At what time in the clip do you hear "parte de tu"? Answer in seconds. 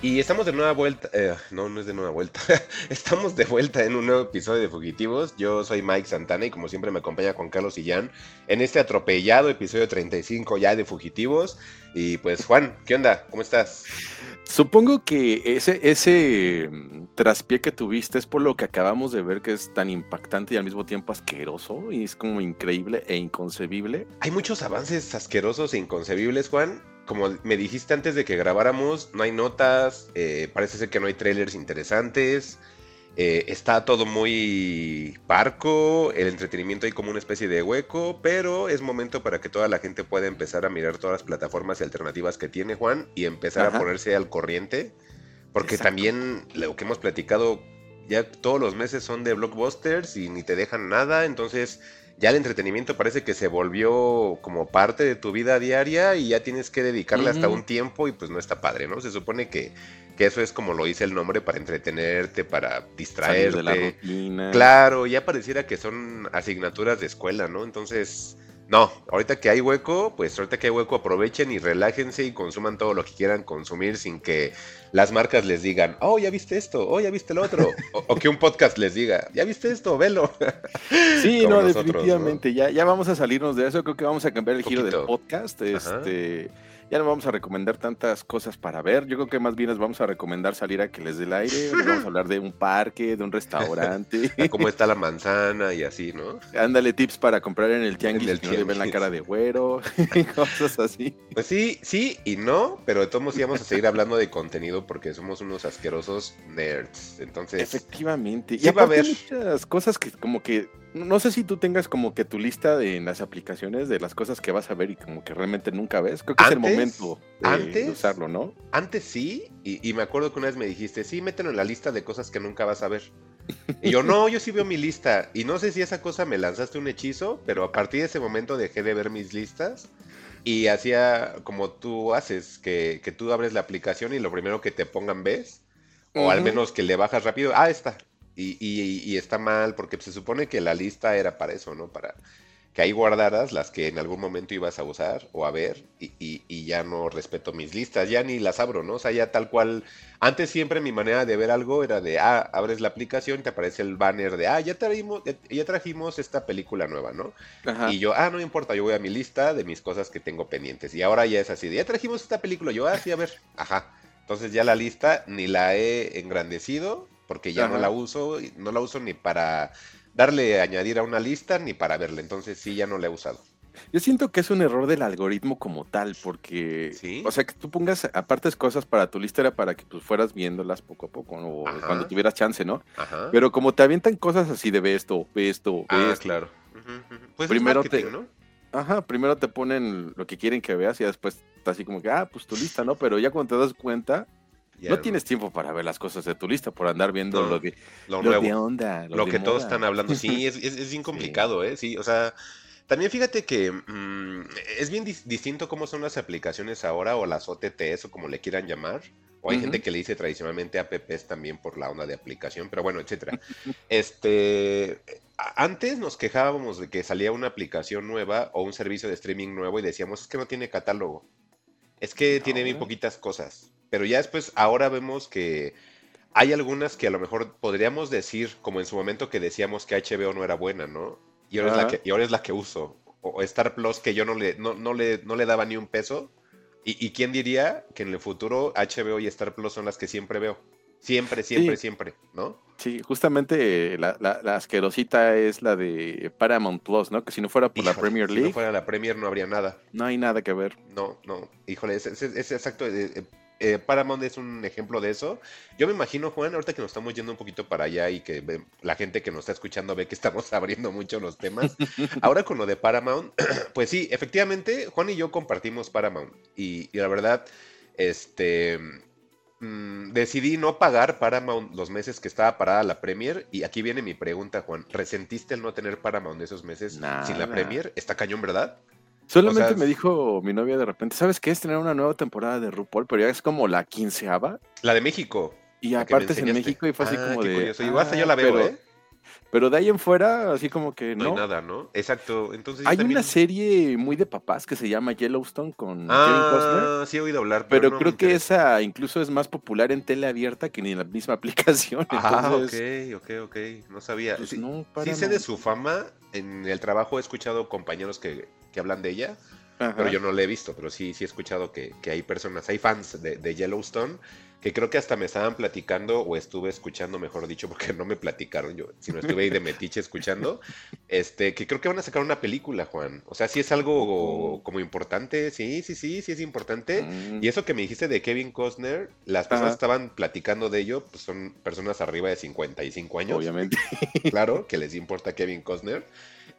54.66-55.30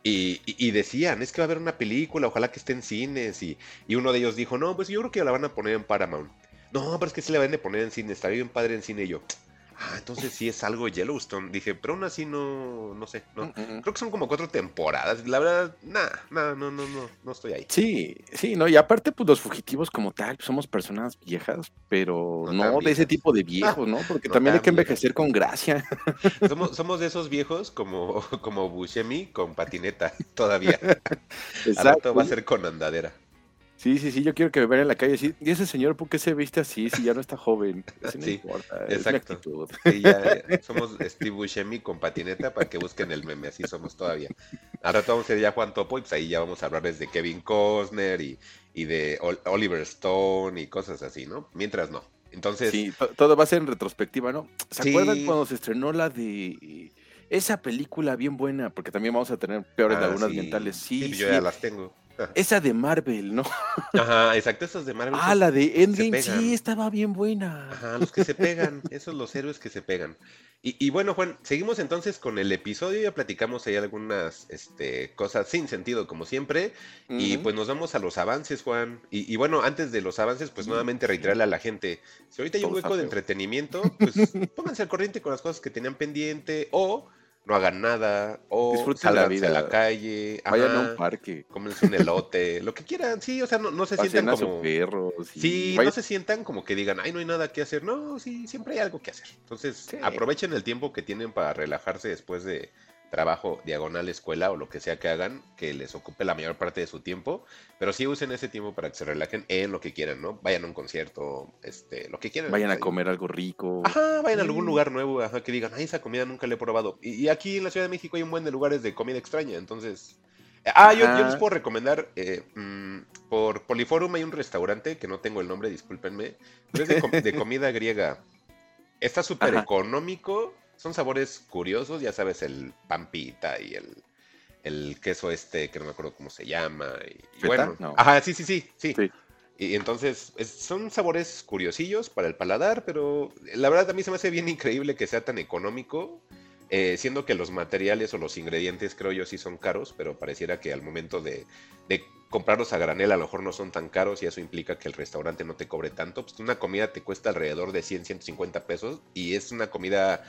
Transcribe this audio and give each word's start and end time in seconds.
Y, 0.03 0.41
y- 0.45 0.55
y 0.67 0.71
decían, 0.71 1.21
es 1.21 1.31
que 1.31 1.41
va 1.41 1.43
a 1.43 1.47
haber 1.47 1.57
una 1.57 1.77
película, 1.77 2.27
ojalá 2.27 2.51
que 2.51 2.59
esté 2.59 2.73
en 2.73 2.81
cines. 2.83 3.43
Y, 3.43 3.57
y 3.87 3.95
uno 3.95 4.11
de 4.13 4.19
ellos 4.19 4.35
dijo, 4.35 4.57
no, 4.57 4.75
pues 4.75 4.87
yo 4.87 4.99
creo 5.01 5.11
que 5.11 5.23
la 5.23 5.31
van 5.31 5.45
a 5.45 5.53
poner 5.53 5.73
en 5.75 5.83
Paramount. 5.83 6.31
No, 6.71 6.97
pero 6.99 7.07
es 7.07 7.13
que 7.13 7.21
sí 7.21 7.31
la 7.31 7.39
van 7.39 7.53
a 7.53 7.57
poner 7.57 7.81
en 7.83 7.91
cine, 7.91 8.13
está 8.13 8.27
bien 8.29 8.49
padre 8.49 8.75
en 8.75 8.83
cine. 8.83 9.03
Y 9.03 9.07
yo, 9.09 9.23
ah, 9.77 9.95
entonces 9.97 10.33
sí 10.33 10.47
es 10.49 10.63
algo 10.63 10.87
Yellowstone. 10.87 11.51
Dije, 11.51 11.73
pero 11.75 11.93
aún 11.95 12.03
así 12.03 12.25
no, 12.25 12.93
no 12.93 13.07
sé, 13.07 13.25
no. 13.35 13.47
Mm, 13.55 13.61
mm. 13.77 13.81
Creo 13.81 13.93
que 13.93 13.99
son 13.99 14.11
como 14.11 14.27
cuatro 14.27 14.49
temporadas. 14.49 15.27
La 15.27 15.39
verdad, 15.39 15.77
nada, 15.81 16.27
nada, 16.29 16.55
no, 16.55 16.71
no, 16.71 16.87
no, 16.87 17.11
no 17.23 17.31
estoy 17.31 17.53
ahí. 17.53 17.65
Sí, 17.69 18.15
sí, 18.33 18.55
no, 18.55 18.67
y 18.67 18.75
aparte, 18.75 19.11
pues 19.11 19.27
los 19.27 19.41
fugitivos 19.41 19.89
como 19.91 20.11
tal, 20.13 20.35
pues, 20.37 20.45
somos 20.45 20.67
personas 20.67 21.19
viejas, 21.19 21.71
pero 21.87 22.45
No 22.51 22.81
de 22.81 22.91
ese 22.91 23.05
tipo 23.05 23.31
de 23.33 23.43
viejos, 23.43 23.87
¿no? 23.87 24.05
Porque 24.07 24.29
No 24.29 24.33
también 24.33 24.55
hay 24.55 24.61
que 24.61 24.71
viejas. 24.71 24.99
envejecer 24.99 25.13
con 25.13 25.31
gracia. 25.31 25.85
Somos, 26.47 26.75
somos 26.75 26.99
de 26.99 27.07
esos 27.07 27.29
viejos 27.29 27.71
como, 27.71 28.21
como 28.41 28.69
Buscemi 28.69 29.27
con 29.31 29.55
patineta 29.55 30.13
todavía. 30.35 30.79
Al 31.75 31.85
rato 31.85 32.13
va 32.15 32.23
a 32.23 32.25
ser 32.25 32.45
con 32.45 32.65
andadera. 32.65 33.13
Sí, 33.79 33.97
sí, 33.97 34.11
sí, 34.11 34.23
yo 34.23 34.33
quiero 34.35 34.51
que 34.51 34.59
me 34.59 34.65
vean 34.65 34.81
en 34.81 34.87
la 34.89 34.95
calle 34.95 35.13
así. 35.13 35.33
¿Y 35.39 35.51
ese 35.51 35.65
señor 35.65 35.95
por 35.95 36.09
qué 36.09 36.19
se 36.19 36.33
viste 36.33 36.59
así 36.59 36.89
si 36.89 37.03
ya 37.03 37.13
no 37.13 37.21
está 37.21 37.37
joven? 37.37 37.85
Eso 38.01 38.17
no 38.17 38.25
Sí, 38.25 38.31
importa, 38.33 38.85
exacto. 38.89 39.33
actitud. 39.35 39.69
Sí, 39.85 40.01
ya, 40.01 40.21
ya. 40.49 40.61
somos 40.61 40.97
Steve 41.01 41.29
Buscemi 41.29 41.79
con 41.79 41.97
patineta 41.97 42.53
para 42.53 42.69
que 42.69 42.77
busquen 42.77 43.09
el 43.13 43.23
meme, 43.23 43.47
así 43.47 43.63
somos 43.63 43.95
todavía. 43.95 44.27
Al 44.83 44.93
rato 44.95 45.13
vamos 45.13 45.23
a 45.23 45.27
ser 45.27 45.39
ya 45.39 45.53
Juan 45.53 45.73
Topo 45.73 45.97
y 45.97 46.01
pues 46.01 46.11
ahí 46.11 46.27
ya 46.27 46.41
vamos 46.41 46.61
a 46.61 46.65
hablarles 46.65 46.99
de 46.99 47.07
Kevin 47.07 47.39
Costner 47.39 48.19
y, 48.19 48.37
y 48.73 48.83
de 48.83 49.17
Ol- 49.21 49.39
Oliver 49.45 49.79
Stone 49.81 50.59
y 50.59 50.67
cosas 50.67 51.01
así, 51.01 51.25
¿no? 51.25 51.47
Mientras 51.53 51.89
no. 51.89 52.03
Entonces, 52.31 52.71
Sí, 52.71 52.91
to- 52.99 53.07
todo 53.15 53.37
va 53.37 53.45
a 53.45 53.47
ser 53.47 53.61
en 53.61 53.67
retrospectiva, 53.67 54.33
¿no? 54.33 54.49
¿Se 54.71 54.83
Sí. 54.83 54.89
acuerdan 54.89 55.25
cuando 55.25 55.45
se 55.45 55.55
estrenó 55.55 55.93
la 55.93 56.09
de 56.09 56.91
esa 57.29 57.61
película 57.61 58.17
bien 58.17 58.35
buena? 58.35 58.71
Porque 58.71 58.91
también 58.91 59.13
vamos 59.13 59.31
a 59.31 59.37
tener 59.37 59.63
peores 59.75 59.97
ah, 59.99 60.01
lagunas 60.01 60.31
mentales. 60.33 60.75
Sí, 60.75 60.99
Sí, 61.01 61.13
sí. 61.13 61.21
yo 61.21 61.29
ya 61.29 61.39
las 61.39 61.59
tengo. 61.61 61.93
Esa 62.35 62.59
de 62.59 62.73
Marvel, 62.73 63.35
¿no? 63.35 63.43
Ajá, 63.93 64.35
exacto, 64.35 64.65
esos 64.65 64.85
de 64.85 64.93
Marvel. 64.93 65.19
Ah, 65.21 65.35
la 65.35 65.51
de 65.51 65.65
se 65.65 65.83
Endgame, 65.83 66.21
sí, 66.21 66.53
estaba 66.53 66.89
bien 66.89 67.13
buena. 67.13 67.69
Ajá, 67.71 67.97
los 67.97 68.11
que 68.11 68.23
se 68.23 68.35
pegan, 68.35 68.81
esos 68.89 69.15
los 69.15 69.35
héroes 69.35 69.59
que 69.59 69.69
se 69.69 69.81
pegan. 69.81 70.17
Y, 70.61 70.75
y 70.85 70.89
bueno, 70.89 71.13
Juan, 71.13 71.37
seguimos 71.41 71.79
entonces 71.79 72.17
con 72.17 72.37
el 72.37 72.51
episodio, 72.51 73.01
ya 73.01 73.13
platicamos 73.13 73.65
ahí 73.65 73.77
algunas 73.77 74.45
este, 74.49 75.13
cosas 75.15 75.47
sin 75.47 75.69
sentido, 75.69 76.05
como 76.05 76.25
siempre, 76.25 76.73
y 77.07 77.37
pues 77.37 77.55
nos 77.55 77.69
vamos 77.69 77.95
a 77.95 77.99
los 77.99 78.17
avances, 78.17 78.61
Juan. 78.63 78.99
Y, 79.09 79.31
y 79.31 79.37
bueno, 79.37 79.61
antes 79.61 79.93
de 79.93 80.01
los 80.01 80.19
avances, 80.19 80.49
pues 80.49 80.67
nuevamente 80.67 81.07
reiterarle 81.07 81.43
a 81.43 81.47
la 81.47 81.59
gente, 81.59 82.01
si 82.29 82.41
ahorita 82.41 82.57
hay 82.57 82.65
un 82.65 82.73
hueco 82.73 82.97
de 82.97 83.03
entretenimiento, 83.03 83.81
pues 83.97 84.15
pónganse 84.55 84.81
al 84.81 84.89
corriente 84.89 85.21
con 85.21 85.31
las 85.31 85.41
cosas 85.41 85.61
que 85.61 85.69
tenían 85.69 85.95
pendiente, 85.95 86.67
o 86.71 87.07
no 87.45 87.55
hagan 87.55 87.81
nada, 87.81 88.39
o 88.49 88.73
Disfruten 88.73 89.15
la 89.15 89.21
salganse 89.21 89.45
a 89.45 89.49
vida. 89.49 89.61
la 89.61 89.67
calle, 89.69 90.41
Vayan 90.49 90.75
a 90.75 90.79
un 90.81 90.95
parque, 90.95 91.45
cómense 91.49 91.87
un 91.87 91.95
elote, 91.95 92.61
lo 92.63 92.73
que 92.73 92.83
quieran, 92.83 93.21
sí, 93.21 93.41
o 93.41 93.47
sea, 93.47 93.57
no, 93.57 93.71
no 93.71 93.85
se 93.87 93.95
pasen 93.97 94.11
sientan 94.11 94.33
a 94.35 94.37
su 94.37 94.45
como... 94.45 94.61
perro. 94.61 95.13
sí, 95.33 95.39
Sí, 95.39 95.75
vayan- 95.77 95.85
no 95.85 95.91
se 95.91 96.03
sientan 96.03 96.43
como 96.43 96.63
que 96.63 96.75
digan, 96.75 96.99
ay, 96.99 97.11
no 97.11 97.19
hay 97.19 97.25
nada 97.25 97.51
que 97.51 97.61
hacer. 97.63 97.83
No, 97.83 98.19
sí, 98.19 98.47
siempre 98.47 98.73
hay 98.73 98.79
algo 98.79 99.01
que 99.01 99.11
hacer. 99.11 99.27
Entonces, 99.39 99.77
Sí. 99.89 99.97
aprovechen 100.03 100.53
el 100.53 100.63
tiempo 100.63 100.93
que 100.93 101.01
tienen 101.01 101.31
para 101.31 101.53
relajarse 101.53 102.07
después 102.09 102.43
de 102.43 102.71
trabajo, 103.09 103.59
diagonal, 103.65 104.07
escuela 104.09 104.51
o 104.51 104.55
lo 104.55 104.69
que 104.69 104.79
sea 104.79 104.99
que 104.99 105.07
hagan, 105.07 105.41
que 105.57 105.73
les 105.73 105.95
ocupe 105.95 106.23
la 106.25 106.35
mayor 106.35 106.55
parte 106.55 106.81
de 106.81 106.87
su 106.87 106.99
tiempo. 106.99 107.43
Pero 107.79 107.91
sí 107.93 108.05
usen 108.07 108.31
ese 108.31 108.47
tiempo 108.49 108.73
para 108.73 108.89
que 108.89 108.95
se 108.95 109.05
relajen 109.05 109.45
en 109.47 109.71
lo 109.71 109.79
que 109.79 109.93
quieran, 109.93 110.21
¿no? 110.21 110.39
Vayan 110.41 110.63
a 110.63 110.67
un 110.67 110.73
concierto, 110.73 111.51
este, 111.63 112.09
lo 112.09 112.19
que 112.19 112.29
quieran. 112.31 112.51
vayan 112.51 112.71
a 112.71 112.79
comer 112.79 113.07
algo 113.09 113.27
rico. 113.27 113.81
Ajá, 113.85 114.21
vayan 114.21 114.39
a 114.39 114.43
algún 114.43 114.65
lugar 114.65 114.91
nuevo, 114.91 115.21
ajá, 115.21 115.41
que 115.41 115.51
digan, 115.51 115.71
ay, 115.75 115.83
esa 115.85 116.01
comida 116.01 116.25
nunca 116.25 116.47
la 116.47 116.53
he 116.53 116.57
probado. 116.57 116.99
Y, 117.01 117.13
y 117.15 117.29
aquí 117.29 117.57
en 117.57 117.63
la 117.63 117.71
Ciudad 117.71 117.85
de 117.85 117.89
México 117.89 118.17
hay 118.17 118.23
un 118.23 118.31
buen 118.31 118.43
de 118.43 118.51
lugares 118.51 118.83
de 118.83 118.93
comida 118.93 119.17
extraña, 119.17 119.57
entonces... 119.57 120.17
Ah, 120.75 120.93
yo, 120.93 121.05
yo 121.05 121.25
les 121.25 121.37
puedo 121.37 121.51
recomendar, 121.51 122.09
eh, 122.17 122.43
mm, 122.53 123.29
por 123.29 123.63
Poliforum 123.63 124.13
hay 124.15 124.23
un 124.23 124.33
restaurante, 124.33 124.97
que 124.97 125.07
no 125.07 125.19
tengo 125.21 125.39
el 125.39 125.47
nombre, 125.47 125.69
discúlpenme, 125.69 126.35
pero 126.71 126.83
es 126.83 126.89
de, 126.89 126.99
com- 126.99 127.11
de 127.11 127.33
comida 127.35 127.71
griega. 127.71 128.21
Está 128.99 129.23
súper 129.23 129.55
económico, 129.55 130.53
son 130.79 130.93
sabores 130.93 131.43
curiosos, 131.49 132.01
ya 132.01 132.13
sabes, 132.13 132.41
el 132.41 132.73
pampita 132.87 133.59
y 133.59 133.75
el, 133.75 134.01
el 134.63 134.97
queso 135.01 135.29
este, 135.29 135.69
que 135.69 135.77
no 135.79 135.85
me 135.85 135.91
acuerdo 135.91 136.15
cómo 136.15 136.29
se 136.29 136.45
llama. 136.45 136.93
Y, 137.43 137.45
bueno, 137.45 137.75
No. 137.79 137.93
ajá, 137.97 138.21
sí, 138.21 138.33
sí, 138.33 138.45
sí, 138.45 138.69
sí. 138.77 138.93
Sí. 138.95 139.11
Y 139.57 139.75
entonces 139.75 140.31
es- 140.37 140.49
son 140.49 140.89
sabores 140.89 141.43
curiosillos 141.45 142.09
para 142.09 142.29
el 142.29 142.35
paladar, 142.35 142.85
pero 142.85 143.33
la 143.55 143.67
verdad 143.69 143.89
a 143.89 143.93
mí 143.93 144.03
se 144.03 144.09
me 144.09 144.15
hace 144.15 144.29
bien 144.29 144.47
increíble 144.47 144.95
que 144.95 145.05
sea 145.05 145.25
tan 145.25 145.37
económico, 145.37 146.21
eh, 146.69 146.95
siendo 146.97 147.25
que 147.25 147.33
los 147.35 147.51
materiales 147.51 148.13
o 148.13 148.17
los 148.17 148.37
ingredientes 148.37 148.95
creo 148.95 149.11
yo 149.11 149.25
sí 149.25 149.37
son 149.37 149.57
caros, 149.57 149.93
pero 149.97 150.17
pareciera 150.17 150.61
que 150.61 150.71
al 150.71 150.81
momento 150.81 151.19
de, 151.19 151.45
de 151.89 152.05
comprarlos 152.29 152.71
a 152.71 152.77
granel 152.77 153.11
a 153.11 153.17
lo 153.17 153.23
mejor 153.25 153.43
no 153.43 153.51
son 153.51 153.71
tan 153.71 153.89
caros 153.89 154.23
y 154.23 154.27
eso 154.27 154.39
implica 154.39 154.77
que 154.79 154.87
el 154.87 154.93
restaurante 154.93 155.43
no 155.43 155.55
te 155.55 155.67
cobre 155.67 155.89
tanto. 155.89 156.23
Pues 156.25 156.39
una 156.39 156.57
comida 156.57 156.93
te 156.93 157.01
cuesta 157.01 157.29
alrededor 157.29 157.73
de 157.73 157.81
100, 157.81 158.05
150 158.05 158.65
pesos 158.65 159.01
y 159.13 159.35
es 159.35 159.51
una 159.51 159.69
comida 159.69 160.23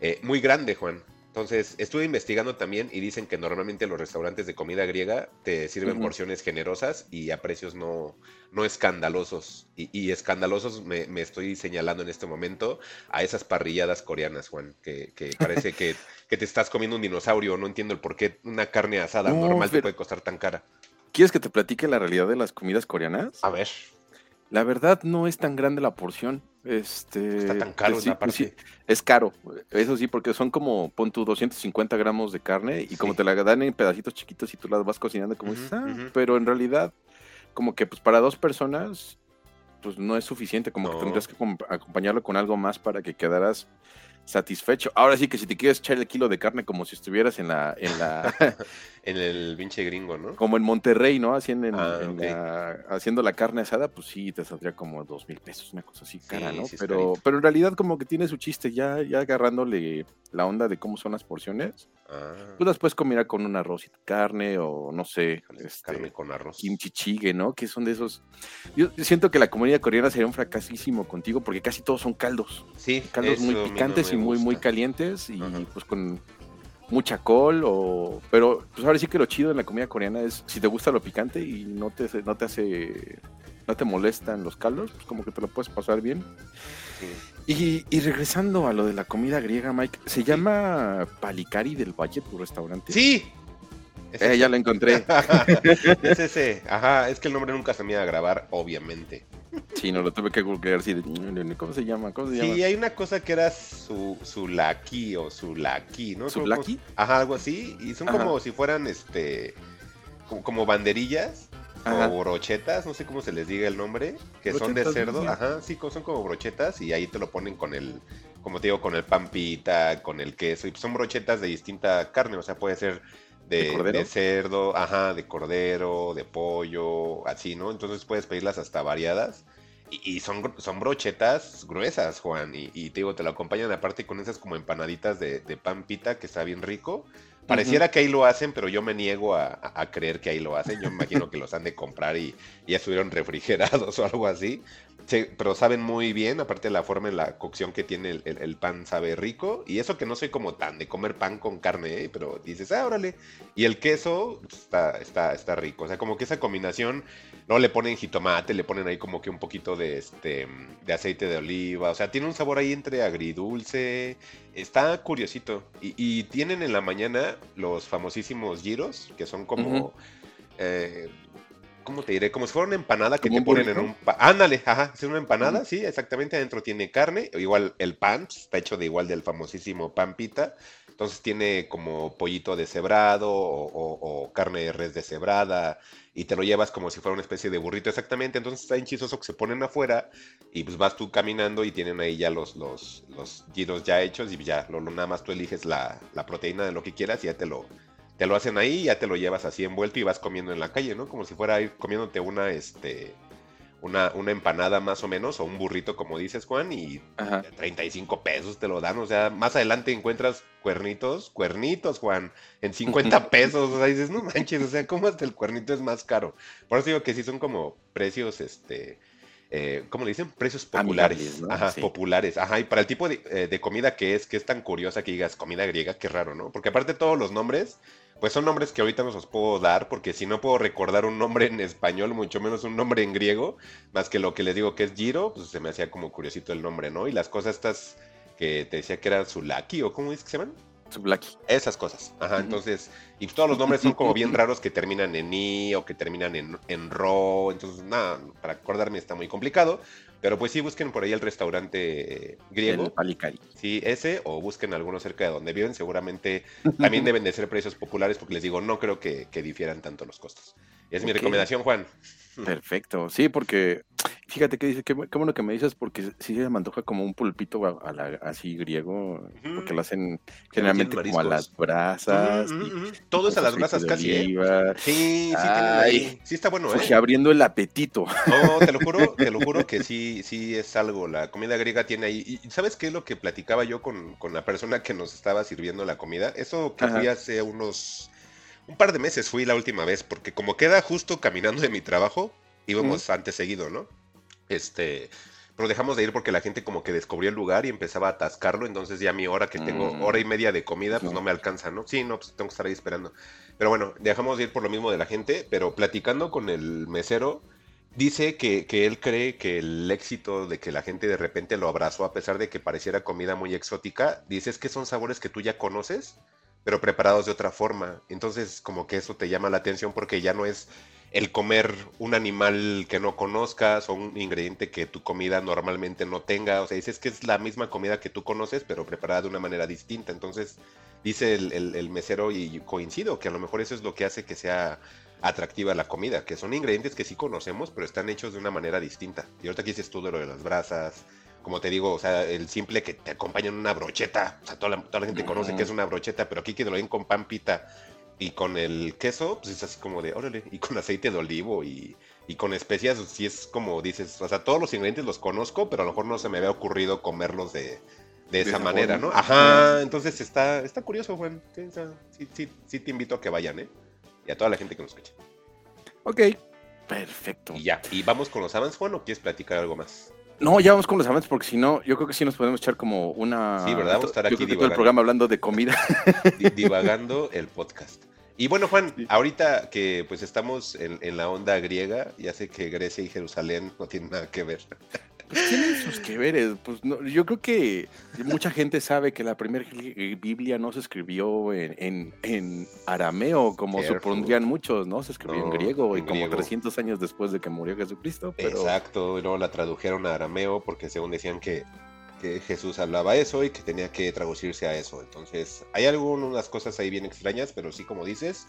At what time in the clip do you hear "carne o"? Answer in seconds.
64.04-64.92, 122.12-122.42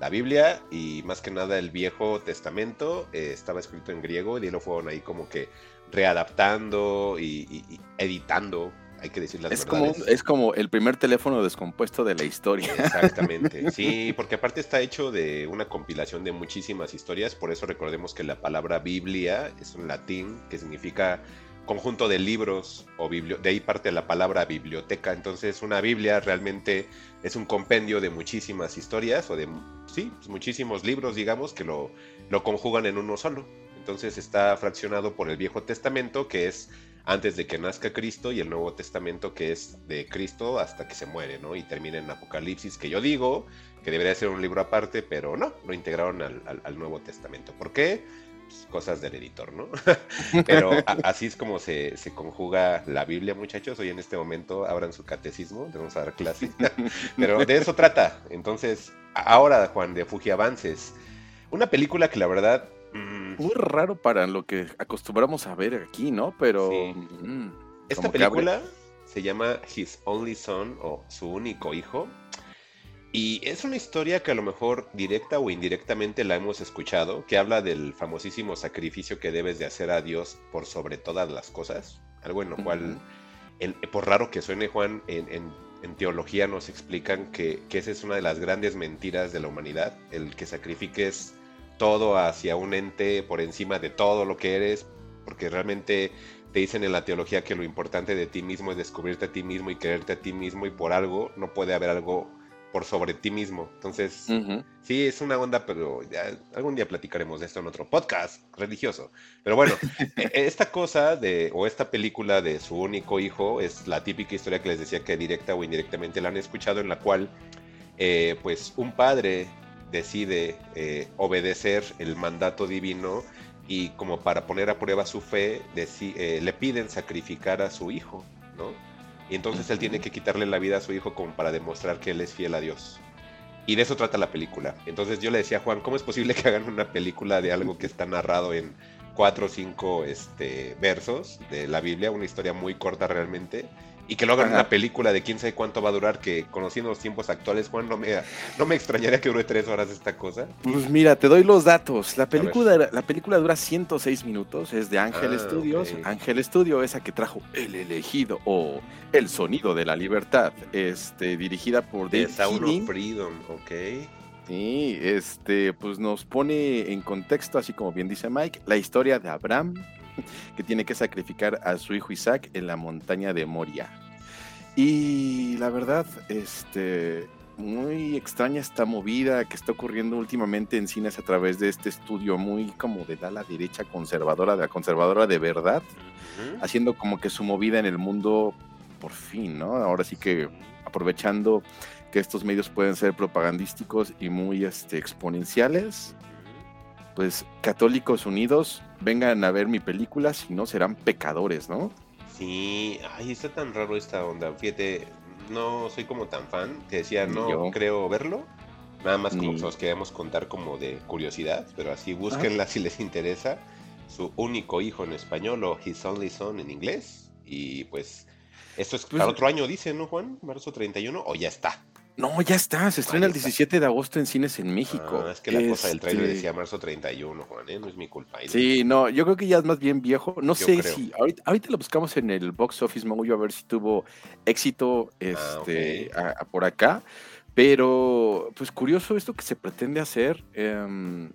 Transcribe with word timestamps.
la 0.00 0.08
Biblia 0.08 0.62
y 0.70 1.02
más 1.04 1.20
que 1.20 1.30
nada 1.30 1.58
el 1.58 1.70
Viejo 1.70 2.20
Testamento 2.20 3.06
eh, 3.12 3.32
estaba 3.34 3.60
escrito 3.60 3.92
en 3.92 4.00
griego 4.00 4.38
y 4.38 4.50
lo 4.50 4.58
fueron 4.58 4.88
ahí 4.88 5.00
como 5.00 5.28
que 5.28 5.50
readaptando 5.92 7.16
y, 7.18 7.64
editando, 7.98 8.72
hay 9.00 9.10
que 9.10 9.20
decir 9.20 9.40
las 9.42 9.52
es 9.52 9.64
Como, 9.64 9.94
es 10.06 10.22
como 10.22 10.54
el 10.54 10.68
primer 10.68 10.96
teléfono 10.96 11.42
descompuesto 11.42 12.04
de 12.04 12.14
la 12.14 12.24
historia. 12.24 12.72
Exactamente, 12.78 13.70
sí, 13.72 14.12
porque 14.14 14.36
aparte 14.36 14.60
está 14.60 14.80
hecho 14.80 15.10
de 15.10 15.46
una 15.46 15.68
compilación 15.68 16.24
de 16.24 16.32
muchísimas 16.32 16.94
historias, 16.94 17.34
por 17.34 17.50
eso 17.50 17.66
recordemos 17.66 18.14
que 18.14 18.24
la 18.24 18.40
palabra 18.40 18.78
Biblia 18.78 19.52
es 19.60 19.74
un 19.74 19.88
latín 19.88 20.40
que 20.48 20.58
significa 20.58 21.22
conjunto 21.66 22.08
de 22.08 22.18
libros 22.18 22.86
o 22.98 23.08
de 23.08 23.48
ahí 23.48 23.60
parte 23.60 23.92
la 23.92 24.06
palabra 24.06 24.44
biblioteca, 24.44 25.12
entonces 25.12 25.62
una 25.62 25.80
Biblia 25.80 26.18
realmente 26.18 26.88
es 27.22 27.36
un 27.36 27.44
compendio 27.44 28.00
de 28.00 28.10
muchísimas 28.10 28.76
historias 28.76 29.30
o 29.30 29.36
de, 29.36 29.46
sí, 29.86 30.10
pues 30.16 30.28
muchísimos 30.28 30.84
libros, 30.84 31.14
digamos, 31.14 31.52
que 31.52 31.62
lo, 31.62 31.92
lo 32.28 32.42
conjugan 32.42 32.86
en 32.86 32.98
uno 32.98 33.16
solo. 33.16 33.46
Entonces 33.80 34.18
está 34.18 34.54
fraccionado 34.58 35.16
por 35.16 35.30
el 35.30 35.38
Viejo 35.38 35.62
Testamento, 35.62 36.28
que 36.28 36.48
es 36.48 36.68
antes 37.06 37.34
de 37.36 37.46
que 37.46 37.58
nazca 37.58 37.94
Cristo, 37.94 38.30
y 38.30 38.40
el 38.40 38.50
Nuevo 38.50 38.74
Testamento, 38.74 39.32
que 39.32 39.52
es 39.52 39.78
de 39.88 40.06
Cristo 40.06 40.58
hasta 40.58 40.86
que 40.86 40.94
se 40.94 41.06
muere, 41.06 41.38
¿no? 41.38 41.56
Y 41.56 41.62
termina 41.62 41.96
en 41.96 42.10
Apocalipsis, 42.10 42.76
que 42.76 42.90
yo 42.90 43.00
digo 43.00 43.46
que 43.82 43.90
debería 43.90 44.14
ser 44.14 44.28
un 44.28 44.42
libro 44.42 44.60
aparte, 44.60 45.02
pero 45.02 45.34
no, 45.38 45.54
lo 45.66 45.72
integraron 45.72 46.20
al, 46.22 46.78
Nuevo 46.78 47.00
Testamento. 47.00 47.54
¿Por 47.54 47.72
qué? 47.72 48.04
Pues, 48.46 48.66
cosas 48.70 49.00
del 49.00 49.14
editor, 49.14 49.54
¿no? 49.54 49.68
pero 50.46 50.72
así 51.02 51.24
es 51.24 51.36
como 51.36 51.58
se, 51.58 51.96
se, 51.96 52.12
conjuga 52.12 52.84
la 52.86 53.06
Biblia, 53.06 53.34
muchachos. 53.34 53.78
Hoy 53.78 53.88
en 53.88 53.98
este 53.98 54.18
momento 54.18 54.66
abran 54.66 54.92
su 54.92 55.06
catecismo, 55.06 55.70
vamos 55.72 55.96
a 55.96 56.00
dar 56.00 56.14
clase. 56.14 56.50
pero 57.16 57.46
de 57.46 57.56
eso 57.56 57.74
trata. 57.74 58.20
Entonces, 58.28 58.92
ahora, 59.14 59.66
Juan, 59.68 59.94
de 59.94 60.04
Fuji 60.04 60.28
Avances. 60.28 60.92
Una 61.50 61.70
película 61.70 62.10
que 62.10 62.18
la 62.18 62.26
verdad. 62.26 62.68
Muy 62.92 63.52
raro 63.54 63.96
para 63.96 64.26
lo 64.26 64.44
que 64.44 64.66
acostumbramos 64.78 65.46
a 65.46 65.54
ver 65.54 65.74
aquí, 65.88 66.10
¿no? 66.10 66.34
Pero. 66.38 66.70
Mm, 67.22 67.50
Esta 67.88 68.10
película 68.10 68.60
se 69.04 69.22
llama 69.22 69.60
His 69.74 70.00
Only 70.04 70.34
Son 70.34 70.78
o 70.82 71.04
Su 71.08 71.28
único 71.28 71.74
hijo. 71.74 72.08
Y 73.12 73.40
es 73.42 73.64
una 73.64 73.74
historia 73.74 74.22
que 74.22 74.30
a 74.30 74.34
lo 74.34 74.42
mejor 74.42 74.88
directa 74.92 75.40
o 75.40 75.50
indirectamente 75.50 76.22
la 76.22 76.36
hemos 76.36 76.60
escuchado, 76.60 77.26
que 77.26 77.38
habla 77.38 77.60
del 77.60 77.92
famosísimo 77.92 78.54
sacrificio 78.54 79.18
que 79.18 79.32
debes 79.32 79.58
de 79.58 79.66
hacer 79.66 79.90
a 79.90 80.00
Dios 80.00 80.38
por 80.52 80.64
sobre 80.64 80.96
todas 80.96 81.28
las 81.28 81.50
cosas. 81.50 82.00
Algo 82.22 82.42
en 82.42 82.50
lo 82.50 82.56
cual, 82.56 83.00
por 83.90 84.06
raro 84.06 84.30
que 84.30 84.42
suene 84.42 84.68
Juan, 84.68 85.02
en, 85.08 85.52
teología 85.96 86.46
nos 86.46 86.68
explican 86.68 87.32
que, 87.32 87.62
que, 87.68 87.78
esa 87.78 87.90
es 87.90 88.04
una 88.04 88.14
de 88.14 88.22
las 88.22 88.38
grandes 88.38 88.76
mentiras 88.76 89.32
de 89.32 89.40
la 89.40 89.48
humanidad, 89.48 89.98
el 90.12 90.36
que 90.36 90.46
sacrifiques 90.46 91.34
todo 91.80 92.18
hacia 92.18 92.56
un 92.56 92.74
ente 92.74 93.22
por 93.22 93.40
encima 93.40 93.78
de 93.78 93.88
todo 93.88 94.26
lo 94.26 94.36
que 94.36 94.54
eres, 94.54 94.86
porque 95.24 95.48
realmente 95.48 96.12
te 96.52 96.60
dicen 96.60 96.84
en 96.84 96.92
la 96.92 97.06
teología 97.06 97.42
que 97.42 97.54
lo 97.54 97.64
importante 97.64 98.14
de 98.14 98.26
ti 98.26 98.42
mismo 98.42 98.70
es 98.70 98.76
descubrirte 98.76 99.24
a 99.24 99.32
ti 99.32 99.42
mismo 99.42 99.70
y 99.70 99.76
quererte 99.76 100.12
a 100.12 100.20
ti 100.20 100.34
mismo 100.34 100.66
y 100.66 100.70
por 100.70 100.92
algo 100.92 101.32
no 101.38 101.54
puede 101.54 101.72
haber 101.72 101.88
algo 101.88 102.30
por 102.70 102.84
sobre 102.84 103.14
ti 103.14 103.30
mismo. 103.30 103.70
Entonces, 103.76 104.26
sí, 104.82 105.06
es 105.06 105.22
una 105.22 105.38
onda, 105.38 105.64
pero 105.64 106.02
ya 106.02 106.36
algún 106.54 106.74
día 106.74 106.86
platicaremos 106.86 107.40
de 107.40 107.46
esto 107.46 107.60
en 107.60 107.68
otro 107.68 107.88
podcast 107.88 108.42
religioso. 108.58 109.10
Pero 109.42 109.56
bueno, 109.56 109.72
e, 110.18 110.30
esta 110.34 110.70
cosa 110.70 111.16
de, 111.16 111.50
o 111.54 111.66
esta 111.66 111.90
película 111.90 112.42
de 112.42 112.60
su 112.60 112.76
único 112.76 113.20
hijo 113.20 113.62
es 113.62 113.88
la 113.88 114.04
típica 114.04 114.34
historia 114.34 114.60
que 114.60 114.68
les 114.68 114.80
decía 114.80 115.02
que 115.02 115.16
directa 115.16 115.54
o 115.54 115.64
indirectamente 115.64 116.20
la 116.20 116.28
han 116.28 116.36
escuchado, 116.36 116.78
en 116.80 116.90
la 116.90 116.98
cual, 116.98 117.30
eh, 117.96 118.36
pues, 118.42 118.74
un 118.76 118.92
padre 118.92 119.48
decide 119.90 120.56
eh, 120.74 121.08
obedecer 121.16 121.84
el 121.98 122.16
mandato 122.16 122.66
divino 122.66 123.22
y 123.68 123.90
como 123.90 124.20
para 124.20 124.46
poner 124.46 124.70
a 124.70 124.78
prueba 124.78 125.06
su 125.06 125.20
fe, 125.20 125.62
eh, 125.76 126.40
le 126.42 126.52
piden 126.52 126.88
sacrificar 126.88 127.62
a 127.62 127.70
su 127.70 127.90
hijo, 127.90 128.24
¿no? 128.56 128.72
Y 129.30 129.36
entonces 129.36 129.70
él 129.70 129.78
tiene 129.78 130.00
que 130.00 130.10
quitarle 130.10 130.44
la 130.44 130.58
vida 130.58 130.78
a 130.78 130.80
su 130.80 130.92
hijo 130.92 131.14
como 131.14 131.34
para 131.36 131.52
demostrar 131.52 132.00
que 132.00 132.10
él 132.10 132.20
es 132.20 132.34
fiel 132.34 132.54
a 132.54 132.60
Dios. 132.60 132.98
Y 133.66 133.76
de 133.76 133.82
eso 133.82 133.94
trata 133.94 134.18
la 134.18 134.32
película. 134.32 134.74
Entonces 134.86 135.20
yo 135.20 135.30
le 135.30 135.38
decía 135.38 135.58
a 135.58 135.60
Juan, 135.60 135.80
¿cómo 135.80 135.94
es 135.94 136.02
posible 136.02 136.34
que 136.34 136.48
hagan 136.48 136.64
una 136.64 136.92
película 136.92 137.40
de 137.40 137.52
algo 137.52 137.78
que 137.78 137.86
está 137.86 138.06
narrado 138.06 138.52
en 138.52 138.74
cuatro 139.14 139.46
o 139.46 139.48
cinco 139.48 140.04
este, 140.04 140.76
versos 140.80 141.38
de 141.50 141.68
la 141.68 141.80
Biblia, 141.80 142.10
una 142.10 142.24
historia 142.24 142.52
muy 142.52 142.74
corta 142.74 143.06
realmente? 143.06 143.68
Y 144.10 144.16
que 144.16 144.26
lo 144.26 144.32
hagan 144.32 144.48
una 144.48 144.68
película 144.68 145.12
de 145.12 145.22
quién 145.22 145.38
sabe 145.38 145.54
cuánto 145.54 145.80
va 145.80 145.90
a 145.90 145.92
durar, 145.92 146.18
que 146.18 146.44
conociendo 146.50 146.90
los 146.90 146.98
tiempos 146.98 147.30
actuales, 147.30 147.68
Juan, 147.68 147.88
no 147.88 147.96
me, 147.96 148.08
no 148.58 148.66
me 148.66 148.74
extrañaría 148.74 149.20
que 149.20 149.28
dure 149.28 149.44
tres 149.44 149.68
horas 149.68 149.88
esta 149.88 150.16
cosa. 150.16 150.48
Pues 150.64 150.90
mira, 150.90 151.14
te 151.14 151.28
doy 151.28 151.44
los 151.44 151.62
datos. 151.62 152.18
La 152.18 152.28
película, 152.28 152.90
la 152.90 153.02
película 153.02 153.38
dura 153.38 153.54
106 153.54 154.24
minutos, 154.24 154.72
es 154.72 154.90
de 154.90 154.98
Ángel 154.98 155.34
ah, 155.34 155.38
Studios. 155.38 155.94
Ángel 156.02 156.42
Studio, 156.42 156.82
esa 156.82 156.98
que 156.98 157.12
trajo 157.12 157.40
El 157.52 157.76
Elegido 157.76 158.40
o 158.46 158.80
El 159.12 159.28
Sonido 159.28 159.76
de 159.76 159.84
la 159.84 159.94
Libertad, 159.94 160.52
este, 160.72 161.36
dirigida 161.36 161.80
por 161.82 162.10
Dave 162.10 162.26
Freedom, 162.84 163.32
ok. 163.48 163.70
Sí, 164.48 164.98
este, 165.00 165.72
pues 165.72 166.00
nos 166.00 166.24
pone 166.24 166.92
en 166.92 167.00
contexto, 167.00 167.58
así 167.58 167.72
como 167.72 167.92
bien 167.92 168.08
dice 168.08 168.28
Mike, 168.28 168.62
la 168.66 168.76
historia 168.76 169.20
de 169.20 169.28
Abraham, 169.28 169.74
que 170.56 170.62
tiene 170.62 170.84
que 170.84 170.94
sacrificar 170.94 171.60
a 171.64 171.76
su 171.78 171.94
hijo 171.94 172.12
Isaac 172.12 172.50
en 172.54 172.66
la 172.66 172.76
montaña 172.76 173.32
de 173.32 173.46
Moria. 173.46 173.90
Y 174.76 175.56
la 175.58 175.68
verdad, 175.68 176.06
este, 176.28 177.28
muy 177.60 178.16
extraña 178.16 178.60
esta 178.60 178.84
movida 178.84 179.44
que 179.44 179.54
está 179.54 179.72
ocurriendo 179.72 180.16
últimamente 180.16 180.76
en 180.76 180.88
cines 180.88 181.18
a 181.18 181.22
través 181.22 181.58
de 181.58 181.68
este 181.68 181.88
estudio 181.88 182.38
muy 182.38 182.66
como 182.72 183.04
de 183.04 183.16
la 183.16 183.44
derecha 183.44 183.84
conservadora, 183.84 184.56
de 184.56 184.62
la 184.62 184.68
conservadora 184.68 185.26
de 185.26 185.38
verdad, 185.38 185.82
haciendo 186.62 186.94
como 186.94 187.20
que 187.20 187.28
su 187.28 187.44
movida 187.44 187.78
en 187.78 187.86
el 187.86 187.98
mundo 187.98 188.54
por 189.00 189.12
fin, 189.12 189.58
¿no? 189.58 189.76
Ahora 189.76 190.04
sí 190.04 190.16
que 190.16 190.48
aprovechando 190.84 191.62
que 192.10 192.18
estos 192.18 192.44
medios 192.44 192.68
pueden 192.68 192.96
ser 192.96 193.14
propagandísticos 193.14 194.14
y 194.18 194.28
muy 194.28 194.64
este, 194.64 194.98
exponenciales, 194.98 196.14
pues 197.14 197.44
católicos 197.60 198.26
unidos, 198.26 198.82
vengan 199.00 199.44
a 199.44 199.50
ver 199.50 199.68
mi 199.68 199.80
película, 199.80 200.34
si 200.34 200.54
no 200.54 200.66
serán 200.66 200.94
pecadores, 200.94 201.68
¿no? 201.68 201.90
Sí, 202.36 203.00
ay, 203.16 203.32
está 203.32 203.50
tan 203.50 203.74
raro 203.74 203.96
esta 203.96 204.24
onda. 204.24 204.52
Fíjate, 204.54 205.06
no 205.50 205.90
soy 205.90 206.04
como 206.04 206.26
tan 206.26 206.46
fan, 206.48 206.82
te 206.88 206.96
decía, 206.96 207.26
no 207.26 207.70
creo 207.70 208.08
verlo. 208.08 208.46
Nada 209.04 209.16
más 209.16 209.34
como 209.34 209.52
os 209.52 209.76
queremos 209.76 210.12
contar 210.12 210.48
como 210.48 210.76
de 210.76 210.98
curiosidad, 211.06 211.66
pero 211.74 211.92
así 211.92 212.12
búsquenla 212.12 212.66
si 212.66 212.80
les 212.80 213.00
interesa. 213.00 213.58
Su 214.08 214.32
único 214.36 214.80
hijo 214.80 215.04
en 215.04 215.12
español 215.12 215.64
o 215.64 215.78
His 215.82 216.04
Only 216.04 216.30
Son 216.30 216.60
en 216.60 216.70
inglés. 216.70 217.30
Y 217.46 217.84
pues, 217.84 218.26
esto 218.76 218.96
es 218.96 219.06
pues 219.06 219.20
para 219.20 219.30
otro 219.30 219.46
año, 219.46 219.66
dice, 219.66 219.94
¿no, 219.94 220.06
Juan? 220.06 220.38
Marzo 220.42 220.72
31, 220.72 221.22
o 221.24 221.34
ya 221.34 221.48
está. 221.48 221.82
No, 222.20 222.42
ya 222.42 222.54
está, 222.54 222.90
se 222.90 223.00
estrena 223.00 223.26
el 223.26 223.32
17 223.32 223.80
de 223.80 223.86
agosto 223.86 224.18
en 224.18 224.26
cines 224.26 224.58
en 224.58 224.74
México. 224.74 225.24
Ah, 225.26 225.32
es 225.32 225.40
que 225.40 225.50
la 225.52 225.66
cosa 225.68 225.88
del 225.88 226.00
trailer 226.00 226.24
este 226.24 226.34
decía 226.34 226.52
marzo 226.52 226.78
31, 226.78 227.44
Juan, 227.44 227.68
¿eh? 227.68 227.78
no 227.78 227.88
es 227.88 227.96
mi 227.96 228.08
culpa. 228.08 228.38
Sí, 228.46 228.84
no, 228.84 229.08
yo 229.08 229.24
creo 229.24 229.36
que 229.36 229.46
ya 229.46 229.58
es 229.58 229.64
más 229.64 229.78
bien 229.78 230.02
viejo. 230.02 230.36
No 230.42 230.54
sé 230.54 230.82
si, 230.82 231.12
ahorita, 231.46 231.70
lo 231.70 231.78
buscamos 231.78 232.16
en 232.16 232.30
el 232.30 232.52
Box 232.52 232.82
Office 232.82 233.06
Mojo 233.06 233.20
a 233.32 233.36
ver 233.36 233.52
si 233.52 233.64
tuvo 233.64 234.04
éxito 234.44 235.10
ah, 235.12 235.16
este, 235.20 236.10
por 236.50 236.64
acá. 236.64 237.02
Pero, 237.54 238.50
pues 238.54 238.70
curioso 238.70 239.16
esto 239.16 239.34
que 239.34 239.42
se 239.42 239.56
pretende 239.56 240.00
hacer. 240.00 240.44
Em, 240.54 241.30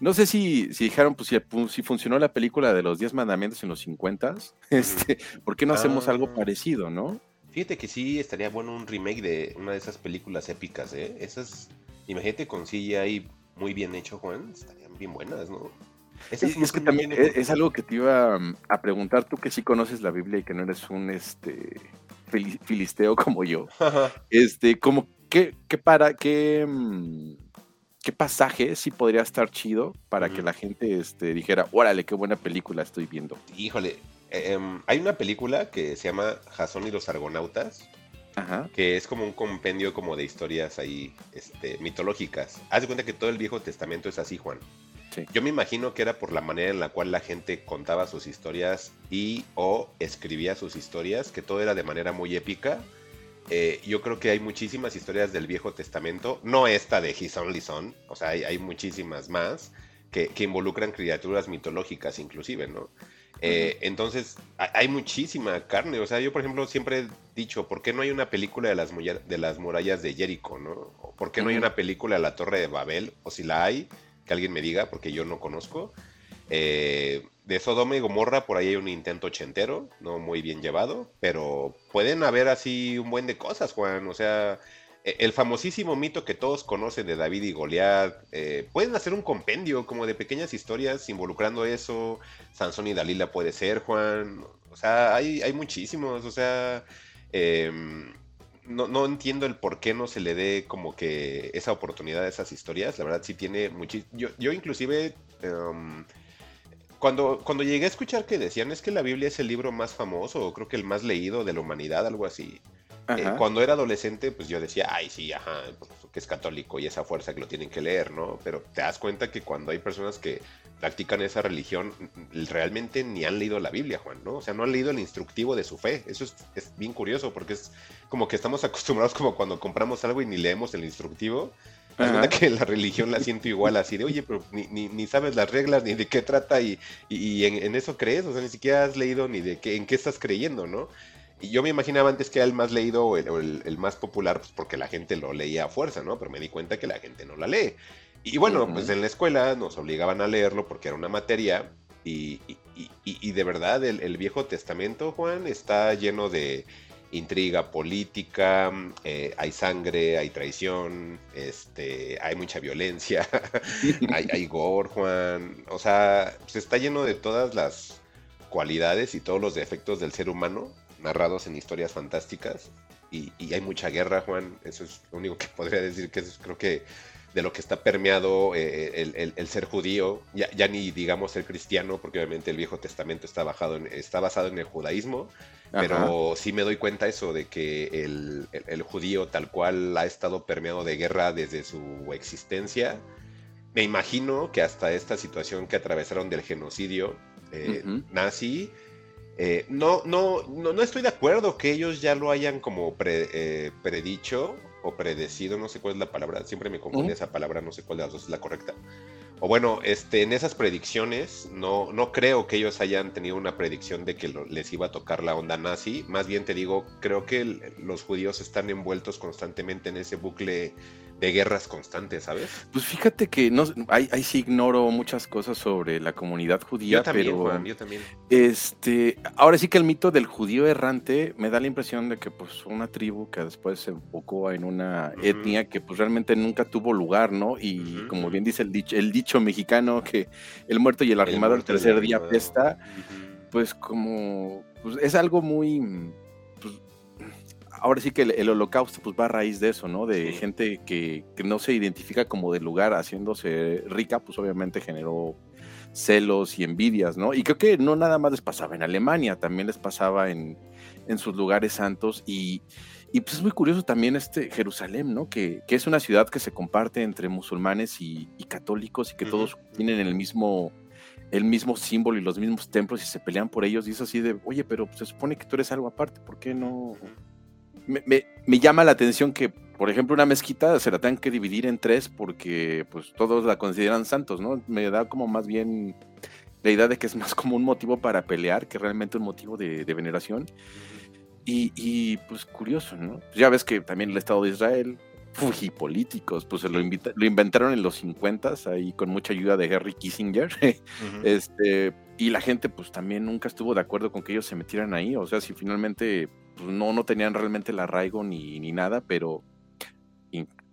no 0.00 0.12
sé 0.12 0.26
si, 0.26 0.72
si 0.74 0.84
dijeron, 0.84 1.14
pues 1.14 1.30
si, 1.70 1.82
funcionó 1.82 2.18
la 2.18 2.32
película 2.32 2.74
de 2.74 2.82
los 2.82 2.98
10 2.98 3.14
mandamientos 3.14 3.62
en 3.62 3.68
los 3.70 3.80
50, 3.80 4.34
este, 4.70 5.18
¿por 5.44 5.56
qué 5.56 5.66
no 5.66 5.74
hacemos 5.74 6.08
algo 6.08 6.28
ah. 6.32 6.34
parecido, 6.34 6.90
no? 6.90 7.20
Fíjate 7.56 7.78
que 7.78 7.88
sí 7.88 8.20
estaría 8.20 8.50
bueno 8.50 8.76
un 8.76 8.86
remake 8.86 9.22
de 9.22 9.54
una 9.56 9.72
de 9.72 9.78
esas 9.78 9.96
películas 9.96 10.50
épicas, 10.50 10.92
¿eh? 10.92 11.16
Esas, 11.18 11.70
imagínate 12.06 12.46
con 12.46 12.64
CGI 12.64 13.26
muy 13.56 13.72
bien 13.72 13.94
hecho, 13.94 14.18
Juan, 14.18 14.50
estarían 14.52 14.98
bien 14.98 15.14
buenas, 15.14 15.48
¿no? 15.48 15.70
es, 16.30 16.70
que 16.70 16.80
también 16.80 17.12
es, 17.12 17.48
algo 17.48 17.70
que 17.70 17.80
te 17.80 17.94
iba 17.94 18.38
mm, 18.38 18.56
a 18.68 18.82
preguntar, 18.82 19.24
tú 19.24 19.38
que 19.38 19.50
sí 19.50 19.62
conoces 19.62 20.02
la 20.02 20.10
Biblia 20.10 20.40
y 20.40 20.42
que 20.42 20.52
no 20.52 20.64
eres 20.64 20.90
un 20.90 21.08
este 21.08 21.80
filisteo 22.66 23.16
como 23.16 23.42
yo. 23.42 23.68
este, 24.28 24.78
como 24.78 25.08
qué, 25.30 25.54
qué 25.66 25.78
para, 25.78 26.12
qué, 26.12 26.66
mm, 26.68 27.36
qué 28.02 28.12
pasaje 28.12 28.76
sí 28.76 28.90
podría 28.90 29.22
estar 29.22 29.48
chido 29.48 29.94
para 30.10 30.28
que 30.28 30.42
la 30.42 30.52
gente 30.52 31.00
este, 31.00 31.32
dijera, 31.32 31.68
órale, 31.72 32.04
qué 32.04 32.14
buena 32.14 32.36
película 32.36 32.82
estoy 32.82 33.06
viendo. 33.06 33.38
Híjole, 33.56 33.96
em, 34.52 34.82
hay 34.86 34.98
una 34.98 35.16
película 35.16 35.70
que 35.70 35.96
se 35.96 36.08
llama 36.08 36.36
Jason 36.50 36.86
y 36.86 36.90
los 36.90 37.08
Argonautas. 37.08 37.88
que 38.74 38.98
es 38.98 39.06
como 39.06 39.24
un 39.24 39.32
compendio 39.32 39.94
como 39.94 40.14
de 40.14 40.22
historias 40.22 40.78
ahí 40.78 41.14
este, 41.32 41.78
mitológicas. 41.78 42.60
Haz 42.68 42.82
de 42.82 42.86
cuenta 42.86 43.02
que 43.02 43.14
todo 43.14 43.30
el 43.30 43.38
Viejo 43.38 43.62
Testamento 43.62 44.10
es 44.10 44.18
así, 44.18 44.36
Juan. 44.36 44.58
Yo 45.32 45.42
me 45.42 45.48
imagino 45.48 45.94
que 45.94 46.02
era 46.02 46.18
por 46.18 46.32
la 46.32 46.40
manera 46.40 46.70
en 46.70 46.80
la 46.80 46.90
cual 46.90 47.10
la 47.10 47.20
gente 47.20 47.64
contaba 47.64 48.06
sus 48.06 48.26
historias 48.26 48.92
y 49.10 49.44
o 49.54 49.88
escribía 49.98 50.54
sus 50.54 50.76
historias, 50.76 51.32
que 51.32 51.42
todo 51.42 51.62
era 51.62 51.74
de 51.74 51.82
manera 51.82 52.12
muy 52.12 52.36
épica. 52.36 52.80
Eh, 53.48 53.80
yo 53.86 54.02
creo 54.02 54.18
que 54.18 54.30
hay 54.30 54.40
muchísimas 54.40 54.96
historias 54.96 55.32
del 55.32 55.46
Viejo 55.46 55.72
Testamento, 55.72 56.40
no 56.42 56.66
esta 56.66 57.00
de 57.00 57.14
His 57.18 57.36
Only 57.36 57.60
Son, 57.60 57.94
o 58.08 58.16
sea, 58.16 58.30
hay, 58.30 58.58
muchísimas 58.58 59.28
más 59.28 59.72
que, 60.10 60.30
involucran 60.38 60.90
criaturas 60.90 61.46
mitológicas 61.46 62.18
inclusive, 62.18 62.66
¿no? 62.66 62.90
Eh, 63.40 63.78
entonces, 63.82 64.36
hay 64.56 64.88
muchísima 64.88 65.66
carne. 65.66 65.98
O 66.00 66.06
sea, 66.06 66.20
yo, 66.20 66.32
por 66.32 66.40
ejemplo, 66.42 66.66
siempre 66.66 67.00
he 67.00 67.08
dicho, 67.34 67.68
¿por 67.68 67.82
qué 67.82 67.92
no 67.92 68.02
hay 68.02 68.10
una 68.10 68.30
película 68.30 68.68
de 68.68 68.74
las, 68.74 68.90
de 68.94 69.38
las 69.38 69.58
murallas 69.58 70.02
de 70.02 70.14
Jericho, 70.14 70.58
no? 70.58 70.92
¿Por 71.16 71.32
qué 71.32 71.42
no 71.42 71.50
hay 71.50 71.56
una 71.56 71.74
película 71.74 72.16
de 72.16 72.22
la 72.22 72.36
Torre 72.36 72.60
de 72.60 72.66
Babel? 72.66 73.12
O 73.22 73.30
si 73.30 73.42
la 73.42 73.64
hay, 73.64 73.88
que 74.24 74.32
alguien 74.32 74.52
me 74.52 74.62
diga, 74.62 74.90
porque 74.90 75.12
yo 75.12 75.24
no 75.24 75.40
conozco. 75.40 75.92
Eh, 76.50 77.26
de 77.44 77.60
Sodoma 77.60 77.96
y 77.96 78.00
Gomorra, 78.00 78.46
por 78.46 78.56
ahí 78.56 78.68
hay 78.68 78.76
un 78.76 78.88
intento 78.88 79.28
ochentero, 79.28 79.88
no 80.00 80.18
muy 80.18 80.42
bien 80.42 80.62
llevado, 80.62 81.10
pero 81.20 81.76
pueden 81.92 82.24
haber 82.24 82.48
así 82.48 82.98
un 82.98 83.10
buen 83.10 83.26
de 83.26 83.38
cosas, 83.38 83.72
Juan. 83.72 84.08
O 84.08 84.14
sea, 84.14 84.58
el 85.06 85.32
famosísimo 85.32 85.94
mito 85.94 86.24
que 86.24 86.34
todos 86.34 86.64
conocen 86.64 87.06
de 87.06 87.14
David 87.14 87.44
y 87.44 87.52
Goliat, 87.52 88.12
eh, 88.32 88.68
pueden 88.72 88.96
hacer 88.96 89.14
un 89.14 89.22
compendio 89.22 89.86
como 89.86 90.04
de 90.04 90.16
pequeñas 90.16 90.52
historias 90.52 91.08
involucrando 91.08 91.64
eso. 91.64 92.18
Sansón 92.52 92.88
y 92.88 92.94
Dalila 92.94 93.30
puede 93.30 93.52
ser, 93.52 93.80
Juan. 93.80 94.44
O 94.70 94.76
sea, 94.76 95.14
hay, 95.14 95.42
hay 95.42 95.52
muchísimos, 95.52 96.24
o 96.24 96.30
sea. 96.30 96.84
Eh, 97.32 97.70
no, 98.66 98.88
no, 98.88 99.06
entiendo 99.06 99.46
el 99.46 99.54
por 99.54 99.78
qué 99.78 99.94
no 99.94 100.08
se 100.08 100.18
le 100.18 100.34
dé 100.34 100.64
como 100.66 100.96
que 100.96 101.52
esa 101.54 101.70
oportunidad 101.70 102.24
a 102.24 102.28
esas 102.28 102.50
historias. 102.50 102.98
La 102.98 103.04
verdad 103.04 103.22
sí 103.22 103.34
tiene 103.34 103.68
muchísimo... 103.68 104.10
Yo, 104.12 104.28
yo 104.38 104.52
inclusive... 104.52 105.14
Em, 105.42 106.04
cuando, 106.98 107.42
cuando 107.44 107.62
llegué 107.62 107.84
a 107.84 107.88
escuchar 107.88 108.26
que 108.26 108.38
decían 108.38 108.72
es 108.72 108.82
que 108.82 108.90
la 108.90 109.02
Biblia 109.02 109.28
es 109.28 109.38
el 109.38 109.46
libro 109.46 109.70
más 109.70 109.92
famoso, 109.94 110.44
o 110.44 110.54
creo 110.54 110.66
que 110.66 110.76
el 110.76 110.82
más 110.82 111.04
leído 111.04 111.44
de 111.44 111.52
la 111.52 111.60
humanidad, 111.60 112.06
algo 112.06 112.26
así. 112.26 112.60
Eh, 113.08 113.32
cuando 113.38 113.62
era 113.62 113.74
adolescente, 113.74 114.32
pues 114.32 114.48
yo 114.48 114.60
decía, 114.60 114.88
ay, 114.90 115.08
sí, 115.10 115.32
ajá, 115.32 115.62
pues, 115.78 115.90
que 116.12 116.18
es 116.18 116.26
católico 116.26 116.78
y 116.78 116.86
esa 116.86 117.04
fuerza 117.04 117.34
que 117.34 117.40
lo 117.40 117.46
tienen 117.46 117.70
que 117.70 117.80
leer, 117.80 118.10
¿no? 118.10 118.38
Pero 118.42 118.62
te 118.74 118.80
das 118.80 118.98
cuenta 118.98 119.30
que 119.30 119.42
cuando 119.42 119.70
hay 119.70 119.78
personas 119.78 120.18
que 120.18 120.42
practican 120.80 121.22
esa 121.22 121.42
religión, 121.42 121.92
realmente 122.32 123.04
ni 123.04 123.24
han 123.24 123.38
leído 123.38 123.60
la 123.60 123.70
Biblia, 123.70 123.98
Juan, 123.98 124.18
¿no? 124.24 124.36
O 124.36 124.42
sea, 124.42 124.54
no 124.54 124.64
han 124.64 124.72
leído 124.72 124.90
el 124.90 124.98
instructivo 124.98 125.54
de 125.54 125.64
su 125.64 125.78
fe. 125.78 126.02
Eso 126.06 126.24
es, 126.24 126.34
es 126.54 126.72
bien 126.76 126.92
curioso 126.92 127.32
porque 127.32 127.52
es 127.52 127.70
como 128.08 128.28
que 128.28 128.36
estamos 128.36 128.64
acostumbrados 128.64 129.14
como 129.14 129.34
cuando 129.34 129.60
compramos 129.60 130.04
algo 130.04 130.20
y 130.22 130.26
ni 130.26 130.36
leemos 130.36 130.74
el 130.74 130.84
instructivo. 130.84 131.52
Es 131.98 132.28
que 132.28 132.50
la 132.50 132.64
religión 132.64 133.10
la 133.10 133.20
siento 133.20 133.48
igual, 133.48 133.76
así 133.76 133.96
de, 133.96 134.04
oye, 134.04 134.22
pero 134.22 134.44
ni, 134.52 134.66
ni, 134.66 135.06
sabes 135.06 135.34
las 135.34 135.50
reglas, 135.50 135.82
ni 135.82 135.94
de 135.94 136.06
qué 136.06 136.20
trata, 136.20 136.60
y, 136.60 136.78
y, 137.08 137.46
en, 137.46 137.74
eso 137.74 137.96
crees, 137.96 138.26
o 138.26 138.32
sea, 138.34 138.42
ni 138.42 138.50
siquiera 138.50 138.84
has 138.84 138.98
leído 138.98 139.28
ni 139.28 139.40
de 139.40 139.58
qué, 139.58 139.76
en 139.76 139.86
qué 139.86 139.94
estás 139.94 140.18
creyendo, 140.18 140.66
¿no? 140.66 140.88
Y 141.40 141.50
yo 141.50 141.62
me 141.62 141.68
imaginaba 141.68 142.08
antes 142.08 142.30
que 142.30 142.38
era 142.38 142.46
el 142.46 142.54
más 142.54 142.72
leído 142.72 143.06
o 143.06 143.16
el, 143.16 143.78
más 143.78 143.96
popular, 143.96 144.40
pues 144.40 144.52
porque 144.52 144.76
la 144.76 144.88
gente 144.88 145.16
lo 145.16 145.32
leía 145.32 145.66
a 145.66 145.68
fuerza, 145.68 146.02
¿no? 146.02 146.18
Pero 146.18 146.30
me 146.30 146.40
di 146.40 146.48
cuenta 146.48 146.78
que 146.78 146.86
la 146.86 146.98
gente 146.98 147.26
no 147.26 147.36
la 147.36 147.46
lee. 147.46 147.74
Y 148.24 148.38
bueno, 148.38 148.72
pues 148.72 148.88
en 148.88 149.02
la 149.02 149.06
escuela 149.06 149.54
nos 149.54 149.76
obligaban 149.78 150.20
a 150.20 150.26
leerlo 150.26 150.66
porque 150.66 150.88
era 150.88 150.96
una 150.96 151.08
materia. 151.08 151.70
Y, 152.04 152.40
y, 153.04 153.32
de 153.32 153.44
verdad, 153.44 153.84
el, 153.84 154.16
Viejo 154.16 154.44
Testamento, 154.46 155.12
Juan, 155.12 155.46
está 155.46 155.92
lleno 155.94 156.28
de 156.28 156.64
intriga 157.10 157.70
política, 157.70 158.72
eh, 159.04 159.34
hay 159.36 159.52
sangre, 159.52 160.18
hay 160.18 160.30
traición, 160.30 161.18
este, 161.34 162.18
hay 162.22 162.36
mucha 162.36 162.60
violencia, 162.60 163.28
hay, 164.12 164.28
hay 164.32 164.46
gore, 164.46 164.88
Juan. 164.88 165.64
O 165.68 165.78
sea, 165.78 166.36
pues 166.40 166.56
está 166.56 166.78
lleno 166.78 167.04
de 167.04 167.14
todas 167.14 167.54
las 167.54 168.00
cualidades 168.50 169.14
y 169.14 169.20
todos 169.20 169.40
los 169.40 169.54
defectos 169.54 170.00
del 170.00 170.12
ser 170.12 170.28
humano 170.28 170.72
narrados 171.06 171.46
en 171.46 171.56
historias 171.56 171.92
fantásticas. 171.92 172.70
Y, 173.10 173.32
hay 173.54 173.60
mucha 173.60 173.88
guerra, 173.88 174.20
Juan. 174.22 174.58
Eso 174.64 174.84
es 174.84 175.00
lo 175.12 175.18
único 175.18 175.38
que 175.38 175.46
podría 175.56 175.80
decir 175.80 176.10
que 176.10 176.20
es, 176.20 176.38
creo 176.42 176.58
que 176.58 176.82
de 177.32 177.42
lo 177.42 177.52
que 177.52 177.60
está 177.60 177.82
permeado 177.82 178.54
eh, 178.54 179.32
el, 179.36 179.48
ser 179.48 179.66
judío, 179.66 180.22
ya, 180.34 180.68
ni 180.68 180.90
digamos 180.90 181.32
ser 181.32 181.44
cristiano, 181.44 181.98
porque 181.98 182.18
obviamente 182.18 182.50
el 182.50 182.56
Viejo 182.56 182.78
Testamento 182.78 183.26
está, 183.26 183.44
bajado 183.44 183.76
está 183.76 184.20
basado 184.20 184.48
en 184.48 184.58
el 184.58 184.64
judaísmo, 184.64 185.28
pero 185.70 186.32
sí 186.34 186.54
me 186.54 186.62
doy 186.62 186.76
cuenta 186.76 187.06
eso 187.08 187.34
de 187.34 187.44
que 187.44 187.88
el, 188.04 188.82
judío 188.82 189.28
tal 189.28 189.50
cual 189.50 189.94
ha 189.98 190.06
estado 190.06 190.46
permeado 190.46 190.82
de 190.82 190.96
guerra 190.96 191.34
desde 191.34 191.62
su 191.62 192.10
existencia. 192.14 192.98
Me 193.74 193.82
imagino 193.82 194.50
que 194.50 194.62
hasta 194.62 194.92
esta 194.92 195.18
situación 195.18 195.66
que 195.66 195.76
atravesaron 195.76 196.30
del 196.30 196.40
genocidio 196.40 197.16
eh, 197.52 197.82
nazi, 198.12 198.70
eh, 199.38 199.66
no, 199.68 200.02
no, 200.04 200.42
no, 200.48 200.72
no, 200.72 200.82
estoy 200.82 201.02
de 201.02 201.08
acuerdo 201.08 201.58
que 201.58 201.72
ellos 201.72 202.00
ya 202.00 202.14
lo 202.14 202.30
hayan 202.30 202.60
como 202.60 202.96
eh, 203.04 203.70
predicho 203.82 204.56
o 204.82 204.96
predecido, 204.96 205.58
no 205.58 205.68
sé 205.68 205.80
cuál 205.80 205.94
es 205.94 206.00
la 206.00 206.10
palabra, 206.10 206.44
siempre 206.44 206.70
me 206.70 206.80
confunde 206.80 207.12
esa 207.12 207.32
palabra, 207.32 207.60
no 207.60 207.72
sé 207.72 207.82
cuál 207.82 207.98
de 207.98 208.04
las 208.04 208.12
dos 208.12 208.24
es 208.24 208.28
la 208.30 208.40
correcta. 208.40 208.74
O 209.40 209.48
bueno, 209.48 209.80
este, 209.84 210.22
en 210.22 210.32
esas 210.32 210.54
predicciones, 210.54 211.50
no, 211.52 211.92
no 211.92 212.10
creo 212.10 212.46
que 212.46 212.56
ellos 212.56 212.80
hayan 212.80 213.12
tenido 213.12 213.36
una 213.36 213.58
predicción 213.58 214.06
de 214.06 214.16
que 214.16 214.32
les 214.48 214.72
iba 214.72 214.86
a 214.86 214.90
tocar 214.90 215.22
la 215.22 215.34
onda 215.34 215.58
nazi. 215.58 216.06
Más 216.08 216.26
bien 216.26 216.46
te 216.46 216.54
digo, 216.54 216.86
creo 217.00 217.26
que 217.26 217.74
los 217.78 218.02
judíos 218.02 218.40
están 218.40 218.70
envueltos 218.70 219.18
constantemente 219.18 219.90
en 219.90 219.98
ese 219.98 220.16
bucle 220.16 220.72
de 221.20 221.32
guerras 221.32 221.66
constantes, 221.66 222.24
¿sabes? 222.24 222.66
Pues 222.72 222.84
fíjate 222.84 223.28
que 223.28 223.50
no, 223.50 223.64
ahí, 223.88 224.08
sí 224.22 224.40
ignoro 224.40 224.90
muchas 224.90 225.26
cosas 225.26 225.56
sobre 225.56 225.98
la 226.00 226.12
comunidad 226.12 226.60
judía, 226.60 226.98
yo 226.98 227.02
también, 227.02 227.26
pero 227.26 227.38
Juan, 227.38 227.64
yo 227.64 227.76
también. 227.76 228.02
Este, 228.28 229.18
ahora 229.36 229.56
sí 229.56 229.68
que 229.68 229.78
el 229.78 229.84
mito 229.84 230.10
del 230.10 230.26
judío 230.26 230.66
errante 230.66 231.34
me 231.38 231.48
da 231.48 231.60
la 231.60 231.66
impresión 231.66 232.08
de 232.08 232.18
que 232.18 232.30
pues 232.30 232.66
una 232.66 232.86
tribu 232.88 233.30
que 233.30 233.42
después 233.42 233.80
se 233.80 233.92
enfocó 233.92 234.52
en 234.52 234.64
una 234.64 235.12
etnia 235.22 235.68
que 235.68 235.80
pues 235.80 235.98
realmente 235.98 236.36
nunca 236.36 236.64
tuvo 236.64 236.92
lugar, 236.92 237.32
¿no? 237.32 237.58
Y 237.58 238.06
como 238.08 238.30
bien 238.30 238.44
dice 238.44 238.62
el 238.62 238.72
dicho, 238.72 238.96
el 238.96 239.10
dicho 239.10 239.40
mexicano 239.40 240.04
que 240.04 240.28
el 240.68 240.80
muerto 240.80 241.04
y 241.04 241.12
el 241.12 241.20
arrimado 241.20 241.54
el, 241.54 241.64
tercer 241.64 242.00
día 242.00 242.20
pesta, 242.28 242.78
pues 243.50 243.74
como 243.74 244.64
pues 244.82 244.98
es 245.00 245.14
algo 245.14 245.40
muy 245.40 245.80
ahora 247.80 248.00
sí 248.00 248.10
que 248.10 248.22
el, 248.22 248.48
holocausto 248.48 249.00
pues 249.02 249.16
va 249.18 249.26
a 249.26 249.28
raíz 249.28 249.60
de 249.60 249.70
eso, 249.70 249.88
¿no? 249.88 250.06
De 250.06 250.32
gente 250.32 250.80
que, 250.84 251.24
no 251.44 251.58
se 251.58 251.72
identifica 251.72 252.26
como 252.26 252.52
de 252.52 252.60
lugar 252.60 252.94
haciéndose 252.94 253.84
rica, 253.86 254.20
pues 254.20 254.38
obviamente 254.38 254.80
generó 254.80 255.36
celos 255.92 256.58
y 256.58 256.64
envidias, 256.64 257.16
¿no? 257.16 257.34
Y 257.34 257.42
creo 257.42 257.58
que 257.58 257.78
no 257.78 257.96
nada 257.96 258.18
más 258.18 258.32
les 258.32 258.42
pasaba 258.42 258.74
en 258.74 258.82
Alemania, 258.82 259.36
también 259.36 259.66
les 259.66 259.78
pasaba 259.78 260.30
en, 260.30 260.58
sus 261.16 261.36
lugares 261.36 261.74
santos 261.74 262.24
y, 262.26 262.62
pues 263.12 263.34
es 263.34 263.42
muy 263.42 263.52
curioso 263.52 263.82
también 263.82 264.16
este 264.16 264.50
Jerusalén, 264.50 265.14
¿no? 265.14 265.28
Que, 265.28 265.62
es 265.68 265.86
una 265.86 266.00
ciudad 266.00 266.28
que 266.28 266.38
se 266.38 266.52
comparte 266.52 267.02
entre 267.02 267.28
musulmanes 267.28 268.00
y, 268.00 268.28
católicos 268.48 269.12
y 269.12 269.16
que 269.16 269.26
todos 269.26 269.56
tienen 269.76 270.00
el 270.00 270.14
mismo 270.14 270.72
el 271.32 271.42
mismo 271.42 271.76
símbolo 271.76 272.18
y 272.18 272.20
los 272.20 272.38
mismos 272.38 272.70
templos 272.70 273.02
y 273.02 273.06
se 273.06 273.18
pelean 273.18 273.48
por 273.48 273.64
ellos 273.64 273.88
y 273.88 273.90
es 273.90 274.00
así 274.00 274.20
de, 274.20 274.38
oye, 274.44 274.62
pero 274.62 274.88
se 274.94 275.04
supone 275.04 275.36
que 275.36 275.44
tú 275.44 275.56
eres 275.56 275.72
algo 275.72 275.88
aparte, 275.88 276.20
¿por 276.20 276.38
qué 276.38 276.54
no, 276.54 276.92
me, 277.86 278.58
llama 278.60 278.84
la 278.84 278.92
atención 278.92 279.32
que, 279.32 279.48
por 279.48 279.90
ejemplo, 279.90 280.14
una 280.14 280.26
mezquita 280.26 280.78
se 280.80 280.90
la 280.90 280.98
tengan 280.98 281.18
que 281.18 281.30
dividir 281.30 281.66
en 281.66 281.78
tres 281.78 282.08
porque 282.08 282.86
pues 282.90 283.12
todos 283.12 283.44
la 283.44 283.58
consideran 283.58 284.04
santos, 284.04 284.40
¿no? 284.40 284.62
Me 284.66 284.90
da 284.90 285.08
como 285.08 285.26
más 285.26 285.46
bien 285.46 285.94
la 286.62 286.70
idea 286.70 286.88
de 286.88 286.98
que 286.98 287.06
es 287.06 287.16
más 287.16 287.34
como 287.34 287.56
un 287.56 287.62
motivo 287.62 287.98
para 287.98 288.26
pelear 288.26 288.66
que 288.66 288.78
realmente 288.78 289.18
un 289.18 289.24
motivo 289.24 289.56
de, 289.56 289.84
veneración. 289.84 290.46
Y, 291.48 292.16
pues 292.28 292.44
curioso, 292.44 292.96
¿no? 292.96 293.20
Ya 293.36 293.48
ves 293.48 293.62
que 293.62 293.80
también 293.80 294.10
el 294.10 294.16
Estado 294.16 294.42
de 294.42 294.50
Israel, 294.50 294.98
políticos, 295.76 296.44
pues 296.44 296.62
se 296.62 296.68
lo, 296.68 296.80
lo 296.80 297.26
inventaron 297.26 297.72
en 297.72 297.82
los 297.82 297.96
50 297.96 298.54
ahí 298.66 298.92
con 298.94 299.10
mucha 299.10 299.32
ayuda 299.32 299.56
de 299.56 299.66
Henry 299.66 299.94
Kissinger. 299.94 300.50
este, 301.24 301.92
y 302.18 302.30
la 302.30 302.40
gente 302.40 302.68
pues 302.68 302.90
también 302.90 303.26
nunca 303.26 303.48
estuvo 303.48 303.74
de 303.74 303.80
acuerdo 303.80 304.10
con 304.10 304.22
que 304.22 304.32
ellos 304.32 304.46
se 304.46 304.56
metieran 304.56 304.94
ahí. 304.94 305.14
O 305.16 305.26
sea, 305.26 305.40
si 305.40 305.52
finalmente 305.52 306.28
pues, 306.56 306.68
no, 306.68 306.92
no 306.92 307.04
tenían 307.04 307.34
realmente 307.34 307.72
el 307.72 307.78
arraigo 307.78 308.24
ni, 308.24 308.58
ni 308.60 308.72
nada, 308.72 309.00
pero 309.00 309.44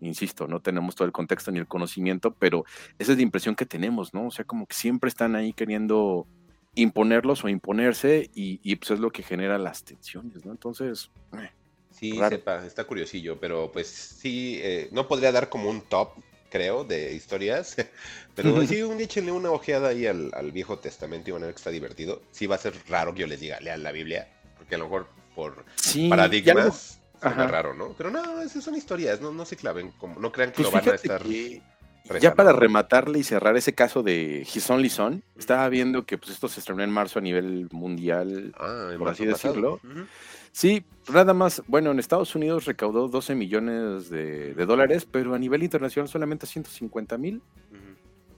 insisto, 0.05 0.47
no 0.47 0.61
tenemos 0.61 0.95
todo 0.95 1.05
el 1.05 1.11
contexto 1.11 1.51
ni 1.51 1.59
el 1.59 1.67
conocimiento, 1.67 2.33
pero 2.33 2.65
esa 2.99 3.11
es 3.11 3.17
la 3.17 3.23
impresión 3.23 3.55
que 3.55 3.65
tenemos, 3.65 4.13
¿no? 4.13 4.27
O 4.27 4.31
sea, 4.31 4.45
como 4.45 4.65
que 4.65 4.75
siempre 4.75 5.07
están 5.07 5.35
ahí 5.35 5.53
queriendo 5.53 6.27
imponerlos 6.75 7.43
o 7.43 7.49
imponerse 7.49 8.29
y, 8.33 8.75
pues 8.75 8.91
es 8.91 8.99
lo 8.99 9.11
que 9.11 9.23
genera 9.23 9.57
las 9.57 9.83
tensiones, 9.83 10.45
¿no? 10.45 10.51
Entonces... 10.51 11.11
Eh, 11.33 11.49
sí, 11.91 12.19
sepa, 12.29 12.65
está 12.65 12.83
curiosillo, 12.85 13.39
pero 13.39 13.71
pues 13.71 13.87
sí, 13.87 14.59
eh, 14.61 14.89
no 14.91 15.07
podría 15.07 15.31
dar 15.31 15.49
como 15.49 15.69
un 15.69 15.81
top, 15.81 16.09
creo, 16.49 16.83
de 16.83 17.13
historias, 17.13 17.75
pero 18.35 18.65
sí, 18.65 18.81
un 18.81 18.99
échenle 18.99 19.31
una 19.31 19.51
ojeada 19.51 19.89
ahí 19.89 20.05
al, 20.05 20.51
Viejo 20.51 20.79
Testamento 20.79 21.29
y 21.29 21.33
van 21.33 21.43
a 21.43 21.45
ver 21.47 21.55
que 21.55 21.59
está 21.59 21.71
divertido. 21.71 22.21
Sí 22.31 22.47
va 22.47 22.55
a 22.55 22.59
ser 22.59 22.73
raro 22.89 23.13
que 23.13 23.21
yo 23.21 23.27
les 23.27 23.39
diga, 23.39 23.59
lean 23.59 23.83
la 23.83 23.91
Biblia, 23.91 24.27
porque 24.57 24.75
a 24.75 24.77
lo 24.79 24.85
mejor 24.85 25.07
por 25.35 25.65
paradigmas... 26.09 26.99
Es 27.21 27.35
raro, 27.37 27.73
¿no? 27.73 27.93
Pero 27.97 28.11
no, 28.11 28.41
esas 28.41 28.63
son 28.65 28.75
historias, 28.75 29.21
no, 29.21 29.31
no 29.31 29.45
se 29.45 29.55
claven, 29.55 29.91
como, 29.91 30.19
no 30.19 30.29
crean 30.31 30.51
que 30.51 30.63
pues 30.63 30.67
lo 30.67 30.71
van 30.71 30.89
a 30.89 30.95
estar... 30.95 31.23
Ya 32.19 32.35
para 32.35 32.51
rematarle 32.51 33.19
y 33.19 33.23
cerrar 33.23 33.55
ese 33.55 33.73
caso 33.73 34.03
de 34.03 34.45
Hison 34.53 34.81
Lison, 34.81 35.23
estaba 35.37 35.69
viendo 35.69 36.05
que 36.05 36.17
pues 36.17 36.31
esto 36.31 36.49
se 36.49 36.59
estrenó 36.59 36.83
en 36.83 36.89
marzo 36.89 37.19
a 37.19 37.21
nivel 37.21 37.69
mundial, 37.71 38.53
ah, 38.59 38.91
por 38.97 39.07
así 39.07 39.25
decirlo. 39.25 39.79
Sí, 40.51 40.85
nada 41.11 41.33
más, 41.33 41.63
bueno, 41.65 41.91
en 41.91 41.99
Estados 41.99 42.35
Unidos 42.35 42.65
recaudó 42.65 43.07
12 43.07 43.35
millones 43.35 44.09
de, 44.09 44.53
dólares, 44.53 45.07
pero 45.09 45.33
a 45.33 45.39
nivel 45.39 45.63
internacional 45.63 46.09
solamente 46.09 46.45
150 46.45 47.17
mil. 47.17 47.41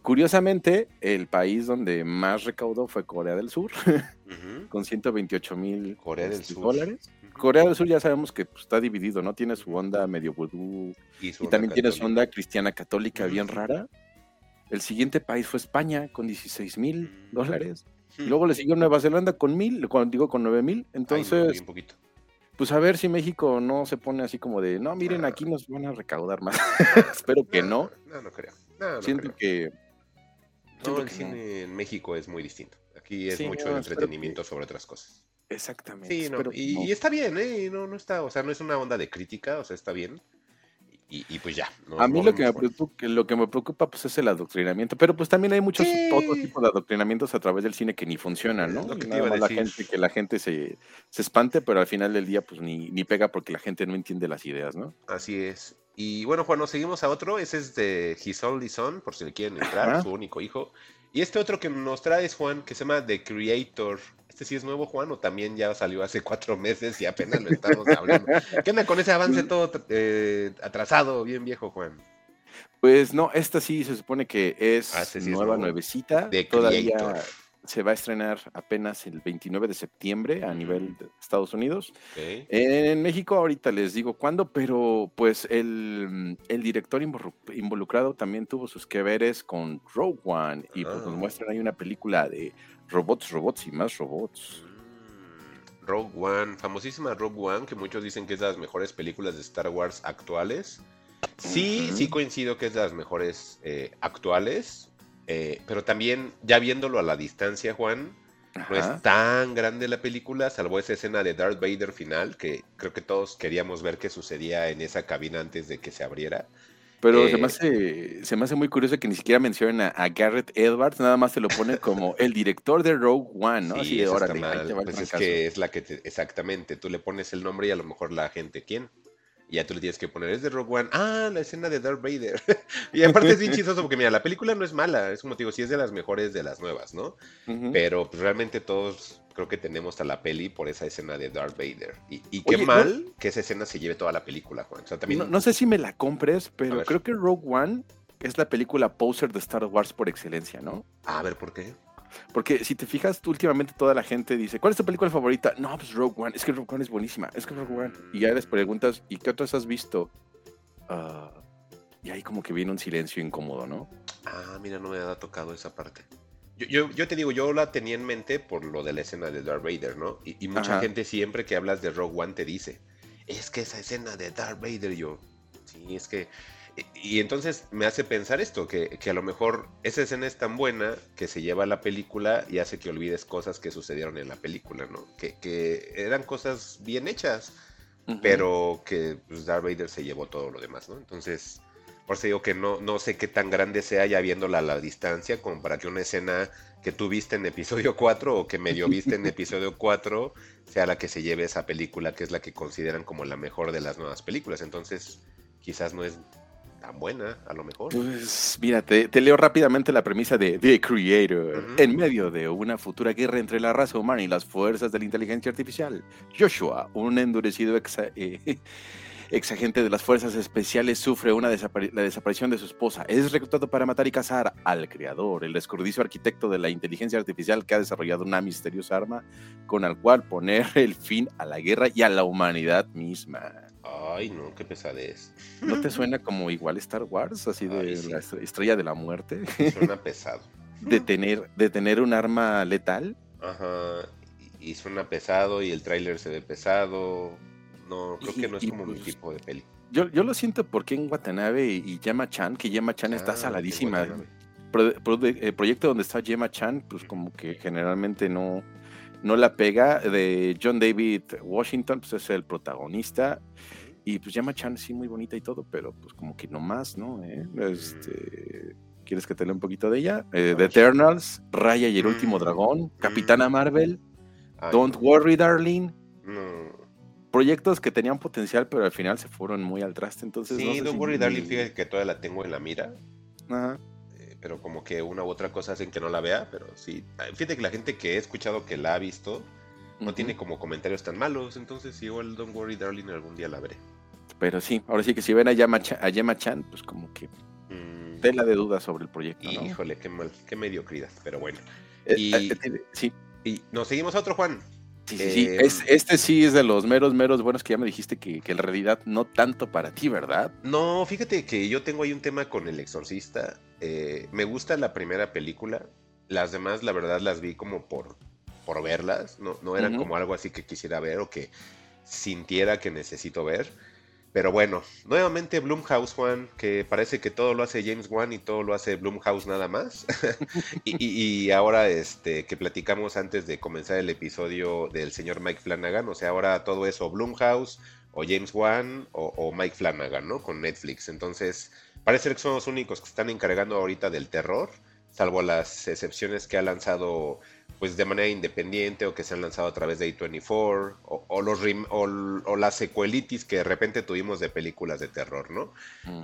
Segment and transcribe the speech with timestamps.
[0.05, 3.71] Curiosamente, el país donde más recaudó fue Corea del Sur,
[4.69, 7.09] con 128 mil este, dólares.
[7.33, 9.33] Corea del Sur ya sabemos que pues, está dividido, ¿no?
[9.33, 13.87] Tiene su onda medio vudú y, también tiene su onda cristiana católica bien rara.
[14.69, 17.35] El siguiente país fue España con 16 mil mm.
[17.35, 17.87] dólares.
[18.19, 20.85] Y luego le siguió Nueva Zelanda con mil, digo con 9 mil.
[20.93, 21.63] Entonces,
[22.55, 25.67] pues a ver si México no se pone así como de, no, miren, aquí nos
[25.67, 26.57] van a recaudar más.
[27.11, 27.89] Espero que no.
[28.05, 28.53] No, no creo.
[29.01, 29.71] siento que...
[30.85, 32.77] No, el cine en México es muy distinto.
[32.97, 35.23] Aquí es mucho entretenimiento sobre otras cosas.
[35.49, 36.27] Exactamente.
[36.27, 37.69] Sí, y, está bien, ¿eh?
[37.71, 40.21] No, no está, o sea, no es una onda de crítica, o sea, está bien.
[41.07, 41.71] Y, pues ya.
[41.99, 45.15] a mí lo que, me preocupa, lo que me preocupa pues es el adoctrinamiento, pero
[45.15, 48.73] pues también hay muchos otros tipos de adoctrinamientos a través del cine que ni funcionan,
[48.73, 48.87] ¿no?
[48.97, 50.77] que la gente, que la gente se,
[51.09, 53.93] se, espante, pero al final del día pues ni, ni pega porque la gente no
[53.93, 54.93] entiende las ideas, ¿no?
[55.07, 55.75] Así es.
[55.95, 59.23] Y bueno, Juan, nos seguimos a otro, ese es de His Only Son, por si
[59.23, 60.73] le quieren entrar, su único hijo.
[61.13, 63.99] Y este otro que nos trae es Juan, que se llama The Creator.
[64.27, 67.49] ¿Este sí es nuevo, Juan, o también ya salió hace cuatro meses y apenas lo
[67.49, 68.27] estamos hablando?
[68.63, 72.03] ¿Qué onda con ese avance todo eh, atrasado, bien viejo, Juan?
[72.81, 76.27] Pues no, esta sí se supone que es ah, nueva, nuevecita.
[76.27, 77.23] De Todavía
[77.67, 81.93] se va a estrenar apenas el 29 de septiembre a nivel de Estados Unidos.
[82.15, 89.03] En México ahorita les digo cuándo, pero pues el, director involucrado también tuvo sus que
[89.03, 91.17] veres con Rogue One y pues nos ah.
[91.17, 92.53] muestran ahí una película de
[92.89, 94.63] Robots, robots y más robots.
[94.63, 99.35] Mm, Rogue One, famosísima Rogue One, que muchos dicen que es de las mejores películas
[99.35, 100.81] de Star Wars actuales.
[101.37, 104.89] Sí, sí coincido que es de las mejores eh, actuales,
[105.27, 108.15] eh, pero también ya viéndolo a la distancia, Juan,
[108.69, 112.93] no es tan grande la película, salvo esa escena de Darth Vader final, que creo
[112.93, 116.47] que todos queríamos ver qué sucedía en esa cabina antes de que se abriera.
[117.01, 120.09] Pero se, me eh, hace, se me hace muy curioso que ni siquiera mencionen a,
[120.09, 123.75] Garrett Edwards, nada más se lo pone como el director de Rogue One, ¿no?
[123.75, 127.67] Sí, Así de, pues es que es la que exactamente, tú le pones el nombre
[127.67, 128.89] y a lo mejor la gente, ¿quién?
[129.49, 131.79] Y ya tú le tienes que poner, es de Rogue One, ah, la escena de
[131.79, 132.41] Darth Vader.
[132.93, 135.43] y aparte es bien chistoso porque mira, la película no es mala, es como te
[135.43, 137.15] digo, sí es de las mejores de las nuevas, ¿no?
[137.71, 141.57] Pero pues, realmente todos creo que tenemos a la peli por esa escena de Darth
[141.57, 141.95] Vader.
[142.09, 144.83] Y, qué mal que esa escena se lleve toda la película, Juan.
[145.29, 147.83] no, sé si me la compres, pero creo que Rogue One
[148.21, 150.85] es la película poser de Star Wars por excelencia, ¿no?
[151.03, 151.75] A ver, ¿por qué?
[152.33, 155.53] Porque si te fijas, últimamente toda la gente dice, ¿cuál es tu película favorita?
[155.57, 156.35] No, pues Rogue One.
[156.35, 157.29] Es que Rogue One es buenísima.
[157.33, 157.93] Es que Rogue One.
[158.13, 160.09] Y ya les preguntas, ¿y qué otras has visto?
[160.89, 161.31] Ah,
[162.03, 163.89] y ahí como que viene un silencio incómodo, ¿no?
[164.25, 166.05] Ah, mira, no me ha tocado esa parte.
[166.57, 169.43] Yo, yo, te digo, yo la tenía en mente por lo de la escena de
[169.43, 170.19] Darth Vader, ¿no?
[170.23, 172.79] Y, mucha gente siempre que hablas de Rogue One te dice,
[173.27, 175.19] es que esa escena de Darth Vader, yo,
[175.65, 176.29] sí, es que...
[176.93, 180.57] Y, entonces me hace pensar esto, que, que, a lo mejor esa escena es tan
[180.57, 184.27] buena que se lleva a la película y hace que olvides cosas que sucedieron en
[184.27, 185.07] la película, ¿no?
[185.17, 187.53] Que, que eran cosas bien hechas,
[188.21, 190.97] pero que pues, Darth Vader se llevó todo lo demás, ¿no?
[190.97, 191.61] Entonces
[192.05, 194.79] por eso digo que no, no sé qué tan grande sea ya viéndola a la
[194.79, 196.49] distancia, como para que una escena
[196.83, 200.33] que tú viste en episodio 4 o que medio viste en episodio 4
[200.65, 203.71] sea la que se lleve esa película, que es la que consideran como la mejor
[203.71, 204.61] de las nuevas películas.
[204.61, 205.19] Entonces,
[205.61, 206.19] quizás no es
[206.79, 207.91] tan buena, a lo mejor.
[207.91, 211.65] Pues mira, te, leo rápidamente la premisa de The Creator.
[211.77, 215.05] En medio de una futura guerra entre la raza humana y las fuerzas de la
[215.05, 216.03] inteligencia artificial,
[216.37, 218.59] Joshua, un endurecido ex, eh,
[219.31, 223.05] ex agente de las fuerzas especiales, sufre una la desaparición de su esposa.
[223.07, 227.65] Es reclutado para matar y cazar al creador, el escurridizo arquitecto de la inteligencia artificial
[227.65, 229.23] que ha desarrollado una misteriosa arma
[229.65, 233.65] con la cual poner el fin a la guerra y a la humanidad misma.
[234.15, 235.31] Ay, no, qué pesadez.
[235.61, 239.43] ¿No te suena como igual Star Wars, así de la estrella de la muerte?
[239.71, 240.41] Suena pesado.
[240.81, 243.15] de, tener, de tener un arma letal.
[243.41, 244.07] Ajá,
[244.59, 247.37] y suena pesado y el tráiler se ve pesado.
[247.89, 249.63] No, creo que no es como mi tipo de peli.
[249.91, 253.37] yo, yo lo siento porque en Watanabe y Yama Chan, que Yama Chan está Ah,
[253.37, 254.07] saladísima.
[254.71, 258.63] Pro- pro- el proyecto donde está Yama Chan, pues como que generalmente no,
[259.25, 259.99] no la pega.
[259.99, 263.41] De John David Washington, pues es el protagonista.
[264.05, 266.95] Y pues Yama Chan sí muy bonita y todo, pero pues como que no más,
[266.97, 267.23] ¿no?
[267.23, 267.45] ¿Eh?
[267.57, 270.25] Este, ¿Quieres que te lea un poquito de ella?
[270.31, 272.39] Eh, The Eternals, Raya y el último Mm.
[272.39, 273.99] dragón, Capitana Marvel,
[274.71, 275.89] Don't Worry Darling.
[276.25, 276.85] no.
[277.31, 280.23] Proyectos que tenían potencial, pero al final se fueron muy al traste.
[280.25, 282.59] Entonces, no Sí, sé Don't si- Worry Darling, fíjate que todavía la tengo en la
[282.59, 282.93] mira.
[283.49, 283.77] Ajá.
[284.45, 287.03] Eh, Pero como que una u otra cosa hacen que no la vea, pero sí.
[287.17, 289.41] Ah, Fíjate que la gente que he escuchado que la ha visto
[289.99, 293.75] no tiene como comentarios tan malos, entonces igual Don't Worry Darling algún día la veré.
[294.37, 297.11] Pero sí, ahora sí que si ven a Yama Chan, a Yema Chan, pues como
[297.13, 297.27] que
[297.69, 299.65] Mm, tela de dudas sobre el proyecto, ¿no?
[299.65, 301.57] Híjole, qué mal, qué mediocridad, pero bueno.
[302.05, 303.11] Eh, y- eh, tiene- sí,
[303.43, 304.59] Y nos seguimos a otro Juan.
[305.05, 305.45] Sí, sí, sí.
[305.45, 308.41] Eh, Es- este sí es de los meros, meros buenos que ya me dijiste que,
[308.41, 310.51] que en realidad no tanto para ti, ¿verdad?
[310.63, 313.59] No, fíjate que yo tengo ahí un tema con El Exorcista.
[313.81, 315.85] Eh, me gusta la primera película.
[316.27, 318.15] Las demás, la verdad, las vi como por,
[318.65, 319.39] por verlas.
[319.39, 321.49] No, no eran como algo así que quisiera ver o que
[322.03, 323.67] sintiera que necesito ver.
[324.35, 328.63] Pero bueno, nuevamente Blumhouse, Juan, que parece que todo lo hace James Wan y todo
[328.63, 330.05] lo hace Blumhouse nada más.
[330.83, 336.09] y, y- ahora este, que platicamos antes de comenzar el episodio del señor Mike Flanagan,
[336.09, 337.79] o sea, ahora todo eso Blumhouse
[338.11, 340.43] o James Wan o, o Mike Flanagan, ¿no?
[340.43, 341.07] Con Netflix.
[341.07, 341.71] Entonces,
[342.03, 344.69] parece que son los únicos que están encargando ahorita del terror,
[345.11, 347.39] salvo las excepciones que ha lanzado
[347.79, 351.41] pues de manera independiente o que se han lanzado a través de A24 o, o
[351.41, 351.59] los
[351.89, 355.73] o, o las secuelitis que de repente tuvimos de películas de terror, ¿no?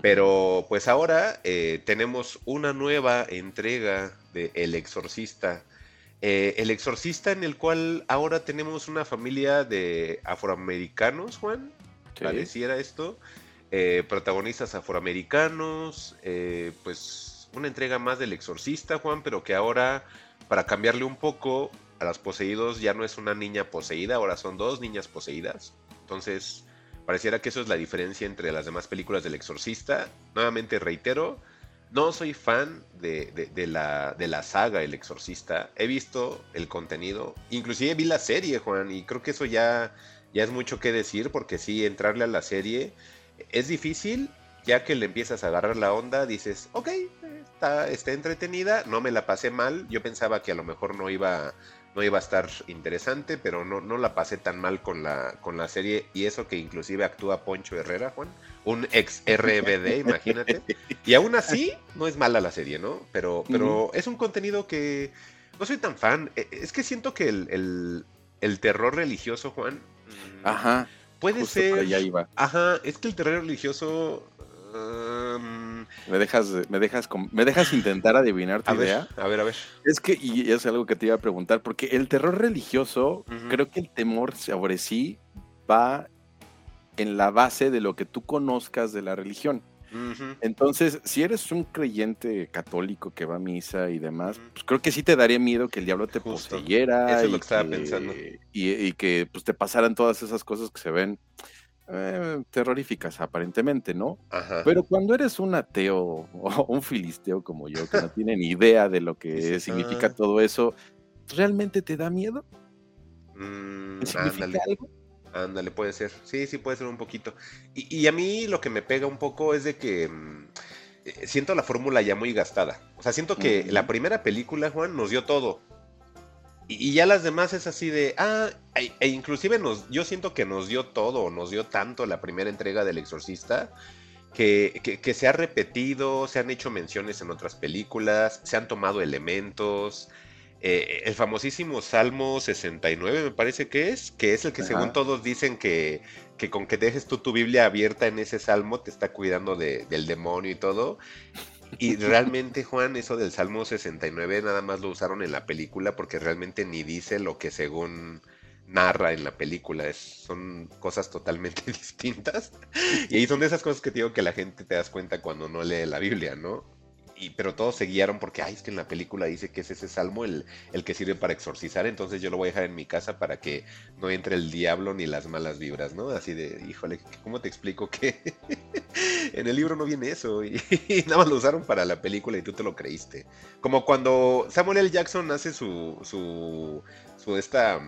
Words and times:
Pero 0.01 0.65
pues 0.69 0.87
ahora 0.87 1.39
eh, 1.43 1.81
tenemos 1.85 2.39
una 2.45 2.73
nueva 2.73 3.25
entrega 3.27 4.13
de 4.33 4.51
El 4.53 4.75
Exorcista. 4.75 5.63
Eh, 6.21 6.55
el 6.57 6.69
Exorcista 6.69 7.31
en 7.31 7.43
el 7.43 7.57
cual 7.57 8.05
ahora 8.07 8.45
tenemos 8.45 8.87
una 8.87 9.05
familia 9.05 9.63
de 9.63 10.21
afroamericanos, 10.23 11.37
Juan. 11.37 11.71
Sí. 12.17 12.23
Pareciera 12.23 12.77
esto. 12.77 13.17
Eh, 13.71 14.03
protagonistas 14.07 14.75
afroamericanos. 14.75 16.15
pues 16.83 17.31
una 17.53 17.67
entrega 17.67 17.99
más 17.99 18.19
del 18.19 18.33
Exorcista, 18.33 18.97
Juan, 18.99 19.23
pero 19.23 19.43
que 19.43 19.55
ahora, 19.55 20.05
para 20.51 20.65
cambiarle 20.65 21.05
un 21.05 21.15
poco, 21.15 21.71
a 21.99 22.03
las 22.03 22.19
poseídos 22.19 22.81
ya 22.81 22.93
no 22.93 23.05
es 23.05 23.17
una 23.17 23.33
niña 23.33 23.69
poseída, 23.69 24.15
ahora 24.15 24.35
son 24.35 24.57
dos 24.57 24.81
niñas 24.81 25.07
poseídas. 25.07 25.73
Entonces, 26.01 26.65
Pareciera 27.05 27.41
que 27.41 27.49
eso 27.49 27.61
es 27.61 27.67
la 27.67 27.75
diferencia 27.75 28.27
entre 28.27 28.51
las 28.51 28.65
demás 28.65 28.87
películas 28.87 29.23
del 29.23 29.33
Exorcista. 29.33 30.07
Nuevamente 30.35 30.77
reitero, 30.79 31.39
no 31.91 32.11
soy 32.11 32.33
fan 32.33 32.83
de, 32.99 33.49
la, 33.67 34.13
de 34.17 34.27
la 34.27 34.43
saga 34.43 34.83
El 34.83 34.93
Exorcista. 34.93 35.71
He 35.75 35.87
visto 35.87 36.43
el 36.53 36.67
contenido, 36.67 37.33
inclusive 37.49 37.95
vi 37.95 38.05
la 38.05 38.19
serie, 38.19 38.59
Juan, 38.59 38.91
y 38.91 39.03
creo 39.03 39.23
que 39.23 39.31
eso 39.31 39.45
ya, 39.45 39.93
ya 40.33 40.43
es 40.43 40.51
mucho 40.51 40.79
que 40.79 40.91
decir, 40.91 41.31
porque 41.31 41.57
sí, 41.57 41.85
entrarle 41.85 42.23
a 42.23 42.27
la 42.27 42.41
serie 42.41 42.93
es 43.49 43.67
difícil, 43.67 44.29
ya 44.65 44.83
que 44.83 44.95
le 44.95 45.05
empiezas 45.07 45.43
a 45.43 45.47
agarrar 45.47 45.77
la 45.77 45.93
onda, 45.93 46.25
dices, 46.25 46.69
ok, 46.73 46.89
está, 47.43 47.87
está 47.89 48.11
entretenida, 48.11 48.83
no 48.87 49.01
me 49.01 49.11
la 49.11 49.25
pasé 49.25 49.51
mal, 49.51 49.87
yo 49.89 50.01
pensaba 50.01 50.41
que 50.41 50.51
a 50.51 50.55
lo 50.55 50.63
mejor 50.63 50.95
no 50.95 51.09
iba 51.09 51.53
no 51.93 52.01
iba 52.03 52.17
a 52.17 52.21
estar 52.21 52.49
interesante, 52.67 53.37
pero 53.37 53.65
no, 53.65 53.81
no 53.81 53.97
la 53.97 54.15
pasé 54.15 54.37
tan 54.37 54.57
mal 54.59 54.81
con 54.81 55.03
la, 55.03 55.33
con 55.41 55.57
la 55.57 55.67
serie. 55.67 56.05
Y 56.13 56.23
eso 56.23 56.47
que 56.47 56.55
inclusive 56.55 57.03
actúa 57.03 57.43
Poncho 57.43 57.75
Herrera, 57.75 58.11
Juan. 58.11 58.29
Un 58.63 58.87
ex 58.93 59.23
RBD, 59.27 59.97
imagínate. 59.99 60.61
Y 61.05 61.15
aún 61.15 61.35
así, 61.35 61.73
no 61.95 62.07
es 62.07 62.15
mala 62.15 62.39
la 62.39 62.51
serie, 62.51 62.79
¿no? 62.79 63.01
Pero, 63.11 63.43
pero 63.51 63.91
es 63.93 64.07
un 64.07 64.15
contenido 64.15 64.67
que 64.67 65.11
no 65.59 65.65
soy 65.65 65.79
tan 65.79 65.97
fan. 65.97 66.31
E- 66.37 66.47
Es 66.51 66.71
que 66.71 66.83
siento 66.83 67.13
que 67.13 67.27
el, 67.27 67.47
el- 67.51 68.05
el 68.39 68.59
terror 68.61 68.95
religioso, 68.95 69.51
Juan, 69.51 69.73
mm, 69.75 70.47
Ajá, 70.47 70.87
puede 71.19 71.41
justo 71.41 71.59
ser... 71.59 71.77
allá 71.79 71.99
iba. 71.99 72.29
Ajá, 72.37 72.79
es 72.85 72.97
que 72.99 73.09
el 73.09 73.15
terror 73.15 73.41
religioso... 73.41 74.25
um, 74.73 75.85
Me 76.09 76.17
dejas, 76.17 76.49
me 76.69 76.79
dejas, 76.79 77.09
me 77.31 77.45
dejas 77.45 77.73
intentar 77.73 78.15
adivinar 78.15 78.63
tu 78.63 78.71
a 78.71 78.73
ver, 78.73 78.87
idea. 78.87 79.07
a 79.17 79.27
ver, 79.27 79.39
a 79.39 79.43
ver. 79.43 79.55
Es 79.85 79.99
que, 79.99 80.17
y 80.19 80.51
es 80.51 80.65
algo 80.65 80.85
que 80.85 80.95
te 80.95 81.07
iba 81.07 81.15
a 81.15 81.19
preguntar, 81.19 81.61
porque 81.61 81.87
el 81.87 82.07
terror 82.07 82.37
religioso, 82.39 83.25
creo 83.49 83.69
que 83.69 83.79
el 83.81 83.89
temor 83.89 84.35
sobre 84.35 84.77
sí 84.77 85.19
va 85.69 86.07
en 86.97 87.17
la 87.17 87.31
base 87.31 87.71
de 87.71 87.81
lo 87.81 87.95
que 87.95 88.05
tú 88.05 88.21
conozcas 88.21 88.93
de 88.93 89.01
la 89.01 89.15
religión. 89.15 89.63
Entonces, 90.39 91.01
si 91.03 91.21
eres 91.21 91.51
un 91.51 91.65
creyente 91.65 92.47
católico 92.47 93.13
que 93.13 93.25
va 93.25 93.35
a 93.35 93.39
misa 93.39 93.89
y 93.89 93.99
demás, 93.99 94.39
pues 94.53 94.63
creo 94.63 94.81
que 94.81 94.89
sí 94.89 95.03
te 95.03 95.17
daría 95.17 95.37
miedo 95.37 95.67
que 95.67 95.81
el 95.81 95.85
diablo 95.85 96.07
te 96.07 96.19
Justo. 96.19 96.55
poseyera. 96.55 97.11
Eso 97.11 97.25
es 97.25 97.31
lo 97.31 97.37
que 97.37 97.43
estaba 97.43 97.69
pensando. 97.69 98.13
Y, 98.53 98.71
y 98.71 98.93
que 98.93 99.27
pues, 99.29 99.43
te 99.43 99.53
pasaran 99.53 99.93
todas 99.93 100.23
esas 100.23 100.45
cosas 100.45 100.71
que 100.71 100.79
se 100.79 100.91
ven 100.91 101.19
eh, 101.91 102.43
terroríficas, 102.49 103.19
aparentemente, 103.21 103.93
¿no? 103.93 104.17
Ajá. 104.29 104.61
Pero 104.63 104.83
cuando 104.83 105.13
eres 105.13 105.39
un 105.39 105.55
ateo 105.55 105.97
o 105.99 106.27
un 106.69 106.81
filisteo 106.81 107.43
como 107.43 107.67
yo, 107.67 107.87
que 107.87 107.99
no 107.99 108.09
tiene 108.09 108.35
ni 108.37 108.47
idea 108.51 108.89
de 108.89 109.01
lo 109.01 109.15
que 109.15 109.33
Dices, 109.33 109.63
significa 109.63 110.07
"Ah". 110.07 110.13
todo 110.15 110.39
eso, 110.41 110.73
¿realmente 111.35 111.81
te 111.81 111.97
da 111.97 112.09
miedo? 112.09 112.45
Mm, 113.35 113.99
¿Te 113.99 114.05
significa 114.05 114.45
ándale. 114.45 114.59
algo? 114.67 114.89
Ándale, 115.33 115.71
puede 115.71 115.93
ser. 115.93 116.11
Sí, 116.23 116.45
sí, 116.47 116.57
puede 116.57 116.77
ser 116.77 116.87
un 116.87 116.97
poquito. 116.97 117.33
Y, 117.73 117.95
y 117.95 118.07
a 118.07 118.11
mí 118.11 118.47
lo 118.47 118.59
que 118.59 118.69
me 118.69 118.81
pega 118.81 119.07
un 119.07 119.17
poco 119.17 119.53
es 119.53 119.63
de 119.63 119.77
que 119.77 120.07
mm, 120.09 120.47
eh, 121.05 121.27
siento 121.27 121.55
la 121.55 121.63
fórmula 121.63 122.01
ya 122.01 122.15
muy 122.15 122.33
gastada. 122.33 122.79
O 122.97 123.01
sea, 123.03 123.13
siento 123.13 123.37
que 123.37 123.65
la 123.71 123.87
primera 123.87 124.23
película, 124.23 124.69
Juan, 124.69 124.95
nos 124.95 125.09
dio 125.09 125.23
todo. 125.23 125.61
Y, 126.67 126.93
ya 126.93 127.05
las 127.05 127.23
demás 127.23 127.53
es 127.53 127.67
así 127.67 127.89
de, 127.89 128.15
ah, 128.17 128.49
e, 128.75 128.91
e 128.99 129.07
inclusive 129.07 129.59
nos, 129.59 129.89
yo 129.89 130.05
siento 130.05 130.33
que 130.33 130.45
nos 130.45 130.67
dio 130.67 130.85
todo, 130.85 131.29
nos 131.29 131.51
dio 131.51 131.65
tanto 131.65 132.05
la 132.05 132.21
primera 132.21 132.49
entrega 132.49 132.85
del 132.85 132.97
Exorcista, 132.97 133.73
que, 134.33 134.79
que- 134.83 135.01
que 135.01 135.13
se 135.13 135.27
ha 135.27 135.33
repetido, 135.33 136.27
se 136.27 136.39
han 136.39 136.49
hecho 136.49 136.69
menciones 136.71 137.19
en 137.21 137.29
otras 137.31 137.55
películas, 137.55 138.39
se 138.43 138.55
han 138.55 138.67
tomado 138.69 139.01
elementos. 139.01 140.07
Eh, 140.61 141.01
el 141.05 141.15
famosísimo 141.15 141.81
Salmo 141.81 142.39
69 142.39 143.23
me 143.23 143.31
parece 143.31 143.67
que 143.67 143.89
es, 143.89 144.11
que 144.11 144.33
es 144.35 144.45
el 144.45 144.53
que 144.53 144.61
Ajá. 144.61 144.67
según 144.69 144.93
todos 144.93 145.23
dicen 145.23 145.57
que, 145.57 146.03
que 146.37 146.49
con 146.51 146.67
que 146.67 146.77
dejes 146.77 147.07
tú 147.07 147.17
tu 147.17 147.33
Biblia 147.33 147.65
abierta 147.65 148.05
en 148.07 148.19
ese 148.19 148.37
salmo 148.39 148.79
te 148.79 148.91
está 148.91 149.11
cuidando 149.11 149.55
de- 149.55 149.85
del 149.87 150.05
demonio 150.05 150.51
y 150.51 150.55
todo. 150.55 150.99
Y 151.79 151.95
realmente, 151.95 152.63
Juan, 152.63 152.95
eso 152.95 153.17
del 153.17 153.31
Salmo 153.31 153.65
69 153.65 154.41
nada 154.41 154.61
más 154.61 154.81
lo 154.81 154.89
usaron 154.89 155.23
en 155.23 155.31
la 155.31 155.45
película 155.45 155.95
porque 155.95 156.19
realmente 156.19 156.65
ni 156.65 156.83
dice 156.83 157.19
lo 157.19 157.37
que 157.37 157.51
según 157.51 158.21
narra 158.67 159.13
en 159.13 159.23
la 159.23 159.37
película. 159.37 159.91
Son 159.93 160.67
cosas 160.79 161.09
totalmente 161.09 161.61
distintas. 161.67 162.51
Y 163.09 163.27
son 163.27 163.39
de 163.39 163.47
esas 163.47 163.61
cosas 163.61 163.81
que 163.81 163.91
te 163.91 163.99
digo 163.99 164.13
que 164.13 164.21
la 164.21 164.33
gente 164.33 164.63
te 164.63 164.75
das 164.75 164.89
cuenta 164.89 165.21
cuando 165.21 165.49
no 165.49 165.63
lee 165.63 165.85
la 165.85 165.99
Biblia, 165.99 166.35
¿no? 166.35 166.80
Y, 167.21 167.29
pero 167.29 167.53
todos 167.53 167.75
se 167.75 167.85
guiaron 167.85 168.17
porque, 168.17 168.41
ay, 168.41 168.55
es 168.55 168.63
que 168.63 168.71
en 168.71 168.77
la 168.77 168.87
película 168.87 169.27
dice 169.27 169.51
que 169.51 169.61
es 169.61 169.69
ese 169.69 169.87
salmo 169.87 170.25
el, 170.25 170.43
el 170.73 170.83
que 170.83 170.95
sirve 170.95 171.13
para 171.13 171.33
exorcizar, 171.33 171.85
entonces 171.85 172.19
yo 172.19 172.31
lo 172.31 172.37
voy 172.37 172.47
a 172.47 172.51
dejar 172.51 172.63
en 172.63 172.73
mi 172.73 172.87
casa 172.87 173.19
para 173.19 173.39
que 173.39 173.63
no 173.99 174.09
entre 174.09 174.35
el 174.35 174.49
diablo 174.49 174.95
ni 174.95 175.05
las 175.05 175.27
malas 175.27 175.59
vibras, 175.59 175.93
¿no? 175.93 176.09
Así 176.09 176.33
de, 176.33 176.65
híjole, 176.67 176.99
¿cómo 177.23 177.39
te 177.39 177.47
explico 177.47 177.91
que 177.91 178.19
en 179.33 179.45
el 179.45 179.55
libro 179.55 179.75
no 179.75 179.85
viene 179.85 180.09
eso? 180.09 180.43
Y, 180.43 180.59
y 180.87 181.03
nada 181.03 181.17
más 181.17 181.27
lo 181.27 181.35
usaron 181.35 181.63
para 181.63 181.85
la 181.85 182.01
película 182.01 182.39
y 182.39 182.41
tú 182.41 182.53
te 182.53 182.63
lo 182.63 182.75
creíste. 182.75 183.27
Como 183.59 183.85
cuando 183.85 184.47
Samuel 184.49 184.79
L. 184.79 184.89
Jackson 184.89 185.29
hace 185.29 185.53
su, 185.53 185.99
su, 186.01 186.81
su 187.23 187.37
esta, 187.37 187.79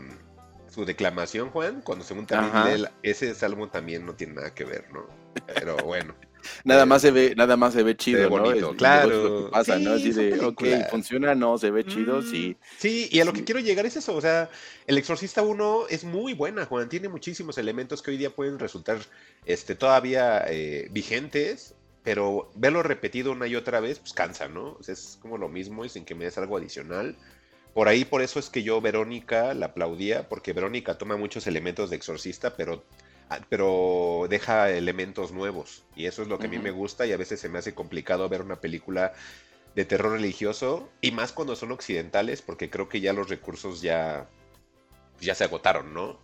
su 0.70 0.86
declamación, 0.86 1.50
Juan, 1.50 1.82
cuando 1.82 2.06
según 2.06 2.28
también 2.28 2.84
lee 2.84 2.88
ese 3.02 3.34
salmo 3.34 3.68
también 3.70 4.06
no 4.06 4.14
tiene 4.14 4.34
nada 4.34 4.54
que 4.54 4.64
ver, 4.64 4.94
¿no? 4.94 5.08
Pero 5.48 5.76
bueno. 5.78 6.14
nada 6.64 6.86
más 6.86 7.02
se 7.02 7.12
ve, 7.12 7.34
nada 7.36 7.58
más 7.58 7.74
se 7.74 7.84
ve 7.84 7.96
chido, 7.96 8.30
¿no? 8.30 8.76
claro. 8.76 9.50
pasa, 9.52 9.78
¿no? 9.80 9.94
Así 9.94 10.12
de, 10.12 10.40
ok, 10.40 10.64
funciona, 10.90 11.36
no, 11.36 11.58
se 11.58 11.72
ve 11.72 11.86
chido, 11.86 12.22
sí. 12.22 12.56
Mm, 12.60 12.64
sí, 12.78 13.10
y 13.12 13.20
a 13.20 13.26
lo 13.26 13.34
que 13.34 13.44
quiero 13.44 13.60
llegar 13.60 13.86
es 13.86 13.96
eso, 13.96 14.16
o 14.16 14.22
sea, 14.22 14.50
El 14.88 14.98
Exorcista 14.98 15.42
1 15.42 15.88
es 15.90 16.04
muy 16.04 16.34
buena, 16.34 16.66
Juan, 16.66 16.90
tiene 16.90 17.10
muchísimos 17.10 17.58
elementos 17.58 18.02
que 18.02 18.12
hoy 18.12 18.18
día 18.18 18.30
pueden 18.30 18.60
resultar 18.60 18.98
este, 19.46 19.76
todavía 19.76 20.46
eh, 20.48 20.88
vigentes, 20.92 21.76
pero 22.04 22.52
verlo 22.56 22.84
repetido 22.84 23.32
una 23.32 23.48
y 23.48 23.56
otra 23.56 23.80
vez, 23.80 24.00
pues 24.00 24.14
cansa, 24.14 24.48
¿no? 24.48 24.78
es 24.88 25.18
como 25.22 25.38
lo 25.38 25.48
mismo 25.48 25.86
y 25.86 25.90
sin 25.90 26.06
que 26.06 26.16
me 26.16 26.26
des 26.26 26.38
algo 26.38 26.58
adicional. 26.58 27.16
Por 27.74 27.88
ahí, 27.88 28.06
por 28.06 28.22
eso 28.22 28.40
es 28.40 28.50
que 28.50 28.62
yo 28.62 28.82
Verónica 28.82 29.54
la 29.56 29.68
aplaudía, 29.68 30.30
porque 30.30 30.54
Verónica 30.54 30.98
toma 30.98 31.18
muchos 31.18 31.48
elementos 31.48 31.90
de 31.90 31.96
exorcista, 31.96 32.56
pero, 32.56 32.84
pero 33.50 34.28
deja 34.30 34.70
elementos 34.70 35.32
nuevos. 35.32 35.84
Y 35.96 36.06
eso 36.06 36.22
es 36.22 36.28
lo 36.28 36.40
que 36.40 36.48
a 36.48 36.50
mí 36.50 36.60
me 36.60 36.72
gusta 36.72 37.06
y 37.06 37.12
a 37.12 37.18
veces 37.18 37.40
se 37.40 37.50
me 37.50 37.60
hace 37.60 37.74
complicado 37.74 38.30
ver 38.30 38.42
una 38.42 38.62
película 38.62 39.14
de 39.76 39.86
terror 39.86 40.12
religioso, 40.12 40.90
y 41.02 41.12
más 41.12 41.32
cuando 41.32 41.56
son 41.56 41.72
occidentales, 41.72 42.42
porque 42.42 42.70
creo 42.70 42.90
que 42.90 43.02
ya 43.02 43.14
los 43.14 43.30
recursos 43.30 43.82
ya, 43.82 44.30
ya 45.20 45.34
se 45.36 45.44
agotaron, 45.44 45.94
¿no? 45.94 46.20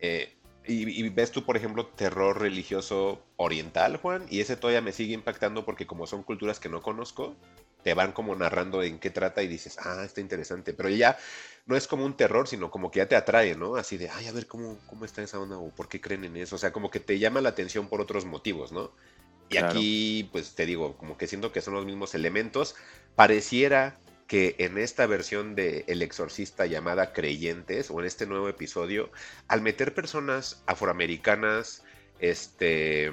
Eh, 0.00 0.36
y, 0.66 1.08
ves 1.08 1.32
tú, 1.32 1.44
por 1.44 1.56
ejemplo, 1.56 1.86
terror 1.86 2.38
religioso 2.38 3.24
oriental, 3.36 3.96
Juan, 3.96 4.26
y 4.28 4.40
ese 4.40 4.56
todavía 4.56 4.82
me 4.82 4.92
sigue 4.92 5.14
impactando 5.14 5.64
porque 5.64 5.86
como 5.86 6.06
son 6.06 6.22
culturas 6.22 6.60
que 6.60 6.68
no 6.68 6.82
conozco, 6.82 7.34
te 7.82 7.94
van 7.94 8.12
como 8.12 8.34
narrando 8.34 8.82
en 8.82 8.98
qué 8.98 9.10
trata 9.10 9.42
y 9.42 9.48
dices, 9.48 9.76
ah, 9.78 10.02
está 10.04 10.20
interesante, 10.20 10.72
pero 10.72 10.88
ya 10.88 11.18
no 11.66 11.76
es 11.76 11.86
como 11.86 12.04
un 12.04 12.16
terror, 12.16 12.48
sino 12.48 12.70
como 12.70 12.90
que 12.90 12.98
ya 12.98 13.08
te 13.08 13.16
atrae, 13.16 13.54
¿no? 13.56 13.76
Así 13.76 13.96
de, 13.96 14.08
ay, 14.10 14.26
a 14.26 14.32
ver 14.32 14.46
cómo, 14.46 14.78
cómo 14.86 15.04
está 15.04 15.22
esa 15.22 15.38
onda 15.38 15.58
o 15.58 15.70
por 15.70 15.88
qué 15.88 16.00
creen 16.00 16.24
en 16.24 16.36
eso, 16.36 16.56
o 16.56 16.58
sea, 16.58 16.72
como 16.72 16.90
que 16.90 17.00
te 17.00 17.18
llama 17.18 17.40
la 17.40 17.50
atención 17.50 17.88
por 17.88 18.00
otros 18.00 18.24
motivos, 18.24 18.72
¿no? 18.72 18.92
Y 19.50 19.56
aquí, 19.56 20.28
pues 20.30 20.54
te 20.54 20.64
digo, 20.64 20.96
como 20.96 21.18
que 21.18 21.26
siento 21.26 21.50
que 21.50 21.60
son 21.60 21.74
los 21.74 21.84
mismos 21.84 22.14
elementos, 22.14 22.76
pareciera 23.16 23.98
que 24.28 24.54
en 24.58 24.78
esta 24.78 25.06
versión 25.06 25.56
de 25.56 25.84
El 25.88 26.02
Exorcista 26.02 26.64
llamada 26.66 27.12
Creyentes, 27.12 27.90
o 27.90 27.98
en 27.98 28.06
este 28.06 28.26
nuevo 28.26 28.48
episodio, 28.48 29.10
al 29.48 29.60
meter 29.60 29.92
personas 29.92 30.62
afroamericanas, 30.66 31.82
este... 32.20 33.10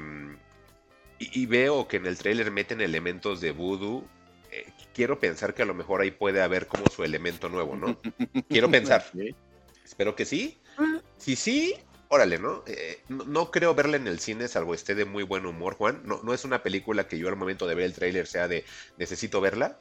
Y, 1.19 1.47
veo 1.47 1.87
que 1.87 1.97
en 1.97 2.05
el 2.05 2.19
tráiler 2.19 2.51
meten 2.51 2.79
elementos 2.79 3.41
de 3.41 3.49
voodoo 3.49 4.07
eh, 4.51 4.65
quiero 4.93 5.19
pensar 5.19 5.53
que 5.53 5.63
a 5.63 5.65
lo 5.65 5.73
mejor 5.73 6.01
ahí 6.01 6.11
puede 6.11 6.41
haber 6.41 6.67
como 6.67 6.87
su 6.87 7.03
elemento 7.03 7.49
nuevo, 7.49 7.75
¿no? 7.75 7.99
Quiero 8.49 8.69
pensar. 8.69 9.05
Espero 9.83 10.15
que 10.15 10.25
sí. 10.25 10.57
Si 11.17 11.35
sí, 11.35 11.75
órale, 12.09 12.39
¿no? 12.39 12.63
Eh, 12.67 13.01
¿no? 13.09 13.51
creo 13.51 13.73
verla 13.73 13.97
en 13.97 14.07
el 14.07 14.19
cine, 14.19 14.47
salvo 14.47 14.73
esté 14.73 14.95
de 14.95 15.05
muy 15.05 15.23
buen 15.23 15.45
humor, 15.45 15.75
Juan. 15.75 16.01
No, 16.05 16.21
no 16.23 16.33
es 16.33 16.45
una 16.45 16.63
película 16.63 17.07
que 17.07 17.17
yo 17.17 17.27
al 17.29 17.35
momento 17.35 17.67
de 17.67 17.75
ver 17.75 17.85
el 17.85 17.93
tráiler 17.93 18.27
sea 18.27 18.47
de 18.47 18.65
necesito 18.97 19.41
verla, 19.41 19.77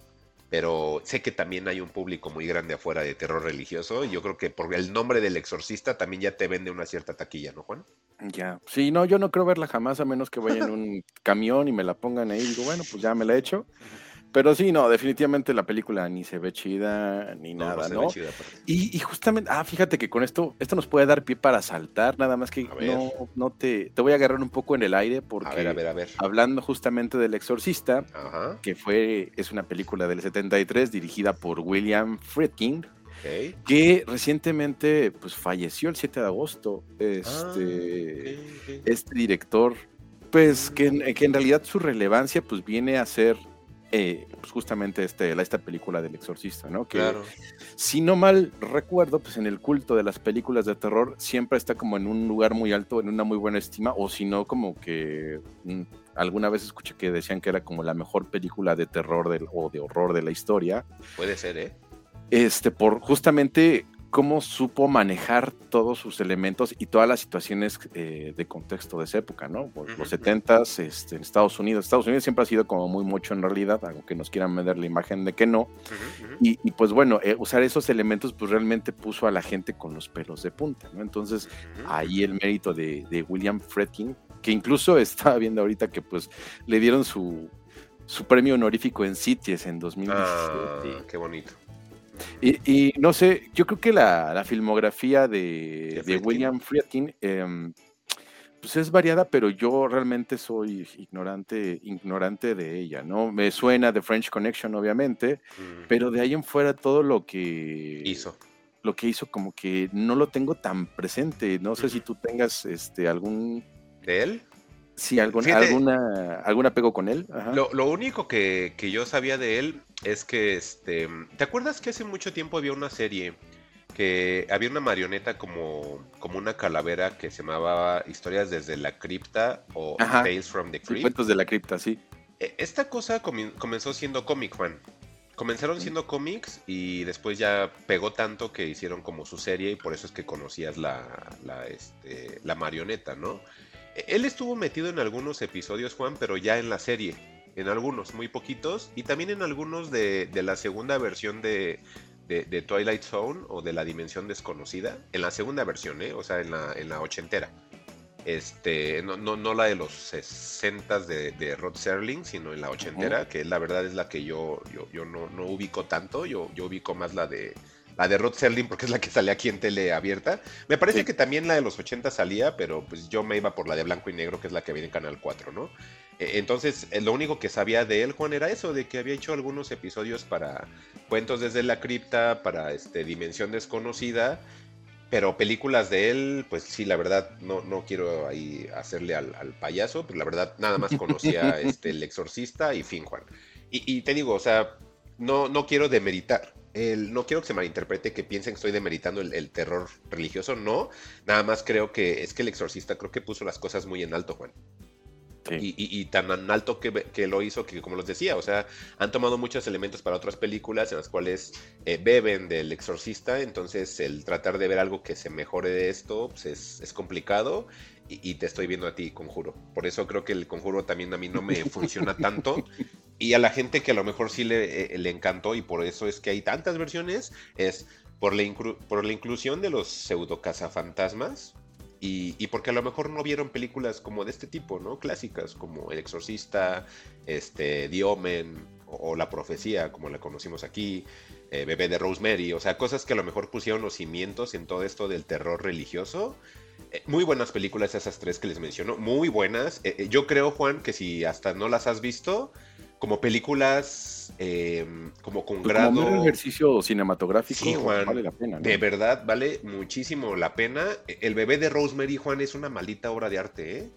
pero 0.49 1.01
sé 1.05 1.23
que 1.23 1.33
también 1.33 1.67
hay 1.69 1.81
un 1.81 1.89
público 1.89 2.31
muy 2.31 2.47
grande 2.47 2.75
afuera 2.75 3.03
de 3.03 3.15
terror 3.15 3.43
religioso 3.43 4.05
y 4.05 4.11
yo 4.11 4.23
creo 4.23 4.37
que 4.37 4.51
por 4.51 4.73
el 4.75 4.93
nombre 4.93 5.21
del 5.21 5.37
exorcista 5.37 5.99
también 5.99 6.23
ya 6.23 6.37
te 6.37 6.47
vende 6.47 6.71
una 6.71 6.87
cierta 6.87 7.15
taquilla, 7.15 7.53
¿no, 7.53 7.63
Juan? 7.63 7.85
Ya, 8.21 8.61
sí, 8.67 8.91
no, 8.91 9.05
yo 9.05 9.19
no 9.19 9.31
creo 9.31 9.45
verla 9.45 9.67
jamás 9.67 10.01
a 10.01 10.05
menos 10.05 10.31
que 10.31 10.41
vaya 10.41 10.65
en 10.65 10.71
un 10.71 11.05
camión 11.23 11.69
y 11.69 11.73
me 11.73 11.85
la 11.85 11.95
pongan 11.95 12.31
ahí 12.31 12.41
y 12.41 12.47
digo, 12.47 12.63
bueno, 12.65 12.85
pues 12.91 13.03
ya 13.03 13.15
me 13.15 13.25
la 13.25 13.35
he 13.35 13.39
hecho. 13.39 13.67
Pero 14.33 14.55
sí, 14.55 14.71
no, 14.71 14.89
definitivamente 14.89 15.55
la 15.55 15.65
película 15.65 16.09
ni 16.09 16.23
se 16.23 16.39
ve 16.39 16.53
chida 16.53 17.35
ni 17.37 17.55
nada, 17.55 17.89
¿no? 17.89 18.09
y, 18.67 18.99
justamente, 18.99 19.51
ah, 19.51 19.65
fíjate 19.65 19.97
que 19.97 20.11
con 20.11 20.23
esto, 20.23 20.55
esto 20.59 20.77
nos 20.77 20.87
puede 20.87 21.07
dar 21.07 21.25
pie 21.25 21.37
para 21.37 21.63
saltar, 21.63 22.19
nada 22.19 22.37
más 22.37 22.51
que 22.51 22.65
no, 22.65 23.13
no 23.35 23.51
te, 23.51 23.91
te 23.95 24.03
voy 24.03 24.13
a 24.13 24.17
agarrar 24.17 24.41
un 24.41 24.51
poco 24.51 24.75
en 24.75 24.83
el 24.83 24.95
aire 24.95 25.23
porque 25.23 25.49
a 25.49 25.55
ver, 25.55 25.69
a 25.69 25.73
ver, 25.73 25.87
a 25.87 25.93
ver. 25.95 26.09
hablando 26.19 26.61
justamente 26.61 27.17
del 27.17 27.35
Exorcista, 27.35 28.05
que 28.63 28.75
fue, 28.75 29.33
es 29.37 29.53
una 29.53 29.63
película 29.63 30.07
del 30.07 30.21
73 30.21 30.93
dirigida 30.93 31.33
por 31.33 31.61
William 31.61 32.19
Friedkin, 32.19 32.87
que 33.67 34.05
recientemente 34.07 35.11
pues 35.11 35.35
falleció 35.35 35.89
el 35.89 35.97
7 35.97 36.21
de 36.21 36.27
agosto. 36.27 36.85
Este, 36.99 38.39
ah, 38.69 38.83
este 38.85 39.15
director, 39.15 39.75
pues 40.31 40.71
que, 40.71 41.15
que 41.15 41.25
en 41.25 41.33
realidad 41.33 41.63
su 41.65 41.79
relevancia 41.79 42.43
pues 42.43 42.65
viene 42.65 42.99
a 42.99 43.07
ser 43.07 43.37
eh, 43.93 44.27
pues 44.41 44.51
justamente 44.51 45.05
este, 45.05 45.41
esta 45.41 45.59
película 45.59 46.03
del 46.03 46.15
exorcista, 46.15 46.69
¿no? 46.69 46.89
Que 46.89 47.15
si 47.77 48.01
no 48.01 48.17
mal 48.17 48.53
recuerdo, 48.61 49.21
pues 49.21 49.37
en 49.37 49.47
el 49.47 49.61
culto 49.61 49.95
de 49.95 50.03
las 50.03 50.19
películas 50.19 50.65
de 50.65 50.75
terror 50.75 51.15
siempre 51.19 51.57
está 51.57 51.77
como 51.77 51.97
en 51.97 52.07
un 52.07 52.27
lugar 52.27 52.55
muy 52.55 52.73
alto, 52.73 53.01
en 53.01 53.09
una 53.09 53.23
muy 53.23 53.37
buena 53.39 53.59
estima, 53.59 53.95
o 53.97 54.09
si 54.09 54.25
no, 54.25 54.45
como 54.45 54.75
que 54.75 55.41
mm, 55.65 55.83
alguna 56.17 56.49
vez 56.49 56.65
escuché 56.65 56.95
que 56.97 57.13
decían 57.13 57.41
que 57.41 57.51
era 57.51 57.63
como 57.63 57.83
la 57.83 57.95
mejor 57.95 58.29
película 58.29 58.75
de 58.75 58.87
terror 58.87 59.29
o 59.53 59.71
de 59.71 59.81
horror 59.81 60.13
de 60.13 60.23
la 60.23 60.31
historia. 60.33 60.85
Puede 61.17 61.37
ser, 61.37 61.57
¿eh? 61.57 61.73
Este, 62.31 62.73
por 62.73 63.01
justamente 63.01 63.87
cómo 64.17 64.41
supo 64.41 64.89
manejar 64.89 65.53
todos 65.53 65.99
sus 65.99 66.23
elementos 66.23 66.75
y 66.79 66.87
todas 66.87 67.07
las 67.07 67.21
situaciones 67.21 67.79
eh, 67.93 68.33
de 68.35 68.47
contexto 68.47 68.97
de 68.99 69.05
esa 69.05 69.19
época, 69.19 69.47
¿no? 69.47 69.71
los 69.99 70.09
70 70.09 70.63
este, 70.79 71.17
en 71.17 71.21
Estados 71.21 71.61
Unidos. 71.61 71.85
Estados 71.85 72.07
Unidos 72.07 72.25
siempre 72.25 72.45
ha 72.45 72.47
sido 72.47 72.67
como 72.67 72.89
muy 72.89 73.05
mucho 73.05 73.35
en 73.35 73.43
realidad, 73.43 73.79
aunque 73.85 74.15
nos 74.15 74.31
quieran 74.31 74.57
vender 74.57 74.79
la 74.79 74.87
imagen 74.87 75.27
de 75.27 75.35
que 75.35 75.47
no. 75.47 75.69
y, 76.41 76.57
pues 76.71 76.93
bueno, 76.93 77.21
eh, 77.23 77.37
usar 77.39 77.63
esos 77.63 77.91
elementos 77.91 78.33
pues 78.33 78.51
realmente 78.51 78.91
puso 78.91 79.27
a 79.27 79.31
la 79.31 79.43
gente 79.43 79.75
con 79.75 79.93
los 79.93 80.09
pelos 80.09 80.43
de 80.43 80.51
punta, 80.51 80.89
¿no? 80.95 81.03
Entonces 81.03 81.51
ahí 81.87 82.23
el 82.23 82.39
mérito 82.41 82.73
de, 82.73 83.27
William 83.29 83.61
Fredkin, 83.61 84.17
que 84.41 84.51
incluso 84.51 84.97
estaba 84.99 85.37
viendo 85.37 85.61
ahorita 85.61 85.91
que 85.91 86.01
pues 86.01 86.31
le 86.67 86.81
dieron 86.81 87.05
su, 87.05 87.51
su 88.07 88.25
premio 88.25 88.55
honorífico 88.55 89.05
en 89.05 89.15
Cities 89.15 89.67
en 89.67 89.79
2017. 89.79 90.25
Ah, 90.25 91.05
qué 91.07 91.19
bonito. 91.19 91.53
Y, 92.41 92.93
no 92.99 93.13
sé, 93.13 93.51
yo 93.55 93.67
creo 93.67 93.81
que 93.81 93.93
la, 93.93 94.45
filmografía 94.45 95.29
de, 95.29 96.21
William 96.23 96.61
Friedkin 96.61 97.15
em, 97.21 97.73
pues 98.61 98.77
es 98.77 98.91
variada, 98.91 99.29
pero 99.29 99.51
yo 99.51 99.87
realmente 99.87 100.39
soy 100.39 100.89
ignorante, 100.99 101.79
ignorante 101.83 102.55
de 102.55 102.81
ella, 102.81 103.03
¿no? 103.03 103.31
Me 103.31 103.51
suena 103.51 103.93
The 103.93 104.03
French 104.03 104.31
Connection, 104.31 104.75
obviamente, 104.75 105.41
pero 105.89 106.11
de 106.11 106.21
ahí 106.21 106.35
en 106.35 106.43
fuera 106.43 106.75
todo 106.75 107.03
lo 107.03 107.25
que 107.25 108.03
hizo. 108.05 108.37
Lo 108.83 108.95
que 108.95 109.09
hizo, 109.09 109.27
como 109.27 109.53
que 109.53 109.89
no 109.93 110.15
lo 110.15 110.29
tengo 110.29 110.55
tan 110.55 110.87
presente. 110.87 111.59
No 111.61 111.75
sé 111.77 111.89
si 111.89 112.01
tú 112.01 112.15
tengas 112.15 112.65
este 112.67 113.09
algún. 113.09 113.65
¿De 114.03 114.23
él? 114.23 114.43
Sí, 114.97 115.21
algún, 115.21 115.49
alguna, 115.51 116.41
algún 116.45 116.67
apego 116.67 116.93
con 116.93 117.09
él. 117.09 117.27
Lo, 117.53 117.91
único 117.91 118.27
que, 118.27 118.75
yo 118.91 119.05
sabía 119.05 119.37
de 119.37 119.59
él 119.59 119.83
es 120.05 120.25
que, 120.25 120.57
este, 120.57 121.09
¿te 121.37 121.45
acuerdas 121.45 121.81
que 121.81 121.91
hace 121.91 122.05
mucho 122.05 122.33
tiempo 122.33 122.59
había 122.59 122.73
una 122.73 122.91
serie 122.91 123.35
que 123.95 124.47
había 124.51 124.69
una 124.69 124.81
marioneta 124.81 125.39
como, 125.39 126.07
como 126.19 126.37
una 126.39 126.55
calavera 126.57 127.17
que 127.17 127.31
se 127.31 127.39
llamaba 127.43 128.05
Historias 128.07 128.51
desde 128.51 128.77
la 128.77 128.99
cripta 128.99 129.65
o 129.73 129.97
Tales 129.97 130.49
from 130.49 130.71
the 130.71 130.81
Crypt? 130.81 131.01
cuentos 131.01 131.27
de 131.27 131.35
la 131.35 131.47
cripta, 131.47 131.79
sí. 131.79 131.99
E, 132.39 132.55
esta 132.59 132.91
cosa 132.91 133.23
comenzó 133.23 133.95
siendo 133.95 134.27
cómic, 134.27 134.55
Juan. 134.55 134.79
Comenzaron 135.35 135.81
siendo 135.81 136.07
cómics 136.07 136.61
y 136.67 137.05
después 137.05 137.39
ya 137.39 137.71
pegó 137.87 138.13
tanto 138.13 138.53
que 138.53 138.67
hicieron 138.67 139.03
como 139.03 139.27
su 139.27 139.37
serie 139.39 139.71
y 139.71 139.77
por 139.77 139.93
eso 139.93 140.07
es 140.07 140.13
que 140.13 140.25
conocías 140.25 140.79
la, 140.79 141.29
la, 141.45 141.67
este, 141.67 142.41
la 142.43 142.55
marioneta, 142.55 143.15
¿no? 143.15 143.41
Él 144.07 144.25
estuvo 144.25 144.57
metido 144.57 144.89
en 144.89 144.99
algunos 144.99 145.41
episodios, 145.43 145.95
Juan, 145.95 146.17
pero 146.19 146.37
ya 146.37 146.59
en 146.59 146.69
la 146.69 146.79
serie. 146.79 147.36
En 147.57 147.69
algunos, 147.69 148.15
muy 148.15 148.29
poquitos. 148.29 148.91
Y 148.95 149.03
también 149.03 149.31
en 149.31 149.43
algunos 149.43 149.91
de, 149.91 150.29
la 150.33 150.57
segunda 150.57 150.99
versión 150.99 151.43
de, 151.43 151.81
Twilight 152.67 153.03
Zone 153.03 153.41
o 153.49 153.63
de 153.63 153.73
la 153.73 153.85
Dimensión 153.85 154.29
Desconocida. 154.29 154.99
En 155.13 155.23
la 155.23 155.31
segunda 155.31 155.65
versión, 155.65 156.03
¿eh? 156.03 156.13
O 156.13 156.23
sea, 156.23 156.41
en 156.41 156.51
la, 156.51 156.75
en 156.77 156.89
la 156.89 157.01
ochentera. 157.01 157.51
Este, 158.27 159.03
no, 159.03 159.17
no, 159.17 159.37
no 159.37 159.55
la 159.55 159.65
de 159.65 159.77
los 159.77 159.93
60 159.93 161.01
de, 161.01 161.31
de 161.33 161.57
Rod 161.57 161.77
Serling, 161.77 162.25
sino 162.25 162.53
en 162.53 162.61
la 162.61 162.71
ochentera, 162.71 163.29
que 163.29 163.45
la 163.45 163.59
verdad 163.59 163.87
es 163.87 163.95
la 163.95 164.09
que 164.09 164.25
yo, 164.25 164.63
yo, 164.75 164.89
yo 164.93 165.05
no, 165.05 165.31
no 165.31 165.47
ubico 165.47 165.85
tanto. 165.85 166.27
Yo, 166.27 166.51
yo 166.55 166.67
ubico 166.67 166.95
más 166.95 167.15
la 167.15 167.27
de 167.27 167.55
la 167.97 168.09
de 168.09 168.19
Rod 168.19 168.35
Serling, 168.35 168.69
porque 168.69 168.85
es 168.85 168.91
la 168.91 169.01
que 169.01 169.11
sale 169.11 169.31
aquí 169.31 169.49
en 169.49 169.59
tele 169.59 169.93
abierta. 169.93 170.43
Me 170.69 170.77
parece 170.77 171.05
que 171.05 171.15
también 171.15 171.49
la 171.49 171.55
de 171.55 171.63
los 171.63 171.79
80 171.79 172.11
salía, 172.11 172.57
pero 172.57 172.85
pues 172.85 173.09
yo 173.09 173.23
me 173.23 173.37
iba 173.37 173.55
por 173.55 173.69
la 173.69 173.77
de 173.77 173.85
blanco 173.85 174.11
y 174.11 174.13
negro, 174.13 174.41
que 174.41 174.49
es 174.49 174.53
la 174.53 174.63
que 174.63 174.73
viene 174.73 174.87
en 174.87 174.93
Canal 174.93 175.21
4, 175.21 175.53
¿no? 175.53 175.71
E, 176.19 176.39
entonces, 176.39 176.87
eh, 176.91 177.01
lo 177.01 177.13
único 177.13 177.39
que 177.39 177.49
sabía 177.49 177.85
de 177.85 178.03
él, 178.03 178.13
Juan, 178.13 178.33
era 178.33 178.51
eso, 178.51 178.73
de 178.73 178.87
que 178.87 178.99
había 178.99 179.15
hecho 179.15 179.33
algunos 179.33 179.71
episodios 179.71 180.25
para 180.25 180.69
Cuentos 181.09 181.41
desde 181.41 181.63
la 181.63 181.81
cripta, 181.81 182.43
para 182.43 182.73
este, 182.73 183.05
Dimensión 183.05 183.53
desconocida, 183.53 184.41
pero 185.09 185.37
películas 185.37 185.89
de 185.89 186.11
él, 186.11 186.47
pues 186.51 186.65
sí, 186.65 186.85
la 186.85 186.97
verdad, 186.97 187.39
no, 187.41 187.63
no 187.63 187.85
quiero 187.87 188.27
ahí 188.27 188.69
hacerle 188.75 189.15
al, 189.15 189.55
payaso, 189.61 190.07
pero 190.07 190.19
la 190.19 190.25
verdad 190.25 190.55
nada 190.59 190.79
más 190.79 190.97
conocía 190.97 191.61
este, 191.61 191.91
El 191.91 192.03
Exorcista 192.03 192.75
y 192.75 192.83
fin, 192.83 193.05
Juan. 193.05 193.23
Y, 193.71 193.97
y 193.97 194.03
te 194.03 194.15
digo, 194.15 194.35
o 194.35 194.41
sea, 194.41 194.77
no, 195.19 195.49
no 195.49 195.67
quiero 195.67 195.89
demeritar 195.89 196.57
el, 196.77 197.13
no 197.13 197.27
quiero 197.27 197.41
que 197.41 197.47
se 197.47 197.55
malinterprete, 197.55 198.13
que 198.13 198.23
piensen 198.23 198.53
que 198.53 198.57
estoy 198.57 198.71
demeritando 198.71 199.23
el, 199.23 199.51
terror 199.51 199.89
religioso, 200.11 200.55
no. 200.55 200.91
Nada 201.25 201.43
más 201.43 201.63
creo 201.63 201.91
que 201.91 202.23
es 202.23 202.35
que 202.35 202.43
el 202.43 202.49
exorcista 202.49 202.97
creo 202.97 203.11
que 203.11 203.23
puso 203.23 203.45
las 203.47 203.59
cosas 203.59 203.87
muy 203.87 204.03
en 204.03 204.13
alto, 204.13 204.35
Juan. 204.35 204.53
Y, 205.51 206.05
tan 206.07 206.31
en 206.31 206.51
alto 206.51 206.81
que, 206.81 207.27
lo 207.27 207.43
hizo 207.43 207.67
que, 207.67 207.81
como 207.81 207.97
les 207.97 208.07
decía, 208.07 208.37
o 208.37 208.43
sea, 208.43 208.67
han 208.99 209.13
tomado 209.13 209.39
muchos 209.39 209.67
elementos 209.67 210.03
para 210.03 210.17
otras 210.17 210.37
películas 210.37 210.93
en 210.93 210.99
las 210.99 211.09
cuales 211.09 211.53
eh, 211.85 211.99
beben 212.03 212.49
del 212.49 212.73
exorcista, 212.73 213.41
entonces 213.41 214.01
el 214.01 214.25
tratar 214.25 214.59
de 214.59 214.69
ver 214.69 214.79
algo 214.79 215.03
que 215.03 215.17
se 215.17 215.31
mejore 215.31 215.71
de 215.71 215.89
esto 215.89 216.29
pues, 216.29 216.47
es, 216.47 216.81
es, 216.81 216.93
complicado 216.93 217.67
y, 218.09 218.35
te 218.35 218.47
estoy 218.47 218.67
viendo 218.67 218.87
a 218.87 218.95
ti, 218.95 219.11
conjuro. 219.11 219.55
Por 219.75 219.87
eso 219.87 220.07
creo 220.07 220.25
que 220.25 220.33
el 220.33 220.47
conjuro 220.47 220.85
también 220.85 221.13
a 221.13 221.19
mí 221.19 221.29
no 221.29 221.43
me 221.43 221.57
funciona 221.65 222.17
tanto. 222.17 222.65
Y 223.19 223.33
a 223.33 223.39
la 223.39 223.51
gente 223.51 223.83
que 223.83 223.93
a 223.93 223.95
lo 223.95 224.05
mejor 224.05 224.31
sí 224.31 224.45
le, 224.45 224.95
eh, 224.95 224.99
le 224.99 225.11
encantó 225.11 225.55
y 225.55 225.63
por 225.63 225.85
eso 225.85 226.07
es 226.07 226.21
que 226.21 226.31
hay 226.31 226.43
tantas 226.43 226.79
versiones, 226.79 227.33
es 227.57 227.87
por 228.21 228.35
la, 228.35 228.45
por 228.89 229.05
la 229.05 229.13
inclusión 229.13 229.61
de 229.61 229.71
los 229.71 229.89
pseudo 229.89 230.41
cazafantasmas, 230.41 231.55
y, 232.01 232.47
porque 232.49 232.71
a 232.71 232.73
lo 232.73 232.83
mejor 232.83 233.11
no 233.11 233.23
vieron 233.23 233.49
películas 233.49 234.01
como 234.01 234.25
de 234.25 234.31
este 234.31 234.47
tipo, 234.47 234.79
¿no? 234.79 234.99
Clásicas, 234.99 235.55
como 235.55 235.91
El 235.91 235.99
Exorcista, 235.99 236.87
este, 237.27 237.89
The 237.89 238.05
o, 238.05 239.17
La 239.17 239.31
Profecía, 239.31 239.93
como 239.93 240.09
la 240.09 240.19
conocimos 240.19 240.63
aquí, 240.63 241.05
eh, 241.51 241.65
Bebé 241.65 241.89
de 241.89 241.99
Rosemary, 241.99 242.53
o 242.53 242.61
sea, 242.61 242.79
cosas 242.79 243.05
que 243.05 243.15
a 243.15 243.17
lo 243.17 243.25
mejor 243.25 243.51
pusieron 243.51 243.83
los 243.83 243.95
cimientos 243.95 244.55
en 244.55 244.67
todo 244.67 244.85
esto 244.85 245.09
del 245.09 245.25
terror 245.25 245.63
religioso. 245.63 246.37
Eh, 246.93 247.03
muy 247.07 247.25
buenas 247.25 247.53
películas 247.53 247.95
esas 247.95 248.19
tres 248.19 248.39
que 248.39 248.49
les 248.49 248.61
menciono, 248.61 248.97
muy 248.97 249.29
buenas. 249.29 249.81
Eh, 249.85 250.07
yo 250.11 250.27
creo, 250.27 250.51
Juan, 250.51 250.83
que 250.83 250.93
si 250.93 251.25
hasta 251.25 251.55
no 251.55 251.69
las 251.69 251.87
has 251.87 252.01
visto, 252.01 252.53
como 252.99 253.21
películas 253.21 254.33
em, 254.39 255.11
como 255.23 255.45
con 255.45 255.63
grado. 255.63 256.03
Como 256.03 256.09
un 256.09 256.21
ejercicio 256.21 256.83
cinematográfico 256.83 257.65
sí, 257.65 257.75
Juan, 257.75 258.07
vale 258.07 258.23
la 258.23 258.33
pena. 258.33 258.59
De 258.59 258.77
verdad, 258.77 259.25
vale 259.27 259.61
muchísimo 259.63 260.37
la 260.37 260.55
pena. 260.55 260.87
El 261.07 261.35
bebé 261.35 261.59
de 261.59 261.69
Rosemary, 261.69 262.17
Juan, 262.17 262.41
es 262.41 262.55
una 262.55 262.69
maldita 262.69 263.11
obra 263.11 263.29
de 263.29 263.39
arte, 263.39 263.79
¿eh? 263.79 263.91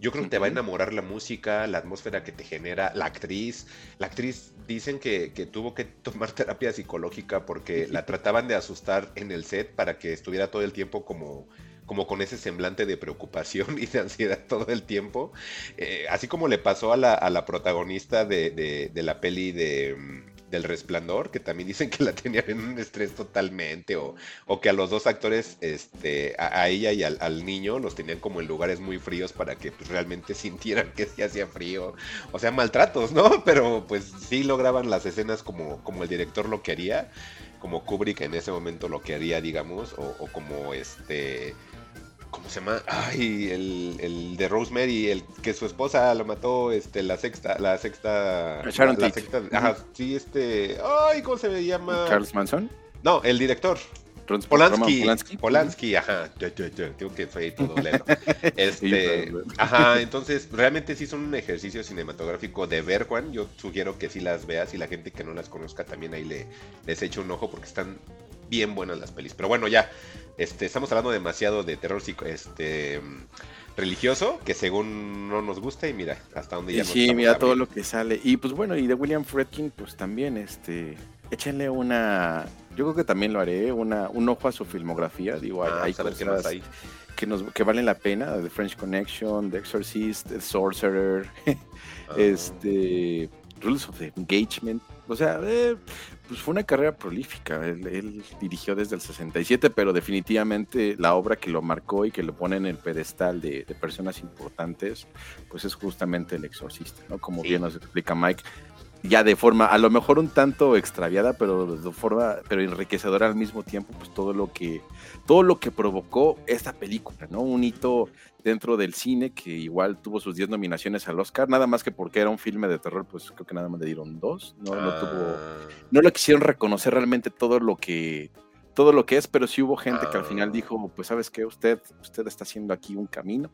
Yo 0.00 0.12
creo 0.12 0.24
que 0.24 0.30
te 0.30 0.38
va 0.38 0.46
a 0.46 0.48
enamorar 0.48 0.94
la 0.94 1.02
música, 1.02 1.66
la 1.66 1.76
atmósfera 1.76 2.24
que 2.24 2.32
te 2.32 2.42
genera, 2.42 2.90
la 2.94 3.04
actriz. 3.04 3.66
La 3.98 4.06
actriz 4.06 4.54
dicen 4.66 4.98
que, 4.98 5.32
que 5.34 5.44
tuvo 5.44 5.74
que 5.74 5.84
tomar 5.84 6.32
terapia 6.32 6.72
psicológica 6.72 7.44
porque 7.44 7.86
la 7.86 8.06
trataban 8.06 8.48
de 8.48 8.54
asustar 8.54 9.12
en 9.14 9.30
el 9.30 9.44
set 9.44 9.74
para 9.74 9.98
que 9.98 10.14
estuviera 10.14 10.50
todo 10.50 10.62
el 10.62 10.72
tiempo 10.72 11.04
como 11.04 11.46
como 11.90 12.06
con 12.06 12.22
ese 12.22 12.38
semblante 12.38 12.86
de 12.86 12.96
preocupación 12.96 13.76
y 13.80 13.86
de 13.86 13.98
ansiedad 13.98 14.38
todo 14.46 14.68
el 14.68 14.84
tiempo. 14.84 15.32
Eh, 15.76 16.06
así 16.08 16.28
como 16.28 16.46
le 16.46 16.56
pasó 16.56 16.92
a 16.92 16.96
la, 16.96 17.14
a 17.14 17.30
la 17.30 17.44
protagonista 17.44 18.24
de, 18.24 18.52
de, 18.94 19.02
la 19.02 19.20
peli 19.20 19.50
de, 19.50 19.96
mm, 19.98 20.50
del 20.52 20.62
resplandor, 20.62 21.32
que 21.32 21.40
también 21.40 21.66
dicen 21.66 21.90
que 21.90 22.04
la 22.04 22.12
tenían 22.12 22.44
en 22.46 22.60
un 22.60 22.78
estrés 22.78 23.16
totalmente, 23.16 23.96
o, 23.96 24.14
o 24.46 24.60
que 24.60 24.68
a 24.68 24.72
los 24.72 24.90
dos 24.90 25.08
actores, 25.08 25.56
este, 25.62 26.36
a, 26.38 26.68
ella 26.68 26.92
y 26.92 27.02
al, 27.02 27.44
niño, 27.44 27.80
los 27.80 27.96
tenían 27.96 28.20
como 28.20 28.40
en 28.40 28.46
lugares 28.46 28.78
muy 28.78 29.00
fríos 29.00 29.32
para 29.32 29.56
que 29.56 29.72
pues, 29.72 29.88
realmente 29.88 30.34
sintieran 30.34 30.92
que 30.94 31.06
sí 31.06 31.22
hacía 31.22 31.48
frío. 31.48 31.94
O 32.30 32.38
sea, 32.38 32.52
maltratos, 32.52 33.10
¿no? 33.10 33.42
Pero 33.44 33.84
pues 33.88 34.12
sí 34.28 34.44
lograban 34.44 34.90
las 34.90 35.06
escenas 35.06 35.42
como, 35.42 35.82
como 35.82 36.04
el 36.04 36.08
director 36.08 36.48
lo 36.48 36.62
quería, 36.62 37.10
como 37.58 37.84
Kubrick 37.84 38.20
en 38.20 38.34
ese 38.34 38.52
momento 38.52 38.88
lo 38.88 39.02
quería, 39.02 39.40
digamos, 39.40 39.94
o, 39.94 40.14
o 40.20 40.28
como 40.28 40.72
este 40.72 41.56
¿Cómo 42.30 42.48
se 42.48 42.60
llama? 42.60 42.82
Ay, 42.86 43.50
el, 43.50 43.96
el, 44.00 44.36
de 44.36 44.48
Rosemary, 44.48 45.10
el 45.10 45.24
que 45.42 45.52
su 45.52 45.66
esposa 45.66 46.14
lo 46.14 46.24
mató, 46.24 46.72
este, 46.72 47.02
la 47.02 47.16
sexta, 47.16 47.58
la 47.58 47.76
sexta. 47.78 48.62
Sharon 48.70 48.96
la, 48.98 49.10
sexta, 49.10 49.42
ajá, 49.52 49.76
sí, 49.92 50.14
este. 50.14 50.78
Ay, 51.10 51.22
¿cómo 51.22 51.38
se 51.38 51.64
llama? 51.64 52.06
Charles 52.08 52.34
Manson. 52.34 52.70
No, 53.02 53.22
el 53.24 53.38
director. 53.38 53.78
Polanski, 54.48 55.00
Polanski, 55.00 55.36
Polanski, 55.36 55.96
ajá, 55.96 56.30
tengo 56.38 57.14
que 57.14 57.26
fue 57.26 57.50
todo 57.50 57.74
lento. 57.76 58.04
Este, 58.56 59.32
ajá, 59.58 60.00
entonces 60.00 60.48
realmente 60.52 60.94
sí 60.94 61.06
son 61.06 61.24
un 61.24 61.34
ejercicio 61.34 61.82
cinematográfico 61.82 62.66
de 62.66 62.80
ver, 62.80 63.08
Juan. 63.08 63.32
Yo 63.32 63.48
sugiero 63.56 63.98
que 63.98 64.08
sí 64.08 64.20
las 64.20 64.46
veas 64.46 64.72
y 64.72 64.78
la 64.78 64.86
gente 64.86 65.10
que 65.10 65.24
no 65.24 65.34
las 65.34 65.48
conozca 65.48 65.84
también 65.84 66.14
ahí 66.14 66.24
le, 66.24 66.46
les 66.86 67.02
eche 67.02 67.20
un 67.20 67.30
ojo 67.30 67.50
porque 67.50 67.66
están 67.66 67.98
bien 68.48 68.74
buenas 68.74 68.98
las 68.98 69.10
pelis. 69.10 69.34
Pero 69.34 69.48
bueno, 69.48 69.66
ya, 69.66 69.90
este, 70.40 70.64
estamos 70.64 70.90
hablando 70.90 71.10
demasiado 71.10 71.64
de 71.64 71.76
terror 71.76 72.00
este, 72.24 72.98
religioso, 73.76 74.40
que 74.42 74.54
según 74.54 75.28
no 75.28 75.42
nos 75.42 75.60
gusta, 75.60 75.86
y 75.86 75.92
mira, 75.92 76.16
hasta 76.34 76.56
dónde 76.56 76.72
ya 76.72 76.82
Sí, 76.82 77.14
mira 77.14 77.36
todo 77.36 77.54
lo 77.54 77.68
que 77.68 77.84
sale. 77.84 78.18
Y 78.24 78.38
pues 78.38 78.54
bueno, 78.54 78.74
y 78.74 78.86
de 78.86 78.94
William 78.94 79.22
Fredkin, 79.22 79.70
pues 79.70 79.98
también, 79.98 80.38
este, 80.38 80.96
échenle 81.30 81.68
una, 81.68 82.46
yo 82.74 82.86
creo 82.86 82.94
que 82.94 83.04
también 83.04 83.34
lo 83.34 83.40
haré, 83.40 83.70
una, 83.70 84.08
un 84.08 84.30
ojo 84.30 84.48
a 84.48 84.52
su 84.52 84.64
filmografía, 84.64 85.36
digo, 85.36 85.62
hay, 85.62 85.94
ah, 85.98 86.02
cosas 86.02 86.46
ahí. 86.46 86.62
Que, 87.16 87.26
nos, 87.26 87.42
que 87.52 87.62
valen 87.62 87.84
la 87.84 87.98
pena, 87.98 88.40
The 88.40 88.48
French 88.48 88.76
Connection, 88.76 89.50
The 89.50 89.58
Exorcist, 89.58 90.28
The 90.28 90.40
Sorcerer, 90.40 91.28
ah. 92.08 92.14
este, 92.16 93.28
Rules 93.60 93.86
of 93.86 94.00
Engagement, 94.00 94.82
o 95.06 95.14
sea, 95.14 95.38
eh, 95.42 95.76
pues 96.30 96.42
fue 96.42 96.52
una 96.52 96.62
carrera 96.62 96.96
prolífica. 96.96 97.66
Él, 97.66 98.22
dirigió 98.40 98.76
desde 98.76 98.94
el 98.94 99.00
67, 99.00 99.68
pero 99.68 99.92
definitivamente 99.92 100.94
la 100.96 101.16
obra 101.16 101.34
que 101.34 101.50
lo 101.50 101.60
marcó 101.60 102.04
y 102.04 102.12
que 102.12 102.22
lo 102.22 102.36
pone 102.36 102.56
en 102.56 102.66
el 102.66 102.76
pedestal 102.76 103.40
de, 103.40 103.66
personas 103.80 104.20
importantes, 104.20 105.08
pues 105.48 105.64
es 105.64 105.74
justamente 105.74 106.36
El 106.36 106.44
Exorcista, 106.44 107.02
¿no? 107.08 107.18
Como 107.18 107.42
bien 107.42 107.62
nos 107.62 107.74
explica 107.74 108.14
Mike, 108.14 108.44
ya 109.02 109.24
de 109.24 109.36
forma, 109.36 109.66
a 109.66 109.78
lo 109.78 109.90
mejor 109.90 110.18
un 110.18 110.28
tanto 110.28 110.76
extraviada, 110.76 111.32
pero 111.32 111.76
de 111.76 111.92
forma, 111.92 112.36
pero 112.48 112.62
enriquecedora 112.62 113.26
al 113.26 113.34
mismo 113.34 113.62
tiempo, 113.62 113.94
pues 113.96 114.12
todo 114.12 114.32
lo 114.32 114.52
que, 114.52 114.82
todo 115.26 115.42
lo 115.42 115.58
que 115.58 115.70
provocó 115.70 116.38
esta 116.46 116.72
película, 116.72 117.26
¿no? 117.30 117.40
Un 117.40 117.64
hito 117.64 118.08
dentro 118.44 118.76
del 118.76 118.94
cine 118.94 119.30
que 119.30 119.50
igual 119.50 119.98
tuvo 119.98 120.20
sus 120.20 120.36
10 120.36 120.50
nominaciones 120.50 121.08
al 121.08 121.18
Oscar, 121.20 121.48
nada 121.48 121.66
más 121.66 121.82
que 121.82 121.90
porque 121.90 122.20
era 122.20 122.30
un 122.30 122.38
filme 122.38 122.68
de 122.68 122.78
terror, 122.78 123.06
pues 123.06 123.30
creo 123.30 123.46
que 123.46 123.54
nada 123.54 123.68
más 123.68 123.80
le 123.80 123.86
dieron 123.86 124.20
dos, 124.20 124.54
no, 124.58 124.74
no 124.74 124.94
tuvo, 124.94 125.34
ah. 125.36 125.58
no 125.90 126.00
lo 126.00 126.12
quisieron 126.12 126.42
reconocer 126.42 126.92
realmente 126.92 127.30
todo 127.30 127.58
lo 127.58 127.76
que, 127.76 128.30
todo 128.74 128.92
lo 128.92 129.06
que 129.06 129.16
es, 129.16 129.26
pero 129.26 129.46
sí 129.46 129.62
hubo 129.62 129.76
gente 129.76 130.06
que 130.10 130.16
al 130.16 130.24
final 130.24 130.48
ah. 130.50 130.52
dijo, 130.52 130.90
pues 130.94 131.08
sabes 131.08 131.30
qué, 131.30 131.44
usted, 131.44 131.80
usted 132.00 132.26
está 132.26 132.44
haciendo 132.44 132.74
aquí 132.74 132.96
un 132.96 133.06
camino 133.06 133.50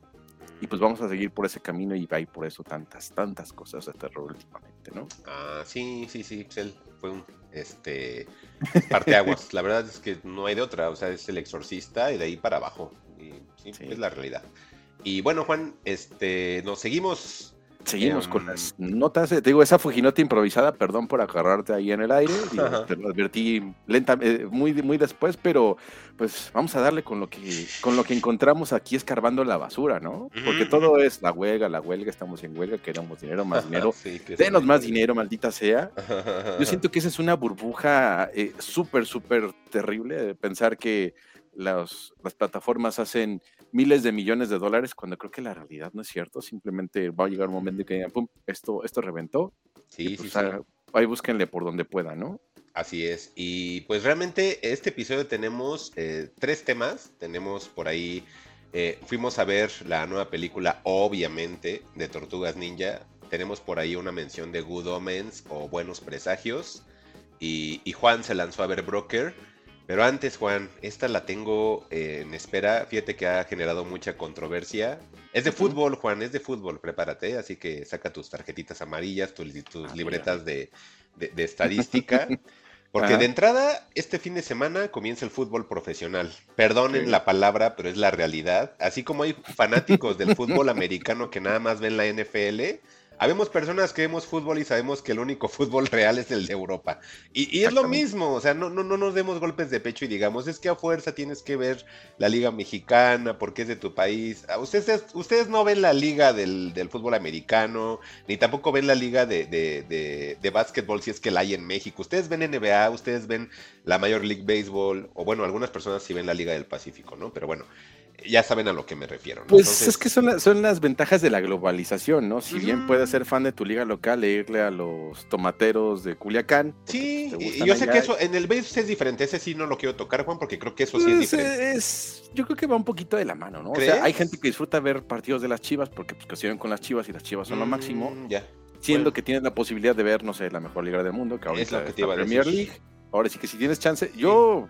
y 0.60 0.66
pues 0.66 0.80
vamos 0.80 1.00
a 1.02 1.08
seguir 1.08 1.30
por 1.30 1.46
ese 1.46 1.60
camino 1.60 1.94
y 1.94 2.08
hay 2.10 2.26
por 2.26 2.46
eso 2.46 2.62
tantas, 2.62 3.10
tantas 3.10 3.52
cosas 3.52 3.84
de 3.86 3.92
terror 3.92 4.32
últimamente, 4.32 4.75
¿no? 4.92 5.08
Ah, 5.26 5.62
sí, 5.64 6.06
sí, 6.10 6.22
sí, 6.22 6.46
él 6.56 6.74
fue 7.00 7.10
un 7.10 7.24
este 7.52 8.26
parteaguas. 8.90 9.52
la 9.52 9.62
verdad 9.62 9.86
es 9.86 9.98
que 9.98 10.18
no 10.24 10.46
hay 10.46 10.54
de 10.54 10.62
otra, 10.62 10.90
o 10.90 10.96
sea, 10.96 11.08
es 11.08 11.28
el 11.28 11.38
exorcista 11.38 12.12
y 12.12 12.18
de 12.18 12.24
ahí 12.24 12.36
para 12.36 12.58
abajo. 12.58 12.92
Y 13.18 13.32
sí. 13.72 13.72
es 13.80 13.98
la 13.98 14.10
realidad. 14.10 14.42
Y 15.02 15.20
bueno, 15.20 15.44
Juan, 15.44 15.74
este, 15.84 16.62
nos 16.64 16.80
seguimos 16.80 17.55
Seguimos 17.86 18.26
con 18.26 18.46
las 18.46 18.74
notas. 18.78 19.28
Te 19.30 19.40
digo, 19.40 19.62
esa 19.62 19.78
Fujinota 19.78 20.20
improvisada, 20.20 20.72
perdón 20.72 21.06
por 21.06 21.20
agarrarte 21.20 21.72
ahí 21.72 21.92
en 21.92 22.02
el 22.02 22.10
aire. 22.10 22.32
te 22.88 22.96
lo 22.96 23.08
advertí 23.08 23.62
lenta, 23.86 24.18
eh, 24.20 24.46
muy, 24.50 24.72
muy 24.82 24.98
después, 24.98 25.36
pero 25.36 25.76
pues 26.16 26.50
vamos 26.52 26.74
a 26.74 26.80
darle 26.80 27.04
con 27.04 27.20
lo 27.20 27.30
que, 27.30 27.66
con 27.80 27.96
lo 27.96 28.02
que 28.02 28.14
encontramos 28.14 28.72
aquí 28.72 28.96
escarbando 28.96 29.44
la 29.44 29.56
basura, 29.56 30.00
¿no? 30.00 30.30
Porque 30.44 30.64
todo 30.64 30.98
es 30.98 31.22
la 31.22 31.30
huelga, 31.30 31.68
la 31.68 31.80
huelga, 31.80 32.10
estamos 32.10 32.42
en 32.42 32.58
huelga, 32.58 32.78
queremos 32.78 33.20
dinero, 33.20 33.44
más 33.44 33.64
dinero. 33.64 33.94
Denos 34.36 34.64
más 34.64 34.82
dinero, 34.82 35.14
maldita 35.14 35.52
sea. 35.52 35.92
Yo 36.58 36.66
siento 36.66 36.90
que 36.90 36.98
esa 36.98 37.08
es 37.08 37.20
una 37.20 37.34
burbuja 37.34 38.30
eh, 38.34 38.52
súper, 38.58 39.06
súper 39.06 39.52
terrible 39.70 40.16
de 40.16 40.34
pensar 40.34 40.76
que 40.76 41.14
las 41.54 42.12
plataformas 42.36 42.98
hacen 42.98 43.40
miles 43.72 44.02
de 44.02 44.12
millones 44.12 44.48
de 44.48 44.58
dólares 44.58 44.94
cuando 44.94 45.18
creo 45.18 45.30
que 45.30 45.42
la 45.42 45.54
realidad 45.54 45.92
no 45.92 46.02
es 46.02 46.08
cierto. 46.08 46.40
Simplemente 46.40 47.10
va 47.10 47.26
a 47.26 47.28
llegar 47.28 47.48
un 47.48 47.54
momento 47.54 47.82
en 47.82 47.86
que 47.86 48.08
pum, 48.08 48.26
esto, 48.46 48.84
esto 48.84 49.00
reventó. 49.00 49.52
Sí, 49.88 50.16
pues, 50.16 50.32
sí, 50.32 50.38
Ahí 50.92 51.04
búsquenle 51.04 51.46
por 51.46 51.64
donde 51.64 51.84
pueda, 51.84 52.14
¿no? 52.14 52.40
Así 52.72 53.06
es. 53.06 53.32
Y 53.34 53.82
pues 53.82 54.02
realmente 54.02 54.70
este 54.70 54.90
episodio 54.90 55.26
tenemos 55.26 55.92
eh, 55.96 56.30
tres 56.38 56.64
temas. 56.64 57.10
Tenemos 57.18 57.68
por 57.68 57.88
ahí, 57.88 58.24
eh, 58.72 58.98
fuimos 59.06 59.38
a 59.38 59.44
ver 59.44 59.70
la 59.86 60.06
nueva 60.06 60.30
película, 60.30 60.80
obviamente, 60.84 61.82
de 61.94 62.08
Tortugas 62.08 62.56
Ninja. 62.56 63.00
Tenemos 63.30 63.60
por 63.60 63.78
ahí 63.78 63.96
una 63.96 64.12
mención 64.12 64.52
de 64.52 64.60
Good 64.60 64.88
Omens 64.88 65.44
o 65.48 65.68
Buenos 65.68 66.00
Presagios. 66.00 66.82
Y, 67.40 67.80
y 67.84 67.92
Juan 67.92 68.24
se 68.24 68.34
lanzó 68.34 68.62
a 68.62 68.66
ver 68.66 68.82
Broker. 68.82 69.34
Pero 69.86 70.02
antes, 70.02 70.36
Juan, 70.36 70.68
esta 70.82 71.06
la 71.06 71.24
tengo 71.26 71.86
eh, 71.90 72.22
en 72.22 72.34
espera. 72.34 72.86
Fíjate 72.88 73.14
que 73.14 73.26
ha 73.26 73.44
generado 73.44 73.84
mucha 73.84 74.16
controversia. 74.16 74.98
Es 75.32 75.44
de 75.44 75.52
fútbol, 75.52 75.94
Juan, 75.94 76.22
es 76.22 76.32
de 76.32 76.40
fútbol, 76.40 76.80
prepárate. 76.80 77.38
Así 77.38 77.56
que 77.56 77.84
saca 77.84 78.12
tus 78.12 78.28
tarjetitas 78.28 78.82
amarillas, 78.82 79.32
tus, 79.32 79.46
ah, 79.46 79.94
libretas 79.94 80.44
de, 80.44 80.70
estadística. 81.36 82.26
Porque 82.92 83.18
de 83.18 83.26
entrada, 83.26 83.86
este 83.94 84.18
fin 84.18 84.34
de 84.34 84.42
semana 84.42 84.88
comienza 84.88 85.24
el 85.24 85.30
fútbol 85.30 85.68
profesional. 85.68 86.32
Perdonen 86.54 87.10
la 87.10 87.26
palabra, 87.26 87.76
pero 87.76 87.90
es 87.90 87.98
la 87.98 88.10
realidad. 88.10 88.74
Así 88.78 89.02
como 89.02 89.24
hay 89.24 89.34
fanáticos 89.34 90.16
del 90.16 90.34
fútbol 90.34 90.68
americano 90.70 91.30
que 91.30 91.40
nada 91.40 91.58
más 91.58 91.80
ven 91.80 91.98
la 91.98 92.06
NFL, 92.06 92.80
Habemos 93.18 93.48
personas 93.48 93.92
que 93.92 94.02
vemos 94.02 94.26
fútbol 94.26 94.58
y 94.58 94.64
sabemos 94.64 95.02
que 95.02 95.12
el 95.12 95.18
único 95.18 95.48
fútbol 95.48 95.86
real 95.86 96.18
es 96.18 96.30
el 96.30 96.46
de 96.46 96.52
Europa. 96.52 97.00
Y, 97.32 97.64
es 97.64 97.72
lo 97.72 97.88
mismo, 97.88 98.32
o 98.32 98.40
sea, 98.40 98.54
no, 98.54 98.70
no, 98.70 98.84
no 98.84 98.96
nos 98.96 99.14
demos 99.14 99.40
golpes 99.40 99.70
de 99.70 99.80
pecho 99.80 100.04
y 100.04 100.08
digamos, 100.08 100.46
es 100.48 100.58
que 100.58 100.68
a 100.68 100.74
fuerza 100.74 101.14
tienes 101.14 101.42
que 101.42 101.56
ver 101.56 101.84
la 102.18 102.28
liga 102.28 102.50
mexicana 102.50 103.38
porque 103.38 103.62
es 103.62 103.68
de 103.68 103.76
tu 103.76 103.94
país. 103.94 104.44
Ah, 104.48 104.58
ustedes, 104.58 105.04
ustedes 105.14 105.48
no 105.48 105.64
ven 105.64 105.82
la 105.82 105.92
liga 105.92 106.32
del, 106.32 106.72
fútbol 106.90 107.14
americano, 107.14 108.00
ni 108.28 108.36
tampoco 108.36 108.72
ven 108.72 108.86
la 108.86 108.94
liga 108.94 109.26
de, 109.26 109.46
de, 109.46 110.36
de, 110.40 110.50
básquetbol 110.50 111.02
si 111.02 111.10
es 111.10 111.20
que 111.20 111.30
la 111.30 111.40
hay 111.40 111.54
en 111.54 111.66
México. 111.66 112.02
Ustedes 112.02 112.28
ven 112.28 112.48
NBA, 112.50 112.90
ustedes 112.90 113.26
ven 113.26 113.50
la 113.84 113.98
Major 113.98 114.24
League 114.24 114.44
Baseball, 114.44 115.10
o 115.14 115.24
bueno, 115.24 115.44
algunas 115.44 115.70
personas 115.70 116.02
sí 116.02 116.14
ven 116.14 116.26
la 116.26 116.34
Liga 116.34 116.52
del 116.52 116.66
Pacífico, 116.66 117.16
¿no? 117.16 117.32
Pero 117.32 117.46
bueno, 117.46 117.64
ya 118.28 118.42
saben 118.42 118.68
a 118.68 118.72
lo 118.72 118.86
que 118.86 118.96
me 118.96 119.06
refiero. 119.06 119.44
Pues 119.46 119.86
es 119.86 119.96
que 119.96 120.08
son, 120.08 120.40
son, 120.40 120.62
las 120.62 120.80
ventajas 120.80 121.22
de 121.22 121.30
la 121.30 121.40
globalización, 121.40 122.28
¿no? 122.28 122.40
Si 122.40 122.58
bien 122.58 122.86
puedes 122.86 123.10
ser 123.10 123.24
fan 123.24 123.42
de 123.42 123.52
tu 123.52 123.64
liga 123.64 123.84
local 123.84 124.24
e 124.24 124.30
irle 124.30 124.60
a 124.60 124.70
los 124.70 125.28
tomateros 125.28 126.04
de 126.04 126.16
Culiacán. 126.16 126.74
Sí, 126.84 127.32
y 127.38 127.64
yo 127.64 127.76
sé 127.76 127.88
que 127.88 127.98
eso 127.98 128.18
en 128.18 128.34
el 128.34 128.46
base 128.46 128.80
es 128.80 128.86
diferente. 128.86 129.24
Ese 129.24 129.38
sí 129.38 129.54
no 129.54 129.66
lo 129.66 129.76
quiero 129.76 129.96
tocar, 129.96 130.24
Juan, 130.24 130.38
porque 130.38 130.58
creo 130.58 130.74
que 130.74 130.84
eso 130.84 130.98
sí 130.98 131.10
es 131.10 131.16
pues, 131.16 131.30
diferente. 131.30 132.34
yo 132.34 132.44
creo 132.44 132.56
que 132.56 132.66
va 132.66 132.76
un 132.76 132.84
poquito 132.84 133.16
de 133.16 133.24
la 133.24 133.34
mano, 133.34 133.62
¿no? 133.62 133.72
O 133.72 133.76
sea, 133.76 134.02
hay 134.04 134.12
gente 134.12 134.38
que 134.38 134.48
disfruta 134.48 134.80
ver 134.80 135.02
partidos 135.02 135.42
de 135.42 135.48
las 135.48 135.60
chivas 135.60 135.88
porque 135.88 136.14
pues 136.14 136.26
crecieron 136.26 136.58
con 136.58 136.70
las 136.70 136.80
chivas 136.80 137.08
y 137.08 137.12
las 137.12 137.22
chivas 137.22 137.48
son 137.48 137.58
lo 137.58 137.66
máximo. 137.66 138.10
Mm, 138.10 138.28
ya. 138.28 138.46
Siendo 138.80 139.12
que 139.12 139.22
tienes 139.22 139.42
la 139.42 139.54
posibilidad 139.54 139.96
de 139.96 140.02
ver, 140.02 140.22
no 140.22 140.32
sé, 140.32 140.50
la 140.50 140.60
mejor 140.60 140.84
liga 140.84 141.02
del 141.02 141.12
mundo, 141.12 141.40
que 141.40 141.48
ahorita 141.48 141.84
es 141.84 141.98
la 141.98 142.14
Premier 142.14 142.46
League. 142.46 142.72
Ahora 143.12 143.28
sí 143.28 143.38
que 143.38 143.46
si 143.46 143.56
tienes 143.56 143.78
chance, 143.78 144.12
yo 144.16 144.68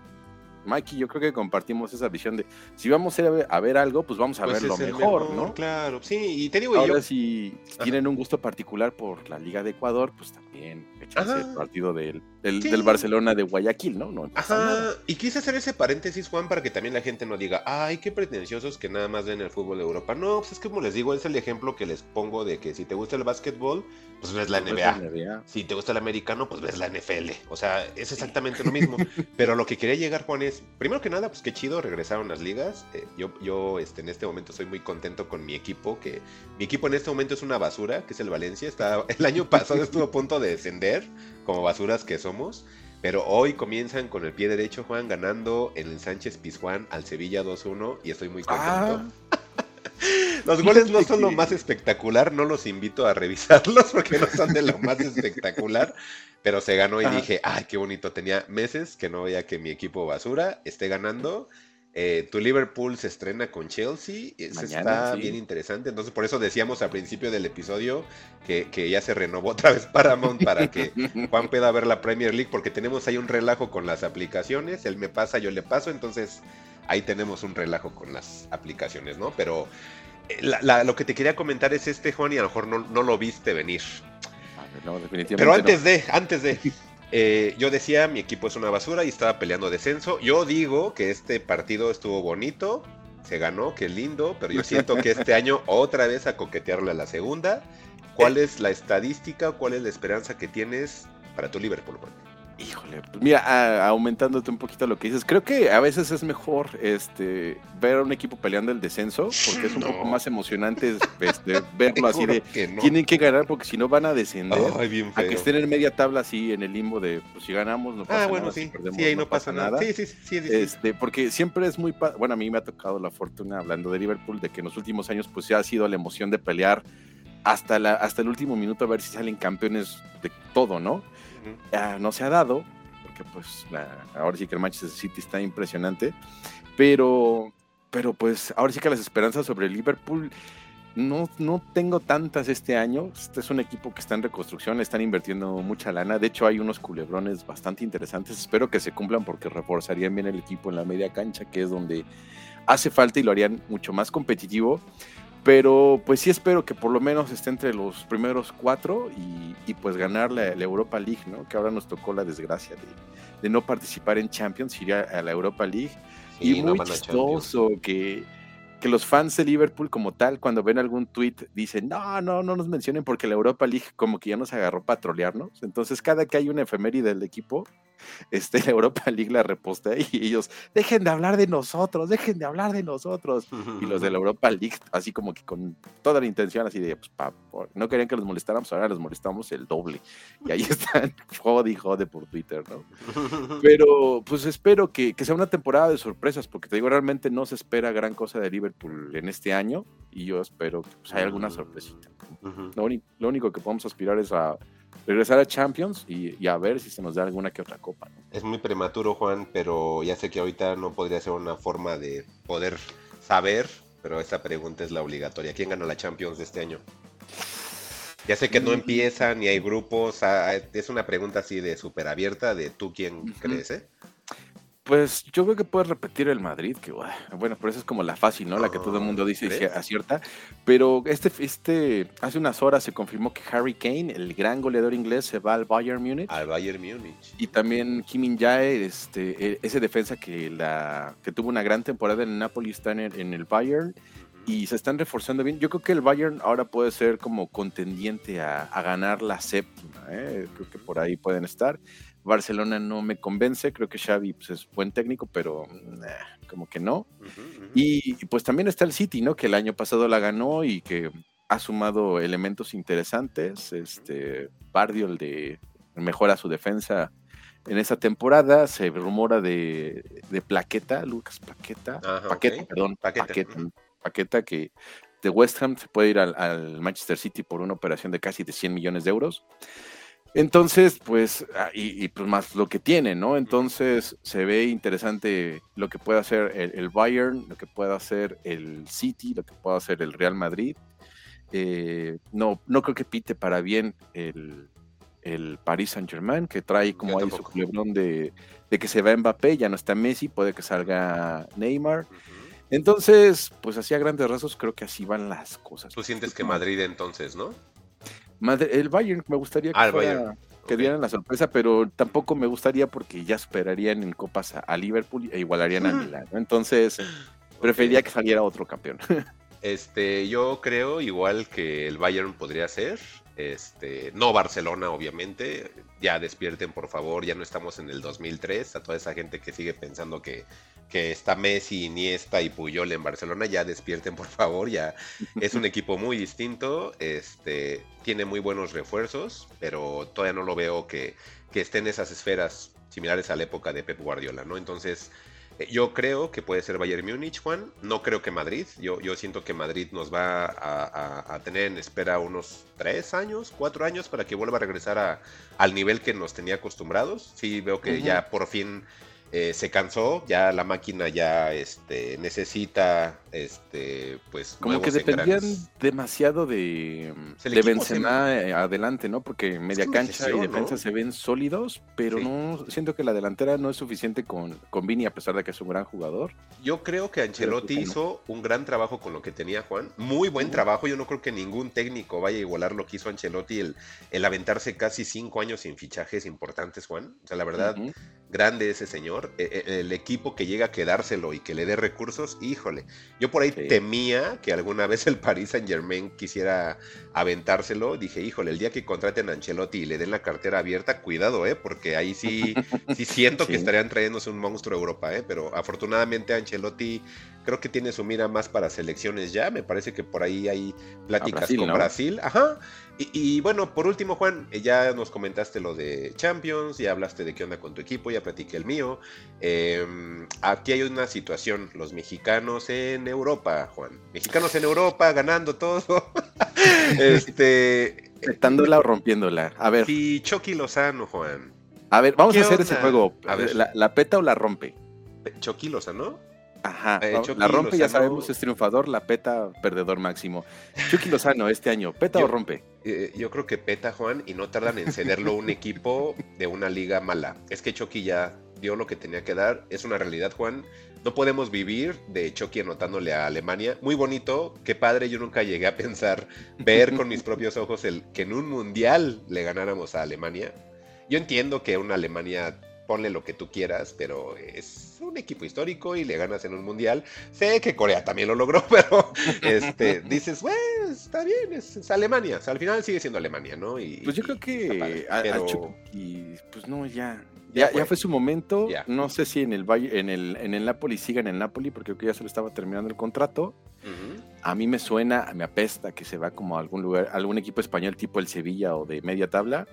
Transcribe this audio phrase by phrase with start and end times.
[0.66, 4.02] Mikey, yo creo que compartimos esa visión de si vamos a, ver, a ver algo,
[4.02, 5.54] pues vamos a pues ver lo mejor, ¿no?
[5.54, 7.02] Claro, sí, y te digo Ahora, yo...
[7.02, 11.92] si tienen un gusto particular por la Liga de Ecuador, pues también echarse el partido
[11.92, 14.10] del, del, Barcelona de Guayaquil, ¿no?
[14.10, 17.62] no Ajá, y quise hacer ese paréntesis, Juan, para que también la gente no diga,
[17.66, 20.14] ay, qué pretenciosos que nada más ven el fútbol de Europa.
[20.14, 22.74] No, pues es que como les digo, es el ejemplo que les pongo de que
[22.74, 23.84] si te gusta el básquetbol,
[24.20, 25.42] pues ves la NBA.
[25.46, 27.30] Si te gusta el americano, pues ves la NFL.
[27.48, 28.96] O sea, es exactamente lo mismo.
[29.36, 32.40] Pero lo que quería llegar, Juan, es, primero que nada, pues qué chido, regresaron las
[32.40, 32.84] ligas.
[32.94, 36.20] Eh, yo, yo este, en este momento estoy muy contento con mi equipo, que
[36.58, 38.68] mi equipo en este momento es una basura, que es el Valencia.
[38.68, 41.04] Está, el año pasado estuvo a punto de descender,
[41.44, 42.64] como basuras que somos.
[43.02, 47.44] Pero hoy comienzan con el pie derecho, Juan, ganando en el Sánchez Pizjuán al Sevilla
[47.44, 49.02] 2-1 y estoy muy contento.
[49.30, 49.38] Ah.
[50.44, 54.52] Los goles no son lo más espectacular, no los invito a revisarlos porque no son
[54.52, 55.94] de lo más espectacular,
[56.46, 59.70] pero se ganó y dije, ay, qué bonito, tenía meses que no veía que mi
[59.70, 61.48] equipo basura esté ganando.
[61.92, 66.82] Eh, tu Liverpool se estrena con Chelsea, eso está bien interesante, entonces por eso decíamos
[66.82, 68.04] al principio del episodio
[68.46, 70.92] que, que ya se renovó otra vez Paramount para que
[71.30, 74.96] Juan pueda ver la Premier League, porque tenemos ahí un relajo con las aplicaciones, él
[74.98, 76.42] me pasa, yo le paso, entonces
[76.86, 79.32] ahí tenemos un relajo con las aplicaciones, ¿no?
[79.36, 79.66] Pero
[80.28, 80.42] eh,
[80.84, 83.52] lo que te quería comentar es este, Juan, y a lo mejor no, lo viste
[83.52, 83.82] venir.
[84.84, 86.58] No, definitivamente Pero antes de, antes de,
[87.12, 90.18] eh, yo decía, mi equipo es una basura y estaba peleando descenso.
[90.20, 92.82] Yo digo que este partido estuvo bonito,
[93.24, 96.94] se ganó, qué lindo, pero yo siento que este año otra vez a coquetearle a
[96.94, 97.62] la segunda.
[98.14, 101.98] ¿Cuál es la estadística, cuál es la esperanza que tienes para tu Liverpool?
[101.98, 102.25] Juan?
[102.58, 106.70] Híjole, pues mira, aumentándote un poquito lo que dices, creo que a veces es mejor
[106.80, 111.62] este ver a un equipo peleando el descenso, porque es un poco más emocionante este,
[111.76, 112.40] verlo así de
[112.80, 114.58] tienen que ganar porque si no van a descender.
[115.14, 118.06] a que estén en media tabla así en el limbo de pues si ganamos no
[118.06, 119.78] pasa ah, bueno, sí, sí, ahí no, pasa, nada.
[119.78, 123.10] Sí, sí, sí, Este, porque siempre es muy bueno, a mí me ha tocado la
[123.10, 125.96] fortuna hablando de Liverpool de que en los últimos años pues ya ha sido la
[125.96, 126.82] emoción de pelear
[127.44, 131.02] hasta la hasta el último minuto a ver si salen campeones de todo, ¿no?
[131.98, 132.64] No se ha dado,
[133.02, 133.66] porque pues
[134.14, 136.14] ahora sí que el Manchester City está impresionante,
[136.76, 137.52] pero,
[137.90, 140.30] pero pues ahora sí que las esperanzas sobre Liverpool
[140.96, 143.10] no, no tengo tantas este año.
[143.14, 146.18] Este es un equipo que está en reconstrucción, están invirtiendo mucha lana.
[146.18, 148.38] De hecho, hay unos culebrones bastante interesantes.
[148.38, 151.70] Espero que se cumplan porque reforzarían bien el equipo en la media cancha, que es
[151.70, 152.04] donde
[152.66, 154.80] hace falta y lo harían mucho más competitivo.
[155.46, 159.96] Pero pues sí espero que por lo menos esté entre los primeros cuatro y, pues
[159.96, 161.48] ganar la, Europa League, ¿no?
[161.48, 162.74] Que ahora nos tocó la desgracia
[163.40, 165.92] de, no participar en Champions, ir a, la Europa League.
[166.40, 168.24] y muy chistoso que,
[168.80, 172.56] que los fans de Liverpool como tal, cuando ven algún tweet, dicen, no, no, no
[172.56, 175.62] nos mencionen porque la Europa League como que ya nos agarró para trolearnos.
[175.62, 177.68] Entonces cada que hay una efeméride del equipo,
[178.30, 182.44] este, la Europa League la repostea y ellos, dejen de hablar de nosotros, dejen de
[182.44, 183.48] hablar de nosotros.
[183.80, 186.96] Y los de la Europa League, así como que con toda la intención, así de,
[186.96, 190.00] pues, no querían que los molestáramos, ahora los molestamos el doble.
[190.44, 192.84] Y ahí están, jode y jode por Twitter, ¿no?
[193.62, 197.46] Pero, pues espero que, que, sea una temporada de sorpresas, porque te digo, realmente no
[197.46, 201.24] se espera gran cosa de Liverpool en este año, y yo espero que pues, haya
[201.24, 202.08] alguna sorpresita.
[202.74, 204.58] lo único que podemos aspirar es a
[205.06, 208.08] regresar a Champions y, a ver si se nos da alguna que otra copa.
[208.30, 212.24] Es muy prematuro, Juan, pero ya sé que ahorita no podría ser una forma de
[212.46, 212.76] poder
[213.20, 213.68] saber,
[214.02, 215.54] pero esta pregunta es la obligatoria.
[215.54, 216.78] ¿Quién ganó la Champions de este año?
[218.28, 218.74] Ya sé que no mm.
[218.74, 223.32] empieza ni hay grupos, ah, es una pregunta así de súper abierta de tú quién
[223.40, 223.86] crees, ¿eh?
[224.86, 228.14] Pues yo creo que puedes repetir el Madrid, que bueno, pero esa es como la
[228.14, 228.56] fácil, ¿no?
[228.60, 230.20] La que todo el mundo dice y acierta.
[230.64, 235.24] Pero este, este, hace unas horas se confirmó que Harry Kane, el gran goleador inglés,
[235.24, 236.30] se va al Bayern Múnich.
[236.30, 237.34] Al Bayern Múnich.
[237.36, 242.22] Y también Kim Jae, este, e, ese defensa que, la, que tuvo una gran temporada
[242.22, 243.92] en el Napoli, está en el, Bayern.
[244.46, 245.58] y se están reforzando bien.
[245.58, 250.06] Yo creo que el Bayern ahora puede ser como contendiente a, ganar la séptima.
[250.10, 250.46] ¿eh?
[250.54, 251.80] Creo que por ahí pueden estar.
[252.26, 255.66] Barcelona no me convence, creo que Xavi pues, es buen técnico, pero
[256.48, 257.06] como que no.
[257.74, 259.36] Y, pues también está el City, ¿no?
[259.36, 261.10] Que el año pasado la ganó y que
[261.48, 263.72] ha sumado elementos interesantes.
[263.72, 265.60] Este Bardio, el de
[265.94, 267.12] mejora su defensa
[267.66, 268.66] en esa temporada.
[268.66, 274.72] Se rumora de, de Plaqueta, Lucas Plaqueta, Paqueta, perdón, Paqueta, que
[275.22, 278.52] de West Ham se puede ir al, Manchester City por una operación de casi de
[278.52, 279.44] 100 millones de euros.
[280.34, 283.36] Entonces, pues, ah, y, pues más lo que tiene, ¿no?
[283.36, 288.86] Entonces se ve interesante lo que puede hacer el, Bayern, lo que puede hacer el
[288.88, 290.76] City, lo que puede hacer el Real Madrid.
[291.52, 294.68] Eh, no, no creo que pite para bien el,
[295.22, 298.32] el Paris Saint Germain, que trae como ahí su culebrón de,
[298.70, 302.06] de, que se va Mbappé, ya no está Messi, puede que salga Neymar.
[302.70, 305.94] Entonces, pues así a grandes rasgos creo que así van las cosas.
[305.94, 307.54] Tú sientes que Madrid entonces, ¿no?
[308.40, 310.34] El Bayern me gustaría que, ah,
[310.66, 315.28] que dieran la sorpresa, pero tampoco me gustaría porque ya esperarían en copas a, Liverpool
[315.32, 316.26] e igualarían a Milan.
[316.32, 316.98] Entonces,
[317.60, 318.98] preferiría que saliera otro campeón.
[319.62, 323.00] Este, yo creo igual que el Bayern podría ser.
[323.36, 325.70] Este, no Barcelona, obviamente.
[326.00, 327.24] Ya despierten, por favor.
[327.24, 328.76] Ya no estamos en el 2003.
[328.76, 330.44] A toda esa gente que sigue pensando que
[330.88, 334.94] que está Messi, Iniesta y Puyol en Barcelona, ya despierten por favor, ya
[335.40, 340.86] es un equipo muy distinto, este, tiene muy buenos refuerzos, pero todavía no lo veo
[340.86, 341.16] que,
[341.52, 344.56] que esté en esas esferas similares a la época de Pep Guardiola, ¿no?
[344.56, 345.10] Entonces,
[345.70, 349.42] yo creo que puede ser Bayern Múnich, Juan, no creo que Madrid, yo, yo siento
[349.44, 354.34] que Madrid nos va a, tener en espera unos tres años, cuatro años para que
[354.34, 355.20] vuelva a regresar a,
[355.58, 358.84] al nivel que nos tenía acostumbrados, sí veo que ya por fin
[359.32, 365.42] eh, se cansó, ya la máquina ya este, necesita este, pues como que dependían
[365.80, 367.14] demasiado de,
[367.44, 369.20] de Benzema eh, adelante, ¿no?
[369.20, 373.70] Porque media cancha y defensa se ven sólidos, pero no siento que la delantera no
[373.70, 376.32] es suficiente con, con Vini a pesar de que es un gran jugador.
[376.62, 380.50] Yo creo que Ancelotti hizo un gran trabajo con lo que tenía Juan, muy buen
[380.50, 380.86] trabajo.
[380.86, 383.76] Yo no creo que ningún técnico vaya a igualar lo que hizo Ancelotti el,
[384.10, 387.16] el aventarse casi cinco años sin fichajes importantes, Juan.
[387.24, 387.76] O sea, la verdad,
[388.30, 389.32] grande ese señor.
[389.38, 392.84] E, e, el, equipo que llega a quedárselo y que le dé recursos, híjole.
[393.20, 396.78] Yo por ahí temía que alguna vez el Paris Saint Germain quisiera
[397.12, 397.96] aventárselo.
[397.96, 401.46] Dije, híjole, el día que contraten a Ancelotti y le den la cartera abierta, cuidado,
[401.46, 401.56] ¿eh?
[401.56, 402.54] Porque ahí sí,
[402.94, 405.22] sí siento que estarían trayéndose un monstruo a Europa, ¿eh?
[405.26, 407.02] Pero afortunadamente Ancelotti
[407.46, 409.50] creo que tiene su mira más para selecciones ya.
[409.50, 410.74] Me parece que por ahí hay
[411.06, 412.20] pláticas con Brasil.
[412.22, 412.58] Ajá.
[412.98, 417.34] Y, bueno, por último, Juan, eh, ya nos comentaste lo de Champions, ya hablaste de
[417.34, 419.00] qué onda con tu equipo, ya platiqué el mío.
[419.40, 424.00] Em, aquí hay una situación, los mexicanos en Europa, Juan.
[424.14, 426.10] Mexicanos en Europa ganando todo.
[426.98, 428.12] este.
[428.22, 429.52] Petándola o rompiéndola.
[429.58, 429.84] A ver.
[429.88, 431.52] Y Chucky Lozano, Juan.
[431.90, 433.12] A ver, vamos a hacer ese juego.
[433.26, 433.54] A ver.
[433.54, 434.74] ¿La, peta o la rompe?
[435.40, 436.18] Chucky Lozano.
[436.66, 440.44] Ajá, eh, la rompe, ya sabemos, es triunfador, la peta, perdedor máximo.
[440.90, 442.64] Chucky Lozano este año, ¿peta o rompe?
[442.84, 446.68] Eh, yo creo que peta, Juan, y no tardan en cederlo un equipo de una
[446.68, 447.36] liga mala.
[447.50, 450.64] Es que Chucky ya dio lo que tenía que dar, es una realidad, Juan.
[451.04, 453.78] No podemos vivir de Chucky anotándole a Alemania.
[453.80, 456.26] Muy bonito, qué padre, yo nunca llegué a pensar,
[456.58, 460.52] ver con mis propios ojos el que en un mundial le ganáramos a Alemania.
[461.08, 464.85] Yo entiendo que una Alemania ponle lo que tú quieras, pero es
[465.16, 467.02] un equipo histórico y le ganas en un mundial.
[467.32, 469.12] Sé que Corea también lo logró, pero
[469.42, 472.38] este, dices, bueno, está bien, es, Alemania.
[472.46, 473.80] al final sigue siendo Alemania, ¿no?
[473.80, 475.06] Y, pues yo creo que
[475.92, 477.22] y pues no, ya.
[477.54, 477.96] Ya, ya, fue.
[477.96, 478.68] su momento.
[478.86, 481.92] No sé si en el en el, en el Napoli siga en el Napoli, porque
[481.92, 483.54] creo que ya se le estaba terminando el contrato.
[484.42, 487.60] A mí me suena, me apesta que se va como a algún lugar, algún equipo
[487.60, 489.66] español tipo el Sevilla o de media tabla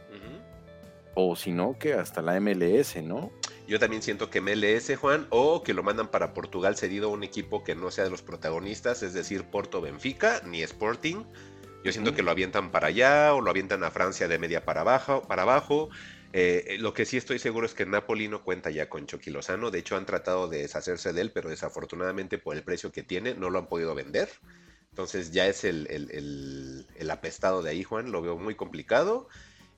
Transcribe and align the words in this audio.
o 1.16 1.36
si 1.36 1.52
no, 1.52 1.78
que 1.78 1.94
hasta 1.94 2.22
la 2.22 2.40
MLS, 2.40 3.02
¿no? 3.04 3.32
Yo 3.68 3.80
también 3.80 4.02
siento 4.02 4.30
que 4.30 4.42
MLS, 4.42 4.96
Juan, 4.98 5.26
o 5.30 5.64
que 5.64 5.74
lo 5.74 5.84
mandan 5.84 6.10
para 6.10 6.34
Portugal 6.34 6.76
cedido 6.76 7.10
a 7.10 7.12
un 7.12 7.24
equipo 7.24 7.64
que 7.64 7.76
no 7.76 7.92
sea 7.92 8.04
de 8.04 8.10
los 8.10 8.22
protagonistas, 8.22 9.04
es 9.04 9.14
decir, 9.14 9.46
Porto 9.46 9.80
Benfica, 9.80 10.42
ni 10.46 10.62
Sporting. 10.62 11.24
Yo 11.84 11.92
siento 11.92 12.14
que 12.14 12.24
lo 12.24 12.32
avientan 12.32 12.72
para 12.72 12.88
allá 12.88 13.34
o 13.34 13.42
lo 13.42 13.50
avientan 13.50 13.84
a 13.84 13.92
Francia 13.92 14.28
de 14.28 14.38
media 14.38 14.66
para 14.66 14.82
abajo. 14.82 15.22
Para 15.22 15.44
abajo. 15.44 15.90
Eh, 16.32 16.78
lo 16.80 16.94
que 16.94 17.06
sí 17.06 17.18
estoy 17.18 17.40
seguro 17.40 17.66
es 17.66 17.74
que 17.74 17.86
Napoli 17.86 18.28
no 18.28 18.44
cuenta 18.44 18.70
ya 18.70 18.90
con 18.90 19.06
Chucky 19.06 19.32
Lozano. 19.32 19.70
De 19.70 19.80
hecho, 19.80 19.98
han 19.98 20.06
tratado 20.06 20.48
de 20.48 20.62
deshacerse 20.62 21.14
de 21.14 21.22
él, 21.22 21.32
pero 21.32 21.50
desafortunadamente 21.50 22.38
por 22.38 22.56
el 22.56 22.64
precio 22.64 22.92
que 22.92 23.04
tiene 23.04 23.34
no 23.34 23.50
lo 23.50 23.60
han 23.60 23.68
podido 23.68 23.96
vender. 23.96 24.30
Entonces 24.90 25.32
ya 25.32 25.48
es 25.48 25.64
el, 25.64 25.88
el 25.90 27.12
apestado 27.12 27.62
de 27.62 27.72
ahí, 27.72 27.84
Juan. 27.84 28.12
Lo 28.12 28.22
veo 28.22 28.38
muy 28.38 28.56
complicado. 28.56 29.28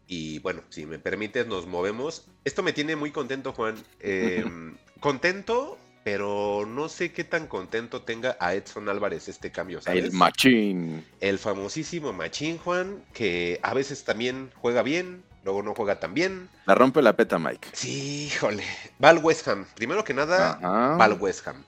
Y 0.07 0.39
bueno, 0.39 0.61
si 0.69 0.85
me 0.85 0.99
permites, 0.99 1.47
nos 1.47 1.65
movemos. 1.65 2.27
Esto 2.43 2.63
me 2.63 2.73
tiene 2.73 2.95
muy 2.95 3.11
contento, 3.11 3.53
Juan. 3.53 3.75
Em, 3.99 4.75
contento, 4.99 5.77
pero 6.03 6.65
no 6.67 6.89
sé 6.89 7.11
qué 7.11 7.23
tan 7.23 7.47
contento 7.47 8.03
tenga 8.03 8.37
a 8.39 8.53
Edson 8.53 8.87
Álvarez 8.89 9.27
este 9.27 9.51
cambio. 9.51 9.79
El 9.85 10.11
machín. 10.11 11.03
El 11.19 11.39
famosísimo 11.39 12.13
machín, 12.13 12.59
Juan, 12.59 13.03
que 13.13 13.59
a 13.63 13.73
veces 13.73 14.03
también 14.03 14.51
juega 14.55 14.83
bien, 14.83 15.23
luego 15.43 15.63
no 15.63 15.73
juega 15.73 15.99
tan 15.99 16.13
bien. 16.13 16.49
La 16.67 16.75
rompe 16.75 17.01
la 17.01 17.15
peta, 17.15 17.39
Mike. 17.39 17.69
Sí, 17.73 18.27
híjole. 18.27 18.63
Va 19.03 19.09
al 19.09 19.17
West 19.17 19.47
Ham. 19.47 19.65
Primero 19.75 20.03
que 20.03 20.13
nada, 20.13 20.59
va 20.61 21.03
al 21.03 21.13
West 21.13 21.47
Ham. 21.47 21.63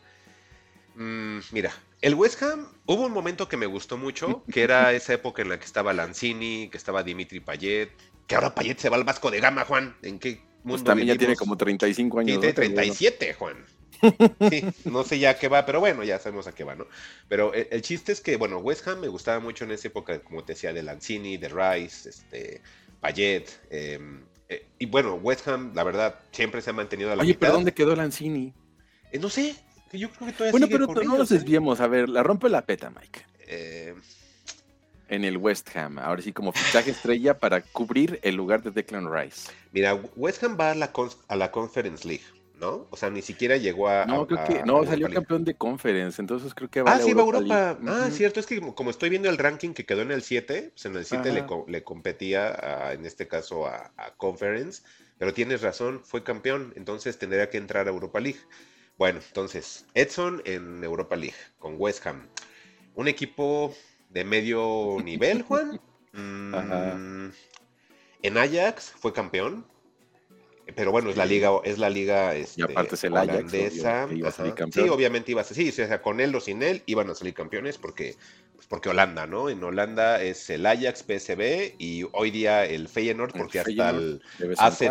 Mm, 0.94 1.40
mira, 1.52 1.72
El 2.02 2.16
West 2.16 2.42
Ham, 2.44 2.68
hubo 2.86 3.06
un 3.06 3.12
momento 3.12 3.48
que 3.48 3.58
me 3.58 3.66
gustó 3.66 3.98
mucho, 3.98 4.44
que 4.52 4.64
era 4.64 4.92
esa 4.94 5.14
época 5.14 5.42
en 5.42 5.50
la 5.50 5.60
que 5.60 5.66
estaba 5.66 5.94
Lanzini, 5.94 6.70
que 6.70 6.78
estaba 6.78 7.04
Dimitri 7.04 7.40
Payet, 7.40 7.92
que 8.28 8.36
ahora 8.36 8.54
Payet 8.54 8.78
se 8.78 8.90
va 8.90 8.98
al 8.98 9.04
Vasco 9.04 9.32
de 9.32 9.40
Gama, 9.40 9.66
Juan. 9.66 9.96
¿En 10.04 10.20
qué 10.20 10.42
mundo 10.64 10.84
Pues 10.84 10.84
también 10.84 11.08
ya 11.08 11.18
tiene 11.18 11.36
como 11.36 11.58
35 11.58 12.20
años. 12.20 12.40
Tiene 12.40 12.48
¿no? 12.48 12.54
También, 12.54 12.76
37, 12.76 13.34
Juan. 13.34 13.66
Sí, 14.52 14.64
no 14.86 15.04
sé 15.04 15.18
ya 15.18 15.32
a 15.32 15.38
qué 15.40 15.48
va, 15.48 15.66
pero 15.66 15.80
bueno, 15.80 16.04
ya 16.04 16.20
sabemos 16.20 16.46
a 16.46 16.52
qué 16.54 16.64
va, 16.64 16.76
¿no? 16.76 16.86
Pero 17.28 17.54
el, 17.56 17.68
el 17.72 17.82
chiste 17.82 18.12
es 18.12 18.22
que, 18.22 18.38
bueno, 18.38 18.60
West 18.60 18.88
Ham 18.88 19.00
me 19.00 19.08
gustaba 19.08 19.40
mucho 19.40 19.64
en 19.66 19.72
esa 19.72 19.88
época, 19.88 20.20
como 20.20 20.44
te 20.44 20.54
decía, 20.54 20.72
de 20.72 20.84
Lanzini, 20.84 21.38
de 21.38 21.50
Rice, 21.50 22.10
este, 22.10 22.62
Payet. 23.00 23.50
eh, 23.72 24.00
eh, 24.50 24.68
y 24.80 24.86
bueno, 24.86 25.16
West 25.16 25.48
Ham, 25.48 25.74
la 25.74 25.84
verdad, 25.84 26.20
siempre 26.32 26.62
se 26.62 26.70
ha 26.70 26.74
mantenido 26.74 27.12
a 27.12 27.16
la 27.16 27.24
Oye, 27.24 27.30
mitad. 27.34 27.40
pero 27.40 27.54
¿dónde 27.54 27.74
quedó 27.74 27.96
Lanzini? 27.96 28.54
Eh, 29.12 29.20
no 29.20 29.30
sé, 29.30 29.56
yo 29.92 30.10
creo 30.12 30.28
que 30.28 30.34
todavía 30.34 30.52
Bueno, 30.52 30.68
sigue 30.68 30.78
pero 30.78 31.04
no 31.04 31.18
nos 31.18 31.32
¿eh? 31.32 31.36
desviemos. 31.36 31.80
A 31.80 31.88
ver, 31.88 32.08
la 32.08 32.22
rompe 32.24 32.50
la 32.50 32.66
peta, 32.66 32.90
Mike. 32.92 33.26
Eh, 33.48 33.96
En 35.10 35.24
el 35.24 35.38
West 35.38 35.76
Ham. 35.76 36.00
Ahora 36.00 36.22
sí, 36.22 36.34
como 36.34 36.52
fichaje 36.52 36.92
estrella 36.92 37.38
para 37.38 37.62
cubrir 37.62 38.20
el 38.24 38.36
lugar 38.36 38.62
de 38.62 38.72
Declan 38.72 39.12
Rice. 39.12 39.52
mira, 39.72 39.96
West 40.16 40.44
Ham 40.44 40.58
va 40.60 40.72
a 40.72 40.76
la, 40.76 40.92
a 41.28 41.36
la 41.36 41.52
Conference 41.52 42.06
League, 42.08 42.26
¿no? 42.60 42.88
O 42.90 42.98
sea, 42.98 43.10
ni 43.10 43.22
siquiera 43.22 43.56
llegó 43.58 43.88
a. 43.88 44.06
No, 44.06 44.22
a- 44.22 44.28
creo 44.28 44.44
que. 44.44 44.60
a 44.60 44.66
No, 44.66 44.86
salió 44.86 45.10
campeón 45.10 45.46
de 45.46 45.56
Conference. 45.56 46.22
Entonces 46.22 46.54
creo 46.54 46.70
que 46.70 46.82
va 46.82 46.92
Ah, 46.92 46.96
a 46.96 46.98
la 47.00 47.04
sí, 47.06 47.14
va 47.14 47.22
a 47.22 47.26
Europa. 47.26 47.46
League. 47.46 47.90
Ah, 47.90 48.06
Ujú. 48.08 48.16
cierto, 48.16 48.40
es 48.40 48.46
que 48.46 48.60
como, 48.60 48.90
estoy 48.90 49.10
viendo 49.10 49.30
el 49.30 49.38
ranking 49.38 49.74
que 49.74 49.86
quedó 49.86 50.02
en 50.02 50.12
el 50.12 50.22
7, 50.24 50.72
pues 50.74 50.86
en 50.86 50.96
el 50.96 51.06
7 51.06 51.32
le, 51.32 51.46
le 51.68 51.84
competía, 51.84 52.48
a- 52.88 52.94
en 52.94 53.06
este 53.06 53.28
caso, 53.28 53.66
a 53.68 53.92
Conference, 54.18 54.84
pero 55.18 55.34
tienes 55.34 55.62
razón, 55.62 56.02
fue 56.04 56.24
campeón, 56.24 56.74
entonces 56.76 57.18
tendría 57.18 57.50
que 57.50 57.58
entrar 57.58 57.88
a 57.88 57.92
Europa 57.92 58.20
League. 58.20 58.40
Bueno, 58.98 59.20
entonces, 59.26 59.86
Edson 59.94 60.42
en 60.46 60.84
Europa 60.84 61.16
League, 61.16 61.38
con 61.60 61.76
West 61.78 62.06
Ham. 62.08 62.28
Un 62.96 63.08
equipo 63.08 63.76
de 64.10 64.24
medio 64.24 64.98
nivel, 65.04 65.44
Juan. 65.44 65.80
Mm, 66.14 66.56
Ajá. 66.56 66.98
En 68.24 68.38
Ajax 68.38 68.94
fue 68.98 69.14
campeón. 69.14 69.66
Pero 70.76 70.92
bueno, 70.92 71.10
es 71.10 71.16
la 71.16 71.26
liga, 71.26 71.52
es 71.64 71.78
la 71.78 71.90
liga 71.90 72.36
este, 72.36 72.62
aparte 72.62 72.96
es 72.96 73.04
el 73.06 73.16
Ajax, 73.16 73.30
obvio, 73.30 73.38
holandesa. 73.38 74.08
iba 74.12 74.28
a 74.28 74.32
salir. 74.34 74.54
Sí, 74.74 74.82
obviamente 74.82 75.32
iba 75.32 75.40
a 75.40 75.46
ser, 75.46 75.56
sí, 75.56 75.70
o 75.70 75.72
sea, 75.72 76.02
con 76.02 76.20
él 76.20 76.36
o 76.36 76.42
sin 76.42 76.62
él 76.62 76.84
iban 76.88 77.10
a 77.10 77.16
salir 77.16 77.34
campeones 77.34 77.78
porque, 77.78 78.18
pues 78.54 78.68
porque 78.68 78.90
Holanda, 78.90 79.28
¿no? 79.28 79.50
En 79.50 79.64
Holanda 79.64 80.22
es 80.22 80.50
el 80.50 80.66
Ajax, 80.66 81.04
PSV 81.04 81.76
y 81.78 82.06
hoy 82.12 82.32
día 82.32 82.66
el 82.66 82.90
Feyenoord 82.90 83.32
El 83.34 83.42
porque 83.42 83.60
hasta 83.60 83.72
Feyenoord, 83.72 84.22
el 84.40 84.48
vez 84.50 84.60
en 84.60 84.66
AZ, 84.66 84.82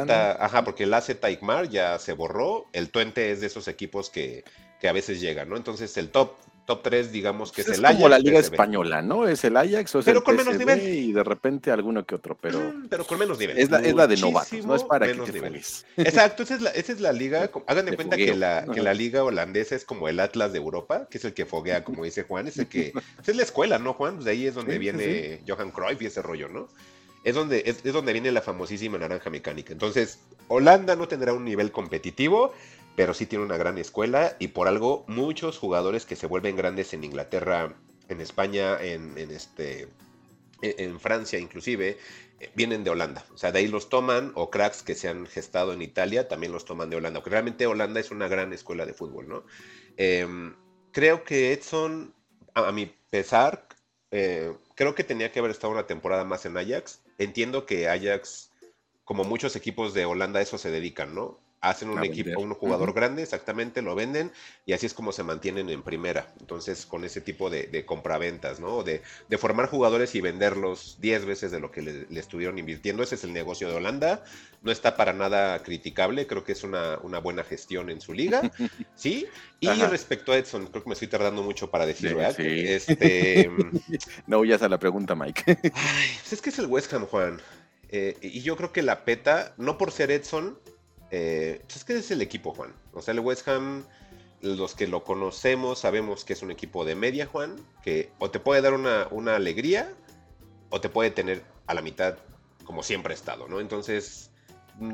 ajá, 0.41 0.65
porque 0.65 0.85
el 0.85 0.95
AZ 0.95 1.11
Alkmaar 1.21 1.69
ya 1.69 1.99
se 1.99 2.15
borró, 2.15 2.65
el 2.73 2.89
Twente 2.89 3.31
es 3.31 3.43
de 3.43 3.49
esos 3.49 3.69
equipos 3.69 4.09
que, 4.09 4.45
que 4.81 4.89
a 4.89 4.93
veces 4.93 5.21
llegan, 5.21 5.51
¿no? 5.51 5.59
Entonces 5.59 5.95
el 5.99 6.09
top 6.09 6.37
top 6.67 6.83
3 6.83 7.13
digamos 7.13 7.53
que 7.53 7.65
Pues 7.65 7.69
es 7.69 7.75
es 7.75 7.79
el 7.79 7.87
como 7.87 8.09
Ajax, 8.09 8.11
la 8.11 8.19
Liga. 8.19 8.41
Española, 8.41 9.03
¿no? 9.03 9.27
Es 9.29 9.45
el 9.45 9.57
Ajax 9.57 9.95
o 9.95 10.01
es 10.01 10.07
Pero 10.07 10.19
el 10.19 10.25
con 10.25 10.37
menos 10.37 10.59
nivel. 10.59 10.83
y 10.83 11.13
de 11.13 11.25
repente 11.25 11.71
alguno 11.71 12.05
que 12.07 12.15
otro, 12.17 12.37
pero 12.39 12.75
Mm, 12.75 12.89
pero 12.89 13.07
con 13.07 13.19
menos 13.19 13.39
nivel. 13.39 13.59
es 13.59 13.71
la, 13.71 13.79
es 13.81 13.95
la 13.95 14.07
de 14.07 14.17
novatos, 14.19 14.65
no 14.67 14.75
es 14.75 14.85
para 14.85 15.09
que 15.09 15.15
menos 15.15 15.33
te 15.33 15.33
nivel. 15.33 15.53
fugues. 15.53 15.87
Exacto, 15.97 16.43
esa 16.43 16.55
es 16.57 16.63
la, 16.63 16.71
esa 16.71 16.93
es 16.93 17.01
la 17.01 17.13
liga. 17.13 17.51
Hagan 17.67 17.87
de, 17.87 17.93
De 17.93 17.97
cuenta 17.97 18.17
fogueo. 18.17 18.27
que 18.27 18.35
la, 18.35 18.69
que 18.73 18.83
la 18.83 18.95
liga 18.95 19.25
holandesa 19.25 19.75
es 19.77 19.85
como 19.85 20.09
el 20.09 20.21
Atlas 20.21 20.53
de 20.53 20.59
Europa, 20.59 21.09
que 21.11 21.19
es 21.19 21.25
el 21.25 21.35
que 21.35 21.47
foguea, 21.47 21.85
como 21.85 22.05
dice 22.05 22.25
Juan, 22.25 22.49
es 22.49 22.59
el 22.59 22.69
que. 22.69 22.93
es 23.27 23.37
la 23.37 23.43
escuela, 23.43 23.79
¿no, 23.79 23.95
Juan? 23.95 24.15
Pues 24.17 24.25
de 24.27 24.33
ahí 24.33 24.47
es 24.47 24.55
donde 24.55 24.79
Sí, 24.79 24.79
sí, 24.79 24.79
viene 24.79 25.43
Johan 25.47 25.71
Cruyff 25.71 26.03
y 26.03 26.07
ese 26.07 26.23
rollo, 26.23 26.49
¿no? 26.49 26.69
Es 27.25 27.35
donde, 27.35 27.63
es, 27.67 27.85
es 27.85 27.93
donde 27.93 28.13
viene 28.13 28.31
la 28.33 28.41
famosísima 28.43 28.99
naranja 28.99 29.31
mecánica. 29.31 29.73
Entonces, 29.73 30.21
Holanda 30.49 30.95
no 30.95 31.09
tendrá 31.09 31.33
un 31.33 31.45
nivel 31.45 31.73
competitivo, 31.73 32.53
pero 32.97 33.15
sí 33.15 33.27
tiene 33.27 33.45
una 33.45 33.59
gran 33.59 33.79
escuela 33.79 34.37
y 34.39 34.49
por 34.49 34.69
algo 34.69 35.05
muchos 35.07 35.59
jugadores 35.59 36.07
que 36.07 36.17
se 36.17 36.27
vuelven 36.27 36.57
grandes 36.57 36.95
en 36.95 37.05
Inglaterra, 37.05 37.77
en 38.09 38.21
España, 38.21 38.81
en, 38.81 39.17
este, 39.19 39.83
en, 40.63 40.75
en 40.79 41.01
Francia 41.01 41.39
inclusive, 41.39 41.99
eh, 42.41 42.51
vienen 42.55 42.85
de 42.85 42.91
Holanda. 42.91 43.25
O 43.35 43.39
sea, 43.39 43.53
de 43.53 43.61
ahí 43.61 43.69
los 43.69 43.89
toman, 43.89 44.33
o 44.35 44.51
cracks 44.51 44.83
que 44.83 44.95
se 44.95 45.09
han 45.09 45.27
gestado 45.27 45.73
en 45.73 45.83
Italia 45.83 46.29
también 46.29 46.53
los 46.53 46.65
toman 46.65 46.91
de 46.91 46.97
Holanda. 46.97 47.21
Porque 47.21 47.31
realmente 47.31 47.67
Holanda 47.67 48.01
es 48.01 48.11
una 48.11 48.29
gran 48.29 48.53
escuela 48.53 48.87
de 48.87 48.95
fútbol, 48.95 49.29
¿no? 49.29 49.45
Em, 49.97 50.55
creo 50.93 51.25
que 51.25 51.53
Edson, 51.53 52.15
a, 52.55 52.69
a 52.69 52.73
mi 52.73 52.87
pesar, 53.11 53.69
eh, 54.11 54.55
creo 54.75 54.95
que 54.95 55.05
tenía 55.05 55.33
que 55.33 55.39
haber 55.39 55.51
estado 55.51 55.73
una 55.73 55.87
temporada 55.87 56.25
más 56.25 56.47
en 56.47 56.57
Ajax. 56.57 57.03
Entiendo 57.19 57.67
que 57.67 57.89
Ajax, 57.89 58.51
como 59.05 59.25
muchos 59.25 59.57
equipos 59.57 59.95
de 59.95 60.05
Holanda, 60.07 60.41
a 60.41 60.43
eso 60.43 60.59
se 60.59 60.71
dedican, 60.71 61.15
¿no? 61.15 61.41
Hacen 61.63 61.89
un 61.89 61.99
A 61.99 62.05
equipo, 62.05 62.29
vender. 62.31 62.47
un 62.47 62.55
jugador 62.55 62.93
grande, 62.93 63.23
exactamente, 63.23 63.83
lo 63.83 63.95
venden 63.95 64.31
y 64.67 64.75
así 64.75 64.87
es 64.87 64.95
como 64.95 65.11
se 65.11 65.23
mantienen 65.23 65.69
en 65.71 65.83
primera. 65.83 66.33
Entonces, 66.39 66.87
con 66.87 67.05
ese 67.05 67.21
tipo 67.21 67.51
de, 67.51 67.65
de 67.67 67.85
compraventas, 67.87 68.61
¿no? 68.61 68.83
De, 68.83 69.03
de 69.29 69.39
formar 69.39 69.69
jugadores 69.69 70.15
y 70.15 70.21
venderlos 70.21 70.99
10 71.01 71.25
veces 71.25 71.51
de 71.51 71.59
lo 71.61 71.73
que 71.73 71.83
le, 71.83 72.07
le 72.09 72.21
estuvieron 72.21 72.59
invirtiendo. 72.59 73.03
Ese 73.03 73.17
es 73.17 73.25
el 73.25 73.33
negocio 73.33 73.69
de 73.69 73.75
Holanda. 73.75 74.23
No 74.63 74.71
está 74.71 74.97
para 74.97 75.13
nada 75.13 75.63
criticable. 75.63 76.27
Creo 76.27 76.45
que 76.45 76.53
es 76.53 76.63
una, 76.63 76.99
una 77.03 77.19
buena 77.19 77.43
gestión 77.43 77.89
en 77.91 78.01
su 78.01 78.13
liga. 78.13 78.43
¿Sí? 78.95 79.27
Y 79.59 79.69
Ajá. 79.69 79.89
respecto 79.89 80.33
a 80.33 80.37
Edson, 80.37 80.67
creo 80.67 80.83
que 80.83 80.89
me 80.91 80.93
estoy 80.95 81.09
tardando 81.09 81.43
mucho 81.43 81.71
para 81.71 81.87
decirlo. 81.87 82.11
Sí, 82.11 82.15
¿verdad? 82.17 82.37
sí. 82.37 82.65
Este, 82.67 83.51
No 84.27 84.39
huyas 84.41 84.63
a 84.63 84.69
la 84.69 84.79
pregunta, 84.79 85.15
Mike. 85.15 85.45
ay, 85.75 86.09
pues 86.21 86.33
es 86.33 86.43
que 86.43 86.51
es 86.51 86.59
el 86.59 86.67
West 86.67 86.93
Ham, 86.93 87.07
Juan. 87.07 87.41
Eh, 87.89 88.17
y 88.21 88.43
yo 88.43 88.57
creo 88.57 88.73
que 88.73 88.83
la 88.83 89.05
peta, 89.05 89.55
no 89.59 89.79
por 89.79 89.93
ser 89.93 90.11
Edson, 90.11 90.59
eh, 91.11 91.61
pues 91.65 91.77
es 91.77 91.85
que 91.85 91.97
es 91.97 92.11
el 92.11 92.23
equipo, 92.23 92.55
Juan. 92.55 92.75
O 92.93 93.03
sea, 93.03 93.13
el 93.13 93.21
West 93.21 93.47
Ham, 93.49 93.85
los 94.43 94.75
que 94.75 94.87
lo 94.87 95.05
conocemos, 95.05 95.81
sabemos 95.81 96.25
que 96.25 96.33
es 96.33 96.43
un 96.43 96.51
equipo 96.51 96.85
de 96.85 96.95
media, 96.95 97.27
Juan, 97.27 97.57
que 97.83 98.11
o 98.19 98.31
te 98.31 98.41
puede 98.41 98.63
dar 98.63 98.75
una, 98.75 99.09
una 99.11 99.37
alegría 99.37 99.93
o 100.71 100.81
te 100.81 100.89
puede 100.89 101.11
tener 101.11 101.43
a 101.67 101.75
la 101.75 101.83
mitad, 101.83 102.17
como 102.65 102.83
siempre 102.83 103.13
ha 103.13 103.17
estado, 103.17 103.49
¿no? 103.49 103.61
Entonces, 103.61 104.31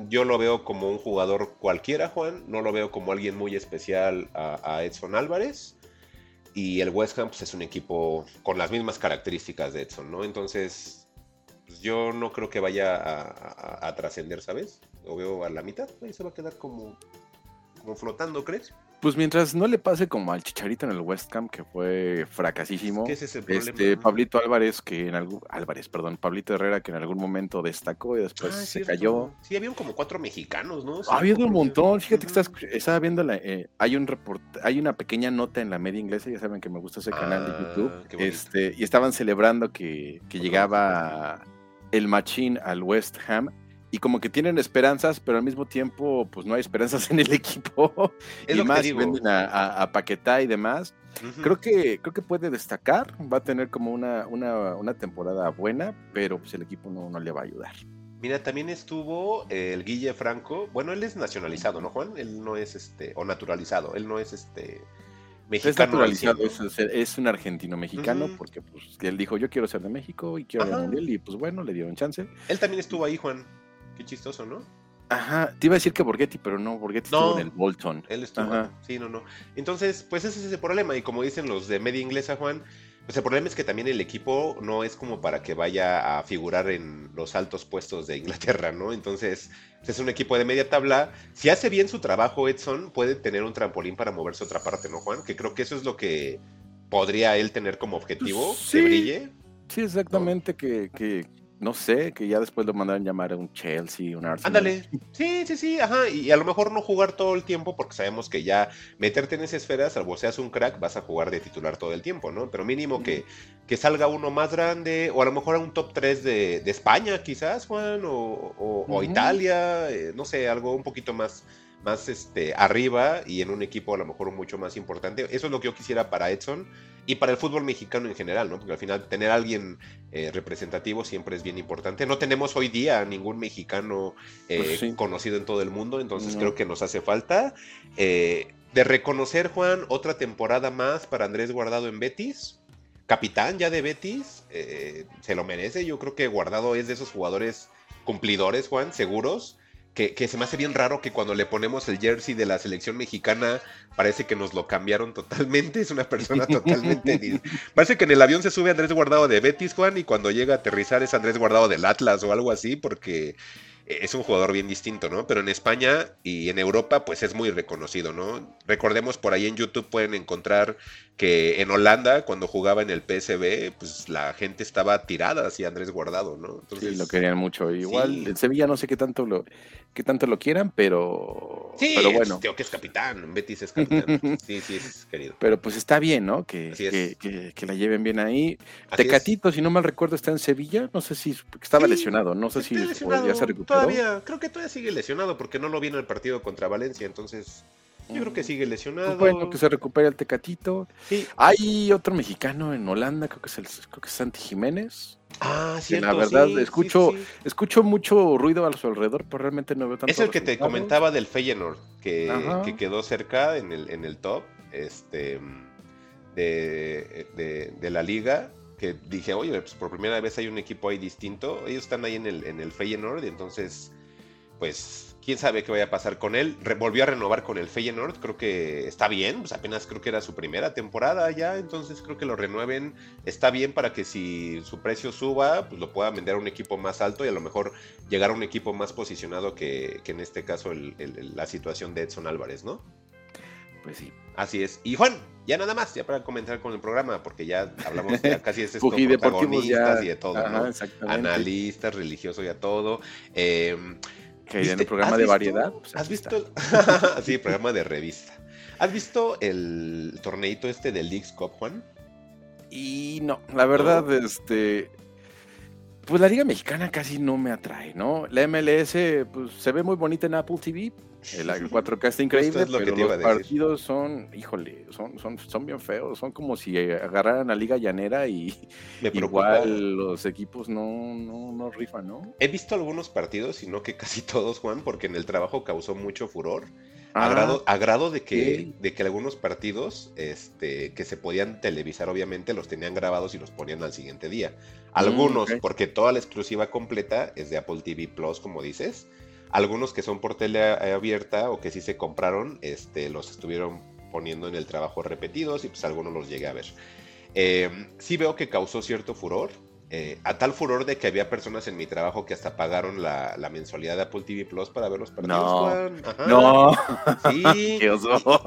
yo 0.09 0.25
lo 0.25 0.39
veo 0.39 0.65
como 0.65 0.91
un 0.91 0.99
jugador 0.99 1.55
cualquiera, 1.59 2.09
Juan. 2.09 2.45
No 2.47 2.63
lo 2.63 2.73
veo 2.73 2.91
como 2.91 3.13
alguien 3.13 3.37
muy 3.37 3.57
especial 3.57 4.29
a, 4.35 4.83
Edson 4.85 5.15
Álvarez. 5.15 5.77
Y 6.55 6.83
el 6.83 6.91
West 6.91 7.19
Ham 7.19 7.29
pues, 7.29 7.43
es 7.43 7.55
un 7.55 7.63
equipo 7.63 8.27
con 8.43 8.59
las 8.59 8.71
mismas 8.71 8.99
características 8.99 9.73
de 9.73 9.83
Edson, 9.83 10.11
¿no? 10.11 10.23
Entonces, 10.23 11.09
pues, 11.67 11.81
yo 11.81 12.13
no 12.13 12.31
creo 12.31 12.51
que 12.51 12.61
vaya 12.61 12.95
a- 12.95 13.89
a 13.89 13.95
trascender, 13.95 14.43
¿sabes? 14.43 14.81
Lo 15.05 15.17
veo 15.17 15.45
a 15.45 15.51
la 15.51 15.63
mitad, 15.63 15.89
ahí 16.03 16.13
se 16.13 16.23
va 16.23 16.31
a 16.31 16.35
quedar 16.35 16.57
como, 16.59 16.97
como 17.81 17.97
flotando, 17.97 18.45
¿crees? 18.45 18.73
Pues 19.01 19.17
mientras 19.17 19.53
no 19.53 19.67
le 19.67 19.81
pase 19.81 20.07
como 20.07 20.33
al 20.33 20.45
Chicharito 20.45 20.87
en 20.87 20.93
el 20.93 21.01
West 21.01 21.35
Ham, 21.35 21.49
que 21.49 21.65
fue 21.65 22.25
fracasísimo. 22.31 23.03
¿Qué 23.03 23.15
es 23.15 23.23
ese 23.23 23.43
problema? 23.43 23.71
Este, 23.71 23.97
Pablito 23.97 24.39
Álvarez, 24.39 24.81
que 24.81 25.09
en 25.09 25.17
algún, 25.17 25.41
Álvarez, 25.49 25.89
perdón, 25.89 26.17
Pablito 26.19 26.55
Herrera, 26.55 26.81
que 26.83 26.93
en 26.93 26.99
algún 26.99 27.19
momento 27.19 27.63
destacó 27.63 28.17
y 28.17 28.21
después 28.23 28.55
Ah, 28.55 28.59
se 28.61 28.67
cierto. 28.67 28.87
cayó. 28.93 29.31
Sí, 29.41 29.57
habían 29.57 29.75
como 29.75 29.95
cuatro 29.97 30.21
mexicanos, 30.21 30.85
¿no? 30.85 31.03
Sí, 31.03 31.11
Ha 31.13 31.17
habido 31.19 31.39
un 31.45 31.51
montón, 31.53 32.01
fíjate 32.01 32.21
que 32.21 32.27
estás, 32.29 32.49
estaba 32.71 33.01
viendo 33.01 33.25
la, 33.25 33.35
eh, 33.39 33.69
hay 33.77 33.97
un 33.97 34.07
report, 34.07 34.41
hay 34.63 34.79
una 34.79 34.97
pequeña 34.97 35.33
nota 35.33 35.61
en 35.61 35.71
la 35.71 35.81
media 35.81 35.99
inglesa, 35.99 36.31
ya 36.31 36.39
saben 36.39 36.61
que 36.61 36.69
me 36.69 36.79
gusta 36.79 37.01
ese 37.01 37.11
canal 37.11 37.45
de 37.45 37.51
Ah, 37.51 37.59
YouTube, 37.75 38.21
este, 38.21 38.73
y 38.79 38.85
estaban 38.85 39.13
celebrando 39.13 39.73
que, 39.73 40.23
que 40.29 40.39
llegaba 40.39 41.43
el 41.91 42.07
machín 42.07 42.57
al 42.65 42.85
West 42.85 43.19
Ham, 43.27 43.49
y 43.93 43.99
como 43.99 44.21
que 44.21 44.29
tienen 44.29 44.59
esperanzas, 44.59 45.21
pero 45.21 45.39
al 45.39 45.45
mismo 45.45 45.67
tiempo, 45.67 46.27
pues 46.33 46.45
no 46.47 46.55
hay 46.55 46.61
esperanzas 46.61 47.09
en 47.13 47.21
el 47.21 47.33
equipo, 47.33 48.13
Es 48.49 48.55
y 48.57 48.59
lo 48.59 48.65
que 48.65 48.69
más 48.69 48.83
digo. 48.83 48.99
venden 48.99 49.29
a, 49.29 49.45
a, 49.45 49.83
a 49.83 49.93
Paquetá 49.93 50.43
y 50.43 50.49
demás. 50.49 50.95
Creo 51.43 51.61
que, 51.61 52.01
creo 52.01 52.15
que 52.15 52.23
puede 52.23 52.49
destacar, 52.51 53.15
va 53.33 53.37
a 53.37 53.45
tener 53.45 53.69
como 53.69 53.93
una, 53.93 54.27
una, 54.27 54.75
una 54.77 54.95
temporada 54.95 55.51
buena, 55.51 55.95
pero 56.15 56.39
pues 56.39 56.55
el 56.55 56.63
equipo 56.63 56.91
no, 56.91 57.11
no 57.11 57.21
le 57.21 57.31
va 57.31 57.43
a 57.43 57.45
ayudar. 57.45 57.75
Mira, 58.23 58.43
también 58.43 58.71
estuvo 58.71 59.47
el 59.51 59.85
Guille 59.85 60.15
Franco. 60.15 60.69
Bueno, 60.73 60.93
él 60.93 61.03
es 61.03 61.17
nacionalizado, 61.17 61.81
¿no, 61.83 61.91
Juan? 61.91 62.13
Él 62.17 62.43
no 62.43 62.57
es 62.57 62.75
este, 62.75 63.13
o 63.15 63.25
naturalizado, 63.27 63.95
él 63.95 64.09
no 64.09 64.19
es 64.19 64.33
este 64.33 64.81
Es 65.51 65.65
mexicano. 65.65 66.03
es, 66.05 66.23
es- 66.25 66.79
es 66.79 67.19
un 67.19 67.27
argentino 67.27 67.77
mexicano, 67.77 68.29
porque 68.39 68.63
pues 68.63 68.97
él 69.03 69.19
dijo 69.19 69.37
yo 69.37 69.51
quiero 69.51 69.69
ser 69.69 69.83
de 69.83 69.91
México 69.91 70.39
y 70.39 70.47
quiero 70.47 70.65
Ajá. 70.67 70.79
mundial, 70.79 71.11
y 71.11 71.19
pues 71.19 71.37
bueno, 71.37 71.63
le 71.63 71.75
dieron 71.75 71.95
chance. 71.95 72.27
Él 72.49 72.59
también 72.59 72.81
estuvo 72.81 73.05
ahí, 73.05 73.17
Juan. 73.19 73.45
Qué 74.03 74.07
chistoso, 74.07 74.45
¿no? 74.45 74.63
Ajá, 75.09 75.55
te 75.59 75.67
iba 75.69 75.75
a 75.75 75.77
decir 75.77 75.93
que 75.93 76.03
Borghetti, 76.03 76.39
pero 76.39 76.59
no, 76.59 76.77
Borghetti 76.79 77.11
No. 77.13 77.19
estuvo 77.19 77.39
en 77.39 77.47
el 77.47 77.51
Bolton. 77.53 78.05
Él 78.09 78.23
estuvo. 78.25 78.47
Ajá. 78.47 78.71
Sí, 78.85 78.99
no, 78.99 79.09
no. 79.09 79.23
Entonces, 79.55 80.05
pues 80.09 80.25
ese 80.25 80.41
es 80.41 80.47
ese 80.47 80.59
problema. 80.59 80.97
Y 80.97 81.03
como 81.03 81.23
dicen 81.23 81.47
los 81.49 81.69
de 81.69 81.79
media 81.79 82.01
inglesa, 82.01 82.35
Juan, 82.37 82.65
pues 83.05 83.17
el 83.17 83.23
problema 83.23 83.47
es 83.47 83.55
que 83.55 83.63
también 83.63 83.87
el 83.89 84.01
equipo 84.01 84.57
no 84.61 84.83
es 84.85 84.97
como 84.97 85.21
para 85.21 85.43
que 85.43 85.55
vaya 85.55 86.19
a 86.19 86.23
figurar 86.25 86.69
en 86.71 87.11
los 87.15 87.37
altos 87.37 87.65
puestos 87.65 88.07
de 88.09 88.17
Inglaterra, 88.17 88.73
¿no? 88.73 88.93
Entonces, 88.93 89.51
es 89.87 89.99
un 90.01 90.09
equipo 90.09 90.37
de 90.39 90.45
media 90.45 90.69
tabla. 90.69 91.13
Si 91.33 91.49
hace 91.49 91.69
bien 91.69 91.89
su 91.89 92.01
trabajo, 92.01 92.49
Edson 92.49 92.91
puede 92.91 93.15
tener 93.15 93.45
un 93.45 93.53
trampolín 93.53 93.95
para 93.95 94.11
moverse 94.11 94.43
a 94.43 94.47
otra 94.47 94.65
parte, 94.65 94.89
¿no, 94.89 94.99
Juan? 94.99 95.23
Que 95.25 95.37
creo 95.37 95.55
que 95.55 95.63
eso 95.63 95.77
es 95.77 95.85
lo 95.85 95.97
que 95.97 96.41
podría 96.91 97.37
él 97.37 97.53
tener 97.53 97.79
como 97.79 97.97
objetivo, 97.99 98.55
Sí. 98.55 98.79
que 98.79 98.83
brille. 98.85 99.33
Sí, 99.69 99.83
exactamente, 99.83 100.55
que, 100.55 100.91
que 100.95 101.27
no 101.63 101.73
sé, 101.75 102.13
que 102.13 102.27
ya 102.29 102.41
después 102.41 102.67
lo 102.67 102.75
mandaron 102.75 103.05
llamar 103.05 103.33
a 103.33 103.37
un 103.37 103.53
Chelsea, 103.53 104.19
un 104.19 104.27
Arsenal. 104.27 104.57
Ándale. 104.67 104.89
Sí, 105.13 105.45
sí, 105.47 105.57
sí, 105.57 105.81
ajá. 105.81 106.09
Y 106.09 106.31
a 106.33 106.37
lo 106.37 106.45
mejor 106.45 106.73
no 106.73 106.83
jugar 106.83 107.13
todo 107.13 107.35
el 107.37 107.45
tiempo, 107.45 107.77
porque 107.77 107.95
sabemos 107.95 108.29
que 108.29 108.43
ya 108.43 108.69
meterte 108.99 109.37
en 109.37 109.43
esa 109.43 109.57
esfera, 109.57 109.89
salvo 109.89 110.17
seas 110.17 110.39
un 110.41 110.51
crack, 110.51 110.81
vas 110.81 110.97
a 110.97 111.03
jugar 111.03 111.31
de 111.31 111.39
titular 111.41 111.77
todo 111.77 111.93
el 111.95 112.03
tiempo, 112.03 112.33
¿no? 112.33 112.51
Pero 112.51 112.65
mínimo 112.65 113.03
que, 113.03 113.25
que 113.67 113.77
salga 113.77 114.09
uno 114.09 114.31
más 114.31 114.51
grande, 114.53 115.11
o 115.15 115.23
a 115.23 115.25
lo 115.25 115.33
mejor 115.33 115.55
a 115.55 115.61
un 115.61 115.73
top 115.73 115.93
3 115.95 116.25
de, 116.25 116.61
de 116.61 116.71
España, 116.71 117.23
quizás, 117.23 117.67
Juan, 117.67 118.05
o, 118.05 118.11
o- 118.59 118.87
o. 118.89 119.03
Italia, 119.05 119.89
eh, 119.91 120.13
no 120.15 120.25
sé, 120.25 120.49
algo 120.49 120.75
un 120.75 120.83
poquito 120.83 121.13
más, 121.15 121.45
más 121.85 122.09
este, 122.09 122.55
arriba 122.57 123.21
y 123.27 123.41
en 123.41 123.51
un 123.51 123.63
equipo 123.63 123.95
a 123.95 123.99
lo 123.99 124.05
mejor 124.07 124.33
mucho 124.33 124.59
más 124.59 124.77
importante. 124.77 125.27
Eso 125.31 125.47
es 125.47 125.51
lo 125.53 125.61
que 125.61 125.67
yo 125.69 125.75
quisiera 125.75 126.11
para 126.11 126.31
Edson 126.31 126.67
y 127.07 127.17
para 127.17 127.33
el 127.33 127.39
fútbol 127.39 127.65
mexicano 127.65 128.09
en 128.09 128.15
general, 128.15 128.49
¿no? 128.49 128.59
Porque 128.59 128.73
al 128.73 128.79
final 128.79 129.09
tener 129.09 129.31
a 129.31 129.35
alguien 129.35 129.79
eh, 130.13 130.31
representativo 130.33 131.05
siempre 131.05 131.35
es 131.37 131.43
bien 131.43 131.59
importante. 131.59 132.07
No 132.07 132.19
tenemos 132.19 132.55
hoy 132.57 132.69
día 132.69 133.05
ningún 133.05 133.39
mexicano 133.39 134.15
eh, 134.49 134.63
Pues 134.65 134.79
sí. 134.81 134.93
conocido 134.95 135.37
en 135.37 135.45
todo 135.45 135.63
el 135.63 135.71
mundo, 135.71 136.01
entonces 136.01 136.35
No. 136.35 136.41
creo 136.41 136.55
que 136.55 136.65
nos 136.65 136.83
hace 136.83 137.01
falta. 137.01 137.55
eh, 137.97 138.49
de 138.73 138.85
reconocer, 138.85 139.49
Juan, 139.49 139.85
otra 139.89 140.17
temporada 140.17 140.71
más 140.71 141.07
para 141.07 141.27
Andrés 141.27 141.53
Guardado 141.53 141.89
en 141.89 141.99
Betis. 142.01 142.59
Capitán 143.07 143.59
ya 143.59 143.69
de 143.69 143.83
Betis, 143.83 144.45
eh, 144.49 145.05
se 145.21 145.35
lo 145.35 145.45
merece. 145.45 145.85
Yo 145.85 145.99
creo 145.99 146.15
que 146.15 146.27
Guardado 146.29 146.75
es 146.75 146.87
de 146.87 146.95
esos 146.95 147.11
jugadores 147.11 147.69
cumplidores, 148.05 148.69
Juan, 148.69 148.95
seguros. 148.95 149.59
Que, 149.95 150.15
que 150.15 150.27
se 150.27 150.39
me 150.39 150.45
hace 150.45 150.57
bien 150.57 150.73
raro 150.73 151.03
que 151.03 151.13
cuando 151.13 151.35
le 151.35 151.45
ponemos 151.45 151.87
el 151.89 151.99
jersey 151.99 152.33
de 152.35 152.47
la 152.47 152.59
selección 152.59 152.97
mexicana 152.97 153.61
parece 153.95 154.25
que 154.25 154.35
nos 154.37 154.55
lo 154.55 154.67
cambiaron 154.67 155.13
totalmente. 155.15 155.81
Es 155.83 155.91
una 155.91 156.09
persona 156.09 156.47
totalmente. 156.47 157.41
parece 157.75 157.99
que 157.99 158.05
en 158.05 158.13
el 158.13 158.23
avión 158.23 158.43
se 158.43 158.51
sube 158.51 158.71
Andrés 158.71 158.93
Guardado 158.93 159.29
de 159.29 159.41
Betis, 159.41 159.75
Juan, 159.75 159.99
y 159.99 160.05
cuando 160.05 160.31
llega 160.31 160.55
a 160.55 160.59
aterrizar 160.59 161.03
es 161.03 161.13
Andrés 161.13 161.37
Guardado 161.37 161.69
del 161.69 161.85
Atlas 161.85 162.23
o 162.25 162.33
algo 162.33 162.51
así, 162.51 162.77
porque 162.77 163.37
es 163.85 164.15
un 164.15 164.23
jugador 164.23 164.53
bien 164.53 164.69
distinto, 164.69 165.11
¿no? 165.11 165.27
Pero 165.27 165.41
en 165.41 165.49
España 165.49 166.07
y 166.23 166.49
en 166.49 166.59
Europa, 166.59 167.05
pues 167.05 167.23
es 167.23 167.35
muy 167.35 167.51
reconocido, 167.51 168.13
¿no? 168.13 168.57
Recordemos 168.67 169.19
por 169.19 169.35
ahí 169.35 169.47
en 169.47 169.57
YouTube 169.57 169.91
pueden 169.91 170.15
encontrar 170.15 170.79
que 171.17 171.61
en 171.61 171.71
Holanda, 171.71 172.25
cuando 172.25 172.47
jugaba 172.47 172.83
en 172.83 172.91
el 172.91 173.01
PSV, 173.03 173.73
pues 173.79 174.09
la 174.09 174.33
gente 174.35 174.63
estaba 174.63 175.05
tirada 175.05 175.47
hacia 175.49 175.69
Andrés 175.69 175.91
Guardado, 175.91 176.37
¿no? 176.39 176.61
Entonces, 176.61 176.91
Sí, 176.91 176.97
lo 176.97 177.07
querían 177.09 177.37
mucho. 177.37 177.71
Igual 177.73 178.25
Sí. 178.25 178.25
en 178.29 178.37
Sevilla 178.37 178.67
no 178.67 178.77
sé 178.77 178.87
qué 178.87 178.97
tanto 178.97 179.27
lo, 179.27 179.45
qué 179.95 180.03
tanto 180.03 180.27
lo 180.27 180.39
quieran, 180.39 180.73
pero, 180.75 181.75
Sí, 181.79 181.93
pero 181.97 182.13
bueno. 182.13 182.39
Tío, 182.41 182.55
que 182.57 182.63
es 182.63 182.71
capitán, 182.71 183.33
Betis 183.35 183.63
es 183.63 183.73
capitán. 183.73 184.05
sí, 184.47 184.61
sí, 184.61 184.77
es 184.77 185.07
querido. 185.11 185.35
Pero 185.39 185.61
pues 185.61 185.77
está 185.77 185.99
bien, 185.99 186.27
¿no? 186.27 186.45
Que, 186.45 186.71
es. 186.71 186.77
que, 186.79 187.17
que- 187.21 187.53
que 187.55 187.67
la 187.67 187.75
lleven 187.75 188.03
bien 188.03 188.19
ahí. 188.19 188.57
Así 188.91 189.03
es. 189.03 189.09
Tecatito, 189.09 189.53
si 189.53 189.61
no 189.63 189.71
mal 189.71 189.85
recuerdo, 189.85 190.17
está 190.17 190.31
en 190.31 190.39
Sevilla. 190.39 190.91
No 190.93 191.01
sé 191.01 191.15
si 191.15 191.37
estaba 191.61 191.87
Sí, 191.87 191.91
lesionado. 191.93 192.35
No 192.35 192.51
sé 192.51 192.63
si 192.63 192.75
ya 192.75 192.95
se 193.35 193.47
recuperó. 193.47 193.81
Todavía, 193.81 194.23
creo 194.25 194.39
que 194.41 194.49
todavía 194.49 194.69
sigue 194.69 194.93
lesionado 194.93 195.37
porque 195.39 195.59
no 195.59 195.69
lo 195.69 195.81
vi 195.81 195.89
en 195.89 195.95
el 195.97 196.05
partido 196.07 196.43
contra 196.43 196.69
Valencia, 196.69 197.07
entonces 197.07 197.65
yo 198.09 198.21
creo 198.21 198.33
que 198.33 198.43
sigue 198.45 198.67
lesionado. 198.67 199.17
Pues 199.17 199.33
bueno, 199.33 199.51
que 199.51 199.59
se 199.59 199.69
recupere 199.69 200.09
el 200.09 200.15
Tecatito. 200.17 200.89
Sí. 201.09 201.27
Hay 201.37 201.91
otro 201.93 202.15
mexicano 202.15 202.75
en 202.75 202.89
Holanda, 202.89 203.29
creo 203.29 203.41
que 203.43 203.49
es 203.49 203.59
el, 203.59 203.67
creo 203.67 204.01
que 204.01 204.09
es 204.09 204.13
Santi 204.15 204.41
Jiménez. 204.41 205.19
Ah, 205.41 205.79
cierto, 205.81 206.07
la 206.07 206.13
verdad, 206.13 206.47
sí, 206.47 206.57
sí, 206.57 206.61
escucho- 206.63 207.13
sí. 207.13 207.25
Escucho 207.45 207.83
mucho 207.83 208.37
ruido 208.37 208.67
a 208.67 208.73
su 208.75 208.87
alrededor, 208.87 209.25
pero 209.25 209.39
realmente 209.43 209.75
no 209.75 209.89
veo 209.89 209.97
tanto. 209.99 210.13
Es 210.13 210.19
el 210.19 210.31
que 210.31 210.41
te 210.43 210.59
comentaba 210.59 211.11
del 211.11 211.27
Feyenoord, 211.27 211.79
que 212.03 212.75
quedó 212.79 213.03
cerca 213.03 213.57
en 213.57 213.73
el, 213.73 213.89
en 213.91 214.05
el 214.05 214.19
top 214.19 214.43
este, 214.73 215.41
de, 216.37 217.27
de- 217.37 217.73
de 217.81 217.91
la 217.91 218.03
liga. 218.03 218.51
Que 218.79 218.95
dije, 218.95 219.33
oye, 219.33 219.61
pues 219.61 219.75
por 219.75 219.91
primera 219.91 220.21
vez 220.21 220.39
hay 220.39 220.49
un 220.49 220.59
equipo 220.59 220.89
ahí 220.89 220.99
distinto. 220.99 221.65
Ellos 221.69 221.85
están 221.85 222.05
ahí 222.05 222.17
en 222.17 222.27
el, 222.27 222.45
en 222.45 222.59
el 222.61 222.73
Feyenoord, 222.73 223.23
y 223.25 223.29
entonces, 223.29 223.93
pues, 224.59 225.12
quién 225.25 225.39
sabe 225.39 225.63
qué 225.63 225.71
vaya 225.71 225.85
a 225.85 225.91
pasar 225.91 226.19
con 226.19 226.35
él. 226.35 226.57
Volvió 226.79 227.05
a 227.05 227.07
renovar 227.07 227.43
con 227.45 227.57
el 227.59 227.69
Feyenoord, 227.69 228.19
creo 228.19 228.37
que 228.37 228.89
está 228.89 229.09
bien, 229.09 229.41
pues 229.41 229.53
apenas 229.53 229.87
creo 229.87 230.01
que 230.01 230.09
era 230.09 230.21
su 230.21 230.35
primera 230.35 230.75
temporada 230.75 231.31
ya, 231.31 231.57
entonces 231.57 232.03
creo 232.03 232.19
que 232.19 232.25
lo 232.27 232.37
renueven. 232.37 232.95
Está 233.25 233.51
bien 233.51 233.73
para 233.73 233.93
que 233.93 234.05
si 234.05 234.61
su 234.65 234.81
precio 234.81 235.13
suba, 235.13 235.69
pues 235.69 235.81
lo 235.81 235.93
pueda 235.93 236.11
vender 236.11 236.35
a 236.35 236.39
un 236.39 236.49
equipo 236.49 236.77
más 236.77 237.01
alto 237.01 237.25
y 237.25 237.29
a 237.29 237.33
lo 237.33 237.41
mejor 237.41 237.73
llegar 238.11 238.31
a 238.31 238.33
un 238.35 238.43
equipo 238.43 238.73
más 238.73 238.93
posicionado 238.93 239.55
que, 239.55 240.01
que 240.05 240.13
en 240.13 240.21
este 240.21 240.45
caso 240.45 240.73
el- 240.73 240.95
el- 240.99 241.37
la 241.37 241.47
situación 241.47 241.95
de 241.95 242.03
Edson 242.03 242.27
Álvarez, 242.27 242.65
¿no? 242.65 242.83
Pues 243.83 243.99
sí. 243.99 244.13
Así 244.37 244.63
es. 244.63 244.81
Y 244.83 244.95
Juan, 244.95 245.19
ya 245.47 245.59
nada 245.59 245.75
más, 245.75 245.93
ya 245.95 246.05
para 246.07 246.23
comenzar 246.25 246.61
con 246.61 246.73
el 246.73 246.81
programa, 246.81 247.23
porque 247.23 247.45
ya 247.45 247.75
hablamos 247.85 248.23
ya 248.23 248.41
casi 248.41 248.63
es 248.63 248.75
esto, 248.77 248.89
protagonistas 248.91 249.99
ya. 249.99 250.05
y 250.05 250.09
de 250.09 250.17
todo, 250.17 250.39
Ajá, 250.39 250.49
¿no? 250.51 251.09
Analistas, 251.09 251.95
religioso 251.95 252.43
y 252.43 252.49
a 252.49 252.59
todo. 252.59 253.01
Eh, 253.35 253.77
Que 254.53 254.59
en 254.59 254.65
¿viste- 254.65 254.83
el 254.83 254.87
programa 254.87 255.17
de 255.17 255.23
visto- 255.25 255.31
variedad. 255.33 255.73
pues, 255.73 255.97
¿Has 255.97 256.09
visto? 256.09 256.51
sí, 257.25 257.39
programa 257.39 257.73
de 257.73 257.85
revista. 257.85 258.33
¿Has 258.79 258.93
visto 258.93 259.37
el 259.41 260.19
torneito 260.23 260.69
este 260.69 260.93
del 260.93 261.09
Leagues 261.09 261.33
Cup, 261.33 261.53
Juan? 261.59 261.83
Y 262.71 263.21
no, 263.23 263.41
la 263.55 263.67
verdad, 263.67 264.11
este. 264.13 264.91
Pues 266.07 266.21
la 266.21 266.29
Liga 266.29 266.45
Mexicana 266.45 266.91
casi 266.91 267.19
no 267.19 267.37
me 267.39 267.53
atrae, 267.53 267.95
¿no? 267.95 268.27
La 268.31 268.47
MLS, 268.49 268.97
pues 269.33 269.53
se 269.59 269.71
ve 269.73 269.83
muy 269.85 269.95
bonita 269.95 270.27
en 270.27 270.35
Apple 270.35 270.59
TV. 270.59 270.93
El, 271.39 271.51
el 271.51 271.71
4K 271.71 272.09
está 272.09 272.23
increíble, 272.23 272.63
es 272.63 272.69
lo 272.69 272.79
que 272.79 272.85
pero 272.87 272.97
los 272.97 273.11
decir. 273.11 273.23
partidos 273.25 273.81
son, 273.81 274.29
híjole, 274.35 274.87
son, 274.91 275.19
son, 275.19 275.39
son 275.39 275.67
bien 275.67 275.81
feos. 275.81 276.19
Son 276.19 276.33
como 276.33 276.57
si 276.57 276.77
agarraran 276.77 277.51
a 277.51 277.55
Liga 277.55 277.77
Llanera 277.77 278.27
y 278.27 278.55
igual 279.03 279.97
los 279.97 280.27
equipos 280.27 280.69
no, 280.69 281.15
no, 281.15 281.53
no 281.53 281.71
rifan, 281.71 282.09
¿no? 282.09 282.35
He 282.41 282.49
visto 282.49 282.75
algunos 282.75 283.09
partidos, 283.09 283.57
sino 283.57 283.83
que 283.83 283.97
casi 283.97 284.23
todos, 284.23 284.59
Juan, 284.59 284.83
porque 284.83 285.07
en 285.07 285.17
el 285.17 285.27
trabajo 285.27 285.65
causó 285.65 285.95
mucho 285.95 286.29
furor. 286.29 286.65
Ah, 287.15 287.27
a, 287.27 287.29
grado, 287.29 287.63
a 287.67 287.77
grado 287.77 288.11
de 288.11 288.23
que, 288.23 288.73
de 288.81 288.95
que 288.95 289.03
algunos 289.03 289.37
partidos 289.37 290.13
este, 290.17 290.95
que 290.95 291.05
se 291.05 291.19
podían 291.19 291.61
televisar, 291.61 292.09
obviamente, 292.09 292.55
los 292.55 292.69
tenían 292.69 292.95
grabados 292.95 293.35
y 293.35 293.39
los 293.39 293.51
ponían 293.51 293.83
al 293.83 293.93
siguiente 293.93 294.31
día. 294.31 294.57
Algunos, 294.95 295.51
ok. 295.51 295.59
porque 295.61 295.87
toda 295.87 296.13
la 296.13 296.19
exclusiva 296.19 296.71
completa 296.71 297.33
es 297.37 297.51
de 297.51 297.59
Apple 297.59 297.83
TV 297.83 298.09
Plus, 298.09 298.41
como 298.41 298.63
dices. 298.63 299.09
Algunos 299.53 299.93
que 299.93 300.03
son 300.03 300.19
por 300.21 300.35
tele 300.35 300.63
a- 300.63 300.95
abierta 300.95 301.51
o 301.51 301.61
que 301.61 301.71
sí 301.71 301.81
se 301.81 301.97
compraron, 301.97 302.59
este, 302.63 303.09
los 303.11 303.31
estuvieron 303.31 303.81
poniendo 304.11 304.49
en 304.49 304.55
el 304.55 304.67
trabajo 304.67 305.03
repetidos 305.03 305.65
y 305.65 305.69
pues 305.69 305.85
algunos 305.85 306.13
los 306.13 306.29
llegué 306.29 306.47
a 306.47 306.53
ver. 306.53 306.67
Eh, 307.35 307.89
sí 307.99 308.17
veo 308.17 308.35
que 308.37 308.49
causó 308.49 308.83
cierto 308.83 309.15
furor. 309.15 309.51
eh, 309.95 310.19
a 310.25 310.39
tal 310.39 310.55
furor 310.55 310.87
de 310.87 310.97
que 310.97 311.07
había 311.07 311.29
personas 311.29 311.69
en 311.69 311.77
mi 311.77 311.87
trabajo 311.87 312.25
que 312.25 312.33
hasta 312.33 312.57
pagaron 312.57 313.03
la, 313.03 313.37
la 313.37 313.51
mensualidad 313.51 313.95
de 313.97 314.03
Apple 314.05 314.23
TV 314.23 314.47
Plus 314.47 314.71
para 314.71 314.89
ver 314.89 314.99
los 314.99 315.11
partidos. 315.11 315.39
No. 315.45 315.59
Juan. 315.69 316.03
Ajá. 316.07 316.27
No, 316.27 316.73
Sí, 317.31 317.77
qué 317.79 317.91
oso. 317.91 318.41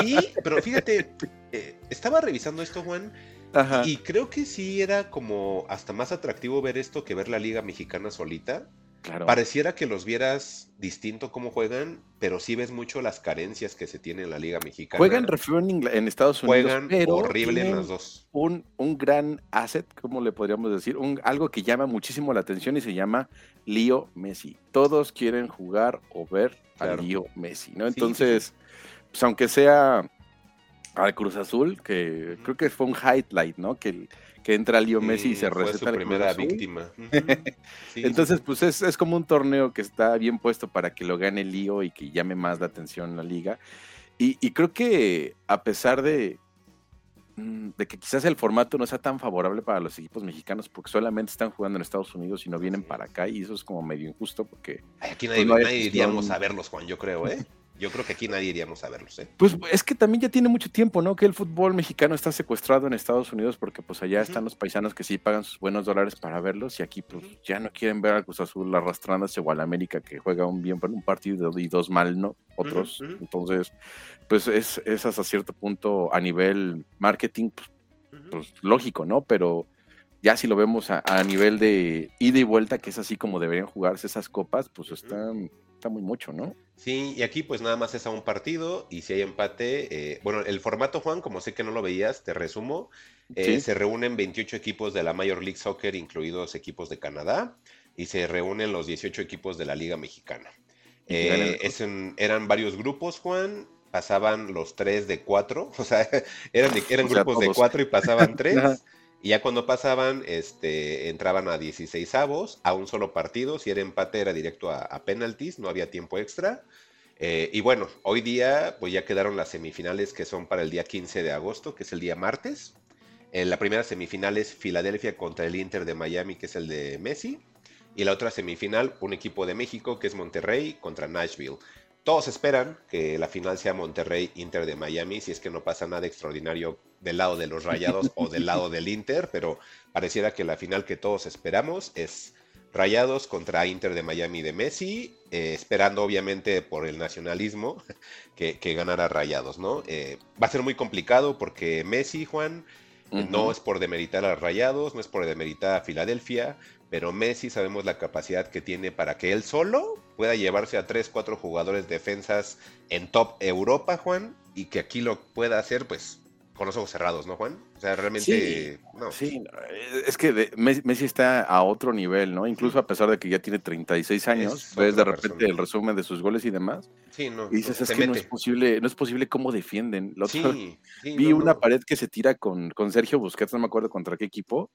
sí, 0.00 0.16
pero 0.42 0.62
fíjate, 0.62 1.10
eh, 1.52 1.78
estaba 1.90 2.22
revisando 2.22 2.62
esto, 2.62 2.82
Juan, 2.82 3.12
Ajá. 3.52 3.82
y 3.84 3.98
creo 3.98 4.30
que 4.30 4.46
sí 4.46 4.80
era 4.80 5.10
como 5.10 5.66
hasta 5.68 5.92
más 5.92 6.12
atractivo 6.12 6.62
ver 6.62 6.78
esto 6.78 7.04
que 7.04 7.14
ver 7.14 7.28
la 7.28 7.38
Liga 7.38 7.60
Mexicana 7.60 8.10
solita. 8.10 8.66
Claro. 9.06 9.24
Pareciera 9.24 9.74
que 9.74 9.86
los 9.86 10.04
vieras 10.04 10.72
distinto 10.78 11.30
cómo 11.30 11.50
juegan, 11.50 12.00
pero 12.18 12.40
sí 12.40 12.56
ves 12.56 12.70
mucho 12.72 13.00
las 13.00 13.20
carencias 13.20 13.74
que 13.76 13.86
se 13.86 13.98
tiene 14.00 14.24
en 14.24 14.30
la 14.30 14.38
Liga 14.38 14.58
Mexicana. 14.64 14.98
Juegan 14.98 15.26
refiero 15.26 15.60
en, 15.60 15.68
Ingl- 15.68 15.90
en 15.94 16.08
Estados 16.08 16.42
Unidos, 16.42 16.64
Juegan 16.72 16.88
pero 16.88 17.14
horrible 17.16 17.68
en 17.68 17.76
las 17.76 17.86
dos. 17.88 18.28
un, 18.32 18.64
un 18.76 18.98
gran 18.98 19.40
asset, 19.52 19.86
como 20.00 20.20
le 20.20 20.32
podríamos 20.32 20.72
decir, 20.72 20.96
un, 20.96 21.20
algo 21.22 21.50
que 21.50 21.62
llama 21.62 21.86
muchísimo 21.86 22.34
la 22.34 22.40
atención 22.40 22.76
y 22.76 22.80
se 22.80 22.94
llama 22.94 23.28
Lío 23.64 24.10
Messi. 24.16 24.56
Todos 24.72 25.12
quieren 25.12 25.46
jugar 25.48 26.00
o 26.12 26.26
ver 26.26 26.58
Claro. 26.76 27.00
a 27.00 27.02
Lío 27.02 27.24
Messi, 27.36 27.70
¿no? 27.76 27.86
Sí, 27.86 27.92
sí, 27.94 28.00
Entonces, 28.00 28.54
pues 29.10 29.22
aunque 29.22 29.48
sea 29.48 30.10
al 30.94 31.14
Cruz 31.14 31.36
Azul, 31.36 31.80
que 31.82 32.38
creo 32.42 32.56
que 32.56 32.70
fue 32.70 32.86
un 32.86 32.94
highlight, 32.96 33.56
¿no? 33.56 33.78
Que, 33.78 34.08
que 34.46 34.54
entra 34.54 34.80
Lío 34.80 35.00
Messi 35.00 35.30
y 35.30 35.34
se 35.34 35.50
fue 35.50 35.64
receta 35.64 35.78
su 35.78 35.88
al 35.88 35.94
Cruz 35.96 36.04
primera 36.06 36.32
víctima. 36.32 36.92
Sí, 37.92 38.02
Entonces, 38.04 38.40
pues 38.40 38.62
es, 38.62 38.80
es 38.80 38.96
como 38.96 39.16
un 39.16 39.24
torneo 39.24 39.72
que 39.72 39.82
está 39.82 40.16
bien 40.18 40.38
puesto 40.38 40.68
para 40.68 40.94
que 40.94 41.04
lo 41.04 41.18
gane 41.18 41.42
Lío 41.42 41.82
y 41.82 41.90
que 41.90 42.12
llame 42.12 42.36
más 42.36 42.60
la 42.60 42.66
atención 42.66 43.16
la 43.16 43.24
liga. 43.24 43.58
Y, 44.18 44.38
y 44.40 44.52
creo 44.52 44.72
que 44.72 45.34
a 45.48 45.64
pesar 45.64 46.00
de, 46.00 46.38
mm, 47.34 47.70
de 47.76 47.86
que 47.88 47.98
quizás 47.98 48.24
el 48.24 48.36
formato 48.36 48.78
no 48.78 48.86
sea 48.86 48.98
tan 48.98 49.18
favorable 49.18 49.62
para 49.62 49.80
los 49.80 49.98
equipos 49.98 50.22
mexicanos 50.22 50.68
porque 50.68 50.92
solamente 50.92 51.32
están 51.32 51.50
jugando 51.50 51.78
en 51.78 51.82
Estados 51.82 52.14
Unidos 52.14 52.46
y 52.46 52.50
no 52.50 52.60
vienen 52.60 52.84
para 52.84 53.06
acá 53.06 53.26
y 53.26 53.42
eso 53.42 53.52
es 53.52 53.64
como 53.64 53.82
medio 53.82 54.08
injusto 54.08 54.44
porque 54.44 54.84
Ay, 55.00 55.10
aquí 55.10 55.26
nadie, 55.26 55.44
Pues 55.44 55.48
no 55.48 55.58
nadie 55.58 55.78
iríamos 55.78 56.30
a 56.30 56.38
verlos, 56.38 56.68
Juan, 56.68 56.86
yo 56.86 56.98
creo, 56.98 57.26
¿eh? 57.26 57.44
Yo 57.78 57.90
creo 57.90 58.04
que 58.04 58.14
aquí 58.14 58.26
nadie 58.26 58.48
iríamos 58.50 58.82
a 58.84 58.88
verlos, 58.88 59.18
¿eh? 59.18 59.28
pues 59.36 59.56
es 59.70 59.82
que 59.82 59.94
también 59.94 60.22
ya 60.22 60.28
tiene 60.28 60.48
mucho 60.48 60.70
tiempo, 60.70 61.02
¿no? 61.02 61.14
Que 61.14 61.26
el 61.26 61.34
fútbol 61.34 61.74
mexicano 61.74 62.14
está 62.14 62.32
secuestrado 62.32 62.86
en 62.86 62.94
Estados 62.94 63.32
Unidos 63.32 63.56
porque 63.58 63.82
pues 63.82 64.02
allá 64.02 64.22
están 64.22 64.44
los 64.44 64.56
paisanos 64.56 64.94
que 64.94 65.04
sí 65.04 65.18
pagan 65.18 65.44
sus 65.44 65.60
buenos 65.60 65.84
dólares 65.84 66.16
para 66.16 66.40
verlos 66.40 66.80
y 66.80 66.82
aquí 66.82 67.02
pues 67.02 67.24
ya 67.44 67.60
no 67.60 67.70
quieren 67.70 68.00
ver 68.00 68.14
al 68.14 68.24
Cruz 68.24 68.40
Azul 68.40 68.74
arrastrándose 68.74 69.40
o 69.40 69.50
al 69.50 69.60
América 69.60 70.00
que 70.00 70.18
juega 70.18 70.46
un 70.46 70.62
bien 70.62 70.80
un 70.82 71.02
partido 71.02 71.50
y 71.58 71.68
dos 71.68 71.90
mal, 71.90 72.18
¿no? 72.18 72.36
Otros. 72.56 73.02
Entonces, 73.20 73.72
pues 74.28 74.48
es, 74.48 74.80
es 74.86 75.04
hasta 75.04 75.22
cierto 75.24 75.52
punto 75.52 76.14
a 76.14 76.20
nivel 76.20 76.86
marketing, 76.98 77.50
pues, 77.50 77.70
pues, 78.30 78.54
lógico, 78.62 79.04
¿no? 79.04 79.22
Pero 79.22 79.66
Ya 80.22 80.36
si 80.36 80.46
lo 80.48 80.56
vemos 80.56 80.90
a, 80.90 81.02
a 81.06 81.22
nivel 81.22 81.58
de 81.58 82.10
ida 82.18 82.38
y 82.38 82.42
vuelta, 82.42 82.78
que 82.78 82.90
es 82.90 82.98
así 82.98 83.16
como 83.16 83.38
deberían 83.38 83.66
jugarse 83.66 84.06
esas 84.06 84.28
copas, 84.28 84.68
pues 84.68 84.90
está, 84.90 85.32
muy 85.88 86.02
mucho, 86.02 86.32
¿no? 86.32 86.54
Sí, 86.76 87.14
y 87.16 87.22
aquí 87.22 87.42
pues 87.42 87.62
nada 87.62 87.76
más 87.76 87.94
es 87.94 88.06
a 88.06 88.10
un 88.10 88.22
partido 88.22 88.86
y 88.90 89.02
si 89.02 89.14
hay 89.14 89.22
empate, 89.22 90.12
eh, 90.12 90.20
bueno, 90.22 90.40
el 90.42 90.60
formato 90.60 91.00
Juan, 91.00 91.20
como 91.22 91.40
sé 91.40 91.54
que 91.54 91.64
no 91.64 91.70
lo 91.70 91.80
veías, 91.82 92.22
te 92.22 92.34
resumo, 92.34 92.90
eh, 93.34 93.58
Sí. 93.58 93.60
se 93.60 93.74
reúnen 93.74 94.16
28 94.16 94.56
equipos 94.56 94.92
de 94.92 95.02
la 95.02 95.12
Major 95.14 95.42
League 95.42 95.58
Soccer, 95.58 95.94
incluidos 95.94 96.54
equipos 96.54 96.88
de 96.90 96.98
Canadá, 96.98 97.56
y 97.96 98.06
se 98.06 98.26
reúnen 98.26 98.72
los 98.72 98.86
18 98.86 99.22
equipos 99.22 99.56
de 99.58 99.64
la 99.64 99.74
Liga 99.74 99.96
Mexicana. 99.96 100.50
Eh, 101.06 101.58
es 101.62 101.80
en- 101.80 102.14
eran 102.18 102.46
varios 102.48 102.76
grupos, 102.76 103.20
Juan, 103.20 103.66
pasaban 103.90 104.52
los 104.52 104.76
tres 104.76 105.08
de 105.08 105.22
cuatro, 105.22 105.70
o 105.78 105.84
sea, 105.84 106.06
eran, 106.52 106.74
de- 106.74 106.84
eran 106.90 107.06
O 107.06 107.08
sea, 107.08 107.22
grupos 107.22 107.40
de 107.40 107.54
cuatro 107.54 107.80
y 107.80 107.86
pasaban 107.86 108.36
tres. 108.36 108.82
Y 109.26 109.30
ya 109.30 109.42
cuando 109.42 109.66
pasaban, 109.66 110.22
este, 110.28 111.08
entraban 111.08 111.48
a 111.48 111.58
16 111.58 112.14
avos, 112.14 112.60
a 112.62 112.74
un 112.74 112.86
solo 112.86 113.12
partido. 113.12 113.58
Si 113.58 113.70
era 113.70 113.80
empate, 113.80 114.20
era 114.20 114.32
directo 114.32 114.70
a, 114.70 114.82
a 114.82 115.04
penalties, 115.04 115.58
no 115.58 115.68
había 115.68 115.90
tiempo 115.90 116.16
extra. 116.16 116.62
Eh, 117.18 117.50
y 117.52 117.60
bueno, 117.60 117.88
hoy 118.04 118.20
día, 118.20 118.76
pues 118.78 118.92
ya 118.92 119.04
quedaron 119.04 119.34
las 119.34 119.48
semifinales 119.48 120.12
que 120.12 120.24
son 120.24 120.46
para 120.46 120.62
el 120.62 120.70
día 120.70 120.84
15 120.84 121.24
de 121.24 121.32
agosto, 121.32 121.74
que 121.74 121.82
es 121.82 121.92
el 121.92 121.98
día 121.98 122.14
martes. 122.14 122.74
En 123.32 123.50
la 123.50 123.58
primera 123.58 123.82
semifinal 123.82 124.38
es 124.38 124.54
Filadelfia 124.54 125.16
contra 125.16 125.44
el 125.44 125.56
Inter 125.56 125.86
de 125.86 125.96
Miami, 125.96 126.36
que 126.36 126.46
es 126.46 126.54
el 126.54 126.68
de 126.68 126.96
Messi. 126.98 127.40
Y 127.96 128.04
la 128.04 128.12
otra 128.12 128.30
semifinal, 128.30 128.94
un 129.00 129.12
equipo 129.12 129.44
de 129.44 129.54
México, 129.54 129.98
que 129.98 130.06
es 130.06 130.14
Monterrey 130.14 130.78
contra 130.80 131.08
Nashville. 131.08 131.56
Todos 132.06 132.28
esperan 132.28 132.78
que 132.88 133.18
la 133.18 133.26
final 133.26 133.58
sea 133.58 133.74
Monterrey-Inter 133.74 134.64
de 134.64 134.76
Miami, 134.76 135.20
si 135.20 135.32
es 135.32 135.40
que 135.40 135.50
no 135.50 135.64
pasa 135.64 135.88
nada 135.88 136.06
extraordinario 136.06 136.78
del 137.00 137.16
lado 137.16 137.36
de 137.36 137.48
los 137.48 137.64
Rayados 137.64 138.12
o 138.14 138.28
del 138.28 138.46
lado 138.46 138.70
del 138.70 138.86
Inter, 138.86 139.28
pero 139.32 139.58
pareciera 139.92 140.32
que 140.32 140.44
la 140.44 140.56
final 140.56 140.84
que 140.84 140.96
todos 140.96 141.26
esperamos 141.26 141.90
es 141.96 142.34
Rayados 142.72 143.26
contra 143.26 143.66
Inter 143.66 143.92
de 143.92 144.04
Miami 144.04 144.40
de 144.42 144.52
Messi, 144.52 145.16
eh, 145.32 145.52
esperando 145.52 146.04
obviamente 146.04 146.62
por 146.62 146.86
el 146.86 146.96
nacionalismo 146.96 147.82
que, 148.36 148.60
que 148.60 148.74
ganara 148.74 149.08
Rayados, 149.08 149.58
¿no? 149.58 149.82
Eh, 149.88 150.16
va 150.40 150.46
a 150.46 150.50
ser 150.50 150.62
muy 150.62 150.76
complicado 150.76 151.38
porque 151.38 151.82
Messi, 151.82 152.24
Juan, 152.24 152.64
no 153.10 153.44
Ujú. 153.44 153.50
es 153.50 153.58
por 153.58 153.80
demeritar 153.80 154.24
a 154.24 154.36
Rayados, 154.36 154.94
no 154.94 155.00
es 155.00 155.08
por 155.08 155.26
demeritar 155.26 155.74
a 155.76 155.84
Filadelfia, 155.84 156.56
pero 156.90 157.12
Messi 157.12 157.50
sabemos 157.50 157.84
la 157.84 157.98
capacidad 157.98 158.48
que 158.48 158.60
tiene 158.60 158.92
para 158.92 159.18
que 159.18 159.32
él 159.32 159.42
solo 159.42 160.02
pueda 160.16 160.34
llevarse 160.34 160.76
a 160.76 160.86
3, 160.86 161.08
4 161.08 161.36
jugadores 161.36 161.88
defensas 161.88 162.58
en 162.88 163.10
top 163.10 163.36
Europa, 163.40 163.96
Juan, 163.96 164.36
y 164.54 164.66
que 164.66 164.78
aquí 164.78 165.00
lo 165.00 165.20
pueda 165.20 165.58
hacer, 165.58 165.86
pues, 165.86 166.20
con 166.56 166.66
los 166.66 166.76
ojos 166.76 166.90
cerrados, 166.90 167.26
¿no, 167.26 167.36
Juan? 167.36 167.56
O 167.76 167.80
sea, 167.80 167.94
realmente. 167.96 168.78
Sí, 168.78 168.78
no, 168.98 169.10
eh, 169.20 170.02
es 170.06 170.16
que 170.16 170.50
Messi 170.56 171.04
está 171.04 171.42
a 171.42 171.62
otro 171.62 171.92
nivel, 171.92 172.34
¿no? 172.34 172.46
Incluso 172.46 172.78
a 172.78 172.86
pesar 172.86 173.10
de 173.10 173.18
que 173.18 173.28
ya 173.28 173.38
tiene 173.38 173.58
36 173.58 174.26
años, 174.28 174.70
Es 174.70 174.74
ves 174.76 174.96
de 174.96 175.04
repente 175.04 175.28
persona. 175.30 175.50
el 175.50 175.56
resumen 175.58 175.96
de 175.96 176.02
sus 176.02 176.22
goles 176.22 176.44
y 176.44 176.50
demás, 176.50 176.90
Sí, 177.10 177.30
no. 177.30 177.48
y 177.52 177.56
dices, 177.56 177.80
es 177.80 177.90
que 177.90 178.06
no 178.06 178.14
es 178.14 178.22
posible, 178.24 178.80
no 178.80 178.86
es 178.86 178.94
posible 178.94 179.28
cómo 179.28 179.52
defienden. 179.52 180.12
La 180.16 180.26
otra 180.26 180.42
vez 180.42 180.52
Sí, 180.52 180.78
sí, 181.02 181.16
vi 181.16 181.28
no, 181.30 181.36
una 181.36 181.52
no. 181.54 181.60
pared 181.60 181.80
que 181.86 181.96
se 181.96 182.08
tira 182.08 182.34
con, 182.34 182.70
con 182.70 182.90
Sergio 182.92 183.18
Busquets, 183.18 183.52
no 183.52 183.58
me 183.58 183.66
acuerdo 183.66 183.88
contra 183.90 184.16
qué 184.16 184.24
equipo, 184.24 184.70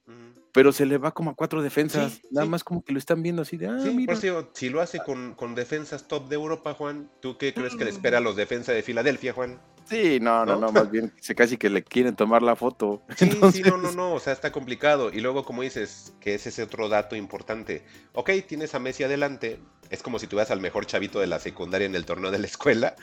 pero 0.52 0.72
se 0.72 0.86
le 0.86 0.98
va 0.98 1.12
como 1.12 1.32
a 1.32 1.36
cuatro 1.36 1.62
defensas, 1.62 2.14
Sí, 2.14 2.22
nada 2.32 2.46
sí. 2.46 2.50
más 2.52 2.64
como 2.64 2.84
que 2.84 2.94
lo 2.94 3.00
están 3.00 3.24
viendo 3.24 3.42
así 3.42 3.58
de, 3.58 3.68
ah, 3.68 3.80
Sí, 3.82 3.90
mira. 3.94 4.14
por 4.14 4.24
eso 4.24 4.50
si 4.54 4.70
lo 4.70 4.82
hace 4.82 5.00
con, 5.00 5.34
con 5.36 5.56
defensas 5.56 6.08
top 6.08 6.28
de 6.30 6.36
Europa, 6.36 6.74
Juan, 6.74 7.10
¿tú 7.22 7.38
qué 7.38 7.54
crees 7.54 7.74
que 7.76 7.86
le 7.86 7.92
Mm. 7.92 7.96
espera 7.96 8.18
a 8.20 8.22
los 8.22 8.36
defensas 8.36 8.76
de 8.76 8.84
Filadelfia, 8.84 9.34
Juan? 9.34 9.60
Sí, 9.92 10.20
no, 10.22 10.46
no, 10.46 10.56
¿No? 10.56 10.68
no, 10.68 10.72
más 10.72 10.90
bien 10.90 11.12
se 11.20 11.36
casi 11.36 11.58
que 11.58 11.70
le 11.70 11.84
quieren 11.84 12.16
tomar 12.16 12.42
la 12.42 12.56
foto. 12.56 13.04
Sí, 13.18 13.30
sí, 13.52 13.62
no, 13.62 13.76
no, 13.76 13.92
no, 13.92 14.14
o 14.14 14.20
sea, 14.22 14.32
está 14.32 14.50
complicado. 14.54 15.12
Y 15.12 15.20
luego, 15.20 15.44
como 15.44 15.64
dices, 15.64 16.14
que 16.22 16.34
ese 16.34 16.48
es 16.48 16.60
otro 16.60 16.88
dato 16.88 17.18
importante. 17.18 17.84
Ok, 18.14 18.30
tienes 18.48 18.74
a 18.74 18.80
Messi 18.80 19.04
adelante, 19.04 19.60
es 19.92 20.02
como 20.04 20.20
si 20.20 20.28
tuvieras 20.28 20.52
al 20.52 20.62
mejor 20.62 20.88
chavito 20.88 21.20
de 21.20 21.28
la 21.28 21.40
secundaria 21.40 21.86
en 21.86 21.96
el 21.96 22.06
torneo 22.06 22.32
de 22.32 22.40
la 22.40 22.48
escuela. 22.48 22.96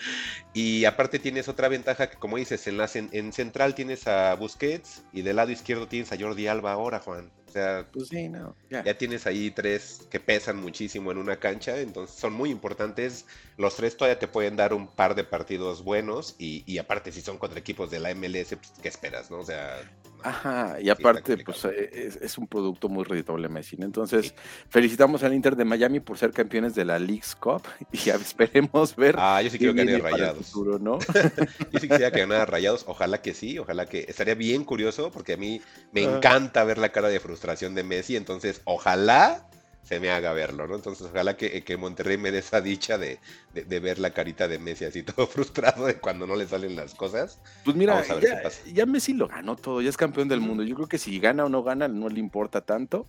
Y 0.53 0.84
aparte 0.84 1.18
tienes 1.18 1.49
otra 1.49 1.68
ventaja 1.68 2.11
que, 2.11 2.16
como 2.18 2.36
dices, 2.39 2.66
en, 2.66 2.78
la 2.78 2.86
cen- 2.86 3.11
en 3.12 3.32
central 3.32 3.74
tienes 3.74 4.07
a 4.09 4.34
Busquets 4.34 5.05
y 5.12 5.22
del 5.22 5.36
lado 5.36 5.51
izquierdo 5.53 5.89
tienes 5.89 6.12
a 6.12 6.18
Jordi 6.18 6.47
Alba 6.49 6.72
ahora, 6.72 7.01
Juan. 7.01 7.32
O 7.47 7.51
sea, 7.51 7.86
Pues 7.93 8.09
sí, 8.09 8.28
no, 8.30 8.57
ya. 8.70 8.82
ya 8.84 8.97
tienes 8.97 9.26
ahí 9.26 9.51
tres 9.51 10.07
que 10.11 10.20
pesan 10.20 10.57
muchísimo 10.59 11.11
en 11.12 11.18
una 11.18 11.39
cancha, 11.41 11.78
entonces 11.80 12.16
son 12.18 12.32
muy 12.32 12.51
importantes. 12.51 13.26
Los 13.57 13.76
tres 13.76 13.97
todavía 13.97 14.18
te 14.18 14.28
pueden 14.28 14.57
dar 14.57 14.72
un 14.74 14.95
par 14.95 15.14
de 15.14 15.24
partidos 15.24 15.82
buenos 15.82 16.36
y, 16.39 16.62
y 16.70 16.78
aparte 16.78 17.12
si 17.12 17.20
son 17.22 17.39
contra 17.39 17.59
equipos 17.61 17.91
de 17.91 18.01
la 18.01 18.11
MLS, 18.11 18.57
pues, 18.57 18.72
¿qué 18.82 18.89
esperas, 18.89 19.30
no? 19.30 19.39
O 19.41 19.45
sea. 19.45 19.91
Ajá, 20.23 20.79
y 20.81 20.91
aparte, 20.91 21.37
pues 21.39 21.64
eh, 21.64 21.91
es, 21.93 22.16
es 22.16 22.39
un 22.39 22.47
producto 22.47 22.89
muy 22.89 23.05
reditable 23.05 23.49
Messi. 23.49 23.77
Entonces, 23.81 24.35
felicitamos 24.69 25.23
al 25.23 25.35
Inter 25.35 25.57
de 25.57 25.64
Miami 25.64 26.01
por 26.01 26.19
ser 26.19 26.33
campeones 26.33 26.75
de 26.75 26.85
la 26.85 26.99
League's 26.99 27.35
Cup 27.37 27.62
y 27.93 28.11
esperemos 28.11 28.97
ver 28.97 29.16
Ah, 29.19 29.41
yo 29.43 29.51
sí 29.51 29.59
quiero 29.59 29.75
que 29.75 29.85
gane 29.85 29.99
Rayados. 29.99 30.47
futuro, 30.47 30.79
¿no? 30.79 30.99
Yo 31.73 31.81
sí 31.81 31.89
quisiera 31.89 32.11
que 32.11 32.21
ganara 32.21 32.47
Rayados, 32.47 32.85
ojalá 32.87 33.21
que 33.23 33.35
sí, 33.35 33.59
ojalá 33.59 33.87
que 33.87 34.05
estaría 34.09 34.35
bien 34.35 34.64
curioso 34.64 35.11
porque 35.11 35.35
a 35.35 35.37
mí 35.37 35.61
me 35.93 36.03
encanta 36.03 36.64
ver 36.64 36.79
la 36.79 36.91
cara 36.91 37.09
de 37.09 37.21
frustración 37.21 37.75
de 37.75 37.85
Messi, 37.85 38.16
entonces 38.16 38.61
ojalá 38.64 39.49
se 39.89 40.01
me 40.01 40.11
haga 40.11 40.32
verlo, 40.34 40.66
¿no? 40.68 40.74
Entonces 40.76 41.07
ojalá 41.11 41.36
que, 41.36 41.64
que 41.64 41.76
Monterrey 41.78 42.18
me 42.18 42.30
dé 42.30 42.39
esa 42.41 42.61
dicha 42.61 42.99
de, 42.99 43.18
de- 43.55 43.64
de 43.64 43.80
ver 43.80 43.99
la 43.99 44.11
carita 44.12 44.47
de 44.47 44.59
Messi 44.59 44.84
así 44.84 45.03
todo 45.14 45.26
frustrado 45.26 45.86
de 45.86 45.95
cuando 45.99 46.26
no 46.26 46.36
le 46.36 46.47
salen 46.47 46.76
las 46.76 46.95
cosas. 46.95 47.39
Pues 47.64 47.74
mira, 47.76 47.95
Vamos 47.95 48.11
a 48.11 48.14
ver 48.16 48.24
ya, 48.24 48.36
qué 48.36 48.43
pasa. 48.43 48.61
ya 48.72 48.84
Messi 48.86 49.14
lo 49.14 49.28
ganó 49.28 49.57
todo, 49.57 49.80
ya 49.80 49.89
es 49.89 49.97
campeón 49.97 50.28
del 50.28 50.41
mundo. 50.41 50.62
Yo 50.62 50.74
creo 50.74 50.89
que 50.89 50.99
si 50.99 51.18
gana 51.18 51.45
o 51.47 51.49
no 51.49 51.62
gana 51.62 51.89
no 51.89 52.09
le 52.09 52.20
importa 52.20 52.61
tanto, 52.61 53.07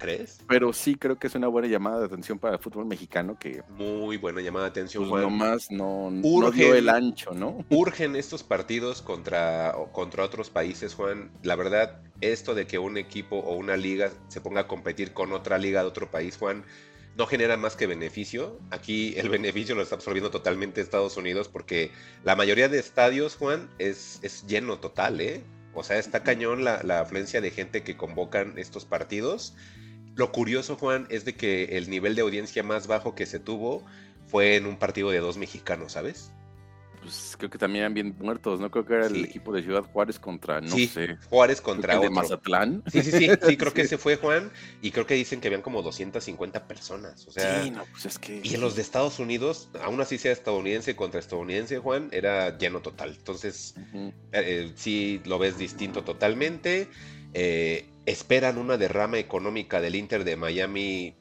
¿Crees? 0.00 0.38
pero 0.48 0.72
sí 0.72 0.94
creo 0.94 1.18
que 1.18 1.26
es 1.26 1.34
una 1.34 1.46
buena 1.48 1.68
llamada 1.68 2.00
de 2.00 2.06
atención 2.06 2.38
para 2.38 2.54
el 2.56 2.60
fútbol 2.62 2.86
mexicano 2.86 3.38
que 3.38 3.62
Muy 3.68 4.16
buena 4.16 4.40
llamada 4.40 4.64
de 4.64 4.70
atención, 4.70 5.02
pues 5.08 5.10
Juan. 5.10 5.22
nomás 5.38 5.70
no, 5.70 6.10
no 6.10 6.26
Urge 6.26 6.56
dio 6.64 6.74
el- 6.74 6.88
ancho, 6.88 7.32
¿no? 7.32 7.64
Urgen 7.68 8.16
estos 8.16 8.42
partidos 8.42 9.02
contra, 9.02 9.74
contra 9.92 10.24
otros 10.24 10.48
países, 10.50 10.94
Juan. 10.94 11.30
La 11.42 11.54
verdad, 11.54 12.00
esto 12.22 12.54
de 12.54 12.66
que 12.66 12.78
un 12.78 12.96
equipo 12.96 13.36
o 13.38 13.54
una 13.56 13.76
liga 13.76 14.10
se 14.28 14.40
ponga 14.40 14.62
a 14.62 14.66
competir 14.68 15.12
con 15.12 15.32
otra 15.32 15.58
liga 15.58 15.82
de 15.82 15.88
otro 15.88 16.10
país, 16.10 16.36
Juan, 16.38 16.64
no 17.16 17.26
genera 17.26 17.56
más 17.58 17.76
que 17.76 17.86
beneficio. 17.86 18.58
Aquí 18.70 19.12
el 19.18 19.28
beneficio 19.28 19.74
lo 19.74 19.82
está 19.82 19.96
absorbiendo 19.96 20.30
totalmente 20.30 20.80
Estados 20.80 21.16
Unidos 21.18 21.48
porque 21.48 21.90
la 22.24 22.36
mayoría 22.36 22.68
de 22.70 22.78
estadios, 22.78 23.36
Juan, 23.36 23.68
es, 23.78 24.18
es 24.22 24.46
lleno 24.46 24.78
total, 24.78 25.20
¿eh? 25.20 25.42
O 25.74 25.84
sea, 25.84 25.98
está 25.98 26.22
cañón 26.24 26.64
la, 26.64 26.82
la 26.82 27.00
afluencia 27.00 27.40
de 27.40 27.50
gente 27.50 27.82
que 27.82 27.96
convocan 27.96 28.58
estos 28.58 28.84
partidos. 28.86 29.54
Lo 30.16 30.32
curioso, 30.32 30.76
Juan, 30.76 31.06
es 31.10 31.24
de 31.24 31.34
que 31.34 31.76
el 31.76 31.88
nivel 31.88 32.14
de 32.14 32.22
audiencia 32.22 32.62
más 32.62 32.86
bajo 32.86 33.14
que 33.14 33.26
se 33.26 33.38
tuvo 33.38 33.84
fue 34.26 34.56
en 34.56 34.66
un 34.66 34.76
partido 34.76 35.10
de 35.10 35.20
dos 35.20 35.36
mexicanos, 35.36 35.92
¿sabes? 35.92 36.32
Pues 37.00 37.34
creo 37.38 37.48
que 37.48 37.56
también 37.56 37.82
eran 37.82 37.94
bien 37.94 38.14
muertos, 38.18 38.60
¿no? 38.60 38.70
Creo 38.70 38.84
que 38.84 38.92
era 38.94 39.06
el 39.06 39.24
equipo 39.24 39.52
de 39.52 39.62
Ciudad 39.62 39.82
Juárez 39.84 40.18
contra, 40.18 40.60
no 40.60 40.68
sí, 40.68 40.86
sé, 40.86 41.16
Juárez 41.30 41.60
contra 41.62 41.94
que 41.94 42.00
de 42.00 42.06
otro. 42.08 42.14
Mazatlán. 42.14 42.82
Sí, 42.92 43.02
sí, 43.02 43.10
sí, 43.10 43.30
sí, 43.42 43.56
creo 43.56 43.72
que 43.74 43.82
ese 43.82 43.96
fue 43.96 44.16
Juan. 44.16 44.50
Y 44.82 44.90
creo 44.90 45.06
que 45.06 45.14
dicen 45.14 45.40
que 45.40 45.48
habían 45.48 45.62
como 45.62 45.82
250 45.82 46.66
personas. 46.66 47.26
O 47.26 47.32
sea, 47.32 47.62
sí, 47.62 47.70
no, 47.70 47.84
pues 47.90 48.04
es 48.04 48.18
que... 48.18 48.40
y 48.44 48.54
en 48.54 48.60
los 48.60 48.76
de 48.76 48.82
Estados 48.82 49.18
Unidos, 49.18 49.70
aún 49.82 50.00
así 50.02 50.18
sea 50.18 50.32
estadounidense 50.32 50.94
contra 50.94 51.20
estadounidense, 51.20 51.78
Juan, 51.78 52.10
era 52.12 52.58
lleno 52.58 52.80
total. 52.80 53.14
Entonces, 53.16 53.74
eh, 54.32 54.70
sí 54.76 55.22
lo 55.24 55.38
ves 55.38 55.56
distinto 55.56 56.04
totalmente. 56.04 56.88
Eh, 57.34 57.86
esperan 58.06 58.58
una 58.58 58.76
derrama 58.76 59.18
económica 59.18 59.80
del 59.80 59.94
Inter 59.94 60.24
de 60.24 60.36
Miami 60.36 61.14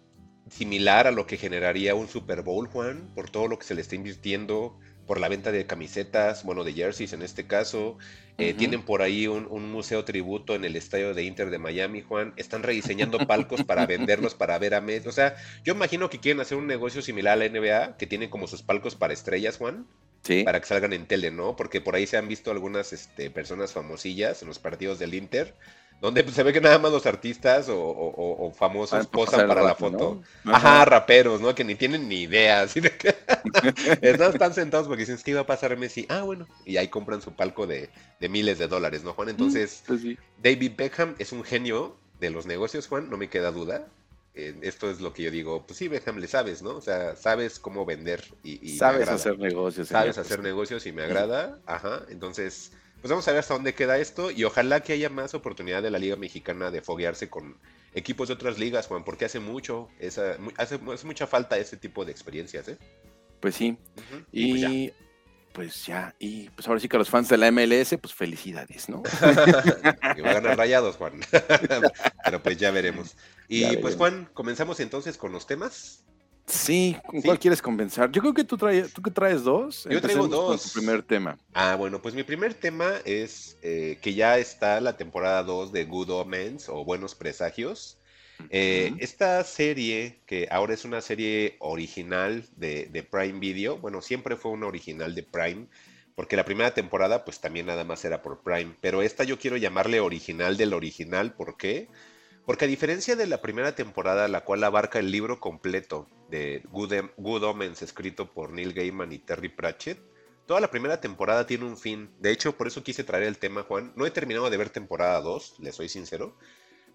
similar 0.49 1.07
a 1.07 1.11
lo 1.11 1.27
que 1.27 1.37
generaría 1.37 1.93
un 1.95 2.07
Super 2.07 2.41
Bowl, 2.41 2.67
Juan, 2.67 3.11
por 3.13 3.29
todo 3.29 3.47
lo 3.47 3.59
que 3.59 3.65
se 3.65 3.75
le 3.75 3.81
está 3.81 3.95
invirtiendo, 3.95 4.79
por 5.05 5.19
la 5.19 5.27
venta 5.27 5.51
de 5.51 5.65
camisetas, 5.65 6.43
bueno, 6.43 6.63
de 6.63 6.73
jerseys 6.73 7.13
en 7.13 7.21
este 7.21 7.47
caso. 7.47 7.97
Eh. 8.37 8.53
Tienen 8.53 8.83
por 8.83 9.01
ahí 9.01 9.27
un, 9.27 9.47
un 9.49 9.69
museo 9.71 10.05
tributo 10.05 10.55
en 10.55 10.63
el 10.63 10.75
estadio 10.75 11.13
de 11.13 11.23
Inter 11.23 11.49
de 11.49 11.59
Miami, 11.59 12.01
Juan. 12.01 12.33
Están 12.37 12.63
rediseñando 12.63 13.19
palcos 13.27 13.63
para 13.63 13.85
venderlos 13.85 14.33
para 14.33 14.57
ver 14.57 14.73
a 14.75 14.81
Messi. 14.81 15.07
O 15.09 15.11
sea, 15.11 15.35
yo 15.63 15.73
imagino 15.73 16.09
que 16.09 16.19
quieren 16.19 16.39
hacer 16.39 16.57
un 16.57 16.67
negocio 16.67 17.01
similar 17.01 17.33
a 17.33 17.35
la 17.37 17.49
NBA, 17.49 17.97
que 17.97 18.07
tienen 18.07 18.29
como 18.29 18.47
sus 18.47 18.61
palcos 18.61 18.95
para 18.95 19.13
estrellas, 19.13 19.57
Juan 19.57 19.87
Sí. 20.21 20.43
para 20.43 20.59
que 20.59 20.67
salgan 20.67 20.91
en 20.93 21.05
tele, 21.05 21.31
¿no? 21.31 21.55
Porque 21.55 21.79
por 21.79 21.95
ahí 21.95 22.05
se 22.05 22.17
han 22.17 22.27
visto 22.27 22.51
algunas 22.51 22.91
este, 22.91 23.31
personas 23.31 23.71
famosillas 23.71 24.41
en 24.41 24.49
los 24.49 24.59
partidos 24.59 24.99
del 24.99 25.13
Inter, 25.13 25.55
donde 26.01 26.23
pues, 26.23 26.35
se 26.35 26.43
ve 26.43 26.53
que 26.53 26.61
nada 26.61 26.79
más 26.79 26.91
los 26.91 27.05
artistas 27.05 27.67
o, 27.69 27.77
o- 27.79 28.09
o- 28.09 28.47
o 28.47 28.51
famosos 28.53 29.05
Ah, 29.05 29.11
posan 29.11 29.45
para 29.45 29.61
la 29.61 29.73
rato, 29.73 29.75
foto. 29.75 30.21
¿no? 30.43 30.53
Ajá, 30.53 30.85
raperos, 30.85 31.41
¿no? 31.41 31.53
Que 31.55 31.63
ni 31.63 31.75
tienen 31.75 32.07
ni 32.07 32.21
idea. 32.23 32.61
Así 32.63 32.79
de 32.79 32.95
que 32.97 33.15
están, 34.01 34.53
sentados 34.53 34.87
porque 34.87 35.01
dicen 35.01 35.15
"Es 35.15 35.23
que 35.23 35.31
iba 35.31 35.41
a 35.41 35.45
pasar 35.45 35.75
Messi. 35.77 36.05
Ah, 36.09 36.21
bueno. 36.23 36.47
Y 36.65 36.77
ahí 36.77 36.87
compran 36.87 37.21
su 37.21 37.33
palco 37.35 37.67
de, 37.67 37.89
de 38.19 38.29
miles 38.29 38.57
de 38.57 38.67
dólares, 38.67 39.03
¿no, 39.03 39.13
Juan? 39.13 39.29
Entonces, 39.29 39.83
Pues 39.85 40.01
sí. 40.01 40.17
David 40.41 40.73
Beckham 40.77 41.15
es 41.19 41.31
un 41.31 41.43
genio 41.43 41.95
de 42.19 42.29
los 42.29 42.45
negocios, 42.45 42.87
Juan, 42.87 43.09
no 43.09 43.17
me 43.17 43.29
queda 43.29 43.51
duda. 43.51 43.87
Eh, 44.35 44.55
esto 44.61 44.89
es 44.89 45.01
lo 45.01 45.13
que 45.13 45.23
yo 45.23 45.31
digo, 45.31 45.65
pues 45.65 45.77
sí, 45.77 45.87
Beckham, 45.87 46.17
le 46.17 46.27
sabes, 46.27 46.61
¿no? 46.61 46.71
O 46.77 46.81
sea, 46.81 47.15
sabes 47.15 47.59
cómo 47.59 47.85
vender 47.85 48.23
y, 48.43 48.77
Sabes 48.77 49.09
hacer 49.09 49.37
negocios. 49.39 49.87
sabes 49.87 50.17
señor. 50.17 50.25
hacer 50.25 50.41
negocios 50.41 50.85
y 50.85 50.91
me 50.91 51.03
agrada, 51.03 51.59
ajá, 51.65 52.05
entonces 52.09 52.71
pues 53.01 53.09
vamos 53.09 53.27
a 53.27 53.31
ver 53.31 53.39
hasta 53.39 53.53
dónde 53.53 53.73
queda 53.73 53.97
esto 53.97 54.31
y 54.31 54.43
ojalá 54.43 54.81
que 54.81 54.93
haya 54.93 55.09
más 55.09 55.33
oportunidad 55.33 55.81
de 55.81 55.91
la 55.91 55.99
Liga 55.99 56.15
Mexicana 56.15 56.71
de 56.71 56.81
foguearse 56.81 57.29
con 57.29 57.57
equipos 57.93 58.27
de 58.27 58.33
otras 58.33 58.59
ligas, 58.59 58.87
Juan, 58.87 59.03
porque 59.03 59.25
hace 59.25 59.39
mucho, 59.39 59.89
esa, 59.99 60.37
hace, 60.57 60.77
mucha 60.77 61.27
falta 61.27 61.57
ese 61.57 61.77
tipo 61.77 62.05
de 62.05 62.11
experiencias, 62.11 62.67
¿eh? 62.67 62.77
Pues 63.39 63.55
sí. 63.55 63.77
Y, 64.31 64.91
pues, 65.53 65.85
ya. 65.85 66.13
y 66.19 66.49
pues 66.49 66.67
ahora 66.67 66.79
sí 66.79 66.89
que 66.89 66.97
los 66.97 67.09
fans 67.09 67.29
de 67.29 67.37
la 67.37 67.51
MLS, 67.51 67.95
pues 68.01 68.13
felicidades, 68.13 68.89
¿no? 68.89 69.01
que 70.15 70.21
va 70.21 70.31
a 70.31 70.33
ganar 70.33 70.57
rayados, 70.57 70.97
Juan. 70.97 71.21
Pero 72.25 72.43
pues 72.43 72.57
ya 72.57 72.71
veremos. 72.71 73.15
Y 73.47 73.77
pues 73.77 73.95
Juan, 73.95 74.29
comenzamos 74.33 74.79
entonces 74.79 75.17
con 75.17 75.31
los 75.31 75.47
temas. 75.47 76.03
Sí, 76.49 76.97
¿con 77.05 77.21
cuál 77.21 77.37
quieres 77.37 77.61
comenzar? 77.61 78.11
Yo 78.11 78.21
creo 78.21 78.33
que 78.33 78.43
tú 78.43 78.57
traes, 78.57 78.91
tú 78.91 79.01
que 79.01 79.11
traes 79.11 79.43
dos. 79.43 79.87
Yo 79.89 80.01
traigo 80.01 80.27
dos. 80.27 80.63
tu 80.63 80.79
primer 80.79 81.03
tema. 81.03 81.37
Ah, 81.53 81.75
bueno, 81.75 82.01
pues 82.01 82.15
mi 82.15 82.23
primer 82.23 82.55
tema 82.55 82.93
es 83.05 83.57
eh, 83.61 83.99
que 84.01 84.15
ya 84.15 84.39
está 84.39 84.81
la 84.81 84.97
temporada 84.97 85.43
2 85.43 85.71
de 85.71 85.85
Good 85.85 86.09
Omens 86.09 86.67
o 86.67 86.83
Buenos 86.83 87.13
Presagios. 87.13 87.99
Eh, 88.49 88.93
esta 88.99 89.43
serie, 89.43 90.21
que 90.25 90.47
ahora 90.49 90.73
es 90.73 90.85
una 90.85 91.01
serie 91.01 91.57
original 91.59 92.45
de, 92.55 92.85
de, 92.85 93.03
Prime 93.03 93.39
Video, 93.39 93.77
bueno, 93.77 94.01
siempre 94.01 94.37
fue 94.37 94.51
una 94.51 94.65
original 94.65 95.13
de 95.13 95.23
Prime, 95.23 95.67
porque 96.15 96.37
la 96.37 96.45
primera 96.45 96.73
temporada 96.73 97.25
pues 97.25 97.41
también 97.41 97.65
nada 97.65 97.83
más 97.83 98.03
era 98.05 98.21
por 98.21 98.41
Prime, 98.41 98.75
pero 98.79 99.01
esta 99.01 99.25
yo 99.25 99.37
quiero 99.37 99.57
llamarle 99.57 99.99
original 99.99 100.55
del 100.55 100.73
original, 100.73 101.33
¿por 101.33 101.57
qué? 101.57 101.87
Porque 101.87 102.08
a 102.65 102.67
diferencia 102.67 103.15
de 103.15 103.27
la 103.27 103.41
primera 103.41 103.75
temporada, 103.75 104.27
la 104.27 104.43
cual 104.43 104.63
abarca 104.63 104.97
el 104.97 105.11
libro 105.11 105.39
completo 105.39 106.07
de 106.29 106.63
Good, 106.71 107.43
Omens, 107.43 107.83
escrito 107.83 108.33
por 108.33 108.51
Neil 108.51 108.73
Gaiman 108.73 109.11
y 109.11 109.19
Terry 109.19 109.49
Pratchett, 109.49 109.99
toda 110.47 110.59
la 110.59 110.71
primera 110.71 110.99
temporada 110.99 111.45
tiene 111.45 111.65
un 111.65 111.77
fin. 111.77 112.09
De 112.19 112.31
hecho, 112.31 112.57
por 112.57 112.65
eso 112.65 112.83
quise 112.83 113.03
traer 113.03 113.25
el 113.25 113.37
tema, 113.37 113.61
Juan. 113.61 113.93
No 113.95 114.07
he 114.07 114.11
terminado 114.11 114.49
de 114.49 114.57
ver 114.57 114.71
temporada 114.71 115.21
2, 115.21 115.59
le 115.59 115.71
soy 115.71 115.89
sincero, 115.89 116.35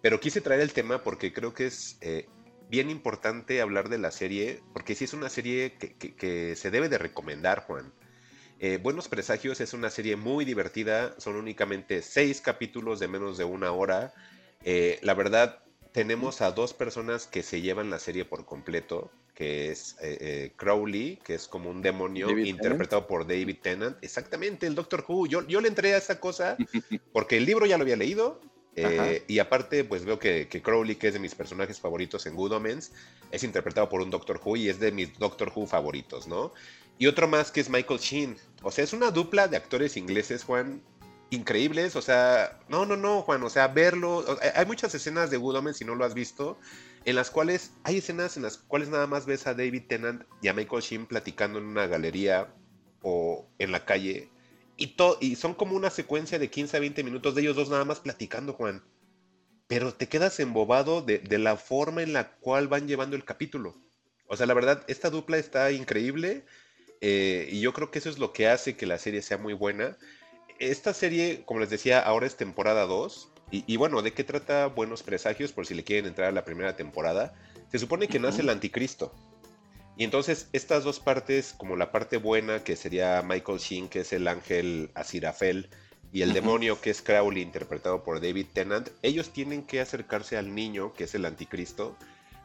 pero 0.02 0.18
quise 0.18 0.40
traer 0.40 0.60
el 0.60 0.72
tema 0.72 1.04
porque 1.04 1.32
creo 1.32 1.54
que 1.54 1.66
es 1.66 1.98
eh, 2.00 2.26
bien 2.68 2.90
importante 2.90 3.60
hablar 3.60 3.88
de 3.88 3.98
la 3.98 4.10
serie, 4.10 4.60
porque 4.72 4.96
sí 4.96 5.04
es 5.04 5.12
una 5.12 5.28
serie 5.28 5.78
que, 5.78 6.56
se 6.56 6.70
debe 6.72 6.88
de 6.88 6.98
recomendar, 6.98 7.60
Juan. 7.60 7.94
Eh, 8.58 8.80
Buenos 8.82 9.06
Presagios 9.06 9.60
es 9.60 9.72
una 9.72 9.90
serie 9.90 10.16
muy 10.16 10.44
divertida, 10.44 11.14
son 11.20 11.36
únicamente 11.36 12.02
seis 12.02 12.40
capítulos 12.40 12.98
de 12.98 13.06
menos 13.06 13.38
de 13.38 13.44
una 13.44 13.70
hora 13.70 14.12
eh, 14.64 14.98
la 15.02 15.14
verdad, 15.14 15.60
tenemos 15.92 16.40
a 16.40 16.50
dos 16.50 16.72
personas 16.74 17.26
que 17.26 17.42
se 17.42 17.60
llevan 17.60 17.90
la 17.90 17.98
serie 17.98 18.24
por 18.24 18.44
completo, 18.46 19.10
que 19.34 19.70
es 19.70 19.96
eh, 20.00 20.16
eh, 20.20 20.52
Crowley, 20.56 21.18
que 21.24 21.34
es 21.34 21.46
como 21.48 21.70
un 21.70 21.82
demonio 21.82 22.30
interpretado 22.38 23.06
por 23.06 23.26
David 23.26 23.58
Tennant. 23.62 23.96
Exactamente, 24.02 24.66
el 24.66 24.74
Doctor 24.74 25.04
Who. 25.06 25.26
Yo, 25.26 25.46
yo 25.46 25.60
le 25.60 25.68
entré 25.68 25.94
a 25.94 25.98
esa 25.98 26.18
cosa 26.18 26.56
porque 27.12 27.36
el 27.36 27.44
libro 27.44 27.66
ya 27.66 27.76
lo 27.76 27.82
había 27.82 27.96
leído. 27.96 28.40
y 29.28 29.38
aparte, 29.38 29.84
pues 29.84 30.04
veo 30.04 30.18
que, 30.18 30.48
Crowley, 30.48 30.96
que 30.96 31.08
es 31.08 31.14
de 31.14 31.20
mis 31.20 31.34
personajes 31.34 31.78
favoritos 31.78 32.26
en 32.26 32.34
Good 32.34 32.52
Omens, 32.52 32.92
es 33.30 33.44
interpretado 33.44 33.88
por 33.88 34.00
un 34.00 34.10
Doctor 34.10 34.40
Who 34.42 34.56
y 34.56 34.68
es 34.68 34.80
de 34.80 34.90
mis 34.90 35.16
Doctor 35.18 35.52
Who 35.54 35.66
favoritos, 35.66 36.26
¿no? 36.26 36.52
Y 36.98 37.06
otro 37.06 37.28
más 37.28 37.50
que 37.50 37.60
es 37.60 37.68
Michael 37.68 38.00
Sheen. 38.00 38.36
O 38.62 38.70
sea, 38.70 38.84
es 38.84 38.92
una 38.92 39.10
dupla 39.10 39.46
de 39.48 39.56
actores 39.56 39.96
ingleses, 39.96 40.44
Juan, 40.44 40.80
increíbles, 41.30 41.96
o 41.96 42.02
sea, 42.02 42.60
no, 42.68 42.86
no, 42.86 42.96
no, 42.96 43.22
Juan, 43.22 43.42
o 43.42 43.50
sea, 43.50 43.68
verlo, 43.68 44.24
hay 44.54 44.66
muchas 44.66 44.94
escenas 44.94 45.30
de 45.30 45.36
Good 45.36 45.72
si 45.72 45.84
no 45.84 45.94
lo 45.94 46.04
has 46.04 46.14
visto, 46.14 46.58
en 47.04 47.16
las 47.16 47.30
cuales, 47.30 47.72
hay 47.82 47.98
escenas 47.98 48.36
en 48.36 48.42
las 48.44 48.58
cuales 48.58 48.88
nada 48.88 49.06
más 49.06 49.26
ves 49.26 49.46
a 49.46 49.54
David 49.54 49.84
Tennant 49.88 50.24
y 50.42 50.48
a 50.48 50.54
Michael 50.54 50.82
Sheen 50.82 51.06
platicando 51.06 51.58
en 51.58 51.66
una 51.66 51.86
galería 51.86 52.48
o 53.02 53.46
en 53.58 53.72
la 53.72 53.84
calle, 53.84 54.30
y, 54.76 54.96
y 55.20 55.36
son 55.36 55.54
como 55.54 55.76
una 55.76 55.90
secuencia 55.90 56.38
de 56.38 56.50
15 56.50 56.76
a 56.76 56.80
20 56.80 57.04
minutos 57.04 57.34
de 57.34 57.42
ellos 57.42 57.56
dos 57.56 57.68
nada 57.68 57.84
más 57.84 58.00
platicando, 58.00 58.54
Juan. 58.54 58.82
Pero 59.66 59.94
te 59.94 60.08
quedas 60.08 60.40
embobado 60.40 61.00
de, 61.00 61.22
la 61.38 61.56
forma 61.56 62.02
en 62.02 62.12
la 62.12 62.32
cual 62.36 62.68
van 62.68 62.86
llevando 62.86 63.16
el 63.16 63.24
capítulo. 63.24 63.76
O 64.26 64.36
sea, 64.36 64.46
la 64.46 64.54
verdad, 64.54 64.84
esta 64.88 65.10
dupla 65.10 65.38
está 65.38 65.70
increíble. 65.72 66.44
Eh, 67.00 67.48
y 67.50 67.60
yo 67.60 67.72
creo 67.72 67.90
que 67.90 67.98
eso 67.98 68.10
es 68.10 68.18
lo 68.18 68.32
que 68.32 68.48
hace 68.48 68.76
que 68.76 68.86
la 68.86 68.98
serie 68.98 69.22
sea 69.22 69.38
muy 69.38 69.52
buena 69.52 69.96
esta 70.58 70.94
serie, 70.94 71.42
como 71.44 71.60
les 71.60 71.70
decía, 71.70 72.00
ahora 72.00 72.26
es 72.26 72.36
temporada 72.36 72.86
2. 72.86 73.30
Y, 73.50 73.76
bueno, 73.76 74.02
¿de 74.02 74.12
qué 74.12 74.24
trata 74.24 74.66
Buenos 74.66 75.04
Presagios? 75.04 75.52
Por 75.52 75.64
si 75.64 75.74
le 75.74 75.84
quieren 75.84 76.06
entrar 76.06 76.28
a 76.28 76.32
la 76.32 76.44
primera 76.44 76.74
temporada. 76.74 77.34
Se 77.70 77.78
supone 77.78 78.08
que 78.08 78.18
nace 78.18 78.42
el 78.42 78.48
anticristo. 78.48 79.14
Y 79.96 80.02
entonces 80.02 80.48
estas 80.52 80.82
dos 80.82 80.98
partes, 80.98 81.54
como 81.56 81.76
la 81.76 81.92
parte 81.92 82.16
buena, 82.16 82.64
que 82.64 82.74
sería 82.74 83.22
Michael 83.22 83.58
Sheen, 83.58 83.88
que 83.88 84.00
es 84.00 84.12
el 84.12 84.26
ángel 84.26 84.90
Azirafel, 84.94 85.68
y 86.12 86.22
el 86.22 86.32
demonio, 86.32 86.80
que 86.80 86.90
es 86.90 87.00
Crowley, 87.00 87.42
interpretado 87.42 88.02
por 88.02 88.20
David 88.20 88.46
Tennant, 88.52 88.88
ellos 89.02 89.30
tienen 89.30 89.64
que 89.64 89.80
acercarse 89.80 90.36
al 90.36 90.54
niño, 90.54 90.92
que 90.94 91.04
es 91.04 91.14
el 91.14 91.24
anticristo, 91.24 91.96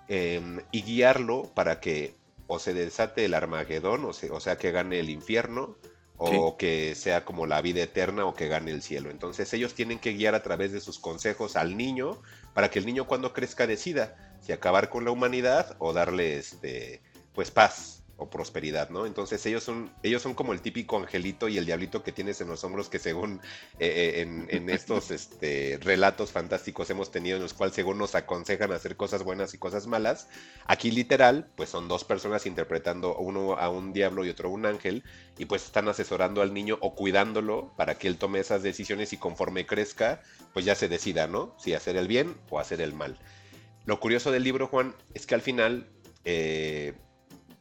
em, 0.08 0.62
y 0.72 0.84
guiarlo 0.84 1.52
para 1.56 1.80
que 1.80 2.14
o 2.48 2.58
se 2.58 2.74
desate 2.74 3.26
el 3.26 3.36
Armagedón, 3.36 4.06
o, 4.06 4.10
o 4.10 4.40
sea, 4.40 4.58
que 4.58 4.72
gane 4.72 5.00
el 5.00 5.12
infierno, 5.12 5.78
o 6.20 6.58
que 6.58 6.96
sea 6.96 7.24
como 7.24 7.48
la 7.48 7.62
vida 7.62 7.82
eterna 7.82 8.26
o 8.26 8.34
que 8.34 8.50
gane 8.50 8.72
el 8.72 8.82
cielo. 8.82 9.10
Entonces 9.10 9.52
ellos 9.54 9.74
tienen 9.74 10.00
que 10.00 10.14
guiar 10.14 10.36
a 10.36 10.44
través 10.44 10.72
de 10.72 10.82
sus 10.82 11.00
consejos 11.00 11.56
al 11.56 11.78
niño 11.78 12.22
para 12.54 12.70
que 12.70 12.80
el 12.80 12.86
niño 12.86 13.08
cuando 13.08 13.34
crezca 13.34 13.66
decida 13.66 14.36
si 14.42 14.52
acabar 14.52 14.90
con 14.90 15.06
la 15.06 15.12
humanidad 15.12 15.76
o 15.80 15.94
darle 15.94 16.38
este 16.38 17.02
pues 17.34 17.52
paz 17.52 17.99
o 18.20 18.30
prosperidad, 18.30 18.90
¿no? 18.90 19.06
Entonces 19.06 19.44
ellos 19.46 19.64
son, 19.64 19.92
ellos 20.04 20.22
son 20.22 20.34
como 20.34 20.54
el 20.54 20.62
típico 20.62 20.98
angelito 20.98 21.48
y 21.48 21.58
el 21.58 21.66
diablito 21.66 22.04
que 22.04 22.12
tienes 22.12 22.42
en 22.42 22.50
los 22.50 22.64
hombros 22.64 22.90
que 22.90 23.00
según 23.00 23.42
eh, 23.80 24.28
eh, 24.28 24.48
en, 24.50 24.70
estos 24.70 25.10
este, 25.10 25.80
relatos 25.82 26.32
fantásticos 26.32 26.90
hemos 26.90 27.12
tenido 27.12 27.38
en 27.38 27.44
los 27.44 27.54
cuales 27.54 27.76
según 27.76 27.98
nos 27.98 28.16
aconsejan 28.16 28.72
hacer 28.74 28.98
cosas 28.98 29.24
buenas 29.24 29.54
y 29.54 29.58
cosas 29.58 29.88
malas, 29.88 30.28
aquí 30.66 30.92
literal, 30.92 31.48
pues 31.56 31.70
son 31.70 31.88
dos 31.88 32.04
personas 32.04 32.46
interpretando 32.46 33.16
uno 33.18 33.54
a 33.54 33.70
un 33.70 33.94
diablo 33.94 34.26
y 34.26 34.30
otro 34.30 34.50
a 34.50 34.52
un 34.52 34.66
ángel 34.66 35.04
y 35.38 35.46
pues 35.46 35.64
están 35.64 35.88
asesorando 35.88 36.42
al 36.42 36.54
niño 36.54 36.78
o 36.82 36.96
cuidándolo 36.96 37.74
para 37.78 37.96
que 37.96 38.10
él 38.10 38.18
tome 38.18 38.40
esas 38.40 38.64
decisiones 38.64 39.14
y 39.14 39.18
conforme 39.18 39.66
crezca, 39.66 40.22
pues 40.54 40.66
ya 40.66 40.76
se 40.76 40.90
decida, 40.90 41.28
¿no? 41.28 41.56
Si 41.58 41.74
hacer 41.74 41.96
el 41.96 42.10
bien 42.10 42.36
o 42.50 42.60
hacer 42.60 42.82
el 42.82 42.94
mal. 42.94 43.18
Lo 43.86 44.02
curioso 44.02 44.32
del 44.32 44.44
libro, 44.44 44.68
Juan, 44.68 44.94
es 45.14 45.26
que 45.26 45.36
al 45.36 45.42
final... 45.42 45.88
Eh, 46.26 46.94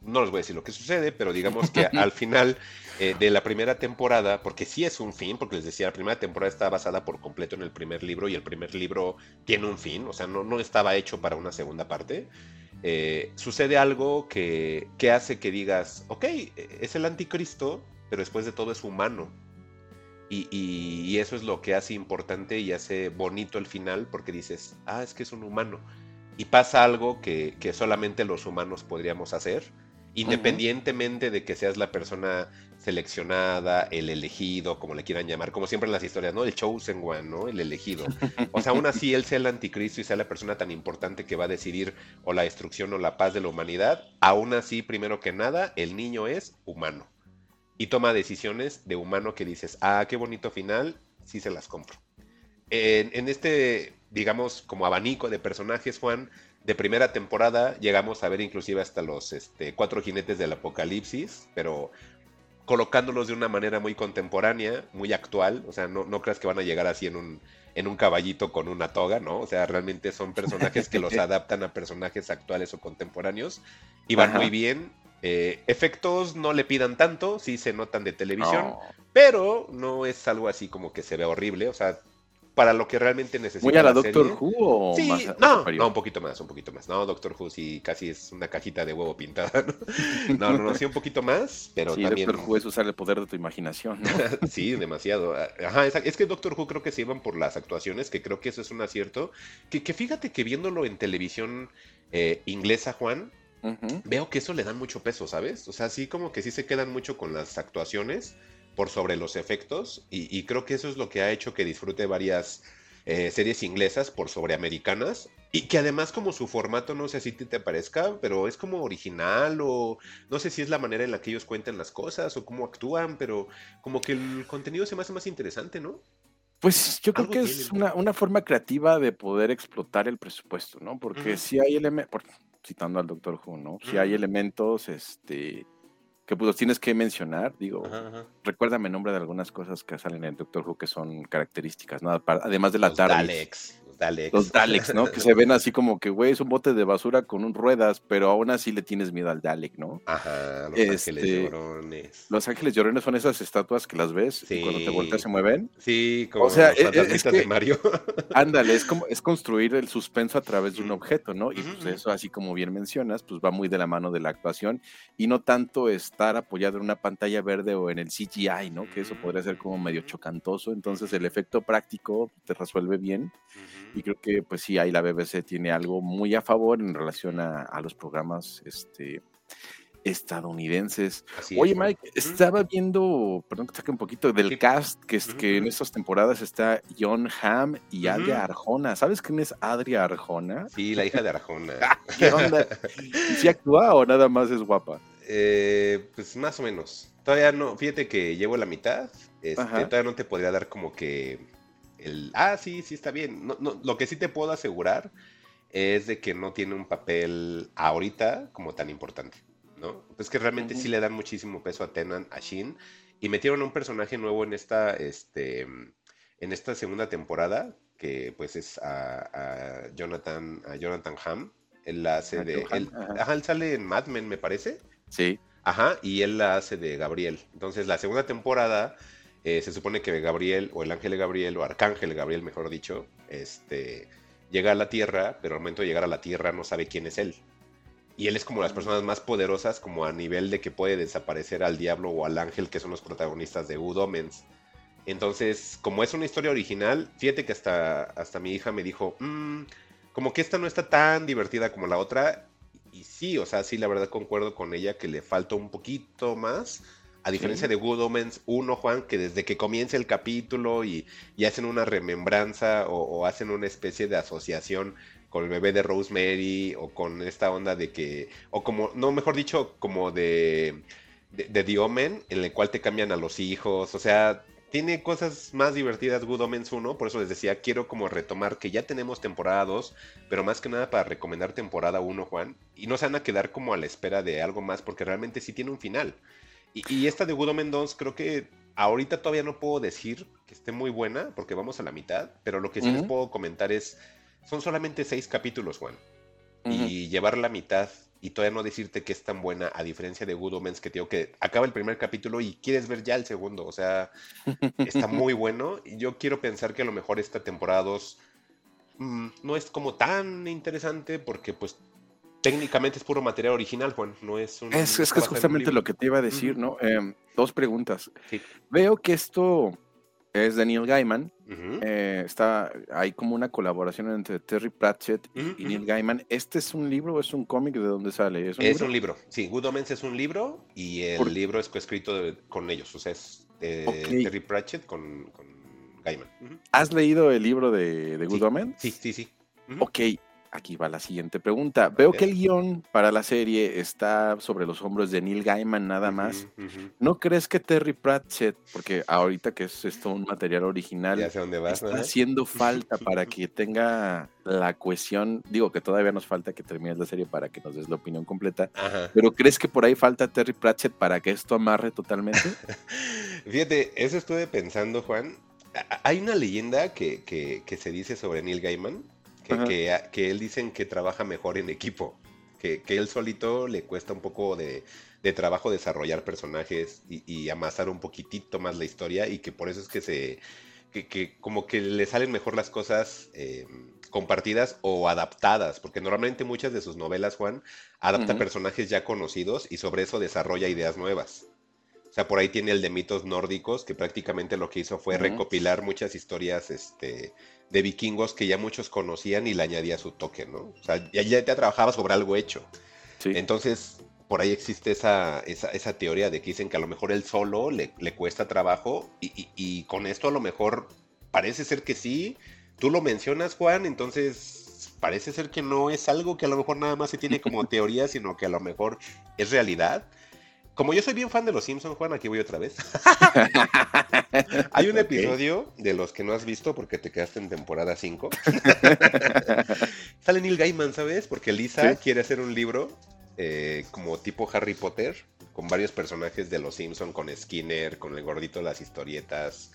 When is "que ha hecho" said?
111.09-111.53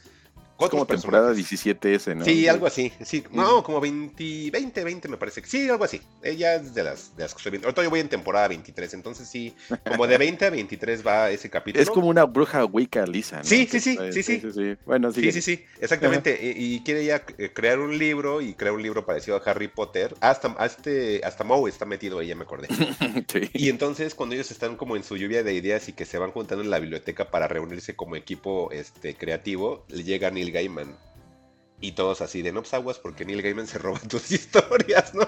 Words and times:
Es 0.61 0.71
como 0.71 0.87
temporada 0.87 1.29
personajes. 1.29 1.51
17 1.51 1.95
ese, 1.95 2.15
¿no? 2.15 2.25
Sí, 2.25 2.47
algo 2.47 2.67
así. 2.67 2.93
Sí, 3.05 3.25
no, 3.33 3.63
como 3.63 3.81
20, 3.81 4.51
20, 4.51 4.85
20 4.85 5.09
me 5.09 5.17
parece. 5.17 5.43
Sí, 5.45 5.69
algo 5.69 5.85
así. 5.85 6.01
Ella 6.23 6.55
es 6.55 6.75
de 6.75 6.85
las, 6.85 7.17
de 7.17 7.25
las 7.25 7.35
que 7.35 7.39
estoy 7.39 7.51
viendo. 7.51 7.69
Ahorita 7.69 7.83
yo 7.83 7.91
voy 7.91 8.01
en 8.01 8.09
temporada 8.09 8.49
23, 8.49 8.95
entonces 8.95 9.29
sí, 9.29 9.55
como 9.85 10.07
de 10.07 10.17
20 10.17 10.47
a 10.47 10.51
23 10.51 11.07
va 11.07 11.31
ese 11.31 11.51
capítulo. 11.51 11.83
Es 11.83 11.91
como 11.91 12.09
una 12.09 12.25
bruja 12.25 12.65
Wicca 12.65 13.05
lisa, 13.07 13.39
¿no? 13.39 13.45
Sí, 13.45 13.67
sí, 13.71 13.81
sí, 13.81 13.99
sí, 14.13 14.23
sí. 14.23 14.77
Bueno, 14.87 15.13
Sí, 15.13 15.33
sí, 15.33 15.43
sí, 15.43 15.65
exactamente. 15.81 16.39
Y, 16.41 16.75
y 16.75 16.81
quiere 16.81 17.05
ya 17.05 17.25
eh, 17.39 17.51
crear 17.53 17.79
un 17.79 17.99
libro 17.99 18.41
y 18.41 18.55
crear 18.55 18.75
un 18.75 18.83
libro 18.83 19.05
parecido 19.05 19.37
a 19.37 19.41
Harry 19.51 19.69
Potter. 19.69 20.15
Hasta, 20.21 20.49
hasta, 20.59 20.91
hasta 21.25 21.45
Moe 21.45 21.69
está 21.69 21.85
metido 21.85 22.19
ahí, 22.19 22.29
ya 22.29 22.37
me 22.37 22.45
acordé. 22.45 22.69
Sí. 23.35 23.51
Y 23.55 23.69
entonces 23.69 24.15
cuando 24.15 24.35
ellos 24.35 24.51
están 24.51 24.77
como 24.77 24.97
en 24.97 25.03
su 25.03 25.17
lluvia 25.17 25.43
de 25.43 25.55
ideas 25.55 25.89
y 25.89 25.93
que 25.93 26.05
se 26.05 26.19
van 26.19 26.31
juntando 26.31 26.63
en 26.63 26.71
la 26.71 26.79
biblioteca 26.79 27.31
para 27.31 27.49
reunirse 27.49 27.97
como 27.97 28.17
equipo 28.17 28.71
este, 28.71 29.15
creativo, 29.15 29.85
le 29.89 30.05
llega 30.05 30.31
Neil 30.45 30.53
Gaiman. 30.53 30.97
Y 31.81 31.93
todos 31.93 32.21
así 32.21 32.43
de 32.43 32.53
no 32.53 32.63
pues 32.63 32.75
aguas 32.75 32.99
porque 32.99 33.25
Neil 33.25 33.43
Gaiman 33.43 33.67
se 33.67 33.79
roba 33.79 33.99
tus 34.09 34.31
historias, 34.31 35.15
¿no? 35.15 35.27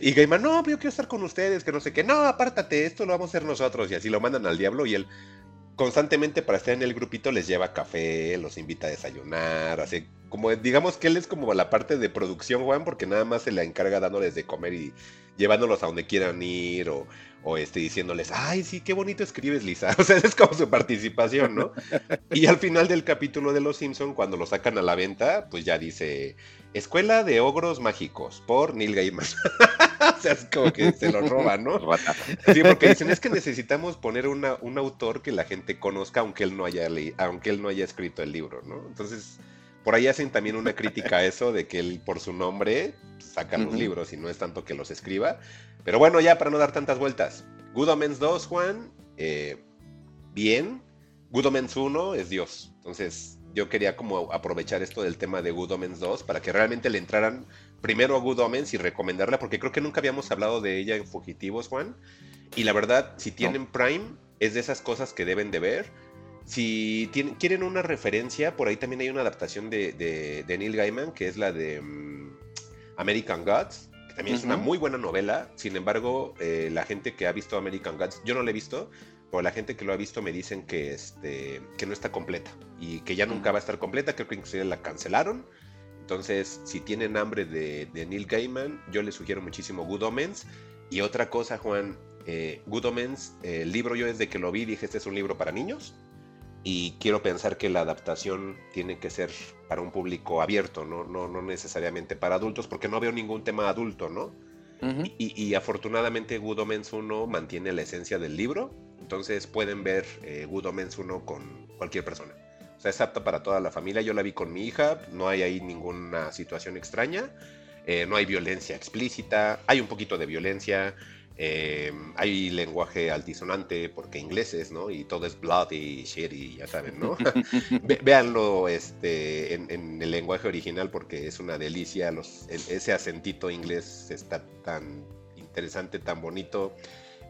Y 0.00 0.12
Gaiman, 0.12 0.42
no, 0.42 0.58
yo 0.64 0.78
quiero 0.78 0.88
estar 0.88 1.08
con 1.08 1.22
ustedes, 1.22 1.64
que 1.64 1.72
no 1.72 1.80
sé 1.80 1.92
qué, 1.92 2.04
no, 2.04 2.14
apártate, 2.14 2.86
esto 2.86 3.04
lo 3.04 3.12
vamos 3.12 3.28
a 3.28 3.30
hacer 3.30 3.44
nosotros. 3.44 3.90
Y 3.90 3.94
así 3.94 4.08
lo 4.08 4.20
mandan 4.20 4.46
al 4.46 4.58
diablo 4.58 4.86
y 4.86 4.94
él 4.94 5.06
constantemente 5.76 6.42
para 6.42 6.58
estar 6.58 6.74
en 6.74 6.82
el 6.82 6.94
grupito 6.94 7.30
les 7.30 7.46
lleva 7.46 7.72
café, 7.72 8.36
los 8.38 8.58
invita 8.58 8.88
a 8.88 8.90
desayunar, 8.90 9.80
así 9.80 10.08
como 10.28 10.54
digamos 10.54 10.96
que 10.96 11.08
él 11.08 11.16
es 11.16 11.26
como 11.26 11.52
la 11.54 11.70
parte 11.70 11.98
de 11.98 12.10
producción, 12.10 12.64
Juan, 12.64 12.84
porque 12.84 13.06
nada 13.06 13.24
más 13.24 13.42
se 13.42 13.52
la 13.52 13.62
encarga 13.62 14.00
dándoles 14.00 14.34
de 14.34 14.44
comer 14.44 14.74
y 14.74 14.92
llevándolos 15.36 15.82
a 15.82 15.86
donde 15.86 16.06
quieran 16.06 16.42
ir 16.42 16.90
o, 16.90 17.06
o 17.44 17.56
este 17.56 17.80
diciéndoles, 17.80 18.30
ay, 18.32 18.64
sí, 18.64 18.80
qué 18.80 18.92
bonito 18.92 19.22
escribes, 19.22 19.64
Lisa. 19.64 19.94
O 19.98 20.04
sea, 20.04 20.16
esa 20.16 20.26
es 20.26 20.34
como 20.34 20.52
su 20.52 20.68
participación, 20.68 21.54
¿no? 21.54 21.72
Y 22.30 22.46
al 22.46 22.58
final 22.58 22.88
del 22.88 23.04
capítulo 23.04 23.52
de 23.52 23.60
Los 23.60 23.78
Simpson, 23.78 24.14
cuando 24.14 24.36
lo 24.36 24.46
sacan 24.46 24.76
a 24.78 24.82
la 24.82 24.94
venta, 24.94 25.48
pues 25.50 25.64
ya 25.64 25.78
dice 25.78 26.36
Escuela 26.74 27.24
de 27.24 27.40
Ogros 27.40 27.80
Mágicos 27.80 28.42
por 28.46 28.74
Neil 28.74 28.94
Gaiman. 28.94 29.24
o 30.18 30.20
sea, 30.20 30.32
es 30.32 30.44
como 30.52 30.72
que 30.72 30.92
se 30.92 31.10
lo 31.10 31.20
roba, 31.22 31.56
¿no? 31.56 31.80
Sí, 32.52 32.62
porque 32.62 32.90
dicen 32.90 33.10
es 33.10 33.20
que 33.20 33.30
necesitamos 33.30 33.96
poner 33.96 34.28
una, 34.28 34.56
un 34.60 34.76
autor 34.76 35.22
que 35.22 35.32
la 35.32 35.44
gente 35.44 35.78
conozca 35.78 36.20
aunque 36.20 36.44
él 36.44 36.56
no 36.56 36.64
haya 36.64 36.88
leído, 36.88 37.14
aunque 37.18 37.50
él 37.50 37.62
no 37.62 37.68
haya 37.68 37.84
escrito 37.84 38.22
el 38.22 38.32
libro, 38.32 38.62
¿no? 38.66 38.84
Entonces, 38.88 39.38
por 39.84 39.94
ahí 39.94 40.06
hacen 40.06 40.30
también 40.30 40.56
una 40.56 40.74
crítica 40.74 41.18
a 41.18 41.24
eso 41.24 41.52
de 41.52 41.66
que 41.66 41.78
él 41.78 42.00
por 42.04 42.20
su 42.20 42.32
nombre 42.32 42.94
saca 43.18 43.58
los 43.58 43.74
libros 43.74 44.12
y 44.12 44.16
no 44.16 44.28
es 44.28 44.38
tanto 44.38 44.64
que 44.64 44.74
los 44.74 44.90
escriba. 44.90 45.38
Pero 45.84 45.98
bueno, 45.98 46.20
ya 46.20 46.38
para 46.38 46.50
no 46.50 46.58
dar 46.58 46.72
tantas 46.72 46.98
vueltas. 46.98 47.44
Good 47.74 47.88
Omens 47.88 48.18
2, 48.18 48.46
Juan, 48.46 48.90
eh, 49.16 49.56
bien. 50.34 50.82
Good 51.30 51.46
Omens 51.46 51.76
1 51.76 52.14
es 52.14 52.28
Dios. 52.28 52.72
Entonces, 52.76 53.38
yo 53.54 53.68
quería 53.68 53.96
como 53.96 54.32
aprovechar 54.32 54.82
esto 54.82 55.02
del 55.02 55.18
tema 55.18 55.42
de 55.42 55.50
Good 55.50 55.72
Omens 55.72 56.00
2 56.00 56.22
para 56.22 56.40
que 56.40 56.52
realmente 56.52 56.90
le 56.90 56.98
entraran 56.98 57.46
primero 57.80 58.16
a 58.16 58.20
Good 58.20 58.40
Omens 58.40 58.74
y 58.74 58.76
recomendarla, 58.76 59.38
porque 59.38 59.58
creo 59.58 59.72
que 59.72 59.80
nunca 59.80 60.00
habíamos 60.00 60.30
hablado 60.30 60.60
de 60.60 60.78
ella 60.78 60.96
en 60.96 61.06
Fugitivos, 61.06 61.68
Juan. 61.68 61.96
Y 62.56 62.64
la 62.64 62.72
verdad, 62.72 63.14
si 63.16 63.30
tienen 63.30 63.66
Prime, 63.66 64.04
es 64.40 64.54
de 64.54 64.60
esas 64.60 64.80
cosas 64.80 65.12
que 65.12 65.24
deben 65.24 65.50
de 65.50 65.58
ver. 65.58 65.90
Si 66.48 67.10
tienen, 67.12 67.34
quieren 67.34 67.62
una 67.62 67.82
referencia, 67.82 68.56
por 68.56 68.68
ahí 68.68 68.76
también 68.76 69.02
hay 69.02 69.10
una 69.10 69.20
adaptación 69.20 69.68
de, 69.68 69.92
de- 69.92 70.44
de 70.44 70.58
Neil 70.58 70.74
Gaiman, 70.76 71.12
que 71.12 71.28
es 71.28 71.36
la 71.36 71.52
de 71.52 71.80
mm, 71.82 72.30
American 72.96 73.44
Gods, 73.44 73.90
que 74.08 74.14
también 74.14 74.36
es 74.36 74.44
una 74.44 74.56
muy 74.56 74.78
buena 74.78 74.96
novela. 74.96 75.50
Sin 75.56 75.76
embargo, 75.76 76.32
eh, 76.40 76.70
la 76.72 76.84
gente 76.84 77.14
que 77.14 77.26
ha 77.26 77.32
visto 77.32 77.58
American 77.58 77.98
Gods, 77.98 78.22
yo 78.24 78.34
no 78.34 78.42
la 78.42 78.48
he 78.50 78.54
visto, 78.54 78.90
pero 79.30 79.42
la 79.42 79.50
gente 79.50 79.76
que 79.76 79.84
lo 79.84 79.92
ha 79.92 79.96
visto 79.96 80.22
me 80.22 80.32
dicen 80.32 80.62
que, 80.64 80.94
este, 80.94 81.60
que 81.76 81.84
no 81.84 81.92
está 81.92 82.10
completa 82.10 82.50
y 82.80 83.00
que 83.00 83.14
ya 83.14 83.26
nunca 83.26 83.52
va 83.52 83.58
a 83.58 83.60
estar 83.60 83.78
completa. 83.78 84.14
Creo 84.14 84.26
que 84.26 84.36
inclusive 84.36 84.64
la 84.64 84.80
cancelaron. 84.80 85.44
Entonces, 86.00 86.62
si 86.64 86.80
tienen 86.80 87.18
hambre 87.18 87.44
de, 87.44 87.84
de 87.92 88.06
Neil 88.06 88.24
Gaiman, 88.24 88.82
yo 88.90 89.02
les 89.02 89.14
sugiero 89.16 89.42
muchísimo 89.42 89.84
Good 89.84 90.02
Omens. 90.02 90.46
Y 90.88 91.02
otra 91.02 91.28
cosa, 91.28 91.58
Juan, 91.58 91.98
eh, 92.24 92.62
Good 92.64 92.86
Omens, 92.86 93.34
eh, 93.42 93.60
el 93.62 93.72
libro 93.72 93.94
yo 93.94 94.06
desde 94.06 94.28
que 94.30 94.38
lo 94.38 94.50
vi 94.50 94.64
dije, 94.64 94.86
este 94.86 94.96
es 94.96 95.04
un 95.04 95.14
libro 95.14 95.36
para 95.36 95.52
niños. 95.52 95.94
Y 96.64 96.96
quiero 97.00 97.22
pensar 97.22 97.56
que 97.56 97.68
la 97.68 97.80
adaptación 97.80 98.56
tiene 98.72 98.98
que 98.98 99.10
ser 99.10 99.30
para 99.68 99.80
un 99.80 99.90
público 99.90 100.42
abierto, 100.42 100.84
no, 100.84 101.04
no, 101.04 101.28
no 101.28 101.42
necesariamente 101.42 102.16
para 102.16 102.34
adultos, 102.34 102.66
porque 102.66 102.88
no 102.88 103.00
veo 103.00 103.12
ningún 103.12 103.44
tema 103.44 103.68
adulto, 103.68 104.08
¿no? 104.08 104.32
Ujú. 104.80 105.04
Y, 105.18 105.42
y 105.42 105.54
afortunadamente 105.54 106.38
Good 106.38 106.60
Omens 106.60 106.92
1 106.92 107.26
mantiene 107.26 107.72
la 107.72 107.82
esencia 107.82 108.18
del 108.18 108.36
libro, 108.36 108.74
entonces 109.00 109.46
pueden 109.46 109.82
ver 109.84 110.04
eh, 110.22 110.46
Good 110.48 110.66
Omens 110.66 110.98
1 110.98 111.24
con 111.24 111.66
cualquier 111.78 112.04
persona. 112.04 112.34
O 112.76 112.80
sea, 112.80 112.90
es 112.90 113.00
apta 113.00 113.24
para 113.24 113.42
toda 113.42 113.60
la 113.60 113.70
familia. 113.70 114.02
Yo 114.02 114.14
la 114.14 114.22
vi 114.22 114.32
con 114.32 114.52
mi 114.52 114.64
hija, 114.64 115.02
no 115.12 115.28
hay 115.28 115.42
ahí 115.42 115.60
ninguna 115.60 116.30
situación 116.30 116.76
extraña, 116.76 117.30
eh, 117.86 118.06
no 118.06 118.16
hay 118.16 118.24
violencia 118.24 118.76
explícita, 118.76 119.60
hay 119.66 119.80
un 119.80 119.88
poquito 119.88 120.16
de 120.16 120.26
violencia, 120.26 120.94
eh, 121.38 121.92
hay 122.16 122.50
lenguaje 122.50 123.10
altisonante 123.10 123.88
porque 123.88 124.18
ingleses, 124.18 124.72
¿no? 124.72 124.90
Y 124.90 125.04
todo 125.04 125.24
es 125.26 125.40
blood 125.40 125.70
y 125.70 126.02
shit 126.04 126.32
y 126.32 126.56
ya 126.56 126.66
saben, 126.66 126.98
¿no? 126.98 127.16
Ve- 127.82 128.00
véanlo 128.02 128.68
este, 128.68 129.54
en, 129.54 129.70
en 129.70 130.02
el 130.02 130.10
lenguaje 130.10 130.48
original 130.48 130.90
porque 130.90 131.26
es 131.28 131.38
una 131.40 131.56
delicia. 131.58 132.10
Los, 132.10 132.46
el- 132.48 132.60
ese 132.68 132.92
acentito 132.92 133.50
inglés 133.50 134.10
está 134.10 134.44
tan 134.64 135.04
interesante, 135.36 135.98
tan 136.00 136.20
bonito. 136.20 136.74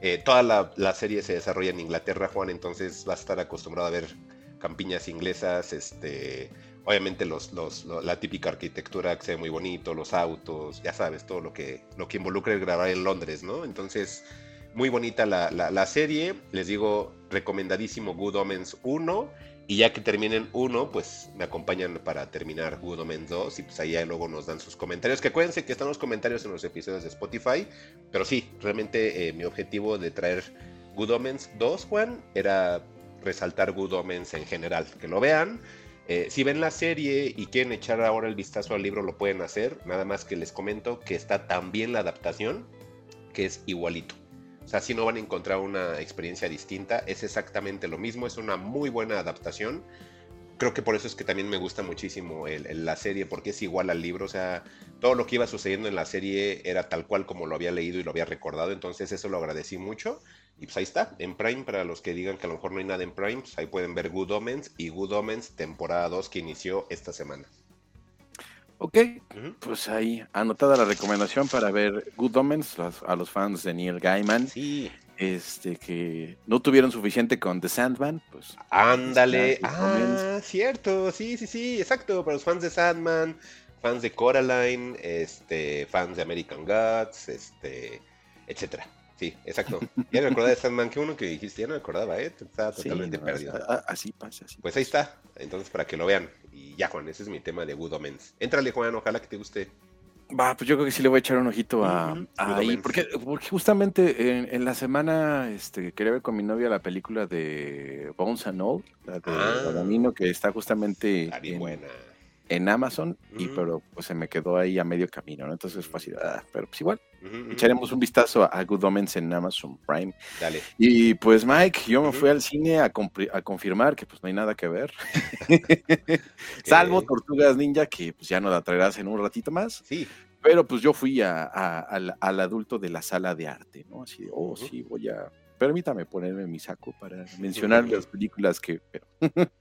Eh, 0.01 0.23
toda 0.25 0.43
la, 0.43 0.73
la 0.77 0.95
serie 0.95 1.23
se 1.23 1.35
desarrolla 1.35 1.71
en 1.71 1.81
Inglaterra, 1.81 2.29
Juan, 2.29 2.51
entonces 2.51 3.05
vas 3.05 3.19
a 3.19 3.23
estar 3.23 3.41
acostumbrado 3.41 3.89
a 3.89 3.91
ver 3.91 4.07
campiñas 4.59 5.09
inglesas, 5.09 5.73
este, 5.73 6.51
obviamente 6.89 7.27
los, 7.27 7.53
los, 7.53 7.85
lo- 7.85 8.01
la 8.01 8.19
típica 8.19 8.49
arquitectura 8.49 9.19
que 9.19 9.27
se 9.27 9.33
ve 9.33 9.37
muy 9.39 9.51
bonito, 9.51 9.93
los 9.93 10.15
autos, 10.15 10.83
ya 10.83 10.95
sabes, 10.95 11.27
todo 11.27 11.41
lo 11.43 11.53
que, 11.53 11.83
lo 11.99 12.09
que 12.09 12.17
involucra 12.17 12.55
el 12.55 12.61
grabar 12.61 12.89
en 12.89 13.05
Londres, 13.05 13.43
¿no? 13.43 13.65
Entonces, 13.67 14.25
muy 14.75 14.89
bonita 14.89 15.27
la, 15.27 15.51
la- 15.51 15.71
la 15.71 15.85
serie, 15.85 16.35
les 16.51 16.67
digo, 16.67 17.13
recomendadísimo 17.31 18.15
Good 18.15 18.37
Omens 18.37 18.79
1, 18.83 19.31
y 19.67 19.77
ya 19.77 19.93
que 19.93 20.01
terminen 20.01 20.49
1, 20.55 20.91
pues 20.91 21.29
me 21.37 21.45
acompañan 21.45 22.01
para 22.03 22.31
terminar 22.31 22.79
Good 22.81 23.01
Omens 23.01 23.29
2, 23.29 23.59
y 23.59 23.63
pues 23.65 23.79
ahí 23.81 23.91
ya 23.93 24.07
luego 24.07 24.27
nos 24.27 24.47
dan 24.47 24.59
sus 24.59 24.75
comentarios, 24.75 25.21
que 25.21 25.29
acuérdense 25.29 25.67
que 25.67 25.73
están 25.73 25.89
los 25.89 25.99
comentarios 25.99 26.43
en 26.47 26.53
los 26.53 26.65
episodios 26.65 27.03
de 27.03 27.11
Spotify, 27.11 27.67
pero 28.11 28.25
sí, 28.25 28.49
realmente 28.63 29.29
eh, 29.29 29.35
mi 29.35 29.45
objetivo 29.45 29.99
de 29.99 30.11
traer 30.11 30.43
Good 30.97 31.11
Omens 31.11 31.51
2, 31.59 31.85
Juan, 31.85 32.25
era 32.35 32.83
resaltar 33.23 33.73
Good 33.73 33.93
Omens 33.93 34.33
en 34.33 34.47
general, 34.47 34.87
que 34.99 35.07
lo 35.07 35.21
vean. 35.21 35.61
Eh, 36.09 36.29
si 36.31 36.43
ven 36.43 36.61
la 36.61 36.71
serie 36.71 37.35
y 37.37 37.47
quieren 37.47 37.71
echar 37.73 38.01
ahora 38.01 38.29
el 38.29 38.35
vistazo 38.35 38.75
al 38.75 38.83
libro, 38.83 39.03
lo 39.03 39.19
pueden 39.19 39.43
hacer. 39.43 39.79
Nada 39.87 40.07
más 40.07 40.25
que 40.25 40.37
les 40.37 40.53
comento 40.53 41.01
que 41.01 41.15
está 41.15 41.47
tan 41.47 41.71
bien 41.71 41.93
la 41.93 42.01
adaptación 42.01 42.67
que 43.35 43.45
es 43.45 43.63
igualito. 43.67 44.15
O 44.65 44.69
sea, 44.69 44.81
si 44.81 44.95
no 44.95 45.05
van 45.05 45.17
a 45.17 45.21
encontrar 45.21 45.59
una 45.59 46.01
experiencia 46.01 46.49
distinta, 46.49 46.99
es 47.07 47.23
exactamente 47.23 47.89
lo 47.89 47.99
mismo, 47.99 48.27
es 48.27 48.39
una 48.39 48.57
muy 48.57 48.91
buena 48.91 49.19
adaptación. 49.19 49.85
Creo 50.59 50.75
que 50.75 50.83
por 50.83 50.97
eso 50.97 51.07
es 51.07 51.15
que 51.15 51.25
también 51.25 51.49
me 51.49 51.57
gusta 51.57 51.83
muchísimo 51.83 52.49
el- 52.49 52.67
el- 52.67 52.85
la 52.85 52.97
serie, 52.97 53.27
porque 53.27 53.51
es 53.51 53.63
igual 53.63 53.91
al 53.91 54.03
libro, 54.03 54.25
o 54.25 54.29
sea, 54.29 54.65
todo 55.01 55.15
lo 55.15 55.27
que 55.27 55.37
iba 55.37 55.47
sucediendo 55.47 55.89
en 55.89 55.95
la 55.95 56.05
serie 56.05 56.63
era 56.65 56.89
tal 56.89 57.07
cual 57.07 57.27
como 57.27 57.47
lo 57.47 57.55
había 57.55 57.71
leído 57.71 58.01
y 58.01 58.03
lo 58.03 58.11
había 58.11 58.25
recordado, 58.25 58.73
entonces 58.73 59.13
eso 59.13 59.29
lo 59.29 59.39
agradecí 59.39 59.79
mucho. 59.79 60.21
Y 60.61 60.67
pues 60.67 60.77
ahí 60.77 60.83
está, 60.83 61.15
en 61.19 61.37
Prime, 61.37 61.63
para 61.63 61.85
los 61.85 62.01
que 62.01 62.15
digan 62.15 62.37
que 62.37 62.47
a 62.47 62.49
lo 62.49 62.55
mejor 62.57 62.73
no 62.73 62.79
hay 62.79 62.85
nada 62.85 63.05
en 63.05 63.13
Prime, 63.13 63.43
pues 63.43 63.57
ahí 63.59 63.67
pueden 63.67 63.95
ver 63.95 64.11
Good 64.11 64.33
Omens 64.33 64.73
y 64.77 64.89
Good 64.89 65.13
Omens 65.13 65.51
temporada 65.51 66.09
2 66.09 66.29
que 66.29 66.41
inició 66.41 66.87
esta 66.91 67.13
semana. 67.13 67.45
Ok, 68.79 68.97
pues 69.61 69.89
ahí 69.89 70.25
anotada 70.33 70.77
la 70.77 70.85
recomendación 70.85 71.49
para 71.49 71.71
ver 71.73 72.13
Good 72.17 72.37
Omens 72.37 72.77
a 73.07 73.17
los 73.17 73.29
fans 73.31 73.65
de 73.65 73.75
Neil 73.75 73.99
Gaiman, 73.99 74.47
Sí. 74.49 74.91
este 75.17 75.75
que 75.77 76.39
no 76.47 76.61
tuvieron 76.61 76.93
suficiente 76.93 77.41
con 77.41 77.61
The 77.61 77.69
Sandman, 77.69 78.23
pues 78.31 78.57
Ándale. 78.71 79.59
Ah, 79.65 80.39
cierto. 80.43 81.11
Sí, 81.11 81.37
sí, 81.37 81.49
sí. 81.49 81.81
Exacto. 81.81 82.25
Para 82.25 82.35
los 82.35 82.45
fans 82.45 82.63
de 82.63 82.71
Sandman, 82.71 83.37
fans 83.83 84.03
de 84.03 84.13
Coraline, 84.13 84.97
este, 85.03 85.87
fans 85.87 86.17
de 86.17 86.23
American 86.23 86.65
Gods, 86.65 87.29
este, 87.31 88.01
etcétera. 88.47 88.87
Sí, 89.19 89.35
exacto. 89.45 89.81
Ya 90.13 90.21
me 90.21 90.29
acordaba 90.29 90.51
de 90.51 90.57
Sandman, 90.57 90.91
que 90.91 91.01
uno 91.01 91.17
que 91.17 91.27
dijiste, 91.27 91.63
ya 91.63 91.67
no 91.69 91.75
me 91.75 91.81
acordaba, 91.81 92.21
¿eh? 92.21 92.33
Estaba 92.41 92.73
sí, 92.73 92.85
totalmente 92.85 93.19
no, 93.19 93.25
perdido. 93.25 93.53
así 93.87 94.13
pasa, 94.13 94.45
así 94.45 94.59
Pues 94.63 94.77
ahí 94.77 94.83
está. 94.83 95.17
Entonces, 95.37 95.71
para 95.71 95.87
que 95.87 95.97
lo 95.97 96.07
vean. 96.07 96.31
Y 96.53 96.77
ya, 96.77 96.89
Juan, 96.89 97.09
ese 97.09 97.25
es 97.25 97.29
mi 97.29 97.41
tema 97.41 97.67
de 97.67 97.75
Good 97.75 97.95
Omens. 97.95 98.35
Éntrale, 98.39 98.71
Juan, 98.71 98.95
ojalá 98.95 99.21
que 99.21 99.27
te 99.27 99.37
guste. 99.37 99.69
Va, 100.39 100.55
pues 100.57 100.69
yo 100.69 100.77
creo 100.77 100.85
que 100.85 100.93
sí 100.93 101.03
le 101.03 101.09
voy 101.09 101.17
a 101.17 101.21
echar 101.21 101.39
un 101.39 101.47
ojito 101.47 101.85
a, 101.87 102.15
ahí, 102.37 102.77
porque, 102.77 103.07
porque 103.25 103.49
justamente 103.49 104.31
en, 104.31 104.49
en 104.53 104.65
la 104.65 104.75
semana 104.75 105.51
este, 105.51 105.93
quería 105.93 106.13
ver 106.13 106.23
con 106.23 106.37
mi 106.37 106.43
novia 106.43 106.69
la 106.69 106.81
película 106.81 107.27
de 107.27 108.13
Bones 108.15 108.47
and 108.47 108.61
All, 108.61 108.85
la 109.07 109.15
de 109.15 109.23
Ah. 109.25 110.13
Que 110.15 110.29
está 110.29 110.53
justamente 110.53 111.25
Está 111.25 111.41
bien 111.41 111.55
en, 111.55 111.61
buena. 111.61 111.87
En 112.49 112.69
Amazon, 112.69 113.17
y 113.37 113.49
pero 113.49 113.83
pues 113.95 114.07
se 114.07 114.15
me 114.15 114.29
quedó 114.29 114.57
ahí 114.57 114.79
a 114.79 114.85
medio 114.85 115.09
camino, 115.09 115.47
¿no? 115.47 115.53
Entonces 115.53 115.87
fue 115.87 115.99
así, 115.99 116.13
ah, 116.23 116.43
pero 116.53 116.67
pues 116.67 116.81
igual, 116.81 117.01
echaremos 117.51 117.93
un 117.93 118.01
vistazo 118.01 118.43
a, 118.43 118.47
a 118.47 118.65
Good 118.65 118.85
Omens 118.85 119.17
en 119.17 119.33
Amazon 119.33 119.77
Prime. 119.87 120.15
Dale. 120.41 120.63
Y 120.79 121.15
pues 121.15 121.45
Mike, 121.45 121.81
yo 121.87 122.03
me 122.03 122.13
fui 122.13 122.29
al 122.29 122.41
cine 122.41 122.79
a, 122.81 122.91
a 123.33 123.43
confirmar 123.43 123.95
que 123.97 124.07
pues 124.07 124.23
no 124.23 124.27
hay 124.29 124.33
nada 124.33 124.55
que 124.55 124.69
ver, 124.69 124.93
salvo. 126.65 127.03
Tortugas 127.03 127.57
Ninja, 127.57 127.87
que 127.87 128.13
pues 128.13 128.29
ya 128.29 128.41
nos 128.41 128.51
la 128.53 128.63
traerás 128.63 128.99
en 128.99 129.09
un 129.09 129.21
ratito 129.21 129.51
más. 129.51 129.83
Sí. 129.85 130.07
Pero 130.41 130.67
pues 130.67 130.83
yo 130.83 130.93
fui 130.93 131.21
a- 131.21 131.45
al, 131.81 132.15
al 132.21 132.41
adulto 132.41 132.79
de 132.79 132.89
la 132.91 133.03
sala 133.03 133.35
de 133.35 133.49
arte, 133.49 133.85
¿no? 133.91 134.03
Así 134.05 134.25
de, 134.25 134.31
oh, 134.33 134.57
sí, 134.57 134.83
voy 134.83 135.09
a... 135.09 135.31
Permítame 135.59 136.07
ponerme 136.07 136.47
mi 136.47 136.59
saco 136.59 136.95
para 137.01 137.25
mencionar 137.41 137.89
las 137.89 138.07
películas 138.07 138.61
que... 138.61 138.81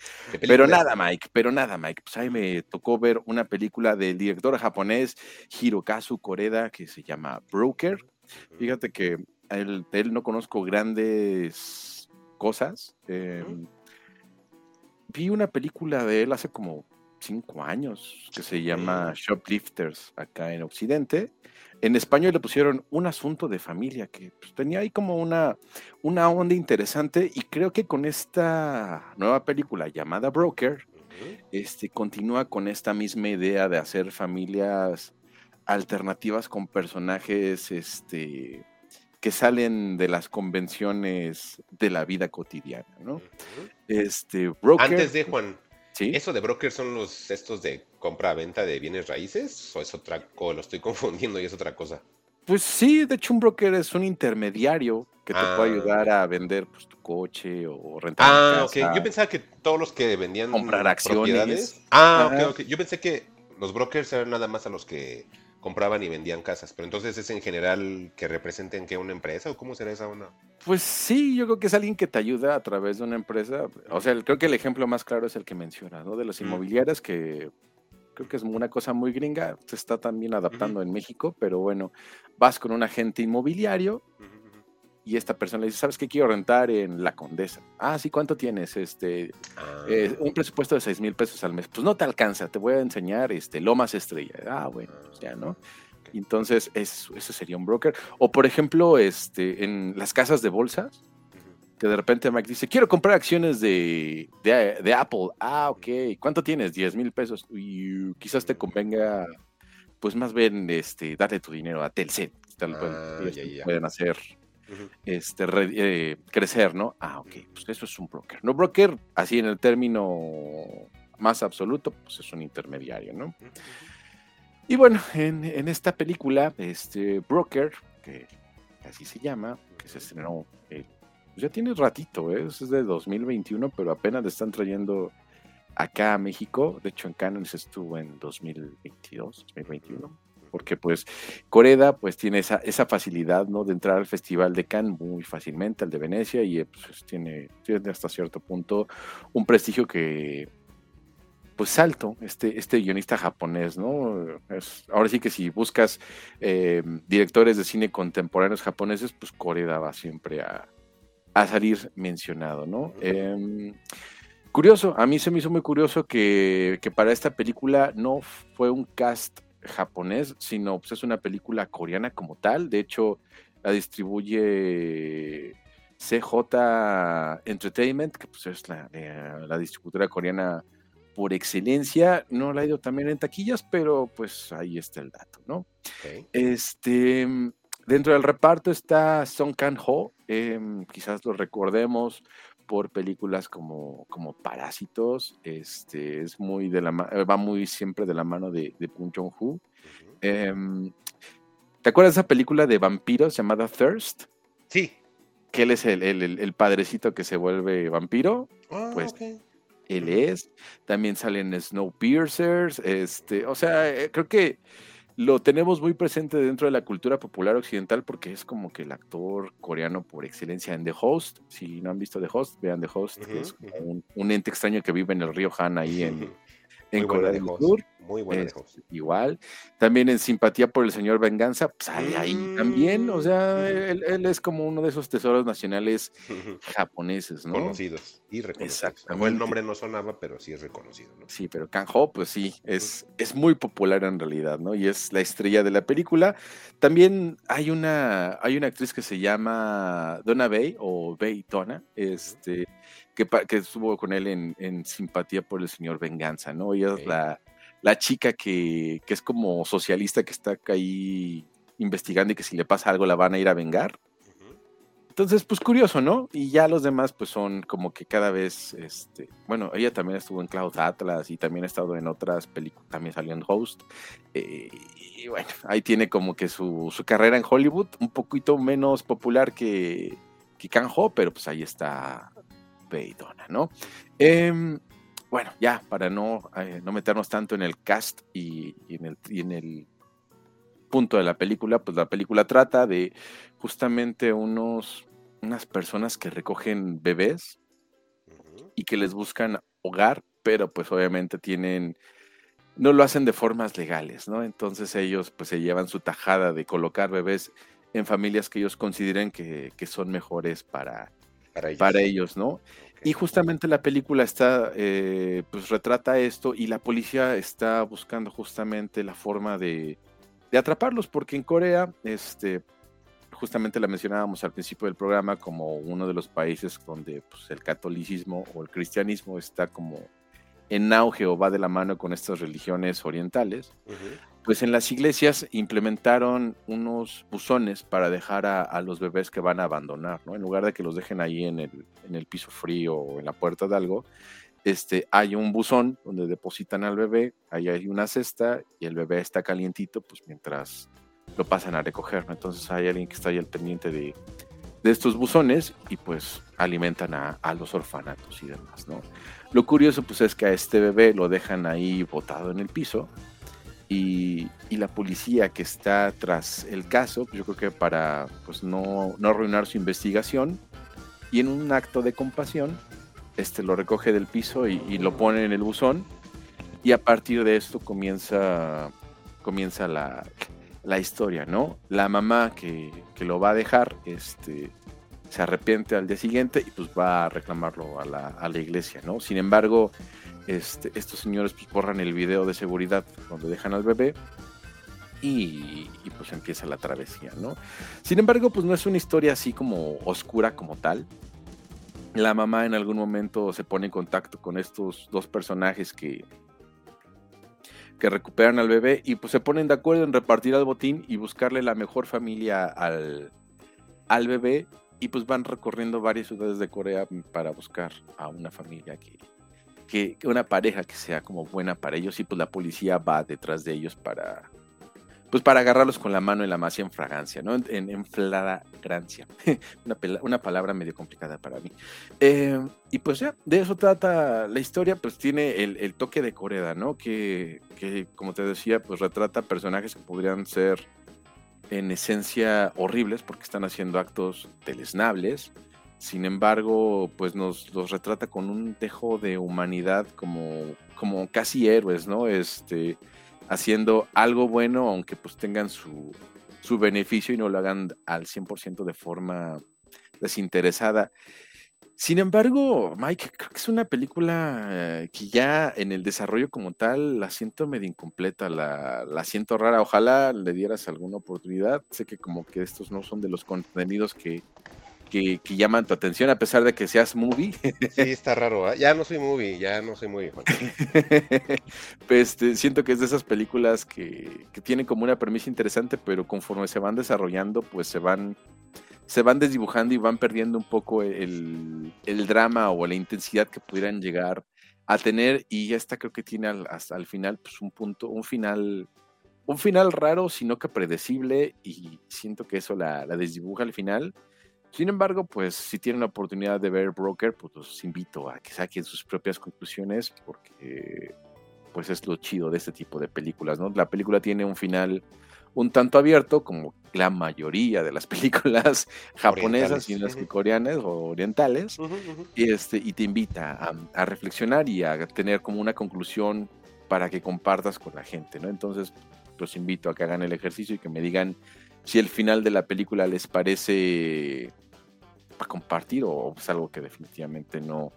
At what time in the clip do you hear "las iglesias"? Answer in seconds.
334.71-335.45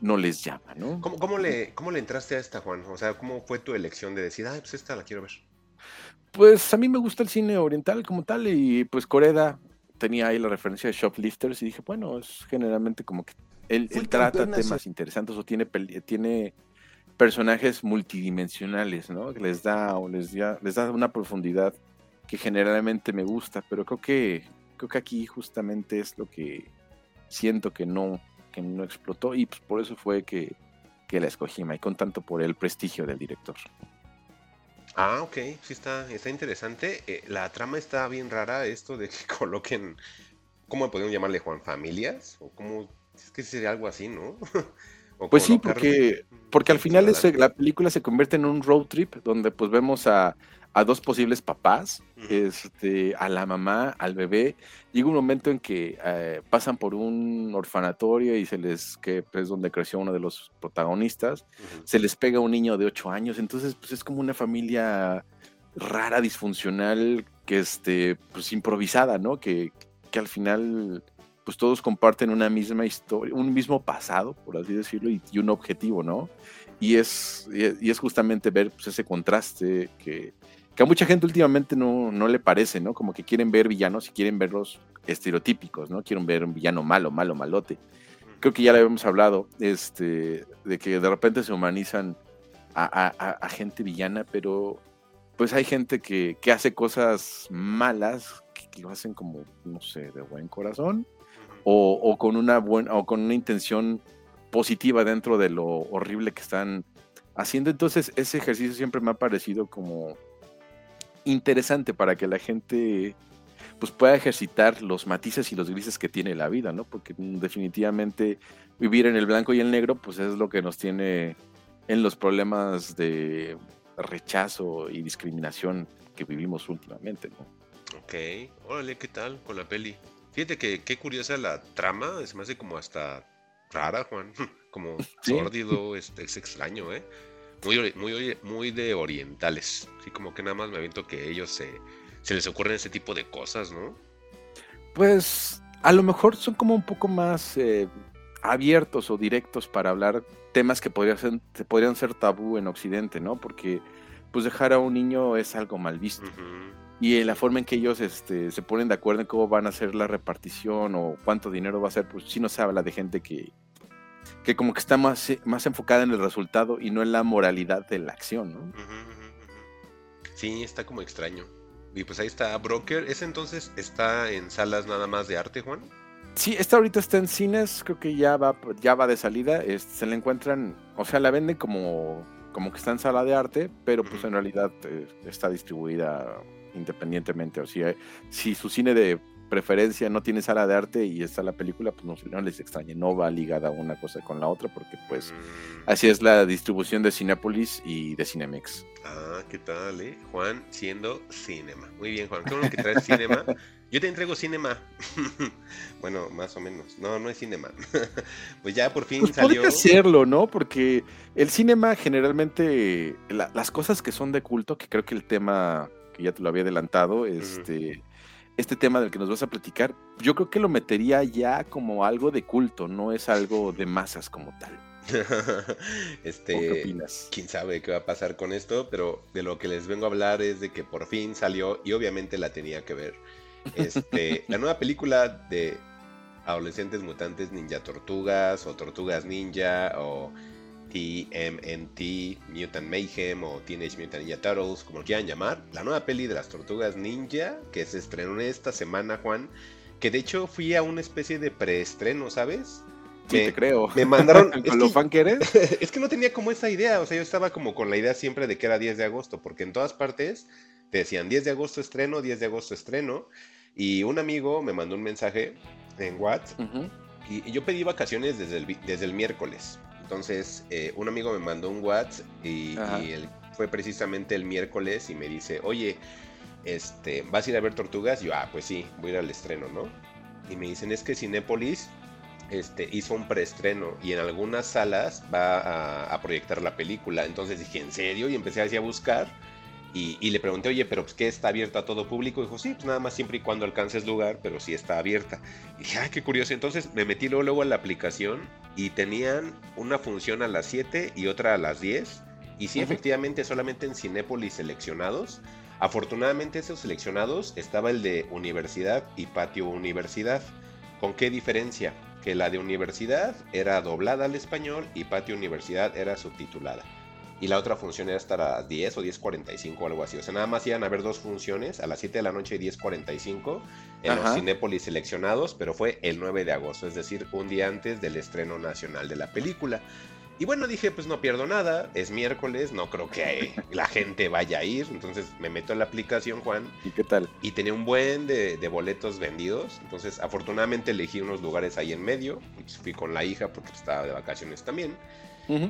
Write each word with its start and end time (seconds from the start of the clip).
no 0.00 0.16
les 0.16 0.42
llama, 0.42 0.74
¿no? 0.76 1.00
¿Cómo, 1.00 1.18
cómo, 1.18 1.38
le, 1.38 1.72
¿Cómo 1.74 1.90
le 1.90 1.98
entraste 1.98 2.36
a 2.36 2.38
esta, 2.38 2.60
Juan? 2.60 2.82
O 2.88 2.96
sea, 2.96 3.14
¿cómo 3.14 3.42
fue 3.42 3.58
tu 3.58 3.74
elección 3.74 4.14
de 4.14 4.22
decir, 4.22 4.46
ah, 4.46 4.56
pues 4.58 4.74
esta 4.74 4.96
la 4.96 5.04
quiero 5.04 5.22
ver? 5.22 5.30
Pues 6.32 6.72
a 6.72 6.76
mí 6.76 6.88
me 6.88 6.98
gusta 6.98 7.22
el 7.22 7.28
cine 7.28 7.56
oriental 7.56 8.02
como 8.04 8.24
tal 8.24 8.48
y 8.48 8.84
pues 8.84 9.06
Coreda 9.06 9.58
tenía 9.98 10.28
ahí 10.28 10.38
la 10.38 10.48
referencia 10.48 10.88
de 10.88 10.94
Shoplifters 10.94 11.62
y 11.62 11.66
dije, 11.66 11.82
bueno, 11.86 12.18
es 12.18 12.44
generalmente 12.48 13.04
como 13.04 13.24
que 13.24 13.34
él, 13.68 13.88
trata 14.08 14.50
temas 14.50 14.86
interesantes 14.86 15.36
o 15.36 15.44
tiene, 15.44 15.66
tiene 16.04 16.52
personajes 17.16 17.84
multidimensionales, 17.84 19.08
¿no? 19.10 19.32
Que 19.32 19.40
les 19.40 19.62
da, 19.62 19.96
o 19.96 20.08
les, 20.08 20.32
les 20.34 20.74
da 20.74 20.90
una 20.90 21.12
profundidad 21.12 21.74
que 22.26 22.36
generalmente 22.36 23.12
me 23.12 23.22
gusta, 23.22 23.62
pero 23.68 23.84
creo 23.84 24.00
que, 24.00 24.44
creo 24.82 24.88
que 24.88 24.98
aquí 24.98 25.26
justamente 25.26 26.00
es 26.00 26.18
lo 26.18 26.28
que 26.28 26.68
siento 27.28 27.72
que 27.72 27.86
no, 27.86 28.20
que 28.50 28.60
no 28.60 28.82
explotó 28.82 29.32
y 29.34 29.46
pues 29.46 29.60
por 29.60 29.80
eso 29.80 29.94
fue 29.94 30.24
que, 30.24 30.56
que 31.06 31.20
la 31.20 31.28
escogí, 31.28 31.62
y 31.62 31.78
con 31.78 31.94
tanto 31.94 32.20
por 32.20 32.42
el 32.42 32.56
prestigio 32.56 33.06
del 33.06 33.16
director. 33.16 33.54
Ah, 34.96 35.20
ok, 35.22 35.34
sí 35.62 35.72
está, 35.72 36.10
está 36.12 36.30
interesante. 36.30 37.04
Eh, 37.06 37.22
la 37.28 37.50
trama 37.52 37.78
está 37.78 38.08
bien 38.08 38.28
rara, 38.28 38.66
esto 38.66 38.96
de 38.96 39.08
que 39.08 39.14
coloquen, 39.38 39.96
¿cómo 40.66 40.90
podemos 40.90 41.12
llamarle 41.12 41.38
Juan? 41.38 41.62
¿Familias? 41.62 42.36
¿O 42.40 42.50
cómo? 42.50 42.88
Es 43.14 43.30
que 43.30 43.44
sería 43.44 43.70
algo 43.70 43.86
así, 43.86 44.08
¿no? 44.08 44.36
pues 45.30 45.44
sí, 45.44 45.60
porque, 45.62 46.26
porque 46.50 46.72
al 46.72 46.80
final 46.80 47.14
la 47.36 47.54
película 47.54 47.88
se 47.88 48.02
convierte 48.02 48.34
en 48.34 48.46
un 48.46 48.62
road 48.62 48.86
trip 48.86 49.14
donde 49.22 49.52
pues 49.52 49.70
vemos 49.70 50.08
a, 50.08 50.36
a 50.74 50.84
dos 50.84 51.00
posibles 51.00 51.42
papás, 51.42 52.02
este, 52.30 53.14
a 53.16 53.28
la 53.28 53.44
mamá, 53.44 53.94
al 53.98 54.14
bebé. 54.14 54.56
Llega 54.92 55.08
un 55.08 55.14
momento 55.14 55.50
en 55.50 55.58
que 55.58 55.98
eh, 56.02 56.40
pasan 56.48 56.76
por 56.76 56.94
un 56.94 57.52
orfanatorio 57.54 58.36
y 58.36 58.46
se 58.46 58.58
les, 58.58 58.96
que 58.96 59.24
es 59.32 59.48
donde 59.48 59.70
creció 59.70 59.98
uno 59.98 60.12
de 60.12 60.20
los 60.20 60.50
protagonistas, 60.60 61.44
se 61.84 61.98
les 61.98 62.16
pega 62.16 62.40
un 62.40 62.50
niño 62.50 62.78
de 62.78 62.86
ocho 62.86 63.10
años. 63.10 63.38
Entonces, 63.38 63.74
pues 63.74 63.92
es 63.92 64.02
como 64.02 64.20
una 64.20 64.34
familia 64.34 65.24
rara, 65.76 66.20
disfuncional, 66.20 67.24
que 67.44 67.58
este, 67.58 68.16
pues 68.32 68.52
improvisada, 68.52 69.18
¿no? 69.18 69.40
Que, 69.40 69.72
que 70.10 70.18
al 70.18 70.28
final, 70.28 71.02
pues 71.44 71.56
todos 71.56 71.82
comparten 71.82 72.30
una 72.30 72.48
misma 72.48 72.86
historia, 72.86 73.34
un 73.34 73.52
mismo 73.52 73.82
pasado, 73.82 74.34
por 74.34 74.56
así 74.56 74.72
decirlo, 74.72 75.10
y, 75.10 75.38
un 75.38 75.50
objetivo, 75.50 76.02
¿no? 76.02 76.30
Y 76.80 76.96
es, 76.96 77.48
y 77.52 77.90
es 77.90 77.98
justamente 77.98 78.50
ver 78.50 78.70
pues, 78.70 78.88
ese 78.88 79.04
contraste 79.04 79.88
que, 79.98 80.34
que 80.74 80.82
a 80.82 80.86
mucha 80.86 81.04
gente 81.04 81.26
últimamente 81.26 81.76
no, 81.76 82.10
no, 82.10 82.28
le 82.28 82.38
parece, 82.38 82.80
¿no? 82.80 82.94
Como 82.94 83.12
que 83.12 83.24
quieren 83.24 83.50
ver 83.50 83.68
villanos 83.68 84.08
y 84.08 84.12
quieren 84.12 84.38
verlos 84.38 84.80
estereotípicos, 85.06 85.90
¿no? 85.90 86.02
Quieren 86.02 86.24
ver 86.24 86.44
un 86.44 86.54
villano 86.54 86.82
malo, 86.82 87.10
malo, 87.10 87.34
malote. 87.34 87.78
Creo 88.40 88.52
que 88.52 88.62
ya 88.62 88.72
le 88.72 88.78
habíamos 88.78 89.04
hablado, 89.04 89.48
este, 89.60 90.46
de 90.64 90.78
que 90.78 90.98
de 90.98 91.10
repente 91.10 91.42
se 91.42 91.52
humanizan 91.52 92.16
a, 92.74 93.48
gente 93.50 93.82
villana, 93.82 94.24
pero 94.24 94.78
pues 95.36 95.52
hay 95.52 95.64
gente 95.64 96.00
que, 96.00 96.38
que 96.40 96.52
hace 96.52 96.72
cosas 96.74 97.46
malas, 97.50 98.42
que, 98.54 98.80
lo 98.80 98.88
hacen 98.88 99.12
como, 99.12 99.44
no 99.64 99.80
sé, 99.80 100.10
de 100.12 100.22
buen 100.22 100.48
corazón, 100.48 101.06
o, 101.64 102.00
o, 102.02 102.16
con 102.16 102.36
una 102.36 102.58
buena, 102.58 102.94
o 102.94 103.04
con 103.04 103.20
una 103.20 103.34
intención 103.34 104.00
positiva 104.50 105.04
dentro 105.04 105.36
de 105.36 105.50
lo 105.50 105.66
horrible 105.66 106.32
que 106.32 106.42
están 106.42 106.84
haciendo. 107.36 107.70
Entonces, 107.70 108.12
ese 108.16 108.38
ejercicio 108.38 108.74
siempre 108.74 109.00
me 109.00 109.10
ha 109.10 109.14
parecido 109.14 109.66
como 109.66 110.16
interesante 111.24 111.94
para 111.94 112.16
que 112.16 112.26
la 112.26 112.38
gente 112.38 113.14
pues 113.78 113.90
pueda 113.90 114.14
ejercitar 114.14 114.82
los 114.82 115.06
matices 115.06 115.50
y 115.50 115.56
los 115.56 115.68
grises 115.68 115.98
que 115.98 116.08
tiene 116.08 116.34
la 116.34 116.48
vida, 116.48 116.72
¿no? 116.72 116.84
Porque 116.84 117.14
definitivamente 117.16 118.38
vivir 118.78 119.06
en 119.06 119.16
el 119.16 119.26
blanco 119.26 119.52
y 119.54 119.60
el 119.60 119.70
negro, 119.70 119.96
pues 119.96 120.18
es 120.18 120.34
lo 120.36 120.48
que 120.48 120.62
nos 120.62 120.78
tiene 120.78 121.36
en 121.88 122.02
los 122.02 122.14
problemas 122.14 122.96
de 122.96 123.56
rechazo 123.96 124.88
y 124.88 125.02
discriminación 125.02 125.88
que 126.14 126.24
vivimos 126.24 126.68
últimamente, 126.68 127.28
¿no? 127.30 127.46
Ok, 127.98 128.14
órale, 128.68 128.96
¿qué 128.96 129.08
tal 129.08 129.42
con 129.42 129.56
la 129.56 129.68
peli? 129.68 129.96
Fíjate 130.32 130.56
que 130.56 130.82
qué 130.82 130.96
curiosa 130.96 131.36
la 131.36 131.60
trama, 131.60 132.24
se 132.26 132.36
me 132.36 132.42
hace 132.42 132.56
como 132.56 132.78
hasta 132.78 133.28
rara, 133.70 134.04
Juan, 134.04 134.32
como 134.70 134.96
sórdido, 135.22 135.96
es, 135.96 136.12
es 136.16 136.36
extraño, 136.36 136.92
¿eh? 136.92 137.02
Muy, 137.64 137.92
muy, 137.94 138.36
muy 138.42 138.70
de 138.70 138.94
orientales. 138.94 139.88
Así 140.00 140.10
como 140.10 140.34
que 140.34 140.42
nada 140.42 140.54
más 140.54 140.70
me 140.70 140.76
aviento 140.76 141.06
que 141.06 141.30
ellos 141.30 141.50
se, 141.50 141.80
se 142.22 142.34
les 142.34 142.46
ocurren 142.46 142.74
ese 142.74 142.90
tipo 142.90 143.14
de 143.14 143.24
cosas, 143.28 143.72
¿no? 143.72 143.94
Pues 144.94 145.62
a 145.82 145.92
lo 145.92 146.02
mejor 146.02 146.36
son 146.36 146.54
como 146.54 146.74
un 146.74 146.82
poco 146.82 147.08
más 147.08 147.56
eh, 147.56 147.88
abiertos 148.42 149.10
o 149.10 149.16
directos 149.16 149.68
para 149.68 149.90
hablar 149.90 150.24
temas 150.52 150.80
que 150.80 150.90
podrían 150.90 151.18
ser, 151.18 151.40
podrían 151.66 151.96
ser 151.96 152.14
tabú 152.14 152.58
en 152.58 152.66
Occidente, 152.66 153.20
¿no? 153.20 153.36
Porque 153.36 153.80
pues 154.30 154.44
dejar 154.44 154.72
a 154.72 154.78
un 154.78 154.94
niño 154.94 155.36
es 155.36 155.54
algo 155.54 155.78
mal 155.78 155.98
visto. 155.98 156.26
Y 157.00 157.18
en 157.18 157.26
la 157.26 157.34
forma 157.34 157.58
en 157.58 157.64
que 157.64 157.76
ellos 157.76 158.00
este, 158.00 158.50
se 158.50 158.62
ponen 158.62 158.88
de 158.88 158.94
acuerdo 158.94 159.22
en 159.22 159.26
cómo 159.26 159.48
van 159.48 159.66
a 159.66 159.70
hacer 159.70 159.94
la 159.94 160.06
repartición 160.06 160.94
o 160.94 161.16
cuánto 161.24 161.50
dinero 161.50 161.80
va 161.80 161.88
a 161.88 161.90
ser, 161.90 162.08
pues 162.08 162.24
sí 162.28 162.38
no 162.38 162.48
se 162.48 162.62
habla 162.62 162.82
de 162.82 162.92
gente 162.92 163.20
que, 163.20 163.52
que 164.44 164.56
como 164.56 164.72
que 164.72 164.80
está 164.80 164.96
más, 164.96 165.30
eh, 165.30 165.40
más 165.44 165.66
enfocada 165.66 166.02
en 166.02 166.10
el 166.10 166.18
resultado 166.18 166.78
y 166.80 166.90
no 166.90 167.02
en 167.02 167.12
la 167.12 167.22
moralidad 167.22 167.86
de 167.88 167.98
la 167.98 168.12
acción, 168.12 168.54
¿no? 168.54 168.72
Sí, 170.34 170.62
está 170.62 170.84
como 170.84 171.02
extraño. 171.02 171.44
Y 171.94 172.04
pues 172.04 172.18
ahí 172.18 172.26
está 172.26 172.56
Broker. 172.58 173.04
¿Ese 173.04 173.24
entonces 173.24 173.70
está 173.76 174.30
en 174.30 174.50
salas 174.50 174.86
nada 174.86 175.06
más 175.06 175.28
de 175.28 175.36
arte, 175.36 175.60
Juan? 175.60 175.80
Sí, 176.34 176.56
esta 176.58 176.76
ahorita 176.76 176.98
está 176.98 177.18
en 177.18 177.28
cines, 177.28 177.82
creo 177.84 178.00
que 178.00 178.16
ya 178.16 178.36
va, 178.38 178.56
ya 178.80 178.94
va 178.94 179.06
de 179.06 179.16
salida. 179.16 179.62
se 179.78 180.06
la 180.06 180.14
encuentran, 180.14 180.76
o 180.96 181.04
sea, 181.04 181.20
la 181.20 181.30
venden 181.30 181.56
como, 181.56 182.24
como 182.52 182.72
que 182.72 182.78
está 182.78 182.90
en 182.90 182.98
sala 182.98 183.22
de 183.22 183.34
arte, 183.34 183.70
pero 183.84 184.02
pues 184.02 184.24
en 184.24 184.32
realidad 184.32 184.72
eh, 184.84 185.06
está 185.26 185.50
distribuida 185.50 186.42
independientemente. 186.74 187.60
O 187.60 187.66
sea, 187.66 187.94
si 188.30 188.54
su 188.54 188.70
cine 188.70 188.94
de 188.94 189.20
preferencia 189.52 190.08
no 190.08 190.22
tiene 190.22 190.40
sala 190.40 190.66
de 190.66 190.74
arte 190.74 191.04
y 191.04 191.22
está 191.22 191.42
la 191.42 191.52
película, 191.52 191.92
pues 191.92 192.06
no, 192.06 192.16
no 192.30 192.40
les 192.40 192.58
extrañe, 192.58 192.94
no 192.94 193.14
va 193.14 193.30
ligada 193.30 193.68
una 193.68 194.00
cosa 194.00 194.22
con 194.22 194.40
la 194.40 194.48
otra, 194.48 194.72
porque 194.72 194.96
pues 195.10 195.30
mm. 195.30 195.90
así 195.90 196.08
es 196.08 196.22
la 196.22 196.46
distribución 196.46 197.02
de 197.02 197.10
Cinepolis 197.10 197.82
y 197.84 198.14
de 198.14 198.24
Cinemex. 198.24 198.86
Ah, 199.04 199.42
¿qué 199.50 199.58
tal, 199.58 200.00
eh? 200.00 200.16
Juan 200.30 200.64
siendo 200.70 201.20
cinema. 201.28 201.86
Muy 201.98 202.12
bien, 202.12 202.28
Juan, 202.28 202.44
bueno 202.48 202.70
que 202.70 202.78
traes 202.78 203.04
cinema. 203.04 203.44
Yo 203.90 204.00
te 204.00 204.08
entrego 204.08 204.34
cinema. 204.34 204.78
bueno, 206.00 206.30
más 206.30 206.56
o 206.56 206.60
menos. 206.60 206.98
No, 206.98 207.18
no 207.18 207.28
es 207.28 207.36
cinema. 207.36 207.68
pues 208.62 208.74
ya 208.74 208.90
por 208.90 209.04
fin 209.04 209.20
pues 209.20 209.34
salió. 209.34 209.68
hacerlo, 209.68 210.24
¿no? 210.24 210.46
Porque 210.46 211.04
el 211.34 211.50
cinema 211.50 211.94
generalmente, 211.94 213.16
las 213.28 213.70
cosas 213.70 214.00
que 214.00 214.12
son 214.12 214.32
de 214.32 214.40
culto, 214.40 214.78
que 214.78 214.88
creo 214.88 215.04
que 215.04 215.14
el 215.14 215.24
tema 215.24 215.90
que 216.14 216.22
ya 216.22 216.32
te 216.32 216.42
lo 216.42 216.48
había 216.48 216.62
adelantado, 216.62 217.26
este 217.26 218.02
este 218.56 218.76
tema 218.76 219.00
del 219.00 219.10
que 219.10 219.18
nos 219.18 219.28
vas 219.28 219.42
a 219.42 219.46
platicar, 219.46 219.94
yo 220.18 220.34
creo 220.34 220.50
que 220.50 220.60
lo 220.60 220.68
metería 220.68 221.22
ya 221.24 221.64
como 221.64 222.04
algo 222.04 222.30
de 222.30 222.44
culto, 222.44 222.88
no 222.88 223.12
es 223.12 223.28
algo 223.28 223.72
de 223.72 223.86
masas 223.86 224.28
como 224.28 224.52
tal. 224.58 224.78
este, 226.24 226.58
¿Qué 226.58 226.80
opinas? 226.82 227.28
Quién 227.32 227.48
sabe 227.48 227.82
qué 227.82 227.90
va 227.90 227.98
a 227.98 228.06
pasar 228.06 228.36
con 228.36 228.52
esto, 228.52 228.88
pero 228.90 229.22
de 229.34 229.42
lo 229.42 229.58
que 229.58 229.68
les 229.68 229.86
vengo 229.86 230.04
a 230.04 230.08
hablar 230.08 230.42
es 230.42 230.60
de 230.60 230.70
que 230.70 230.84
por 230.84 231.06
fin 231.06 231.34
salió 231.34 231.80
y 231.84 231.92
obviamente 231.92 232.38
la 232.38 232.52
tenía 232.52 232.84
que 232.84 232.94
ver. 232.94 233.14
Este, 233.74 234.44
la 234.48 234.58
nueva 234.58 234.78
película 234.78 235.28
de 235.28 235.76
adolescentes 236.46 237.02
mutantes 237.02 237.52
ninja 237.52 237.82
tortugas 237.82 238.66
o 238.66 238.74
tortugas 238.74 239.24
ninja 239.24 239.92
o 239.98 240.32
TMNT, 240.92 242.38
Mutant 242.50 242.86
Mayhem 242.86 243.42
o 243.44 243.60
Teenage 243.64 243.96
Mutant 243.96 244.24
Ninja 244.24 244.40
Turtles, 244.40 244.84
como 244.84 244.98
lo 244.98 245.04
quieran 245.04 245.26
llamar, 245.26 245.64
la 245.72 245.82
nueva 245.82 246.04
peli 246.04 246.26
de 246.26 246.34
las 246.34 246.50
tortugas 246.50 246.96
ninja 246.96 247.58
que 247.72 247.86
se 247.86 247.98
estrenó 247.98 248.38
esta 248.40 248.72
semana, 248.72 249.18
Juan, 249.22 249.48
que 250.00 250.10
de 250.10 250.18
hecho 250.18 250.46
fui 250.46 250.74
a 250.74 250.82
una 250.82 251.00
especie 251.00 251.38
de 251.38 251.50
preestreno, 251.50 252.28
¿sabes? 252.28 252.82
Sí, 253.28 253.38
te 253.38 253.54
creo. 253.54 253.88
Me 253.94 254.04
mandaron. 254.04 254.50
¿Con 254.68 254.78
lo 254.78 254.90
fan 254.90 255.08
que 255.08 255.20
eres? 255.20 255.54
es 255.80 255.90
que 255.90 256.00
no 256.00 256.10
tenía 256.10 256.32
como 256.32 256.50
esa 256.50 256.68
idea. 256.68 257.00
O 257.00 257.06
sea, 257.06 257.16
yo 257.16 257.22
estaba 257.22 257.50
como 257.50 257.74
con 257.74 257.88
la 257.88 257.96
idea 257.96 258.12
siempre 258.12 258.46
de 258.46 258.58
que 258.58 258.66
era 258.66 258.78
10 258.78 258.98
de 258.98 259.04
agosto, 259.04 259.40
porque 259.40 259.62
en 259.62 259.72
todas 259.72 259.94
partes 259.94 260.46
te 260.90 260.98
decían 260.98 261.30
10 261.30 261.44
de 261.44 261.50
agosto 261.52 261.80
estreno, 261.80 262.20
10 262.20 262.40
de 262.40 262.46
agosto 262.46 262.74
estreno. 262.74 263.28
Y 263.74 264.02
un 264.02 264.18
amigo 264.18 264.60
me 264.60 264.74
mandó 264.74 264.96
un 264.96 265.02
mensaje 265.02 265.54
en 265.98 266.20
WhatsApp. 266.20 266.60
y, 267.30 267.50
yo 267.50 267.64
pedí 267.64 267.82
vacaciones 267.82 268.38
desde 268.38 268.58
el, 268.58 268.66
desde 268.84 269.06
el 269.06 269.14
miércoles. 269.14 269.78
Entonces, 270.02 270.64
eh, 270.70 270.92
un 270.96 271.08
amigo 271.08 271.32
me 271.32 271.38
mandó 271.38 271.70
un 271.70 271.82
WhatsApp 271.82 272.26
y, 272.44 272.76
fue 273.54 273.68
precisamente 273.68 274.34
el 274.34 274.44
miércoles 274.44 275.10
y 275.10 275.14
me 275.14 275.28
dice, 275.28 275.60
oye, 275.62 275.98
este, 276.64 277.20
¿vas 277.30 277.46
a 277.46 277.50
ir 277.50 277.56
a 277.58 277.60
ver 277.60 277.74
Tortugas? 277.74 278.22
Y 278.22 278.26
yo, 278.26 278.34
ah, 278.34 278.48
pues 278.50 278.64
sí, 278.64 278.86
voy 278.98 279.10
a 279.10 279.14
ir 279.14 279.18
al 279.18 279.30
estreno, 279.30 279.68
¿no? 279.68 279.90
Y 280.48 280.56
me 280.56 280.68
dicen, 280.68 280.90
es 280.90 281.02
que 281.02 281.14
Cinépolis 281.14 281.90
este, 282.48 282.88
hizo 282.90 283.12
un 283.12 283.28
preestreno 283.28 283.94
y 284.02 284.12
en 284.12 284.20
algunas 284.20 284.64
salas 284.64 285.22
va 285.32 285.58
a, 285.58 286.14
a 286.14 286.22
proyectar 286.22 286.62
la 286.62 286.76
película. 286.76 287.26
Entonces 287.26 287.58
dije, 287.58 287.80
¿en 287.80 287.92
serio? 287.92 288.30
Y 288.30 288.34
empecé 288.34 288.62
así 288.62 288.74
a 288.74 288.80
buscar 288.80 289.28
y, 289.94 290.30
le 290.30 290.40
pregunté, 290.40 290.70
oye, 290.70 290.86
pero 290.86 291.02
pues, 291.02 291.12
¿qué 291.12 291.28
está 291.28 291.48
abierta 291.48 291.80
a 291.80 291.84
todo 291.84 292.08
público? 292.08 292.40
Y 292.40 292.44
dijo, 292.44 292.58
sí, 292.58 292.72
pues 292.72 292.86
nada 292.86 292.98
más 292.98 293.12
siempre 293.12 293.38
y 293.38 293.40
cuando 293.40 293.66
alcances 293.66 294.06
lugar, 294.06 294.38
pero 294.42 294.58
sí 294.58 294.72
está 294.72 294.98
abierta. 294.98 295.38
Y 295.76 295.80
dije, 295.80 295.98
ay, 295.98 296.08
qué 296.08 296.22
curioso. 296.22 296.54
Entonces 296.54 296.94
me 296.94 297.04
metí 297.04 297.28
luego, 297.28 297.42
luego 297.42 297.62
a 297.62 297.66
la 297.66 297.76
aplicación 297.76 298.40
y 298.74 298.88
tenían 298.90 299.52
una 299.76 299.98
función 299.98 300.40
a 300.42 300.48
las 300.48 300.64
7 300.66 301.12
y 301.14 301.26
otra 301.26 301.52
a 301.52 301.58
las 301.58 301.82
10. 301.82 302.22
Y 302.58 302.68
sí, 302.68 302.80
efectivamente, 302.80 303.44
solamente 303.44 303.84
en 303.84 303.94
Cinépolis 303.94 304.54
seleccionados. 304.54 305.42
Afortunadamente, 305.78 306.60
esos 306.60 306.80
seleccionados 306.80 307.52
estaba 307.56 307.90
el 307.90 308.02
de 308.02 308.26
universidad 308.30 309.04
y 309.16 309.26
patio 309.26 309.66
universidad. 309.66 310.40
¿Con 311.00 311.12
qué 311.12 311.28
diferencia? 311.28 311.92
Que 312.24 312.34
la 312.34 312.48
de 312.48 312.58
universidad 312.58 313.34
era 313.52 313.82
doblada 313.82 314.24
al 314.24 314.36
español 314.36 314.86
y 314.94 315.04
patio 315.04 315.34
universidad 315.34 315.94
era 315.98 316.16
subtitulada 316.16 316.82
y 317.42 317.48
la 317.48 317.58
otra 317.58 317.74
función 317.74 318.08
era 318.08 318.16
estar 318.16 318.40
a 318.40 318.62
10 318.62 318.98
o 318.98 319.02
10.45 319.02 319.76
o 319.80 319.86
algo 319.86 320.04
así. 320.04 320.16
O 320.16 320.22
sea, 320.22 320.32
nada 320.32 320.46
más 320.46 320.64
iban 320.64 320.84
a 320.84 320.86
haber 320.86 321.02
dos 321.02 321.18
funciones, 321.18 321.80
a 321.80 321.88
las 321.88 321.98
7 321.98 322.18
de 322.18 322.22
la 322.22 322.30
noche 322.30 322.54
y 322.54 322.58
10.45 322.58 323.60
en 324.04 324.14
los 324.14 324.34
Cinépolis 324.34 324.82
seleccionados, 324.82 325.52
pero 325.54 325.74
fue 325.74 325.98
el 326.02 326.20
9 326.20 326.44
de 326.44 326.52
agosto, 326.52 326.86
es 326.86 326.94
decir, 326.94 327.26
un 327.32 327.48
día 327.48 327.66
antes 327.66 328.00
del 328.00 328.14
estreno 328.14 328.60
nacional 328.60 329.08
de 329.08 329.16
la 329.16 329.32
película. 329.32 329.80
Y 330.38 330.44
bueno, 330.44 330.68
dije, 330.68 330.92
pues 330.92 331.08
no 331.08 331.20
pierdo 331.20 331.48
nada, 331.48 331.90
es 331.94 332.12
miércoles, 332.12 332.70
no 332.70 332.90
creo 332.90 333.10
que 333.10 333.52
la 333.72 333.86
gente 333.86 334.28
vaya 334.28 334.60
a 334.60 334.64
ir, 334.64 334.86
entonces 334.92 335.26
me 335.40 335.50
meto 335.50 335.72
en 335.72 335.80
la 335.80 335.86
aplicación, 335.86 336.42
Juan. 336.42 336.70
¿Y 336.84 336.90
qué 336.90 337.02
tal? 337.02 337.28
Y 337.42 337.50
tenía 337.50 337.74
un 337.74 337.84
buen 337.84 338.28
de, 338.28 338.56
boletos 338.68 339.18
vendidos, 339.18 339.80
entonces 339.82 340.20
afortunadamente 340.20 340.92
elegí 340.92 341.20
unos 341.20 341.42
lugares 341.42 341.76
ahí 341.76 341.92
en 341.92 342.04
medio, 342.04 342.40
pues 342.54 342.78
fui 342.78 342.92
con 342.92 343.12
la 343.12 343.24
hija 343.24 343.52
porque 343.52 343.72
estaba 343.72 344.06
de 344.06 344.12
vacaciones 344.12 344.62
también 344.62 344.96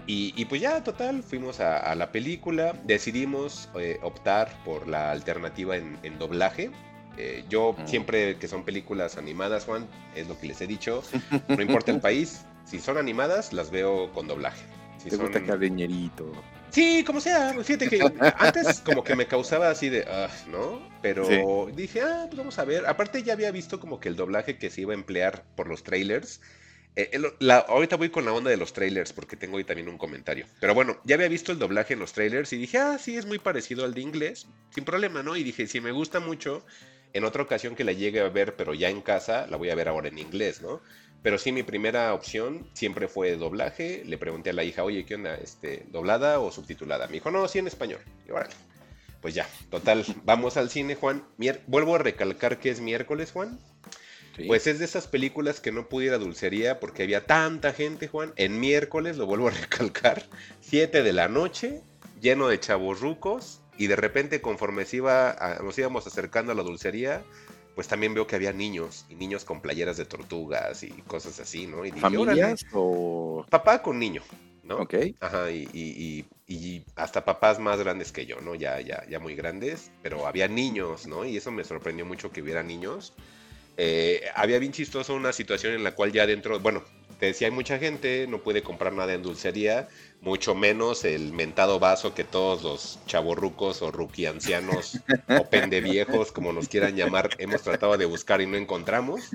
y, 0.07 0.45
pues 0.47 0.61
ya, 0.61 0.83
total, 0.85 1.23
fuimos 1.23 1.61
a, 1.61 1.95
la 1.95 2.13
película, 2.13 2.75
decidimos 2.85 3.69
eh, 3.79 3.99
optar 4.03 4.53
por 4.65 4.89
la 4.89 5.11
alternativa 5.11 5.77
en, 5.77 6.19
doblaje. 6.19 6.71
Eh, 7.19 7.45
yo 7.49 7.77
siempre 7.85 8.37
que 8.37 8.49
son 8.49 8.65
películas 8.65 9.19
animadas, 9.19 9.67
Juan, 9.67 9.87
es 10.15 10.29
lo 10.29 10.39
que 10.39 10.47
les 10.47 10.61
he 10.63 10.67
dicho, 10.67 11.03
no 11.49 11.61
importa 11.61 11.91
el 11.91 12.01
país, 12.01 12.47
si 12.65 12.81
son 12.81 12.97
animadas, 12.97 13.53
las 13.53 13.71
veo 13.71 14.11
con 14.13 14.29
doblaje. 14.29 14.65
Si 14.99 15.11
¿Te 15.11 15.17
gusta 15.17 15.43
cardeñerito? 15.45 16.33
Sí, 16.71 17.05
como 17.05 17.21
sea. 17.21 17.53
Fíjate 17.63 17.89
que 17.89 18.01
antes 18.39 18.81
como 18.81 19.05
que 19.05 19.15
me 19.15 19.27
causaba 19.27 19.69
así 19.69 19.91
de, 19.91 20.07
ah, 20.09 20.31
¿no? 20.49 20.81
Pero 21.03 21.69
dije, 21.75 22.01
ah, 22.01 22.25
pues 22.29 22.39
vamos 22.39 22.59
a 22.59 22.65
ver. 22.65 22.87
Aparte 22.87 23.23
ya 23.23 23.35
había 23.35 23.51
visto 23.51 23.79
como 23.79 24.01
que 24.01 24.09
el 24.09 24.17
doblaje 24.17 24.57
que 24.57 24.71
se 24.71 24.81
iba 24.81 24.93
a 24.93 24.95
emplear 24.95 25.45
por 25.55 25.69
los 25.69 25.83
trailers 25.83 26.41
eh, 26.95 27.11
ahorita 27.69 27.97
voy 27.97 28.11
con 28.11 28.25
la 28.25 28.33
onda 28.33 28.51
de 28.51 28.57
los 28.57 28.73
trailers 28.73 29.13
porque 29.13 29.37
tengo 29.37 29.57
ahí 29.57 29.65
también 29.65 29.89
un 29.89 29.99
comentario. 29.99 30.47
Pero 30.61 30.75
bueno, 30.75 30.99
ya 31.05 31.15
había 31.15 31.29
visto 31.29 31.53
el 31.53 31.59
doblaje 31.59 31.95
en 31.95 32.01
los 32.01 32.13
trailers 32.13 32.53
y 32.53 32.59
dije, 32.59 32.79
ah, 32.79 32.99
sí, 32.99 33.17
es 33.17 33.27
muy 33.27 33.39
parecido 33.39 33.85
al 33.85 33.95
de 33.95 34.03
inglés, 34.03 34.47
sin 34.71 34.85
problema, 34.85 35.23
¿no? 35.23 35.37
Y 35.37 35.43
dije, 35.43 35.67
si 35.67 35.81
me 35.81 35.93
gusta 35.93 36.21
mucho, 36.21 36.65
en 37.13 37.25
otra 37.25 37.43
ocasión 37.43 37.75
que 37.75 37.85
la 37.85 37.93
llegue 37.93 38.21
a 38.21 38.29
ver, 38.29 38.57
pero 38.57 38.75
ya 38.75 38.91
en 38.91 39.01
casa, 39.01 39.47
la 39.47 39.57
voy 39.57 39.71
a 39.71 39.75
ver 39.75 39.89
ahora 39.89 40.09
en 40.09 40.19
inglés, 40.19 40.61
¿no? 40.61 40.81
Pero 41.23 41.39
sí, 41.39 41.53
mi 41.53 41.63
primera 41.63 42.13
opción 42.15 42.69
siempre 42.75 43.07
fue 43.07 43.37
doblaje. 43.37 44.03
Le 44.05 44.19
pregunté 44.19 44.51
a 44.51 44.55
la 44.55 44.65
hija, 44.65 44.83
oye, 44.83 45.05
¿qué 45.05 45.15
onda? 45.15 45.37
Este, 45.37 45.87
¿Doblada 45.91 46.41
o 46.41 46.51
subtitulada? 46.51 47.07
Me 47.07 47.15
dijo, 47.15 47.31
no, 47.31 47.47
sí 47.47 47.61
en 47.61 47.69
español. 47.69 48.01
Y 48.27 48.33
órale. 48.33 48.55
Pues 49.21 49.35
ya, 49.35 49.47
total, 49.71 50.05
vamos 50.25 50.57
al 50.57 50.69
cine, 50.69 50.97
Juan. 50.97 51.25
Vuelvo 51.69 51.95
a 51.95 51.99
recalcar 51.99 52.59
que 52.59 52.71
es 52.71 52.81
miércoles, 52.81 53.31
Juan. 53.31 53.57
Pues 54.47 54.67
es 54.67 54.79
de 54.79 54.85
esas 54.85 55.07
películas 55.07 55.61
que 55.61 55.73
no 55.73 55.89
pudiera 55.89 56.19
dulcería 56.19 56.81
porque 56.81 57.03
había 57.03 57.27
tanta 57.27 57.73
gente, 57.73 58.09
Juan. 58.09 58.33
En 58.37 58.61
miércoles, 58.61 59.17
lo 59.17 59.27
vuelvo 59.27 59.49
a 59.49 59.51
recalcar, 59.61 60.25
7 60.61 61.03
de 61.03 61.13
la 61.13 61.29
noche, 61.29 61.83
lleno 62.21 62.49
de 62.49 62.61
chaburrucos. 62.61 63.61
Y 63.79 63.87
de 63.87 63.97
repente, 63.97 64.41
conforme 64.41 64.85
se 64.85 64.99
iba 64.99 65.59
nos 65.63 65.79
íbamos 65.79 66.07
acercando 66.07 66.53
a 66.53 66.55
la 66.55 66.63
dulcería, 66.63 67.25
pues 67.75 67.89
también 67.89 68.15
veo 68.15 68.27
que 68.27 68.37
había 68.37 68.53
niños 68.53 69.07
y 69.09 69.15
niños 69.15 69.45
con 69.45 69.61
playeras 69.61 69.97
de 69.97 70.05
tortugas 70.05 70.83
y 70.83 70.91
cosas 71.07 71.41
así, 71.41 71.67
¿no? 71.67 71.85
Y 71.85 71.91
¿Familias 71.93 72.67
o...? 72.73 73.47
Papá 73.49 73.83
con 73.83 73.99
niño, 73.99 74.23
¿no? 74.63 74.77
Ok. 74.77 74.95
Ajá, 75.21 75.51
y, 75.51 75.69
y, 75.73 76.85
hasta 76.97 77.25
papás 77.25 77.59
más 77.59 77.79
grandes 77.79 78.13
que 78.13 78.27
yo, 78.27 78.41
¿no? 78.41 78.55
Ya, 78.55 78.81
ya, 78.81 79.05
ya 79.09 79.19
muy 79.19 79.35
grandes, 79.35 79.91
pero 80.03 80.27
había 80.27 80.49
niños, 80.49 81.07
¿no? 81.07 81.25
Y 81.25 81.37
eso 81.39 81.51
me 81.51 81.65
sorprendió 81.65 82.05
mucho 82.05 82.31
que 82.31 82.43
hubiera 82.43 82.63
niños. 82.63 83.15
Eh, 83.77 84.23
había 84.35 84.59
bien 84.59 84.73
chistoso 84.73 85.15
una 85.15 85.33
situación 85.33 85.75
en 85.75 85.85
la 85.85 85.95
cual 85.95 86.13
ya 86.13 86.27
dentro, 86.27 86.61
bueno, 86.61 86.85
te 87.19 87.27
decía, 87.27 87.47
hay 87.47 87.53
mucha 87.53 87.79
gente, 87.79 88.27
no 88.29 88.43
puede 88.43 88.63
comprar 88.63 88.93
nada 88.93 89.15
en 89.15 89.23
dulcería, 89.23 89.89
mucho 90.21 90.55
menos 90.55 91.05
el 91.05 91.33
mentado 91.33 91.79
vaso 91.79 92.15
que 92.15 92.25
todos 92.25 92.65
los 92.65 92.99
chavorrucos 93.07 93.81
o 93.83 93.93
ruqui 93.93 94.27
ancianos 94.27 94.99
o 95.41 95.49
pendeviejos, 95.49 96.33
como 96.33 96.53
nos 96.53 96.69
quieran 96.69 96.97
llamar, 96.97 97.31
hemos 97.39 97.63
tratado 97.63 97.97
de 97.97 98.07
buscar 98.07 98.41
y 98.41 98.47
no 98.47 98.57
encontramos. 98.57 99.31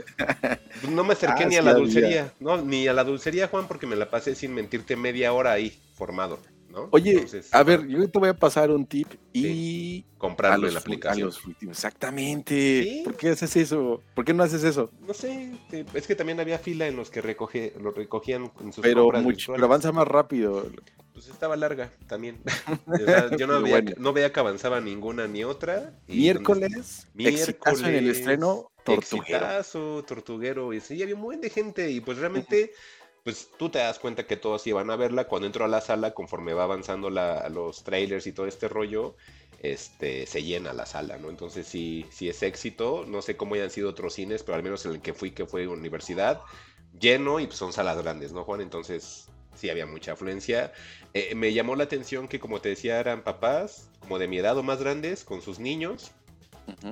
No 0.89 1.03
me 1.03 1.13
acerqué 1.13 1.43
ah, 1.43 1.47
ni 1.47 1.55
a 1.55 1.61
la 1.61 1.73
dulcería, 1.73 2.33
no, 2.39 2.61
ni 2.61 2.87
a 2.87 2.93
la 2.93 3.05
dulcería, 3.05 3.47
Juan, 3.47 3.67
porque 3.67 3.87
me 3.87 3.95
la 3.95 4.09
pasé 4.09 4.35
sin 4.35 4.53
mentirte 4.53 4.97
media 4.97 5.31
hora 5.31 5.53
ahí, 5.53 5.79
formado. 5.95 6.39
Oye, 6.91 7.25
a 7.51 7.63
ver, 7.63 7.87
yo 7.87 8.09
te 8.09 8.19
voy 8.19 8.29
a 8.29 8.33
pasar 8.33 8.71
un 8.71 8.85
tip 8.85 9.07
y 9.33 10.03
comprarlo 10.17 10.67
en 10.67 10.73
la 10.73 10.79
aplicación. 10.79 11.31
exactamente. 11.61 13.01
¿Por 13.03 13.15
qué 13.15 13.29
haces 13.29 13.55
eso? 13.55 14.01
¿Por 14.13 14.25
qué 14.25 14.33
no 14.33 14.43
haces 14.43 14.63
eso? 14.63 14.91
No 15.05 15.13
sé, 15.13 15.53
es 15.93 16.07
que 16.07 16.15
también 16.15 16.39
había 16.39 16.59
fila 16.59 16.87
en 16.87 16.95
los 16.95 17.09
que 17.09 17.21
recoge, 17.21 17.73
lo 17.79 17.91
recogían 17.91 18.51
en 18.61 18.73
sus 18.73 18.81
pero 18.81 19.11
mucho, 19.21 19.53
pero 19.53 19.65
avanza 19.65 19.91
más 19.91 20.07
rápido. 20.07 20.65
Pues 21.17 21.29
estaba 21.29 21.55
larga 21.55 21.91
también. 22.05 22.37
yo 23.39 23.47
no 23.47 23.61
veía, 24.13 24.31
que 24.31 24.39
avanzaba 24.39 24.79
ninguna 24.79 25.27
ni 25.27 25.43
otra. 25.43 25.99
miércoles, 26.07 27.07
miércoles 27.15 27.81
en 27.81 27.95
el 27.95 28.09
estreno, 28.11 28.71
tortuguero. 28.83 29.63
tortuguero. 30.05 30.73
Y 30.73 30.79
sí, 30.79 31.01
había 31.01 31.15
un 31.15 31.21
buen 31.21 31.41
de 31.41 31.49
gente 31.49 31.89
y 31.89 32.01
pues 32.01 32.19
realmente 32.19 32.71
pues 33.27 33.49
tú 33.57 33.67
te 33.67 33.79
das 33.79 33.99
cuenta 33.99 34.25
que 34.25 34.37
todos 34.37 34.65
iban 34.67 34.89
a 34.89 34.95
verla. 34.95 35.25
Cuando 35.27 35.47
entro 35.47 35.65
a 35.65 35.67
la 35.67 35.81
sala, 35.81 36.13
conforme 36.13 36.53
va 36.53 36.63
avanzando 36.63 37.09
los 37.09 37.83
trailers 37.83 38.25
y 38.25 38.31
todo 38.31 38.47
este 38.47 38.69
rollo, 38.69 39.17
este, 39.61 40.25
se 40.25 40.43
llena 40.43 40.71
la 40.71 40.85
sala, 40.85 41.17
¿no? 41.17 41.29
Entonces 41.29 41.67
sí, 41.67 42.05
sí 42.09 42.29
es 42.29 42.41
éxito. 42.41 43.03
No 43.05 43.21
sé 43.21 43.35
cómo 43.35 43.55
hayan 43.55 43.69
sido 43.69 43.89
otros 43.89 44.13
cines, 44.13 44.43
pero 44.43 44.55
al 44.55 44.63
menos 44.63 44.85
en 44.85 44.93
el 44.93 45.01
que 45.01 45.13
fui, 45.13 45.31
que 45.31 45.45
fue 45.45 45.67
universidad, 45.67 46.39
lleno 46.97 47.41
y 47.41 47.47
pues 47.47 47.59
son 47.59 47.73
salas 47.73 48.01
grandes, 48.01 48.31
¿no, 48.31 48.45
Juan? 48.45 48.61
Entonces 48.61 49.27
sí 49.55 49.69
había 49.69 49.85
mucha 49.85 50.13
afluencia. 50.13 50.71
Eh, 51.13 51.35
me 51.35 51.51
llamó 51.51 51.75
la 51.75 51.83
atención 51.83 52.29
que, 52.29 52.39
como 52.39 52.61
te 52.61 52.69
decía, 52.69 52.97
eran 52.97 53.25
papás 53.25 53.89
como 53.99 54.19
de 54.19 54.29
mi 54.29 54.37
edad 54.37 54.57
o 54.57 54.63
más 54.63 54.79
grandes 54.79 55.25
con 55.25 55.41
sus 55.41 55.59
niños 55.59 56.13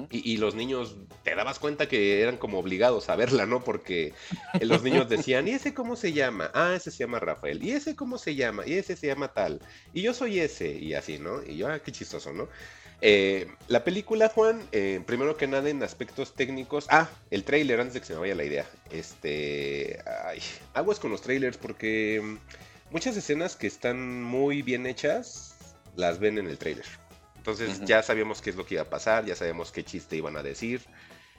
y, 0.10 0.38
los 0.38 0.56
niños, 0.56 0.96
te 1.24 1.36
dabas 1.36 1.60
cuenta 1.60 1.88
que 1.88 2.22
eran 2.22 2.38
como 2.38 2.60
obligados 2.60 3.10
a 3.10 3.16
verla, 3.16 3.46
¿no? 3.46 3.64
Porque 3.64 4.14
los 4.62 4.84
niños 4.84 5.10
decían, 5.10 5.48
¿y 5.48 5.52
ese 5.52 5.74
cómo 5.74 5.96
se 5.96 6.14
llama? 6.14 6.52
Ah, 6.54 6.74
ese 6.76 6.92
se 6.92 7.00
llama 7.00 7.20
Rafael. 7.20 7.64
¿Y 7.64 7.72
ese 7.72 7.96
cómo 7.96 8.18
se 8.18 8.36
llama? 8.36 8.66
Y 8.66 8.74
ese 8.74 8.96
se 8.96 9.08
llama 9.08 9.30
tal. 9.30 9.62
Y 9.94 10.02
yo 10.02 10.14
soy 10.14 10.40
ese. 10.40 10.72
Y 10.72 10.94
así, 10.94 11.20
¿no? 11.20 11.44
Y 11.44 11.58
yo, 11.58 11.68
ah, 11.68 11.80
qué 11.80 11.92
chistoso, 11.92 12.34
¿no? 12.34 12.48
Eh, 13.02 13.48
la 13.68 13.84
película, 13.84 14.30
Juan, 14.30 14.62
eh, 14.72 15.02
primero 15.06 15.36
que 15.38 15.48
nada 15.48 15.70
en 15.70 15.84
aspectos 15.84 16.34
técnicos. 16.34 16.88
Ah, 16.90 17.10
el 17.30 17.44
trailer, 17.44 17.80
antes 17.80 17.96
de 17.96 18.00
que 18.00 18.06
se 18.06 18.14
me 18.14 18.20
vaya 18.20 18.36
la 18.36 18.46
idea. 18.46 18.66
Este. 18.92 20.00
Ay, 20.26 20.40
aguas 20.74 21.00
con 21.00 21.12
los 21.12 21.22
trailers 21.22 21.58
porque 21.58 22.38
muchas 22.92 23.18
escenas 23.18 23.56
que 23.56 23.68
están 23.68 24.24
muy 24.24 24.62
bien 24.62 24.86
hechas 24.86 25.56
las 25.96 26.20
ven 26.20 26.38
en 26.38 26.48
el 26.48 26.58
trailer. 26.58 26.86
Entonces 27.46 27.82
ya 27.86 28.02
sabíamos 28.02 28.42
qué 28.42 28.50
es 28.50 28.56
lo 28.56 28.66
que 28.66 28.74
iba 28.74 28.82
a 28.82 28.90
pasar, 28.90 29.24
ya 29.24 29.36
sabemos 29.36 29.72
qué 29.72 29.84
chiste 29.84 30.16
iban 30.16 30.36
a 30.36 30.42
decir. 30.42 30.82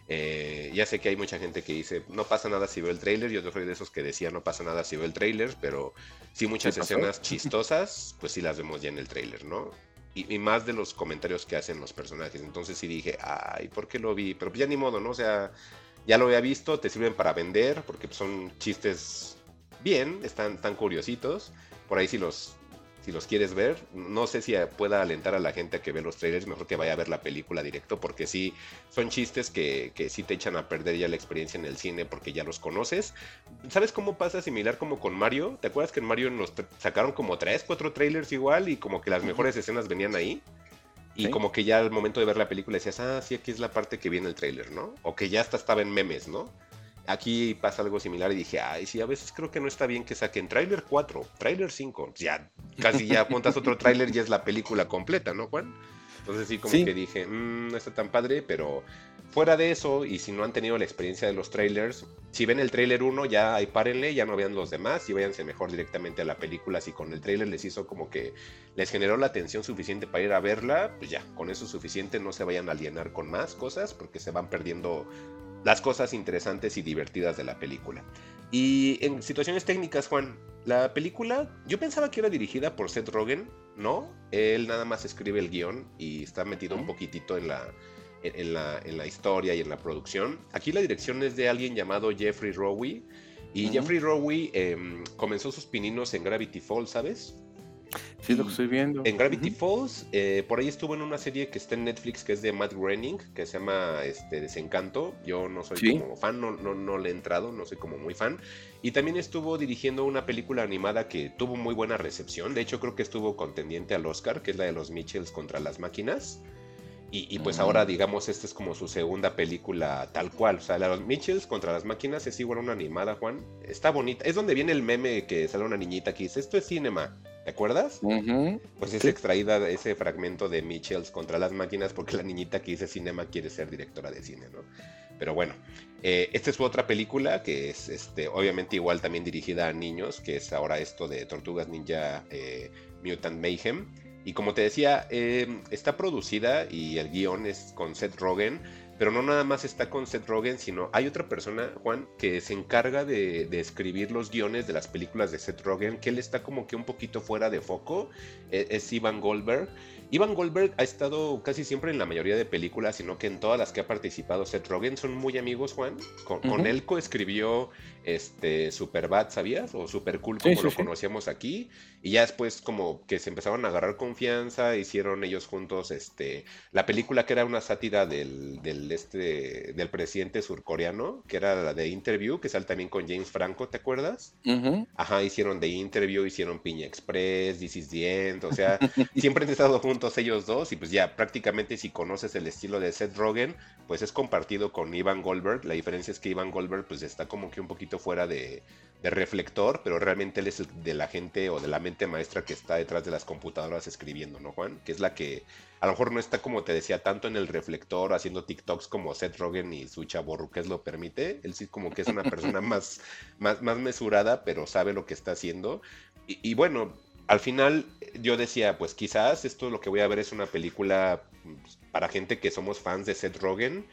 Eh, 0.07 0.71
ya 0.73 0.87
sé 0.87 1.01
que 1.01 1.09
hay 1.09 1.17
mucha 1.17 1.37
gente 1.37 1.63
que 1.65 1.73
dice, 1.73 2.05
no 2.09 2.23
pasa 2.23 2.49
nada 2.49 2.69
si 2.69 2.81
veo 2.81 2.93
el 2.93 3.01
trailer, 3.01 3.29
yo 3.29 3.43
soy 3.51 3.65
de 3.65 3.73
esos 3.73 3.91
que 3.91 4.05
decía, 4.05 4.31
no 4.31 4.45
pasa 4.45 4.63
nada 4.63 4.85
si 4.85 4.95
veo 4.95 5.05
el 5.05 5.13
trailer, 5.13 5.57
pero 5.61 5.95
sí 6.33 6.47
muchas 6.47 6.79
escenas 6.79 7.21
chistosas, 7.23 8.15
pues 8.21 8.31
sí 8.31 8.41
las 8.41 8.57
vemos 8.57 8.81
ya 8.83 8.89
en 8.89 8.99
el 8.99 9.09
trailer, 9.09 9.45
¿no? 9.45 9.73
Y, 10.15 10.39
más 10.39 10.65
de 10.65 10.75
los 10.75 10.95
comentarios 10.95 11.45
que 11.45 11.57
hacen 11.57 11.81
los 11.81 11.93
personajes. 11.93 12.41
Entonces 12.41 12.79
sí 12.79 12.87
dije, 12.87 13.19
ay, 13.21 13.67
¿por 13.67 13.89
qué 13.89 13.99
lo 13.99 14.15
vi? 14.15 14.33
Pero 14.35 14.53
pues 14.53 14.61
ya 14.61 14.67
ni 14.67 14.77
modo, 14.77 15.01
¿no? 15.01 15.11
O 15.11 15.15
sea, 15.15 15.51
ya 16.07 16.17
lo 16.19 16.27
había 16.27 16.41
visto, 16.41 16.79
te 16.79 16.89
sirven 16.89 17.15
para 17.15 17.33
vender, 17.33 17.83
porque 17.83 18.09
son 18.11 18.57
chistes 18.59 19.37
bien, 19.81 20.21
están 20.23 20.59
tan 20.61 20.77
curiositos. 20.77 21.53
Por 21.89 21.99
ahí 21.99 22.09
sí 22.09 22.17
los 22.17 22.57
si 23.07 23.13
los 23.13 23.29
quieres 23.29 23.55
ver. 23.55 23.77
No 23.95 24.27
sé 24.27 24.43
si 24.43 24.57
pueda 24.77 25.01
alentar 25.01 25.37
a 25.37 25.39
la 25.39 25.53
gente 25.53 25.77
a 25.77 25.83
que 25.83 25.93
ve 25.93 26.03
los 26.03 26.17
trailers, 26.17 26.49
mejor 26.49 26.67
que 26.67 26.75
vaya 26.75 26.93
a 26.93 26.97
ver 26.97 27.09
la 27.09 27.21
película 27.21 27.63
directo, 27.63 28.01
porque 28.01 28.27
sí, 28.27 28.53
son 28.91 29.11
chistes 29.11 29.51
que, 29.51 29.93
que 29.95 30.11
sí 30.11 30.25
te 30.25 30.35
echan 30.35 30.57
a 30.57 30.69
perder 30.69 30.99
ya 30.99 31.07
la 31.07 31.15
experiencia 31.15 31.57
en 31.57 31.67
el 31.67 31.77
cine 31.77 32.05
porque 32.05 32.33
ya 32.33 32.43
los 32.43 32.59
conoces. 32.59 33.15
¿Sabes 33.71 33.93
cómo 33.93 34.19
pasa 34.19 34.43
similar 34.43 34.77
como 34.77 34.99
con 34.99 35.15
Mario? 35.15 35.57
¿Te 35.61 35.69
acuerdas 35.69 35.93
que 35.93 36.01
en 36.01 36.07
Mario 36.07 36.33
nos 36.33 36.53
sacaron 36.81 37.13
como 37.13 37.39
tres, 37.39 37.63
cuatro 37.65 37.93
trailers 37.93 38.33
igual 38.33 38.69
y 38.69 38.77
como 38.77 39.01
que 39.01 39.11
las 39.11 39.23
mejores 39.23 39.57
escenas 39.57 39.87
venían 39.87 40.17
ahí? 40.17 40.43
Y 41.15 41.31
como 41.31 41.53
que 41.53 41.65
ya 41.65 41.79
al 41.79 41.91
momento 41.91 42.21
de 42.21 42.27
ver 42.27 42.37
la 42.37 42.49
película 42.49 42.75
decías, 42.75 43.01
ah, 43.01 43.23
sí, 43.23 43.37
aquí 43.37 43.51
es 43.53 43.59
la 43.59 43.71
parte 43.71 43.99
que 43.99 44.11
viene 44.11 44.29
el 44.29 44.35
trailer, 44.35 44.71
¿no? 44.73 44.95
O 45.03 45.15
que 45.15 45.31
ya 45.31 45.41
hasta 45.41 45.57
estaba 45.57 45.81
en 45.81 45.91
memes, 45.91 46.29
¿no? 46.29 46.51
Aquí 47.07 47.55
pasa 47.55 47.83
algo 47.83 48.01
similar 48.01 48.33
y 48.33 48.37
dije, 48.37 48.61
ay, 48.61 48.87
sí, 48.87 49.01
a 49.01 49.07
veces 49.07 49.33
creo 49.33 49.51
que 49.51 49.61
no 49.61 49.69
está 49.69 49.87
bien 49.87 50.05
que 50.05 50.15
saquen 50.15 50.49
trailer 50.49 50.85
4, 50.85 51.27
trailer 51.39 51.71
5, 51.71 52.13
ya 52.17 52.51
casi 52.81 53.07
ya 53.07 53.27
montas 53.31 53.57
otro 53.57 53.77
trailer 53.79 54.15
y 54.15 54.19
es 54.19 54.29
la 54.29 54.45
película 54.45 54.89
completa, 54.89 55.35
¿no, 55.35 55.49
Juan? 55.49 55.75
Entonces 56.21 56.49
sí, 56.49 56.59
como 56.59 56.73
que 56.73 56.93
dije, 56.95 57.25
mmm, 57.25 57.69
no 57.69 57.77
está 57.77 57.95
tan 57.95 58.09
padre, 58.09 58.43
pero 58.43 58.83
fuera 59.31 59.57
de 59.57 59.71
eso, 59.71 60.05
y 60.05 60.19
si 60.19 60.33
no 60.33 60.45
han 60.45 60.53
tenido 60.53 60.77
la 60.79 60.85
experiencia 60.85 61.29
de 61.29 61.35
los 61.35 61.51
trailers, 61.51 62.07
si 62.33 62.47
ven 62.47 62.59
el 62.59 62.71
trailer 62.71 63.03
1, 63.03 63.27
ya 63.27 63.55
ahí 63.55 63.67
párenle, 63.67 64.13
ya 64.13 64.27
no 64.27 64.35
vean 64.35 64.55
los 64.55 64.71
demás 64.71 65.09
y 65.09 65.13
váyanse 65.13 65.45
mejor 65.45 65.71
directamente 65.71 66.23
a 66.23 66.25
la 66.25 66.37
película. 66.37 66.81
Si 66.81 66.93
con 66.93 67.13
el 67.13 67.21
trailer 67.21 67.49
les 67.49 67.65
hizo 67.65 67.87
como 67.87 68.11
que 68.11 68.35
les 68.75 68.91
generó 68.91 69.17
la 69.17 69.27
atención 69.27 69.63
suficiente 69.63 70.07
para 70.07 70.25
ir 70.25 70.33
a 70.33 70.41
verla, 70.41 70.97
pues 70.99 71.11
ya, 71.11 71.23
con 71.35 71.51
eso 71.51 71.65
es 71.65 71.71
suficiente, 71.71 72.19
no 72.19 72.33
se 72.33 72.45
vayan 72.45 72.69
a 72.69 72.73
alienar 72.73 73.13
con 73.13 73.31
más 73.31 73.55
cosas 73.55 73.95
porque 73.95 74.19
se 74.19 74.33
van 74.33 74.51
perdiendo 74.51 75.07
las 75.67 75.81
cosas 75.81 76.15
interesantes 76.15 76.77
y 76.77 76.83
divertidas 76.83 77.37
de 77.37 77.43
la 77.43 77.59
película. 77.59 78.05
Y 78.53 79.05
en 79.05 79.21
situaciones 79.21 79.65
técnicas, 79.65 80.07
Juan, 80.07 80.39
la 80.65 80.95
película 80.95 81.51
yo 81.67 81.81
pensaba 81.81 82.09
que 82.09 82.21
era 82.21 82.31
dirigida 82.31 82.77
por 82.77 82.89
Seth 82.89 83.09
Rogen, 83.09 83.51
¿no? 83.77 84.09
Él 84.31 84.69
nada 84.69 84.85
más 84.85 85.05
escribe 85.05 85.41
el 85.41 85.51
guion 85.51 85.89
y 85.99 86.23
está 86.23 86.45
metido 86.45 86.77
un 86.77 86.87
poquitito 86.87 87.37
en 87.37 87.49
la, 87.49 87.75
en, 88.23 88.55
la, 88.55 88.79
en 88.85 88.97
la 88.97 89.09
historia 89.09 89.57
y 89.57 89.61
en 89.61 89.69
la 89.69 89.77
producción. 89.77 90.39
Aquí 90.53 90.71
la 90.71 90.81
dirección 90.81 91.21
es 91.25 91.35
de 91.35 91.49
alguien 91.49 91.75
llamado 91.75 92.17
Jeffrey 92.17 92.53
Rowe. 92.53 93.03
Y 93.53 93.69
Jeffrey 93.69 93.99
Rowe 93.99 94.51
em, 94.53 95.03
comenzó 95.17 95.51
sus 95.51 95.67
pininos 95.67 96.15
en 96.15 96.23
Gravity 96.23 96.61
Falls, 96.61 96.91
¿sabes? 96.91 97.35
Sí, 98.21 98.35
lo 98.35 98.45
que 98.45 98.51
estoy 98.51 98.67
viendo. 98.67 99.03
En 99.05 99.17
Gravity 99.17 99.51
Falls, 99.51 100.07
eh, 100.11 100.45
por 100.49 100.59
ahí 100.59 100.69
estuvo 100.69 100.95
en 100.95 101.03
una 101.03 101.17
serie 101.17 101.49
que 101.49 101.59
está 101.59 101.77
en 101.77 101.85
Netflix 101.85 102.25
que 102.25 102.33
es 102.33 102.43
de 102.43 102.53
Matt 102.53 102.73
Groening, 102.73 103.19
que 103.35 103.47
se 103.47 103.59
llama 103.59 104.05
este, 104.05 104.41
Desencanto. 104.41 105.15
Yo 105.25 105.49
no 105.49 105.63
soy 105.63 105.99
como 106.01 106.17
fan, 106.17 106.41
no, 106.41 106.51
no, 106.51 106.75
no 106.75 106.99
le 106.99 107.11
he 107.11 107.13
entrado, 107.13 107.53
no 107.53 107.65
soy 107.65 107.79
como 107.79 107.99
muy 107.99 108.15
fan. 108.15 108.39
Y 108.83 108.91
también 108.91 109.17
estuvo 109.17 109.59
dirigiendo 109.59 110.05
una 110.05 110.27
película 110.27 110.63
animada 110.63 111.09
que 111.09 111.31
tuvo 111.31 111.57
muy 111.57 111.75
buena 111.75 111.97
recepción. 111.97 112.55
De 112.55 112.63
hecho, 112.63 112.81
creo 112.81 112.97
que 112.97 113.03
estuvo 113.03 113.37
contendiente 113.37 113.95
al 113.95 114.05
Oscar, 114.07 114.43
que 114.43 114.51
es 114.51 114.57
la 114.57 114.65
de 114.65 114.73
los 114.73 114.91
Mitchells 114.91 115.31
contra 115.31 115.61
las 115.61 115.79
máquinas. 115.79 116.41
Y, 117.13 117.39
pues 117.39 117.61
ahora, 117.61 117.87
digamos, 117.87 118.29
esta 118.29 118.47
es 118.47 118.53
como 118.53 118.75
su 118.75 118.89
segunda 118.89 119.37
película 119.37 120.11
tal 120.13 120.31
cual. 120.31 120.57
O 120.57 120.61
sea, 120.61 120.77
la 120.79 120.89
de 120.89 120.97
los 120.97 121.07
Mitchells 121.07 121.47
contra 121.47 121.73
las 121.73 121.85
máquinas 121.85 122.27
es 122.27 122.39
igual 122.41 122.59
una 122.59 122.73
animada, 122.73 123.15
Juan. 123.15 123.41
Está 123.63 123.91
bonita. 123.91 124.25
Es 124.25 124.35
donde 124.35 124.55
viene 124.55 124.73
el 124.73 124.83
meme 124.83 125.27
que 125.27 125.49
sale 125.49 125.65
una 125.65 125.79
niñita 125.79 126.13
que 126.13 126.25
dice, 126.25 126.41
esto 126.41 126.59
es 126.59 126.67
cinema. 126.67 127.17
¿Te 127.47 127.53
acuerdas? 127.53 128.01
Pues 128.81 128.93
es 128.93 129.05
extraída 129.05 129.69
ese 129.69 129.95
fragmento 129.95 130.49
de 130.49 130.63
Mitchells 130.63 131.13
contra 131.13 131.39
las 131.39 131.53
máquinas 131.53 131.93
porque 131.93 132.17
la 132.17 132.25
niñita 132.25 132.61
que 132.61 132.73
dice 132.73 132.89
cinema 132.89 133.27
quiere 133.27 133.51
ser 133.51 133.71
directora 133.71 134.11
de 134.11 134.21
cine, 134.21 134.49
¿no? 134.53 134.65
Pero 135.17 135.33
bueno, 135.33 135.55
eh, 136.03 136.29
esta 136.33 136.51
es 136.51 136.59
otra 136.59 136.89
película 136.89 137.45
que 137.45 137.71
es 137.71 137.89
este, 137.89 138.27
obviamente 138.27 138.75
igual 138.75 139.01
también 139.01 139.23
dirigida 139.23 139.69
a 139.69 139.73
niños, 139.73 140.21
que 140.21 140.39
es 140.39 140.53
ahora 140.53 140.81
esto 140.81 141.07
de 141.07 141.25
Tortugas 141.25 141.69
Ninja 141.69 142.25
eh, 142.31 142.73
Mutant 143.05 143.41
Mayhem. 143.41 143.95
Y 144.25 144.33
como 144.33 144.53
te 144.53 144.63
decía, 144.63 145.07
eh, 145.11 145.47
está 145.71 145.97
producida 145.97 146.67
y 146.69 146.99
el 146.99 147.11
guion 147.11 147.47
es 147.47 147.73
con 147.77 147.95
Seth 147.95 148.17
Rogen 148.17 148.61
pero 148.99 149.11
no 149.11 149.23
nada 149.23 149.45
más 149.45 149.65
está 149.65 149.91
con 149.91 150.07
Seth 150.07 150.27
Rogen, 150.27 150.59
sino 150.59 150.89
hay 150.93 151.07
otra 151.07 151.29
persona, 151.29 151.71
Juan, 151.83 152.09
que 152.19 152.41
se 152.41 152.55
encarga 152.55 153.05
de, 153.05 153.49
escribir 153.59 154.11
los 154.11 154.31
guiones 154.31 154.67
de 154.67 154.73
las 154.73 154.89
películas 154.89 155.31
de 155.33 155.39
Seth 155.39 155.63
Rogen, 155.63 155.99
que 155.99 156.11
él 156.11 156.19
está 156.19 156.43
como 156.43 156.67
que 156.67 156.77
un 156.77 156.85
poquito 156.85 157.21
fuera 157.21 157.51
de 157.51 157.61
foco, 157.61 158.11
e, 158.51 158.67
es, 158.71 158.93
Ivan 158.93 159.21
Goldberg. 159.21 159.69
Ivan 160.11 160.35
Goldberg 160.35 160.73
ha 160.79 160.83
estado 160.83 161.43
casi 161.43 161.65
siempre 161.65 161.91
en 161.91 161.99
la 161.99 162.07
mayoría 162.07 162.37
de 162.37 162.45
películas, 162.45 162.97
sino 162.97 163.19
que 163.19 163.27
en 163.27 163.41
todas 163.41 163.59
las 163.59 163.73
que 163.73 163.81
ha 163.81 163.87
participado 163.87 164.47
Seth 164.47 164.69
Rogen 164.69 164.97
son 164.97 165.15
muy 165.15 165.37
amigos, 165.37 165.73
Juan. 165.73 165.97
Con, 166.25 166.67
él 166.67 166.85
coescribió 166.85 167.71
este, 168.07 168.71
Superbad, 168.71 169.31
¿sabías? 169.31 169.75
O 169.75 169.89
Super 169.89 170.21
Cool, 170.21 170.39
como 170.39 170.63
lo 170.63 170.73
conocíamos 170.73 171.27
aquí. 171.27 171.69
Y 172.03 172.13
ya 172.13 172.21
después 172.21 172.63
como 172.63 173.05
que 173.07 173.19
se 173.19 173.31
empezaron 173.31 173.65
a 173.65 173.69
agarrar 173.69 173.97
confianza, 173.97 174.77
hicieron 174.77 175.25
ellos 175.25 175.49
juntos 175.49 175.91
este, 175.91 176.45
la 176.71 176.87
película 176.87 177.27
que 177.27 177.33
era 177.33 177.45
una 177.45 177.61
sátira 177.61 178.07
del, 178.07 178.63
del, 178.63 178.93
este, 178.93 179.73
del 179.73 179.91
presidente 179.91 180.41
surcoreano, 180.41 181.25
que 181.27 181.37
era 181.37 181.61
la 181.61 181.75
de 181.75 181.89
Interview, 181.89 182.39
que 182.39 182.49
sale 182.49 182.65
también 182.65 182.89
con 182.89 183.09
James 183.09 183.29
Franco, 183.29 183.69
¿te 183.69 183.79
acuerdas? 183.79 184.35
Ajá, 184.95 185.25
hicieron 185.25 185.59
The 185.59 185.67
Interview, 185.67 186.25
hicieron 186.25 186.61
Piña 186.61 186.87
Express, 186.87 187.59
This 187.59 187.75
is 187.75 187.89
the 187.89 188.29
End, 188.29 188.45
o 188.45 188.53
sea, 188.53 188.79
siempre 189.17 189.45
han 189.45 189.51
estado 189.51 189.81
juntos 189.81 190.17
ellos 190.17 190.47
dos 190.47 190.71
y 190.71 190.77
pues 190.77 190.93
ya 190.93 191.17
prácticamente 191.17 191.77
si 191.77 191.91
conoces 191.91 192.37
el 192.37 192.47
estilo 192.47 192.79
de 192.79 192.93
Seth 192.93 193.17
Rogen, 193.17 193.57
pues 193.89 194.03
es 194.03 194.13
compartido 194.13 194.73
con 194.73 194.95
Ivan 194.95 195.23
Goldberg. 195.23 195.65
La 195.65 195.75
diferencia 195.75 196.13
es 196.13 196.21
que 196.21 196.31
Ivan 196.31 196.51
Goldberg 196.51 196.87
pues 196.87 197.03
está 197.03 197.27
como 197.27 197.51
que 197.51 197.61
un 197.61 197.69
poquito 197.69 197.96
fuera 197.99 198.27
de, 198.27 198.63
reflector, 199.03 199.83
pero 199.85 200.01
realmente 200.01 200.41
él 200.41 200.49
es 200.49 200.65
de 200.83 200.95
la 200.95 201.07
gente 201.07 201.49
o 201.49 201.61
de 201.61 201.69
la 201.69 201.79
mente 201.79 202.09
maestra 202.09 202.45
que 202.45 202.55
está 202.55 202.75
detrás 202.75 203.05
de 203.05 203.13
las 203.13 203.25
computadoras 203.25 203.87
escribiendo, 203.87 204.41
¿no, 204.41 204.51
Juan? 204.51 204.81
Que 204.85 204.91
es 204.91 204.99
la 204.99 205.15
que 205.15 205.45
a 205.81 205.87
lo 205.87 205.93
mejor 205.93 206.13
no 206.13 206.21
está, 206.21 206.41
como 206.41 206.65
te 206.65 206.73
decía, 206.73 207.03
tanto 207.03 207.29
en 207.29 207.37
el 207.37 207.49
reflector 207.49 208.15
haciendo 208.15 208.45
TikToks 208.45 208.89
como 208.89 209.15
Seth 209.15 209.37
Rogen 209.37 209.73
y 209.73 209.89
su 209.89 210.07
que 210.07 210.63
lo 210.65 210.83
permite. 210.83 211.41
Él 211.43 211.55
sí 211.55 211.67
como 211.67 211.91
que 211.91 212.03
es 212.03 212.09
una 212.09 212.23
persona 212.23 212.61
más, 212.63 213.01
más, 213.39 213.63
más 213.63 213.77
mesurada, 213.77 214.43
pero 214.45 214.67
sabe 214.67 214.93
lo 214.93 215.05
que 215.05 215.15
está 215.15 215.33
haciendo. 215.33 215.83
Y, 216.27 216.55
bueno, 216.55 216.93
al 217.29 217.39
final 217.39 217.87
yo 218.21 218.37
decía, 218.37 218.79
pues 218.79 218.95
quizás 218.95 219.45
esto 219.45 219.71
lo 219.71 219.81
que 219.81 219.91
voy 219.91 220.01
a 220.01 220.09
ver 220.09 220.19
es 220.19 220.33
una 220.33 220.47
película 220.47 221.23
pues, 221.45 221.79
para 221.93 222.09
gente 222.09 222.41
que 222.41 222.51
somos 222.51 222.81
fans 222.81 223.07
de 223.07 223.15
Seth 223.15 223.37
Rogen. 223.37 223.87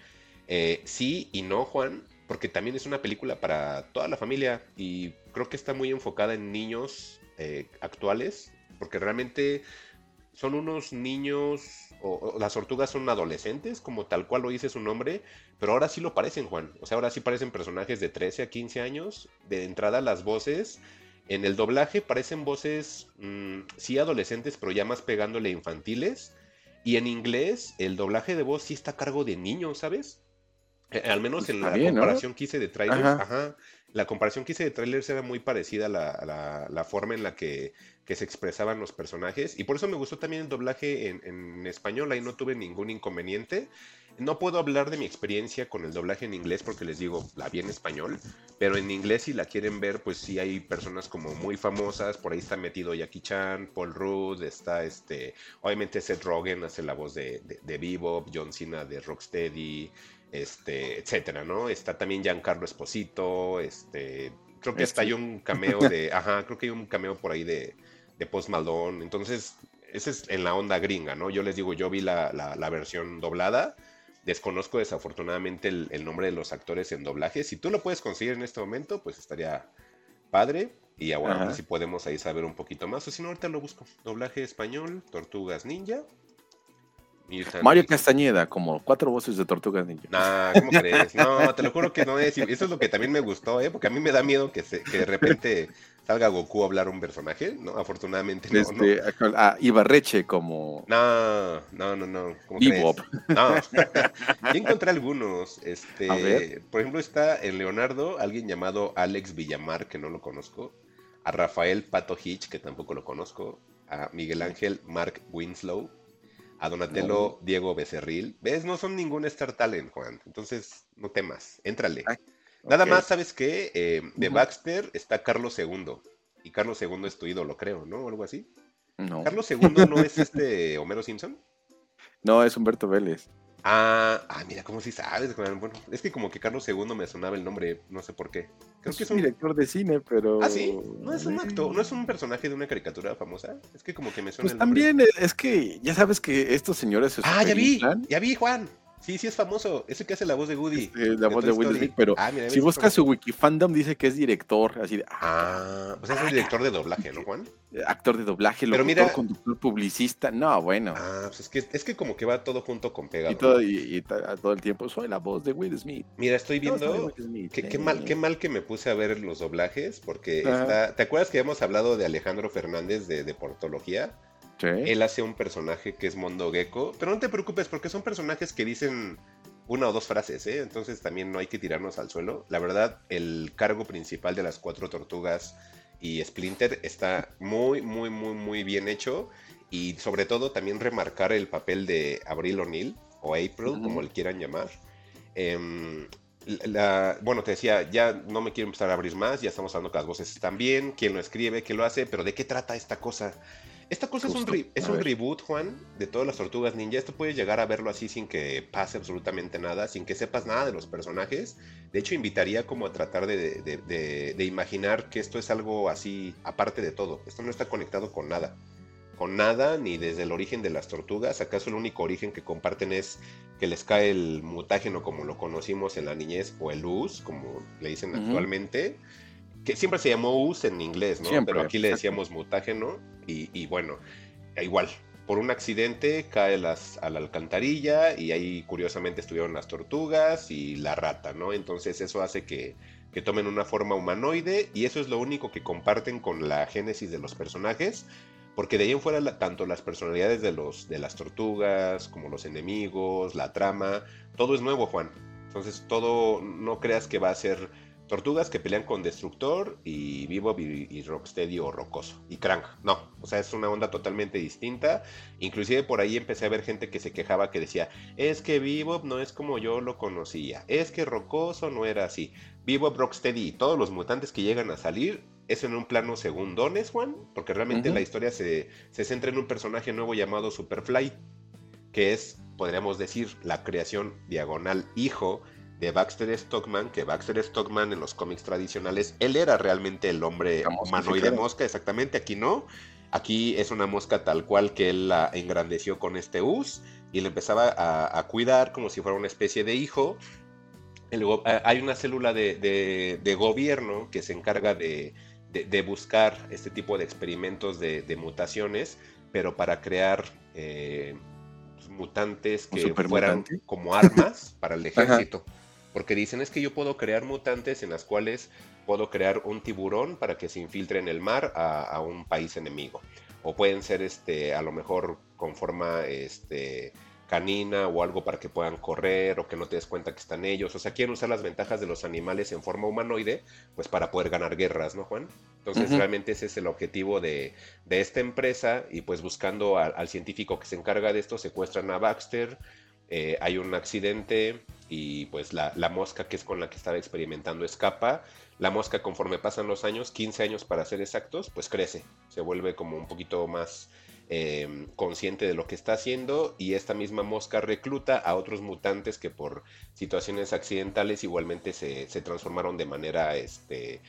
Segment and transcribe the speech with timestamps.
[0.48, 5.12] Eh, sí y no, Juan, porque también es una película para toda la familia y
[5.34, 9.64] creo que está muy enfocada en niños eh, actuales, porque realmente
[10.34, 11.62] son unos niños,
[12.02, 15.22] o, las tortugas son adolescentes, como tal cual lo dice su nombre,
[15.60, 16.74] pero ahora sí lo parecen, Juan.
[16.82, 19.30] O sea, ahora sí parecen personajes de 13 a 15 años.
[19.48, 20.80] De entrada las voces,
[21.30, 26.34] en el doblaje parecen voces, mm, sí adolescentes, pero ya más pegándole infantiles.
[26.84, 30.23] Y en inglés, el doblaje de voz sí está a cargo de niños, ¿sabes?
[30.94, 33.56] Eh, al menos pues en la comparación que hice de trailers, ajá.
[33.94, 37.36] la comparación que hice de trailers era muy parecida a la, la, forma en la
[37.36, 37.74] que,
[38.06, 39.60] que, se expresaban los personajes.
[39.60, 42.90] Y por eso me gustó también el doblaje en, en, español, ahí no tuve ningún
[42.90, 43.68] inconveniente.
[44.20, 47.50] No puedo hablar de mi experiencia con el doblaje en inglés porque les digo, la
[47.50, 48.20] vi en español,
[48.60, 52.32] pero en inglés si la quieren ver, pues sí hay personas como muy famosas, por
[52.32, 57.16] ahí está metido Jackie Chan, Paul Rudd, está este, obviamente Seth Rogen hace la voz
[57.16, 59.92] de, de, de Bebop, John Cena de Rocksteady,
[60.34, 61.70] este, etcétera, ¿no?
[61.70, 66.66] Está también Giancarlo Esposito, este, creo que hasta hay un cameo de, ajá, creo que
[66.66, 67.76] hay un cameo por ahí de,
[68.18, 69.56] de Post Malone, entonces,
[69.92, 71.30] ese es en la onda gringa, ¿no?
[71.30, 73.76] Yo les digo, yo vi la, la, versión doblada,
[74.26, 78.42] desconozco desafortunadamente el, nombre de los actores en doblaje, si tú lo puedes conseguir en
[78.42, 79.70] este momento, pues estaría
[80.32, 83.62] padre, y ahora si podemos ahí saber un poquito más, o si no, ahorita lo
[83.62, 86.02] busco, doblaje español, Tortugas Ninja,
[87.62, 90.08] Mario Castañeda, como cuatro voces de Tortugas Ninja.
[90.10, 91.16] No, ¿cómo crees?
[91.16, 92.38] No, te lo juro que no es.
[92.38, 93.72] Eso es lo que también me gustó, ¿eh?
[93.72, 95.70] Porque a mí me da miedo que, de repente
[96.06, 97.78] salga Goku a hablar un personaje, ¿no?
[97.78, 98.60] Afortunadamente no.
[98.60, 99.02] Este,
[99.36, 100.84] A Ibarreche como...
[100.88, 102.36] No, no, no, no.
[102.46, 102.96] ¿Cómo Crees?
[103.30, 103.56] No.
[104.54, 105.60] Yo encontré algunos.
[105.64, 110.74] Este, Por ejemplo, está en Leonardo alguien llamado Alex Villamar, que no lo conozco.
[111.24, 113.60] A Rafael Pato Hitch, que tampoco lo conozco.
[113.88, 115.90] A Miguel Ángel Mark Winslow
[116.64, 118.38] a Donatello Diego Becerril.
[118.40, 118.64] ¿Ves?
[118.64, 120.22] No son ningún Star Talent, Juan.
[120.26, 121.60] Entonces, no temas.
[121.66, 122.06] Éntrale.
[122.64, 123.70] Nada más, ¿sabes qué?
[123.74, 124.30] Eh, de.
[124.30, 125.98] Baxter está Carlos II.
[126.46, 128.06] Y Carlos II es tu ídolo, creo, ¿no?
[128.06, 128.50] O algo así.
[128.98, 129.26] No.
[129.26, 131.38] Carlos II no es este Homero Simpson.
[132.22, 133.28] No, es Humberto Vélez.
[133.66, 135.34] Ah, ah, mira, ¿cómo si sabes?
[135.36, 135.60] Juan?
[135.60, 138.50] Bueno, es que como que Carlos II me sonaba el nombre, no sé por qué.
[138.82, 140.44] Creo Es que es un director de cine, pero.
[140.44, 143.56] Ah, sí, no es un Eh, acto, no es un personaje de una caricatura famosa.
[143.74, 144.82] Es que como que me suena Pues el nombre.
[144.84, 147.80] también eh, es que ya sabes que estos señores se Ah, ya vi,
[148.10, 148.68] ya vi, Juan.
[149.04, 149.84] Sí, sí es famoso.
[149.90, 150.84] Ese que hace la voz de Woody.
[150.86, 151.78] este, la voz de Story.
[151.78, 155.92] Smith, pero Ah, mira, si buscas su wikifandom dice que es director, así de ah,
[155.94, 157.48] Ah, pues es el director de doblaje, ¿no, Juan?
[157.88, 160.32] actor de doblaje, locutor, mira- conductor, publicista.
[160.32, 160.94] No, bueno.
[160.96, 163.34] Ah, pues es que, es que como que va todo junto con pegado.
[163.34, 164.02] y todo, y,
[164.42, 166.06] todo el tiempo soy la voz de Will Smith.
[166.18, 167.12] Mira, estoy viendo
[167.52, 167.80] Qué, qué eh.
[167.80, 170.62] mal, qué mal que me puse a ver los doblajes, porque Ajá.
[170.62, 170.96] está.
[170.96, 174.14] ¿Te acuerdas que habíamos hablado de Alejandro Fernández de, de Portología?
[174.64, 174.92] Sí.
[174.92, 178.54] Él hace un personaje que es Mondo Gecko, pero no te preocupes, porque son personajes
[178.54, 179.18] que dicen
[179.68, 180.60] una o dos frases, ¿eh?
[180.60, 182.46] Entonces también no hay que tirarnos al suelo.
[182.48, 185.56] La verdad, el cargo principal de las cuatro tortugas
[186.00, 189.30] y Splinter está muy, muy, muy, muy bien hecho.
[189.70, 194.40] Y sobre todo también remarcar el papel de Abril O'Neill, o April, como le quieran
[194.40, 194.70] llamar.
[195.36, 196.08] Em,
[196.66, 199.92] la- bueno, te decía, ya no me quiero empezar a abrir más, ya estamos hablando
[199.92, 202.76] que las voces están bien, quién lo escribe, quién lo hace, pero ¿de qué trata
[202.76, 203.34] esta cosa?
[203.90, 206.98] Esta cosa es un, re- es un reboot, Juan, de todas las tortugas ninja.
[206.98, 210.66] Esto puedes llegar a verlo así sin que pase absolutamente nada, sin que sepas nada
[210.66, 211.58] de los personajes.
[211.92, 215.90] De hecho, invitaría como a tratar de, de- de- de imaginar que esto es algo
[215.90, 217.22] así aparte de todo.
[217.28, 218.56] Esto no está conectado con nada.
[219.18, 221.40] Con nada, ni desde el origen de las tortugas.
[221.40, 223.20] ¿Acaso el único origen que comparten es
[223.60, 227.60] que les cae el mutágeno como lo conocimos en la niñez o el US, como
[227.80, 228.98] le dicen actualmente?
[229.66, 231.30] Que siempre se llamó US en inglés, ¿no?
[231.30, 233.98] Siempre, Pero aquí le decíamos mutágeno y, y bueno,
[234.62, 234.90] igual.
[235.26, 240.76] Por un accidente cae las, a la alcantarilla y ahí curiosamente estuvieron las tortugas y
[240.76, 241.54] la rata, ¿no?
[241.54, 242.76] Entonces eso hace que,
[243.14, 247.10] que tomen una forma humanoide y eso es lo único que comparten con la génesis
[247.10, 248.06] de los personajes.
[248.56, 252.28] Porque de ahí en fuera, la- tanto las personalidades de, los, de las tortugas, como
[252.28, 254.04] los enemigos, la trama,
[254.36, 255.10] todo es nuevo, Juan.
[255.48, 257.70] Entonces, todo, no creas que va a ser
[258.08, 262.64] tortugas que pelean con Destructor y Vivo y, y Rocksteady o Rocoso y Crank.
[262.84, 265.04] No, o sea, es una onda totalmente distinta.
[265.40, 269.04] Inclusive por ahí empecé a ver gente que se quejaba que decía, es que Bebop
[269.04, 272.34] no es como yo lo conocía, es que Rocoso no era así.
[272.66, 276.92] Bebop, Rocksteady y todos los mutantes que llegan a salir es en un plano segundones,
[276.92, 281.12] Juan, porque realmente la historia se, se centra en un personaje nuevo llamado Superfly,
[281.92, 285.42] que es, podríamos decir, la creación diagonal hijo
[285.84, 290.60] de Baxter Stockman, que Baxter Stockman en los cómics tradicionales, él era realmente el hombre
[290.60, 292.66] sí, humanoide mosca, exactamente, aquí no.
[293.12, 296.82] Aquí es una mosca tal cual que él la engrandeció con este us
[297.12, 300.18] y le empezaba a, a cuidar como si fuera una especie de hijo.
[301.12, 305.14] El a- hay una célula de, de- de gobierno que se encarga de,
[305.52, 308.98] de- de buscar este tipo de experimentos de, de mutaciones,
[309.32, 310.24] pero para crear
[310.56, 311.16] eh,
[311.76, 315.18] pues, mutantes ¿Un que fueran como armas para el Ajá.
[315.94, 318.50] Porque dicen es que yo puedo crear mutantes en las cuales
[318.86, 322.58] puedo crear un tiburón para que se infiltre en el mar a, a un país
[322.58, 323.02] enemigo.
[323.44, 326.94] O pueden ser este, a lo mejor con forma este,
[327.34, 330.46] canina o algo para que puedan correr o que no te des cuenta que están
[330.46, 330.76] ellos.
[330.76, 333.44] O sea, quieren usar las ventajas de los animales en forma humanoide,
[333.76, 335.28] pues para poder ganar guerras, ¿no, Juan?
[335.58, 337.56] Entonces, realmente ese es el objetivo de,
[337.86, 341.98] de esta empresa y pues buscando al científico que se encarga de esto, secuestran a
[341.98, 342.58] Baxter,
[343.10, 347.66] eh, hay un accidente y pues la, mosca que es con la que estaba experimentando
[347.66, 348.24] escapa.
[348.60, 352.76] La mosca conforme pasan los años, 15 años para ser exactos, pues crece, se vuelve
[352.76, 353.90] como un poquito más
[354.30, 359.18] eh, consciente de lo que está haciendo y esta misma mosca recluta a otros mutantes
[359.18, 359.64] que por
[359.94, 364.02] situaciones accidentales igualmente se, se transformaron de manera este,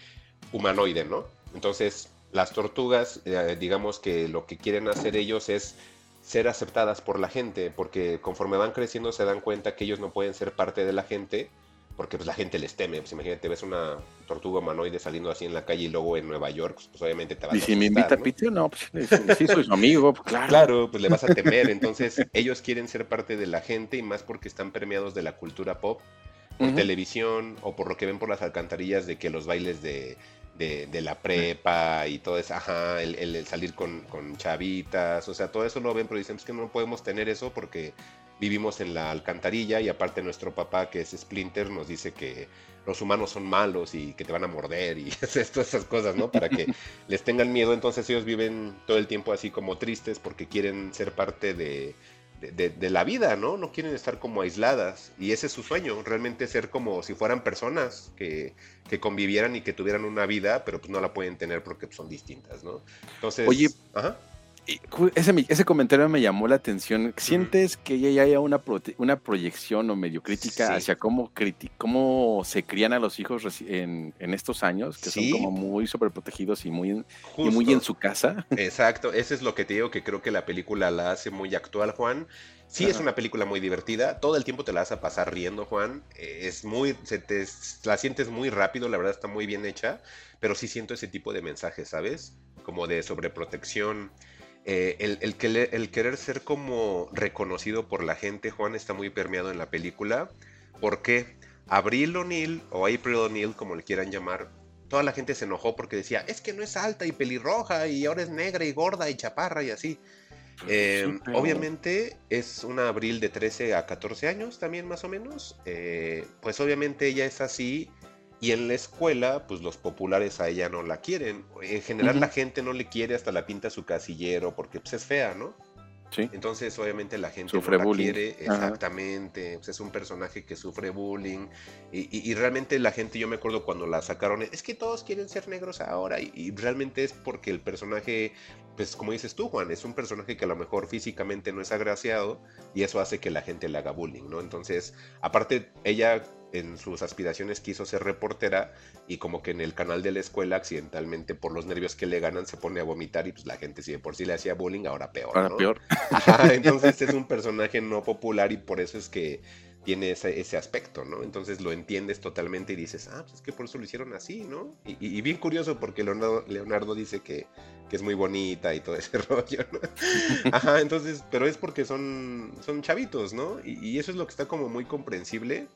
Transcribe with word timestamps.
humanoide, 0.52 1.04
¿no? 1.04 1.24
Entonces, 1.54 2.10
las 2.32 2.52
tortugas, 2.52 3.20
eh, 3.24 3.56
digamos 3.58 3.98
que 4.00 4.28
lo 4.28 4.44
que 4.44 4.58
quieren 4.58 4.88
hacer 4.88 5.16
ellos 5.16 5.48
es 5.48 5.76
ser 6.24 6.48
aceptadas 6.48 7.02
por 7.02 7.20
la 7.20 7.28
gente, 7.28 7.70
porque 7.70 8.18
conforme 8.20 8.56
van 8.56 8.72
creciendo 8.72 9.12
se 9.12 9.26
dan 9.26 9.40
cuenta 9.40 9.76
que 9.76 9.84
ellos 9.84 10.00
no 10.00 10.10
pueden 10.12 10.32
ser 10.32 10.52
parte 10.52 10.86
de 10.86 10.92
la 10.94 11.02
gente, 11.02 11.50
porque 11.96 12.16
pues 12.16 12.26
la 12.26 12.32
gente 12.32 12.58
les 12.58 12.74
teme. 12.76 12.98
Pues 13.00 13.12
imagínate, 13.12 13.46
ves 13.46 13.62
una 13.62 13.98
tortuga 14.26 14.60
humanoide 14.60 14.98
saliendo 14.98 15.30
así 15.30 15.44
en 15.44 15.52
la 15.52 15.66
calle 15.66 15.84
y 15.84 15.88
luego 15.88 16.16
en 16.16 16.26
Nueva 16.26 16.48
York, 16.48 16.76
pues, 16.76 16.88
pues, 16.88 17.02
obviamente 17.02 17.36
te 17.36 17.46
vas 17.46 17.58
Y 17.58 17.60
a 17.60 17.66
si 17.66 17.76
me 17.76 17.86
invita 17.86 18.14
a 18.14 18.16
¿no? 18.16 18.22
pizza, 18.22 18.50
no, 18.50 18.70
pues 18.70 18.90
sí, 19.36 19.46
soy 19.46 19.64
su 19.64 19.72
amigo, 19.74 20.14
pues, 20.14 20.26
claro. 20.26 20.48
Claro, 20.48 20.90
pues 20.90 21.02
le 21.02 21.10
vas 21.10 21.24
a 21.24 21.30
temer. 21.30 21.68
Entonces, 21.68 22.26
ellos 22.32 22.62
quieren 22.62 22.88
ser 22.88 23.06
parte 23.06 23.36
de 23.36 23.46
la 23.46 23.60
gente 23.60 23.98
y 23.98 24.02
más 24.02 24.22
porque 24.22 24.48
están 24.48 24.72
permeados 24.72 25.14
de 25.14 25.22
la 25.22 25.36
cultura 25.36 25.78
pop, 25.78 26.00
por 26.58 26.74
televisión 26.74 27.56
o 27.62 27.76
por 27.76 27.88
lo 27.88 27.96
que 27.96 28.06
ven 28.06 28.18
por 28.18 28.28
las 28.30 28.40
alcantarillas 28.40 29.06
de 29.06 29.18
que 29.18 29.28
los 29.28 29.44
bailes 29.44 29.82
de, 29.82 30.16
de, 30.54 30.86
de 30.86 31.00
la 31.00 31.20
prepa 31.20 32.06
y 32.06 32.18
todo 32.20 32.38
eso, 32.38 32.54
ajá, 32.54 33.02
el, 33.02 33.14
el- 33.16 33.46
salir 33.46 33.74
con, 33.74 34.02
con 34.06 34.36
chavitas, 34.36 35.28
o 35.28 35.34
sea, 35.34 35.50
todo 35.52 35.64
eso 35.66 35.80
lo 35.80 35.94
ven, 35.94 36.06
pero 36.06 36.18
dicen 36.18 36.36
"Es 36.36 36.44
que 36.44 36.52
no 36.52 36.70
podemos 36.70 37.02
tener 37.02 37.28
eso 37.28 37.52
porque 37.52 37.94
vivimos 38.38 38.80
en 38.80 38.94
la 38.94 39.10
alcantarilla 39.10 39.80
y 39.80 39.88
aparte 39.88 40.22
nuestro 40.22 40.54
papá, 40.54 40.90
que 40.90 41.00
es 41.00 41.10
Splinter, 41.16 41.70
nos 41.70 41.88
dice 41.88 42.12
que 42.14 42.48
los 42.86 43.00
humanos 43.00 43.30
son 43.30 43.44
malos 43.46 43.94
y 43.94 44.12
que 44.14 44.24
te 44.24 44.32
van 44.32 44.44
a 44.44 44.48
morder 44.48 44.98
y 44.98 45.10
todas 45.20 45.36
esas 45.36 45.84
cosas, 45.84 46.16
¿no? 46.16 46.30
Para 46.32 46.50
que 46.52 46.70
les 47.06 47.22
tengan 47.24 47.52
miedo, 47.52 47.72
entonces 47.72 48.08
ellos 48.10 48.24
viven 48.24 48.76
todo 48.86 48.98
el 48.98 49.06
tiempo 49.06 49.32
así 49.32 49.50
como 49.50 49.78
tristes 49.78 50.18
porque 50.18 50.48
quieren 50.48 50.92
ser 50.92 51.14
parte 51.14 51.54
de, 51.54 51.94
de, 52.40 52.68
de, 52.70 52.90
la 52.90 53.04
vida, 53.04 53.36
¿no? 53.36 53.56
No 53.56 53.72
quieren 53.72 53.94
estar 53.94 54.18
como 54.18 54.42
aisladas. 54.42 55.12
Y 55.18 55.32
ese 55.32 55.46
es 55.46 55.52
su 55.52 55.62
sueño, 55.62 56.02
realmente 56.02 56.46
ser 56.46 56.70
como 56.70 57.02
si 57.02 57.14
fueran 57.14 57.42
personas 57.42 58.12
que, 58.16 58.54
que 58.88 59.00
convivieran 59.00 59.56
y 59.56 59.62
que 59.62 59.72
tuvieran 59.72 60.04
una 60.04 60.26
vida, 60.26 60.64
pero 60.64 60.80
pues 60.80 60.90
no 60.90 61.00
la 61.00 61.14
pueden 61.14 61.36
tener 61.36 61.62
porque 61.62 61.88
son 61.90 62.08
distintas, 62.08 62.62
¿no? 62.64 62.82
Entonces, 63.14 63.48
Oye, 63.48 63.68
ajá. 63.94 64.18
Ese, 65.14 65.44
ese, 65.48 65.64
comentario 65.64 66.08
me 66.08 66.20
llamó 66.20 66.48
la 66.48 66.56
atención. 66.56 67.12
¿Sientes 67.16 67.76
que 67.76 68.00
ya 68.00 68.22
haya 68.22 68.40
una, 68.40 68.62
una 68.96 69.18
proyección 69.18 69.90
o 69.90 69.96
medio 69.96 70.22
crítica 70.22 70.74
hacia 70.74 70.96
cómo, 70.96 71.30
cómo 71.76 72.42
se 72.44 72.62
crían 72.62 72.92
a 72.94 72.98
los 72.98 73.18
hijos 73.20 73.60
en, 73.60 74.14
en 74.18 74.32
estos 74.32 74.62
años, 74.62 74.98
que 74.98 75.10
son 75.10 75.30
como 75.30 75.50
muy 75.50 75.86
sobreprotegidos 75.86 76.64
y 76.64 76.70
muy, 76.70 77.04
y 77.36 77.50
muy 77.50 77.72
en 77.72 77.82
su 77.82 77.94
casa? 77.94 78.46
Exacto, 78.56 79.12
eso 79.12 79.34
es 79.34 79.42
lo 79.42 79.54
que 79.54 79.64
te 79.64 79.74
digo 79.74 79.90
que 79.90 80.02
creo 80.02 80.22
que 80.22 80.30
la 80.30 80.46
película 80.46 80.90
la 80.90 81.10
hace 81.10 81.30
muy 81.30 81.54
actual, 81.54 81.92
Juan. 81.92 82.26
Sí, 82.66 82.86
es 82.86 82.98
una 82.98 83.14
película 83.14 83.44
muy 83.44 83.60
divertida. 83.60 84.18
Todo 84.18 84.36
el 84.36 84.44
tiempo 84.44 84.64
te 84.64 84.72
la 84.72 84.80
vas 84.80 84.90
a 84.90 85.00
pasar 85.00 85.32
riendo, 85.32 85.64
Juan. 85.64 86.02
Eh, 86.16 86.40
es 86.42 86.64
muy. 86.64 86.96
Se 87.04 87.18
te, 87.18 87.46
la 87.84 87.96
sientes 87.96 88.28
muy 88.28 88.50
rápido, 88.50 88.88
la 88.88 88.96
verdad 88.96 89.12
está 89.12 89.28
muy 89.28 89.46
bien 89.46 89.64
hecha. 89.64 90.00
Pero 90.40 90.54
sí 90.54 90.66
siento 90.66 90.94
ese 90.94 91.06
tipo 91.06 91.32
de 91.32 91.40
mensajes, 91.40 91.90
¿sabes? 91.90 92.32
Como 92.64 92.86
de 92.86 93.02
sobreprotección. 93.02 94.10
Eh, 94.66 94.96
el, 95.00 95.18
el, 95.20 95.56
el, 95.72 95.90
querer 95.90 96.16
ser 96.16 96.42
como 96.42 97.10
reconocido 97.12 97.86
por 97.86 98.02
la 98.02 98.16
gente, 98.16 98.50
Juan, 98.50 98.74
está 98.74 98.94
muy 98.94 99.10
permeado 99.10 99.50
en 99.50 99.58
la 99.58 99.70
película. 99.70 100.30
¿Por 100.80 101.02
qué? 101.02 101.36
Abril 101.68 102.16
O'Neill 102.16 102.62
o 102.70 102.86
April 102.86 103.16
O'Neill, 103.16 103.54
como 103.54 103.74
le 103.74 103.82
quieran 103.82 104.10
llamar, 104.10 104.48
toda 104.88 105.02
la 105.02 105.12
gente 105.12 105.34
se 105.34 105.44
enojó 105.44 105.76
porque 105.76 105.96
decía, 105.96 106.24
es 106.26 106.40
que 106.40 106.52
no 106.52 106.62
es 106.62 106.76
alta 106.76 107.06
y 107.06 107.12
pelirroja 107.12 107.88
y 107.88 108.06
ahora 108.06 108.22
es 108.22 108.30
negra 108.30 108.64
y 108.64 108.72
gorda 108.72 109.08
y 109.10 109.16
chaparra 109.16 109.62
y 109.62 109.70
así. 109.70 109.98
Eh, 110.68 111.18
obviamente 111.34 112.16
es 112.30 112.62
una 112.62 112.88
Abril 112.88 113.18
de 113.18 113.28
13 113.28 113.74
a 113.74 113.86
14 113.86 114.28
años 114.28 114.58
también 114.58 114.86
más 114.86 115.04
o 115.04 115.08
menos. 115.08 115.56
Eh, 115.64 116.26
pues 116.40 116.60
obviamente 116.60 117.06
ella 117.06 117.26
es 117.26 117.40
así 117.40 117.90
y 118.44 118.52
en 118.52 118.68
la 118.68 118.74
escuela, 118.74 119.46
pues 119.46 119.62
los 119.62 119.78
populares 119.78 120.38
a 120.38 120.50
ella 120.50 120.68
no 120.68 120.82
la 120.82 120.98
quieren. 120.98 121.46
En 121.62 121.80
general 121.80 122.20
la 122.20 122.28
gente 122.28 122.62
no 122.62 122.74
le 122.74 122.90
quiere, 122.90 123.14
hasta 123.14 123.32
la 123.32 123.46
pinta 123.46 123.70
su 123.70 123.86
casillero 123.86 124.54
porque 124.54 124.80
pues, 124.80 124.92
es 124.92 125.04
fea, 125.04 125.34
¿no? 125.34 125.54
Sí. 126.10 126.28
Entonces, 126.30 126.78
obviamente, 126.78 127.16
la 127.16 127.30
gente 127.30 127.52
sufre 127.52 127.78
no 127.78 127.84
la 127.84 127.96
quiere. 127.96 128.36
Exactamente. 128.38 129.56
Pues, 129.56 129.70
es 129.70 129.80
un 129.80 129.90
personaje 129.90 130.44
que 130.44 130.56
sufre 130.56 130.90
bullying. 130.90 131.48
Y, 131.90 132.30
y, 132.30 132.34
realmente 132.34 132.78
la 132.78 132.92
gente, 132.92 133.18
yo 133.18 133.28
me 133.28 133.36
acuerdo 133.36 133.64
cuando 133.64 133.86
la 133.86 134.02
sacaron, 134.02 134.42
es 134.42 134.62
que 134.62 134.74
todos 134.74 135.04
quieren 135.04 135.30
ser 135.30 135.48
negros 135.48 135.80
ahora. 135.80 136.20
Y, 136.20 136.30
y, 136.34 136.50
realmente 136.50 137.02
es 137.02 137.14
porque 137.14 137.50
el 137.50 137.60
personaje, 137.60 138.34
pues 138.76 138.94
como 138.94 139.12
dices 139.12 139.34
tú, 139.34 139.48
Juan, 139.48 139.70
es 139.70 139.86
un 139.86 139.94
personaje 139.94 140.36
que 140.36 140.44
a 140.44 140.48
lo 140.48 140.56
mejor 140.56 140.86
físicamente 140.86 141.50
no 141.50 141.62
es 141.62 141.72
agraciado. 141.72 142.42
Y 142.74 142.82
eso 142.82 143.00
hace 143.00 143.20
que 143.20 143.30
la 143.30 143.40
gente 143.40 143.70
le 143.70 143.78
haga 143.78 143.90
bullying, 143.92 144.28
¿no? 144.28 144.40
Entonces, 144.40 144.92
aparte, 145.22 145.72
ella 145.82 146.22
en 146.54 146.78
sus 146.78 147.02
aspiraciones 147.02 147.60
quiso 147.60 147.84
ser 147.84 148.04
reportera 148.04 148.72
y 149.08 149.18
como 149.18 149.42
que 149.42 149.50
en 149.50 149.60
el 149.60 149.74
canal 149.74 150.02
de 150.02 150.12
la 150.12 150.20
escuela 150.20 150.56
accidentalmente 150.56 151.34
por 151.34 151.52
los 151.52 151.66
nervios 151.66 151.96
que 151.96 152.06
le 152.06 152.20
ganan 152.20 152.46
se 152.46 152.56
pone 152.56 152.80
a 152.80 152.84
vomitar 152.84 153.26
y 153.26 153.32
pues 153.32 153.44
la 153.44 153.56
gente 153.56 153.82
si 153.82 153.92
de 153.92 153.98
por 153.98 154.14
sí 154.14 154.24
le 154.24 154.34
hacía 154.34 154.54
bullying 154.54 154.86
ahora 154.86 155.12
peor. 155.12 155.36
Ahora 155.36 155.56
peor. 155.56 155.80
entonces 156.52 157.02
es 157.02 157.12
un 157.12 157.26
personaje 157.26 157.80
no 157.80 158.04
popular 158.04 158.52
y 158.52 158.56
por 158.56 158.80
eso 158.80 158.98
es 158.98 159.08
que 159.08 159.42
tiene 159.84 160.10
ese, 160.10 160.56
aspecto, 160.56 161.04
¿no? 161.04 161.22
Entonces 161.22 161.60
lo 161.60 161.70
entiendes 161.70 162.20
totalmente 162.20 162.72
y 162.72 162.76
dices, 162.76 163.08
ah, 163.12 163.22
pues 163.22 163.34
es 163.34 163.40
que 163.42 163.52
por 163.52 163.66
eso 163.66 163.78
lo 163.78 163.84
hicieron 163.84 164.12
así, 164.14 164.44
¿no? 164.44 164.74
Y, 164.84 165.20
bien 165.20 165.36
curioso 165.36 165.78
porque 165.78 166.02
Leonardo, 166.02 166.94
dice 166.94 167.20
que, 167.20 167.46
que, 167.88 167.96
es 167.96 168.02
muy 168.02 168.14
bonita 168.14 168.74
y 168.74 168.80
todo 168.80 168.96
ese 168.96 169.18
rollo, 169.18 169.64
¿no? 169.72 169.80
Ajá, 170.52 170.80
entonces, 170.80 171.22
pero 171.30 171.46
es 171.46 171.56
porque 171.56 171.84
son, 171.84 172.52
son 172.64 172.82
chavitos, 172.82 173.32
¿no? 173.34 173.58
Y, 173.64 173.98
eso 173.98 174.10
es 174.10 174.16
lo 174.16 174.26
que 174.26 174.30
está 174.30 174.46
como 174.46 174.68
muy 174.68 174.84
comprensible 174.84 175.68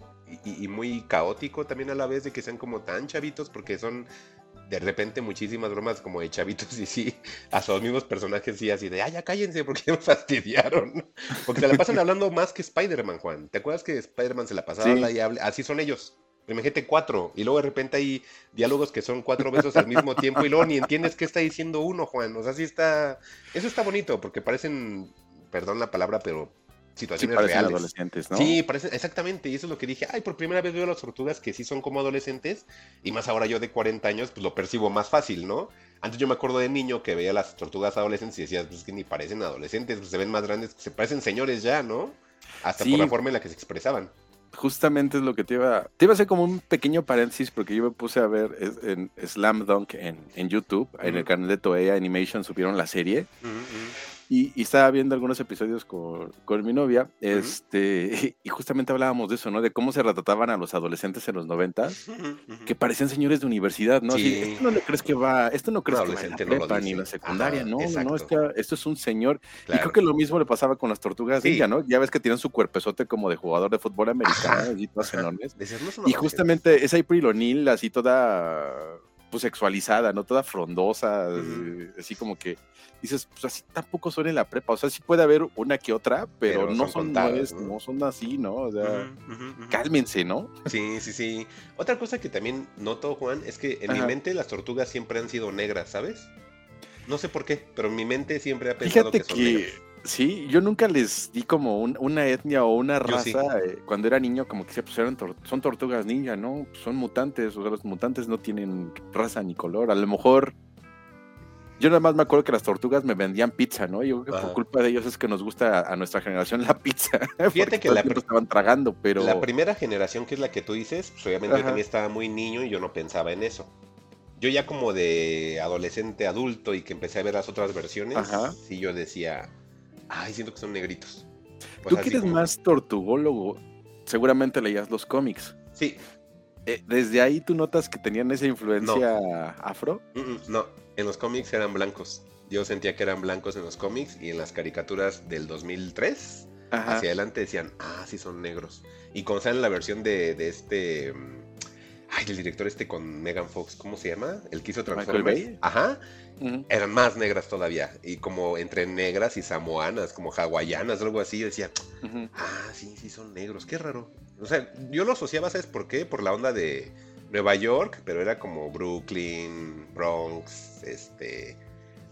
y, 0.44 0.68
muy 0.68 1.02
caótico 1.02 1.66
también 1.66 1.90
a 1.90 1.94
la 1.94 2.06
vez 2.06 2.24
de 2.24 2.32
que 2.32 2.42
sean 2.42 2.56
como 2.56 2.80
tan 2.80 3.06
chavitos 3.06 3.50
porque 3.50 3.78
son 3.78 4.06
de 4.68 4.78
repente 4.78 5.20
muchísimas 5.20 5.70
bromas 5.70 6.00
como 6.00 6.20
de 6.20 6.30
chavitos 6.30 6.78
y 6.78 6.86
sí, 6.86 7.14
a 7.50 7.62
sus 7.62 7.80
mismos 7.80 8.04
personajes 8.04 8.58
sí 8.58 8.70
así 8.70 8.88
de, 8.88 9.02
ay, 9.02 9.12
ya 9.12 9.22
cállense 9.22 9.64
porque 9.64 9.90
me 9.90 9.96
fastidiaron. 9.96 11.06
Porque 11.46 11.60
se 11.60 11.68
la 11.68 11.76
pasan 11.76 11.98
hablando 11.98 12.30
más 12.30 12.52
que 12.52 12.62
Spider-Man, 12.62 13.18
Juan. 13.18 13.48
¿Te 13.48 13.58
acuerdas 13.58 13.82
que 13.82 13.96
Spider-Man 13.98 14.46
se 14.46 14.54
la 14.54 14.64
pasaba 14.64 15.08
sí. 15.08 15.14
y 15.14 15.20
hable? 15.20 15.40
Así 15.40 15.62
son 15.62 15.80
ellos. 15.80 16.16
Imagínate 16.46 16.86
cuatro, 16.86 17.32
y 17.36 17.44
luego 17.44 17.58
de 17.58 17.64
repente 17.64 17.98
hay 17.98 18.22
diálogos 18.54 18.90
que 18.90 19.02
son 19.02 19.22
cuatro 19.22 19.50
besos 19.50 19.76
al 19.76 19.86
mismo 19.86 20.16
tiempo, 20.16 20.44
y 20.44 20.48
luego 20.48 20.64
ni 20.64 20.78
entiendes 20.78 21.14
qué 21.14 21.26
está 21.26 21.40
diciendo 21.40 21.80
uno, 21.80 22.06
Juan. 22.06 22.34
O 22.36 22.42
sea, 22.42 22.54
sí 22.54 22.62
está. 22.62 23.18
Eso 23.52 23.66
está 23.66 23.82
bonito, 23.82 24.20
porque 24.20 24.40
parecen, 24.40 25.12
perdón 25.50 25.78
la 25.78 25.90
palabra, 25.90 26.20
pero 26.20 26.50
situaciones 26.98 27.38
sí, 27.38 27.46
reales. 27.46 27.70
adolescentes, 27.70 28.30
¿no? 28.30 28.36
Sí, 28.36 28.62
parece, 28.62 28.88
exactamente, 28.88 29.48
y 29.48 29.54
eso 29.54 29.66
es 29.66 29.70
lo 29.70 29.78
que 29.78 29.86
dije, 29.86 30.06
ay, 30.10 30.20
por 30.20 30.36
primera 30.36 30.60
vez 30.60 30.72
veo 30.72 30.86
las 30.86 30.98
tortugas 30.98 31.40
que 31.40 31.52
sí 31.52 31.64
son 31.64 31.80
como 31.80 32.00
adolescentes, 32.00 32.66
y 33.02 33.12
más 33.12 33.28
ahora 33.28 33.46
yo 33.46 33.58
de 33.60 33.70
40 33.70 34.06
años, 34.08 34.30
pues 34.30 34.42
lo 34.42 34.54
percibo 34.54 34.90
más 34.90 35.08
fácil, 35.08 35.46
¿no? 35.46 35.68
Antes 36.00 36.18
yo 36.18 36.28
me 36.28 36.34
acuerdo 36.34 36.58
de 36.58 36.68
niño 36.68 37.02
que 37.02 37.14
veía 37.14 37.32
las 37.32 37.56
tortugas 37.56 37.96
adolescentes 37.96 38.38
y 38.38 38.42
decías, 38.42 38.66
pues 38.66 38.84
que 38.84 38.92
ni 38.92 39.04
parecen 39.04 39.42
adolescentes, 39.42 39.98
pues 39.98 40.10
se 40.10 40.18
ven 40.18 40.30
más 40.30 40.42
grandes, 40.42 40.74
se 40.76 40.90
parecen 40.90 41.22
señores 41.22 41.62
ya, 41.62 41.82
¿no? 41.82 42.12
Hasta 42.62 42.84
sí. 42.84 42.90
por 42.90 43.00
la 43.00 43.08
forma 43.08 43.28
en 43.30 43.34
la 43.34 43.40
que 43.40 43.48
se 43.48 43.54
expresaban. 43.54 44.10
Justamente 44.54 45.18
es 45.18 45.22
lo 45.22 45.34
que 45.34 45.44
te 45.44 45.54
iba, 45.54 45.88
te 45.96 46.06
iba 46.06 46.12
a 46.12 46.14
hacer 46.14 46.26
como 46.26 46.42
un 46.42 46.60
pequeño 46.60 47.02
paréntesis 47.04 47.50
porque 47.50 47.74
yo 47.74 47.84
me 47.84 47.90
puse 47.90 48.18
a 48.18 48.26
ver 48.26 48.56
en 48.82 49.10
Slam 49.24 49.66
Dunk 49.66 49.94
en, 49.94 50.16
en 50.34 50.48
YouTube, 50.48 50.88
uh 50.94 50.96
-huh. 50.96 51.08
en 51.08 51.16
el 51.16 51.24
canal 51.24 51.48
de 51.48 51.58
Toei 51.58 51.90
Animation 51.90 52.44
subieron 52.44 52.76
la 52.76 52.86
serie. 52.86 53.26
Uh 53.42 53.46
-huh. 53.46 54.07
Y, 54.28 54.52
y, 54.54 54.62
estaba 54.62 54.90
viendo 54.90 55.14
algunos 55.14 55.40
episodios 55.40 55.84
con, 55.84 56.32
con 56.44 56.64
mi 56.64 56.72
novia, 56.72 57.02
uh 57.02 57.24
-huh. 57.24 57.38
este, 57.38 58.36
y 58.42 58.48
justamente 58.48 58.92
hablábamos 58.92 59.28
de 59.30 59.36
eso, 59.36 59.50
¿no? 59.50 59.62
De 59.62 59.70
cómo 59.70 59.92
se 59.92 60.02
retrataban 60.02 60.50
a 60.50 60.56
los 60.56 60.74
adolescentes 60.74 61.26
en 61.28 61.36
los 61.36 61.46
90, 61.46 61.82
uh 61.82 61.86
-huh. 61.86 62.64
que 62.64 62.74
parecían 62.74 63.08
señores 63.08 63.40
de 63.40 63.46
universidad, 63.46 64.02
¿no? 64.02 64.12
Sí. 64.14 64.40
Así, 64.42 64.52
esto 64.52 64.64
no 64.64 64.70
le 64.70 64.80
crees 64.80 65.02
que 65.02 65.14
va, 65.14 65.48
esto 65.48 65.70
no 65.70 65.82
crees 65.82 66.00
que 66.00 66.14
va 66.14 66.20
en 66.22 66.30
la 66.30 66.36
prepa 66.36 66.78
no 66.78 66.80
ni 66.80 66.94
la 66.94 67.06
secundaria, 67.06 67.60
Ajá, 67.62 67.70
no, 67.70 67.80
exacto. 67.80 68.10
no, 68.10 68.16
es 68.16 68.22
que 68.22 68.36
esto 68.60 68.74
es 68.74 68.86
un 68.86 68.96
señor. 68.96 69.40
Claro. 69.66 69.78
Y 69.78 69.80
creo 69.80 69.92
que 69.92 70.02
lo 70.02 70.14
mismo 70.14 70.38
le 70.38 70.44
pasaba 70.44 70.76
con 70.76 70.90
las 70.90 71.00
tortugas 71.00 71.42
sí. 71.42 71.50
ninja, 71.50 71.66
¿no? 71.66 71.86
Ya 71.86 71.98
ves 71.98 72.10
que 72.10 72.20
tienen 72.20 72.38
su 72.38 72.50
cuerpezote 72.50 73.06
como 73.06 73.30
de 73.30 73.36
jugador 73.36 73.70
de 73.70 73.78
fútbol 73.78 74.10
americano, 74.10 74.72
y 74.76 74.86
todas 74.88 75.12
enormes. 75.14 75.56
Y 76.06 76.12
justamente 76.12 76.84
esa 76.84 76.98
April 76.98 77.26
O'Neil, 77.26 77.68
así 77.68 77.90
toda 77.90 78.98
pues 79.30 79.42
sexualizada, 79.42 80.12
¿no? 80.12 80.24
Toda 80.24 80.42
frondosa, 80.42 81.28
así 81.98 82.14
como 82.14 82.36
que 82.38 82.56
dices, 83.00 83.28
pues 83.30 83.44
así 83.44 83.62
tampoco 83.72 84.10
son 84.10 84.26
en 84.26 84.34
la 84.34 84.48
prepa, 84.48 84.72
o 84.72 84.76
sea, 84.76 84.90
sí 84.90 85.00
puede 85.04 85.22
haber 85.22 85.46
una 85.54 85.78
que 85.78 85.92
otra, 85.92 86.26
pero, 86.38 86.60
pero 86.60 86.70
no 86.70 86.84
son, 86.84 86.90
son 86.90 87.04
contadas, 87.06 87.52
¿no? 87.52 87.60
no 87.60 87.80
son 87.80 88.02
así, 88.02 88.38
¿no? 88.38 88.54
O 88.54 88.72
sea, 88.72 88.82
uh 88.82 89.32
-huh, 89.32 89.68
cálmense, 89.68 90.24
¿no? 90.24 90.50
Sí, 90.66 91.00
sí, 91.00 91.12
sí. 91.12 91.46
Otra 91.76 91.98
cosa 91.98 92.20
que 92.20 92.28
también 92.28 92.66
noto, 92.76 93.14
Juan, 93.14 93.42
es 93.46 93.58
que 93.58 93.78
en 93.82 93.90
Ajá. 93.90 94.00
mi 94.00 94.06
mente 94.06 94.34
las 94.34 94.48
tortugas 94.48 94.88
siempre 94.88 95.18
han 95.18 95.28
sido 95.28 95.52
negras, 95.52 95.90
¿sabes? 95.90 96.28
No 97.06 97.18
sé 97.18 97.28
por 97.28 97.44
qué, 97.44 97.64
pero 97.74 97.88
en 97.88 97.96
mi 97.96 98.04
mente 98.04 98.40
siempre 98.40 98.70
ha 98.70 98.78
pensado 98.78 99.10
Fíjate 99.12 99.18
que 99.18 99.24
son 99.24 99.36
que... 99.36 99.44
negras. 99.44 99.87
Sí, 100.04 100.46
yo 100.48 100.60
nunca 100.60 100.88
les 100.88 101.32
di 101.32 101.42
como 101.42 101.80
un, 101.80 101.96
una 102.00 102.26
etnia 102.26 102.64
o 102.64 102.74
una 102.74 102.98
raza. 102.98 103.22
Sí. 103.22 103.32
Eh, 103.32 103.78
cuando 103.84 104.06
era 104.08 104.18
niño, 104.18 104.46
como 104.46 104.66
que 104.66 104.72
se 104.72 104.82
pusieron, 104.82 105.16
tor 105.16 105.36
son 105.44 105.60
tortugas 105.60 106.06
ninja, 106.06 106.36
¿no? 106.36 106.66
Son 106.72 106.96
mutantes, 106.96 107.56
o 107.56 107.62
sea, 107.62 107.70
los 107.70 107.84
mutantes 107.84 108.28
no 108.28 108.38
tienen 108.38 108.92
raza 109.12 109.42
ni 109.42 109.54
color. 109.54 109.90
A 109.90 109.94
lo 109.94 110.06
mejor. 110.06 110.54
Yo 111.80 111.90
nada 111.90 112.00
más 112.00 112.16
me 112.16 112.22
acuerdo 112.22 112.42
que 112.42 112.50
las 112.50 112.64
tortugas 112.64 113.04
me 113.04 113.14
vendían 113.14 113.52
pizza, 113.52 113.86
¿no? 113.86 114.02
Yo 114.02 114.24
creo 114.24 114.34
que 114.34 114.42
por 114.42 114.52
culpa 114.52 114.82
de 114.82 114.88
ellos 114.88 115.06
es 115.06 115.16
que 115.16 115.28
nos 115.28 115.44
gusta 115.44 115.78
a, 115.78 115.92
a 115.92 115.96
nuestra 115.96 116.20
generación 116.20 116.62
la 116.62 116.76
pizza. 116.76 117.20
Fíjate 117.52 117.78
que 117.78 117.88
la 117.88 118.00
estaban 118.00 118.48
tragando, 118.48 118.94
pero. 119.00 119.22
La 119.22 119.40
primera 119.40 119.76
generación, 119.76 120.26
que 120.26 120.34
es 120.34 120.40
la 120.40 120.50
que 120.50 120.60
tú 120.60 120.72
dices, 120.72 121.12
pues 121.12 121.26
obviamente 121.26 121.54
Ajá. 121.54 121.58
yo 121.58 121.66
también 121.66 121.84
estaba 121.84 122.08
muy 122.08 122.28
niño 122.28 122.64
y 122.64 122.68
yo 122.68 122.80
no 122.80 122.92
pensaba 122.92 123.32
en 123.32 123.44
eso 123.44 123.64
yo 124.40 124.48
ya 124.48 124.66
como 124.66 124.92
de 124.92 125.60
adolescente 125.60 126.26
adulto 126.26 126.74
y 126.74 126.82
que 126.82 126.92
empecé 126.92 127.18
a 127.18 127.22
ver 127.22 127.34
las 127.34 127.48
otras 127.48 127.74
versiones, 127.74 128.16
Ajá. 128.16 128.52
sí 128.52 128.78
yo 128.78 128.92
decía, 128.92 129.48
ay, 130.08 130.32
siento 130.32 130.52
que 130.52 130.60
son 130.60 130.72
negritos. 130.72 131.26
Pues 131.82 131.94
Tú 131.94 132.00
que 132.00 132.08
eres 132.10 132.20
como... 132.20 132.34
más 132.34 132.58
tortugólogo, 132.58 133.58
seguramente 134.04 134.60
leías 134.60 134.90
los 134.90 135.06
cómics. 135.06 135.54
Sí. 135.72 135.96
Eh, 136.66 136.82
¿Desde 136.86 137.22
ahí 137.22 137.40
tú 137.40 137.54
notas 137.54 137.88
que 137.88 137.98
tenían 137.98 138.30
esa 138.30 138.46
influencia 138.46 139.20
no. 139.20 139.54
afro? 139.58 140.02
Mm 140.14 140.20
-mm, 140.20 140.48
no, 140.48 140.66
en 140.96 141.06
los 141.06 141.16
cómics 141.16 141.52
eran 141.52 141.72
blancos. 141.72 142.22
Yo 142.50 142.64
sentía 142.64 142.96
que 142.96 143.02
eran 143.02 143.20
blancos 143.20 143.56
en 143.56 143.62
los 143.62 143.76
cómics 143.76 144.18
y 144.20 144.30
en 144.30 144.38
las 144.38 144.52
caricaturas 144.52 145.28
del 145.28 145.46
2003 145.46 146.48
Ajá. 146.70 146.96
hacia 146.96 147.08
adelante 147.10 147.40
decían, 147.40 147.72
ah, 147.78 148.04
sí 148.06 148.18
son 148.18 148.42
negros. 148.42 148.82
Y 149.14 149.22
como 149.22 149.40
sale 149.40 149.60
la 149.60 149.68
versión 149.68 150.02
de, 150.02 150.34
de 150.34 150.48
este 150.48 151.12
mm, 151.12 151.47
Ay, 152.10 152.24
el 152.28 152.36
director 152.38 152.66
este 152.66 152.88
con 152.88 153.22
Megan 153.22 153.48
Fox, 153.48 153.76
¿cómo 153.76 153.96
se 153.96 154.08
llama? 154.08 154.42
El 154.50 154.62
que 154.62 154.70
hizo 154.70 154.82
Transformers. 154.82 155.58
Ajá. 155.60 156.00
Uh 156.40 156.44
-huh. 156.44 156.66
Eran 156.68 156.90
más 156.90 157.16
negras 157.16 157.48
todavía. 157.48 157.92
Y 158.02 158.16
como 158.16 158.56
entre 158.56 158.86
negras 158.86 159.36
y 159.36 159.42
samoanas, 159.42 160.12
como 160.12 160.32
hawaianas, 160.32 161.02
algo 161.02 161.20
así. 161.20 161.38
Yo 161.38 161.46
decía, 161.46 161.70
uh 162.02 162.06
-huh. 162.06 162.30
ah, 162.34 162.70
sí, 162.72 162.94
sí, 162.98 163.10
son 163.10 163.34
negros. 163.34 163.66
Qué 163.66 163.76
raro. 163.76 164.10
O 164.40 164.46
sea, 164.46 164.72
yo 164.90 165.04
lo 165.04 165.12
asociaba, 165.12 165.50
¿sabes 165.50 165.66
por 165.66 165.86
qué? 165.86 166.06
Por 166.06 166.22
la 166.22 166.32
onda 166.32 166.52
de 166.52 166.90
Nueva 167.30 167.54
York, 167.56 168.00
pero 168.04 168.22
era 168.22 168.38
como 168.38 168.70
Brooklyn, 168.70 169.86
Bronx, 169.94 170.82
este. 170.84 171.56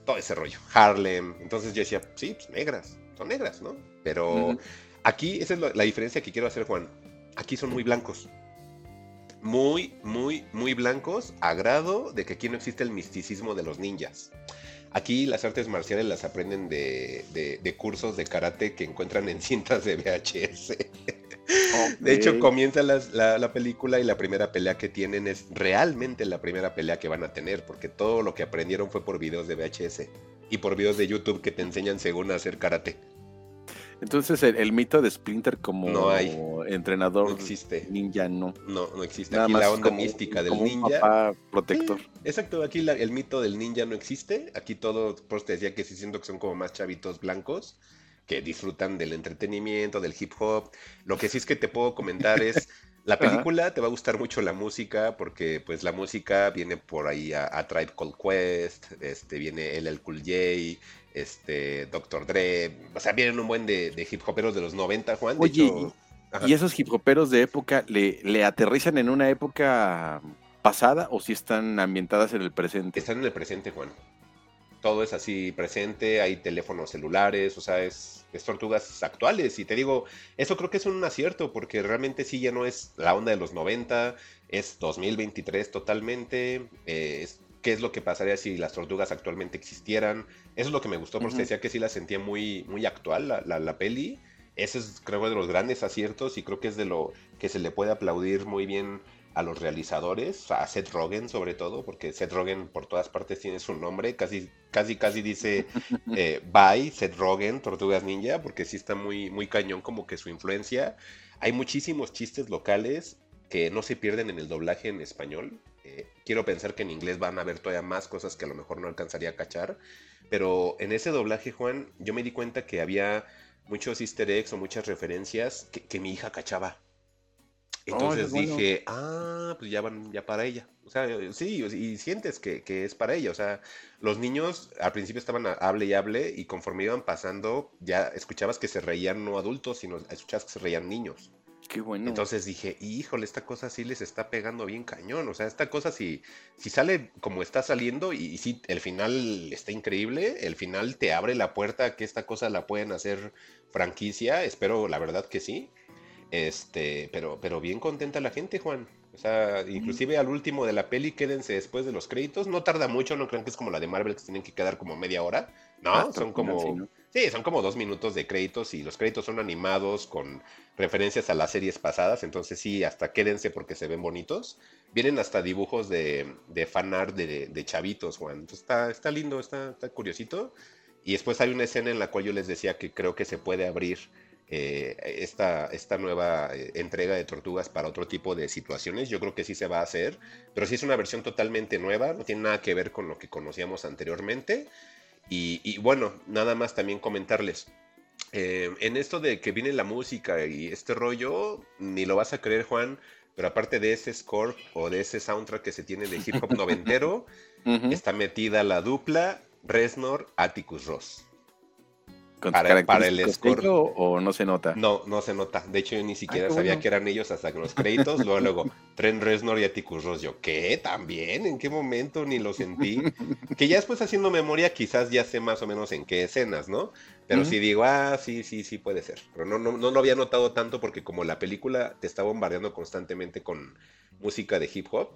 Todo 0.05 0.18
ese 0.18 0.35
rollo. 0.35 0.59
Harlem. 0.74 1.35
Entonces 1.40 1.73
yo 1.73 1.81
decía, 1.81 2.01
sí, 2.16 2.35
pues 2.35 2.51
negras. 2.51 2.97
son 3.16 3.28
negras, 3.28 3.62
¿no? 3.62 3.77
Pero 4.05 4.56
aquí, 5.05 5.40
esa 5.40 5.55
es 5.55 5.60
la 5.60 5.85
diferencia 5.85 6.23
que 6.23 6.32
quiero 6.32 6.47
hacer, 6.47 6.64
Juan. 6.64 6.89
Aquí 7.36 7.56
son 7.56 7.70
muy 7.70 7.82
blancos. 7.82 8.28
Muy, 9.42 9.94
muy, 10.02 10.44
muy 10.52 10.74
blancos, 10.74 11.34
a 11.40 11.54
grado 11.54 12.12
de 12.12 12.24
que 12.24 12.34
aquí 12.34 12.48
no 12.48 12.56
existe 12.56 12.82
el 12.82 12.90
misticismo 12.90 13.54
de 13.54 13.62
los 13.62 13.78
ninjas. 13.78 14.32
Aquí 14.92 15.26
las 15.26 15.44
artes 15.44 15.68
marciales 15.68 16.06
las 16.06 16.24
aprenden 16.24 16.68
de, 16.68 17.74
cursos 17.76 18.16
de 18.16 18.24
karate 18.24 18.74
que 18.74 18.84
encuentran 18.84 19.28
en 19.28 19.42
cintas 19.42 19.84
de 19.84 19.96
VHS. 19.96 20.76
De 22.00 22.14
hecho, 22.14 22.40
comienza 22.40 22.82
la, 22.82 23.52
película 23.52 24.00
y 24.00 24.04
la 24.04 24.16
primera 24.16 24.52
pelea 24.52 24.78
que 24.78 24.88
tienen 24.88 25.26
es 25.26 25.46
realmente 25.50 26.24
la 26.24 26.40
primera 26.40 26.74
pelea 26.74 26.98
que 26.98 27.08
van 27.08 27.22
a 27.24 27.32
tener, 27.32 27.64
porque 27.64 27.88
todo 27.88 28.22
lo 28.22 28.34
que 28.34 28.42
aprendieron 28.42 28.90
fue 28.90 29.04
por 29.04 29.18
videos 29.18 29.46
de 29.46 29.54
VHS 29.54 30.08
y 30.50 30.58
por 30.58 30.76
videos 30.76 30.96
de 30.96 31.06
YouTube 31.06 31.42
que 31.42 31.52
te 31.52 31.62
enseñan 31.62 32.00
según 32.00 32.30
hacer 32.30 32.58
karate. 32.58 32.96
Entonces 34.01 34.43
el, 34.43 34.73
mito 34.73 35.01
de 35.01 35.10
Splinter 35.10 35.59
como 35.59 36.64
entrenador 36.64 37.32
existe. 37.32 37.86
ninja 37.90 38.28
no. 38.28 38.52
No, 38.66 38.89
no 38.94 39.02
existe. 39.02 39.39
aquí 39.39 39.52
la 39.52 39.70
onda 39.70 39.90
mística 39.90 40.43
del 40.43 40.62
ninja. 40.62 41.32
protector. 41.51 41.98
exacto, 42.24 42.62
aquí 42.62 42.86
el 42.86 43.10
mito 43.10 43.40
del 43.40 43.59
ninja 43.59 43.86
no 43.86 43.94
existe. 43.94 44.52
Aquí 44.55 44.74
todo, 44.74 45.16
por 45.16 45.43
te 45.43 45.52
decía 45.52 45.74
que 45.74 45.85
sí 45.85 45.97
siento 45.97 46.20
que 46.20 46.27
son 46.27 46.39
como 46.39 46.55
más 46.55 46.73
chavitos 46.73 47.20
blancos 47.20 47.78
que 48.27 48.43
disfrutan 48.43 48.98
del 48.98 49.12
entretenimiento, 49.12 50.01
del 50.01 50.14
hip 50.18 50.32
hop. 50.39 50.70
Lo 51.05 51.16
que 51.16 51.28
sí 51.28 51.39
es 51.39 51.47
que 51.47 51.56
te 51.56 51.68
puedo 51.68 51.94
comentar 51.94 52.43
es 52.43 52.68
la 53.05 53.18
película 53.18 53.73
te 53.73 53.81
va 53.81 53.86
a 53.86 53.90
gustar 53.90 54.18
mucho 54.18 54.43
la 54.43 54.52
música 54.52 55.16
porque 55.16 55.60
pues 55.64 55.85
la 55.85 55.93
música 55.93 56.51
viene 56.51 56.77
por 56.77 57.06
ahí 57.06 57.32
a, 57.32 57.66
Tribe 57.68 57.93
Called 57.97 58.14
Quest, 58.20 59.01
este 59.01 59.39
viene 59.39 59.77
el 59.77 60.01
Cool 60.01 60.18
J, 60.18 60.78
este 61.16 61.86
Dr. 61.86 62.26
Dre, 62.26 62.76
o 62.94 63.01
sea, 63.01 63.12
vienen 63.12 63.40
un 63.40 63.48
buen 63.48 63.66
de, 63.66 64.09
hip 64.10 64.22
hoperos 64.26 64.55
de 64.55 64.60
los 64.60 64.74
90, 64.74 65.16
Juan. 65.16 65.36
Oye, 65.40 65.72
¿y 66.47 66.52
esos 66.52 66.78
hip 66.78 66.93
hoperos 66.93 67.30
de 67.30 67.43
época 67.43 67.84
le, 67.88 68.20
le 68.22 68.44
aterrizan 68.44 68.98
en 68.98 69.09
una 69.09 69.30
época 69.30 70.20
pasada 70.62 71.09
o 71.10 71.20
si 71.20 71.32
están 71.32 71.80
ambientadas 71.80 72.32
en 72.34 72.43
el 72.43 72.52
presente? 72.52 72.98
Están 72.98 73.18
en 73.18 73.24
el 73.24 73.32
presente, 73.32 73.70
Juan 73.70 73.90
todo 74.86 75.02
es 75.02 75.12
así 75.12 75.51
presente, 75.51 76.20
hay 76.20 76.36
teléfonos 76.36 76.90
celulares, 76.90 77.59
o 77.59 77.60
sea, 77.60 77.82
es, 77.82 78.24
tortugas 78.44 79.02
actuales. 79.02 79.59
Y 79.59 79.64
te 79.64 79.74
digo, 79.74 80.05
eso 80.36 80.56
creo 80.56 80.70
que 80.70 80.76
es 80.76 80.86
un 80.86 81.02
acierto, 81.02 81.52
porque 81.52 81.82
realmente 81.82 82.22
sí 82.22 82.38
ya 82.38 82.52
no 82.52 82.66
es 82.66 82.93
la 82.97 83.14
onda 83.14 83.32
de 83.32 83.36
los 83.36 83.52
90, 83.52 84.14
es 84.48 84.78
2023 84.78 85.72
totalmente. 85.72 86.68
Eh, 86.86 87.26
¿Qué 87.66 87.72
es 87.72 87.80
lo 87.80 87.90
que 87.90 88.01
pasaría 88.01 88.36
si 88.36 88.56
las 88.56 88.74
tortugas 88.74 89.10
actualmente 89.10 89.59
existieran? 89.59 90.24
Eso 90.55 90.68
es 90.68 90.72
lo 90.72 90.80
que 90.80 90.86
me 90.88 90.98
gustó, 90.98 91.18
porque 91.18 91.38
decía 91.38 91.60
que 91.60 91.68
sí 91.68 91.80
la 91.80 91.88
sentía 91.88 92.20
muy, 92.20 92.62
muy 92.68 92.86
actual 92.86 93.26
la, 93.26 93.59
la, 93.59 93.76
peli. 93.76 94.20
Ese 94.55 94.78
es, 94.78 95.02
creo, 95.02 95.28
de 95.28 95.34
los 95.34 95.48
grandes 95.48 95.82
aciertos 95.82 96.38
y 96.38 96.44
creo 96.44 96.60
que 96.60 96.68
es 96.68 96.76
de 96.76 96.84
lo 96.84 97.12
que 97.40 97.48
se 97.48 97.59
le 97.59 97.72
puede 97.72 97.90
aplaudir 97.90 98.47
muy 98.47 98.66
bien 98.66 99.01
a 99.34 99.43
los 99.43 99.59
realizadores, 99.59 100.48
a 100.52 100.64
Seth 100.68 100.93
Rogen 100.93 101.28
sobre 101.28 101.55
todo, 101.55 101.84
porque 101.84 102.12
Seth 102.12 102.32
Rogen 102.32 102.68
por 102.68 102.86
todas 102.86 103.09
partes 103.09 103.40
tiene 103.40 103.59
su 103.59 103.74
nombre, 103.74 104.14
casi, 104.14 104.48
casi, 104.70 104.94
casi 104.94 105.20
dice 105.20 105.66
eh, 106.14 106.40
bye, 106.52 106.93
Seth 106.93 107.16
Rogen, 107.16 107.60
Tortugas 107.60 108.05
Ninja, 108.05 108.43
porque 108.43 108.64
sí 108.64 108.76
está 108.76 108.94
muy, 108.94 109.28
muy 109.28 109.48
cañón 109.48 109.80
como 109.80 110.06
que 110.06 110.18
su 110.18 110.28
influencia. 110.28 110.97
Hay 111.40 111.51
muchísimos 111.51 112.12
chistes 112.12 112.48
locales 112.48 113.16
que 113.48 113.72
no 113.72 113.82
se 113.82 113.97
pierden 113.97 114.30
en 114.30 114.38
el 114.38 114.47
doblaje 114.47 114.86
en 114.86 115.01
español. 115.01 115.60
Eh, 115.86 116.12
quiero 116.24 116.44
pensar 116.44 116.74
que 116.74 116.82
en 116.82 116.90
inglés 116.90 117.18
van 117.18 117.38
a 117.38 117.42
haber 117.42 117.58
todavía 117.60 117.82
más 117.82 118.08
cosas 118.08 118.36
que 118.36 118.44
a 118.44 118.48
lo 118.48 118.54
mejor 118.54 118.80
no 118.80 118.88
alcanzaría 118.88 119.30
a 119.30 119.36
cachar, 119.36 119.78
pero 120.30 120.76
en 120.80 120.92
ese 120.92 121.10
doblaje, 121.10 121.52
Juan, 121.52 121.92
yo 121.98 122.12
me 122.12 122.22
di 122.22 122.32
cuenta 122.32 122.66
que 122.66 122.80
había 122.80 123.24
muchos 123.66 124.00
easter 124.00 124.30
eggs 124.30 124.52
o 124.52 124.56
muchas 124.56 124.86
referencias 124.86 125.68
que 125.88 126.00
mi 126.00 126.12
hija 126.12 126.30
cachaba. 126.30 126.78
Entonces 127.86 128.32
dije, 128.32 128.82
ah, 128.86 129.54
pues 129.58 129.70
ya 129.70 129.80
van 129.80 130.12
ya 130.12 130.26
para 130.26 130.44
ella. 130.44 130.68
O 130.84 130.90
sea, 130.90 131.06
sí, 131.32 131.64
y 131.64 131.96
sientes 131.96 132.40
que, 132.40 132.62
es 132.84 132.94
para 132.96 133.14
ella. 133.14 133.30
O 133.30 133.34
sea, 133.34 133.60
los 134.00 134.18
niños 134.18 134.70
al 134.80 134.92
principio 134.92 135.20
estaban 135.20 135.46
a, 135.46 135.52
hable 135.52 135.86
y 135.86 135.94
hable 135.94 136.34
y 136.36 136.46
conforme 136.46 136.84
iban 136.84 137.04
pasando, 137.04 137.70
ya 137.80 138.08
escuchabas 138.08 138.58
que 138.58 138.66
se 138.66 138.80
reían 138.80 139.24
no 139.24 139.38
adultos, 139.38 139.78
sino 139.78 139.98
escuchabas 140.10 140.46
que 140.46 140.52
se 140.52 140.58
reían 140.58 140.88
niños. 140.88 141.30
Qué 141.68 141.80
bueno. 141.80 142.09
Entonces 142.09 142.44
dije, 142.44 142.76
híjole, 142.80 143.24
esta 143.24 143.44
cosa 143.44 143.70
sí 143.70 143.84
les 143.84 144.01
está 144.01 144.30
pegando 144.30 144.66
bien 144.66 144.84
cañón. 144.84 145.28
O 145.28 145.34
sea, 145.34 145.47
esta 145.47 145.68
cosa 145.68 145.90
si, 145.90 146.22
si 146.56 146.70
sale 146.70 147.10
como 147.20 147.43
está 147.43 147.62
saliendo 147.62 148.12
y, 148.12 148.24
y 148.24 148.38
sí, 148.38 148.62
el 148.68 148.80
final 148.80 149.52
está 149.52 149.72
increíble, 149.72 150.47
el 150.47 150.55
final 150.56 150.97
te 150.97 151.12
abre 151.12 151.34
la 151.34 151.55
puerta 151.55 151.84
a 151.84 151.97
que 151.97 152.05
esta 152.05 152.24
cosa 152.24 152.51
la 152.51 152.66
pueden 152.66 152.93
hacer 152.93 153.32
franquicia. 153.70 154.44
Espero, 154.44 154.88
la 154.88 154.98
verdad 154.98 155.26
que 155.26 155.40
sí. 155.40 155.70
Este, 156.30 157.09
pero, 157.12 157.38
pero 157.40 157.60
bien 157.60 157.80
contenta 157.80 158.20
la 158.20 158.30
gente, 158.30 158.59
Juan. 158.59 158.88
O 159.14 159.18
sea, 159.18 159.62
inclusive 159.66 160.18
al 160.18 160.28
último 160.28 160.66
de 160.66 160.74
la 160.74 160.90
peli, 160.90 161.12
quédense 161.12 161.55
después 161.55 161.86
de 161.86 161.93
los 161.93 162.06
créditos. 162.06 162.47
No 162.47 162.62
tarda 162.62 162.86
mucho, 162.86 163.16
no 163.16 163.28
crean 163.28 163.44
que 163.44 163.51
es 163.51 163.56
como 163.56 163.70
la 163.70 163.80
de 163.80 163.86
Marvel 163.86 164.14
que 164.14 164.22
tienen 164.22 164.43
que 164.43 164.52
quedar 164.52 164.76
como 164.76 164.94
media 164.97 165.22
hora. 165.22 165.52
No, 165.82 165.94
ah, 165.94 166.10
son 166.12 166.32
como. 166.32 166.88
Sí, 167.10 167.30
son 167.30 167.42
como 167.42 167.62
dos 167.62 167.76
minutos 167.76 168.14
de 168.14 168.26
créditos 168.26 168.74
y 168.74 168.82
los 168.82 168.98
créditos 168.98 169.24
son 169.24 169.38
animados 169.38 170.06
con 170.06 170.42
referencias 170.76 171.30
a 171.30 171.34
las 171.34 171.50
series 171.50 171.78
pasadas. 171.78 172.22
Entonces, 172.24 172.60
sí, 172.60 172.84
hasta 172.84 173.12
quédense 173.12 173.50
porque 173.50 173.74
se 173.74 173.86
ven 173.86 174.02
bonitos. 174.02 174.58
Vienen 174.92 175.18
hasta 175.18 175.40
dibujos 175.40 175.88
de, 175.88 176.34
de 176.48 176.66
fanart 176.66 177.14
de, 177.14 177.46
de, 177.46 177.64
chavitos, 177.64 178.18
Juan. 178.18 178.40
Entonces, 178.40 178.60
está, 178.60 178.90
está 178.90 179.10
lindo, 179.10 179.40
está, 179.40 179.70
está 179.70 179.88
curiosito. 179.88 180.52
Y 181.04 181.12
después 181.12 181.40
hay 181.40 181.52
una 181.52 181.64
escena 181.64 181.90
en 181.90 181.98
la 181.98 182.10
cual 182.10 182.24
yo 182.24 182.32
les 182.32 182.48
decía 182.48 182.76
que 182.76 182.92
creo 182.92 183.14
que 183.14 183.24
se 183.24 183.38
puede 183.38 183.66
abrir 183.66 183.98
eh, 184.48 184.96
esta, 185.18 185.66
esta 185.66 185.98
nueva 185.98 186.50
eh, 186.54 186.70
entrega 186.74 187.16
de 187.16 187.24
tortugas 187.24 187.68
para 187.68 187.88
otro 187.88 188.06
tipo 188.06 188.34
de 188.34 188.48
situaciones. 188.48 189.08
Yo 189.08 189.18
creo 189.18 189.34
que 189.34 189.42
sí 189.42 189.54
se 189.56 189.66
va 189.66 189.80
a 189.80 189.82
hacer, 189.82 190.18
pero 190.54 190.66
sí 190.66 190.76
es 190.76 190.84
una 190.84 190.94
versión 190.96 191.22
totalmente 191.22 191.78
nueva, 191.78 192.12
no 192.12 192.24
tiene 192.24 192.42
nada 192.42 192.60
que 192.60 192.74
ver 192.74 192.92
con 192.92 193.08
lo 193.08 193.18
que 193.18 193.28
conocíamos 193.28 193.84
anteriormente. 193.84 194.68
Y, 195.28 195.78
bueno, 195.78 196.12
nada 196.26 196.54
más 196.54 196.74
también 196.74 196.98
comentarles. 196.98 197.66
Eh, 198.32 198.74
en 198.80 198.96
esto 198.96 199.20
de 199.20 199.40
que 199.40 199.52
viene 199.52 199.72
la 199.72 199.84
música 199.84 200.46
y 200.46 200.68
este 200.68 200.94
rollo, 200.94 201.60
ni 201.78 202.06
lo 202.06 202.16
vas 202.16 202.32
a 202.32 202.40
creer, 202.40 202.64
Juan, 202.64 202.98
pero 203.34 203.48
aparte 203.48 203.80
de 203.80 203.92
ese 203.92 204.12
score 204.14 204.56
o 204.72 204.88
de 204.88 205.00
ese 205.00 205.20
soundtrack 205.20 205.62
que 205.62 205.72
se 205.72 205.82
tiene 205.82 206.06
de 206.06 206.16
hip 206.18 206.42
hop 206.42 206.52
noventero, 206.56 207.26
está 207.64 208.12
metida 208.12 208.62
la 208.62 208.80
dupla 208.80 209.42
Resnor 209.64 210.28
Atticus 210.36 210.86
Ross 210.86 211.25
para, 212.52 213.06
el 213.06 213.32
score. 213.32 213.62
O, 213.66 214.20
no 214.20 214.32
se 214.32 214.44
nota? 214.44 214.74
No, 214.77 215.02
no 215.06 215.20
se 215.23 215.35
nota. 215.35 215.64
De 215.66 215.78
hecho, 215.78 215.97
yo 215.97 216.02
ni 216.02 216.14
siquiera 216.14 216.51
sabía 216.51 216.78
que 216.81 216.89
eran 216.89 217.06
ellos 217.09 217.31
hasta 217.31 217.52
que 217.52 217.59
los 217.59 217.74
créditos. 217.74 218.24
luego, 218.24 218.40
luego, 218.40 218.70
Tren 218.94 219.20
Reznor 219.20 219.59
y 219.59 219.64
Atticus 219.64 220.05
Ross. 220.05 220.23
Yo, 220.23 220.40
¿qué? 220.40 220.81
¿También? 220.82 221.47
¿En 221.47 221.59
qué 221.59 221.68
momento? 221.70 222.24
Ni 222.24 222.39
lo 222.39 222.52
sentí. 222.52 223.02
que 223.56 223.68
ya 223.68 223.77
después 223.77 224.02
haciendo 224.02 224.31
memoria, 224.31 224.73
quizás 224.73 225.10
ya 225.10 225.24
sé 225.24 225.40
más 225.40 225.62
o 225.62 225.66
menos 225.66 225.93
en 225.93 226.05
qué 226.05 226.24
escenas, 226.24 226.68
¿no? 226.68 226.93
Pero 227.27 227.44
si 227.44 227.59
digo, 227.59 227.82
ah, 227.85 228.18
sí, 228.18 228.44
sí, 228.44 228.62
sí 228.62 228.78
puede 228.78 229.02
ser. 229.02 229.20
Pero 229.32 229.47
no, 229.47 229.59
no, 229.59 229.77
no 229.77 229.90
lo 229.90 229.98
había 229.98 230.14
notado 230.14 230.52
tanto 230.52 230.81
porque 230.81 231.02
como 231.02 231.24
la 231.24 231.39
película 231.39 231.97
te 232.01 232.06
está 232.06 232.23
bombardeando 232.23 232.73
constantemente 232.73 233.43
con 233.43 233.74
música 234.20 234.59
de 234.59 234.70
hip 234.73 234.86
hop, 234.93 235.10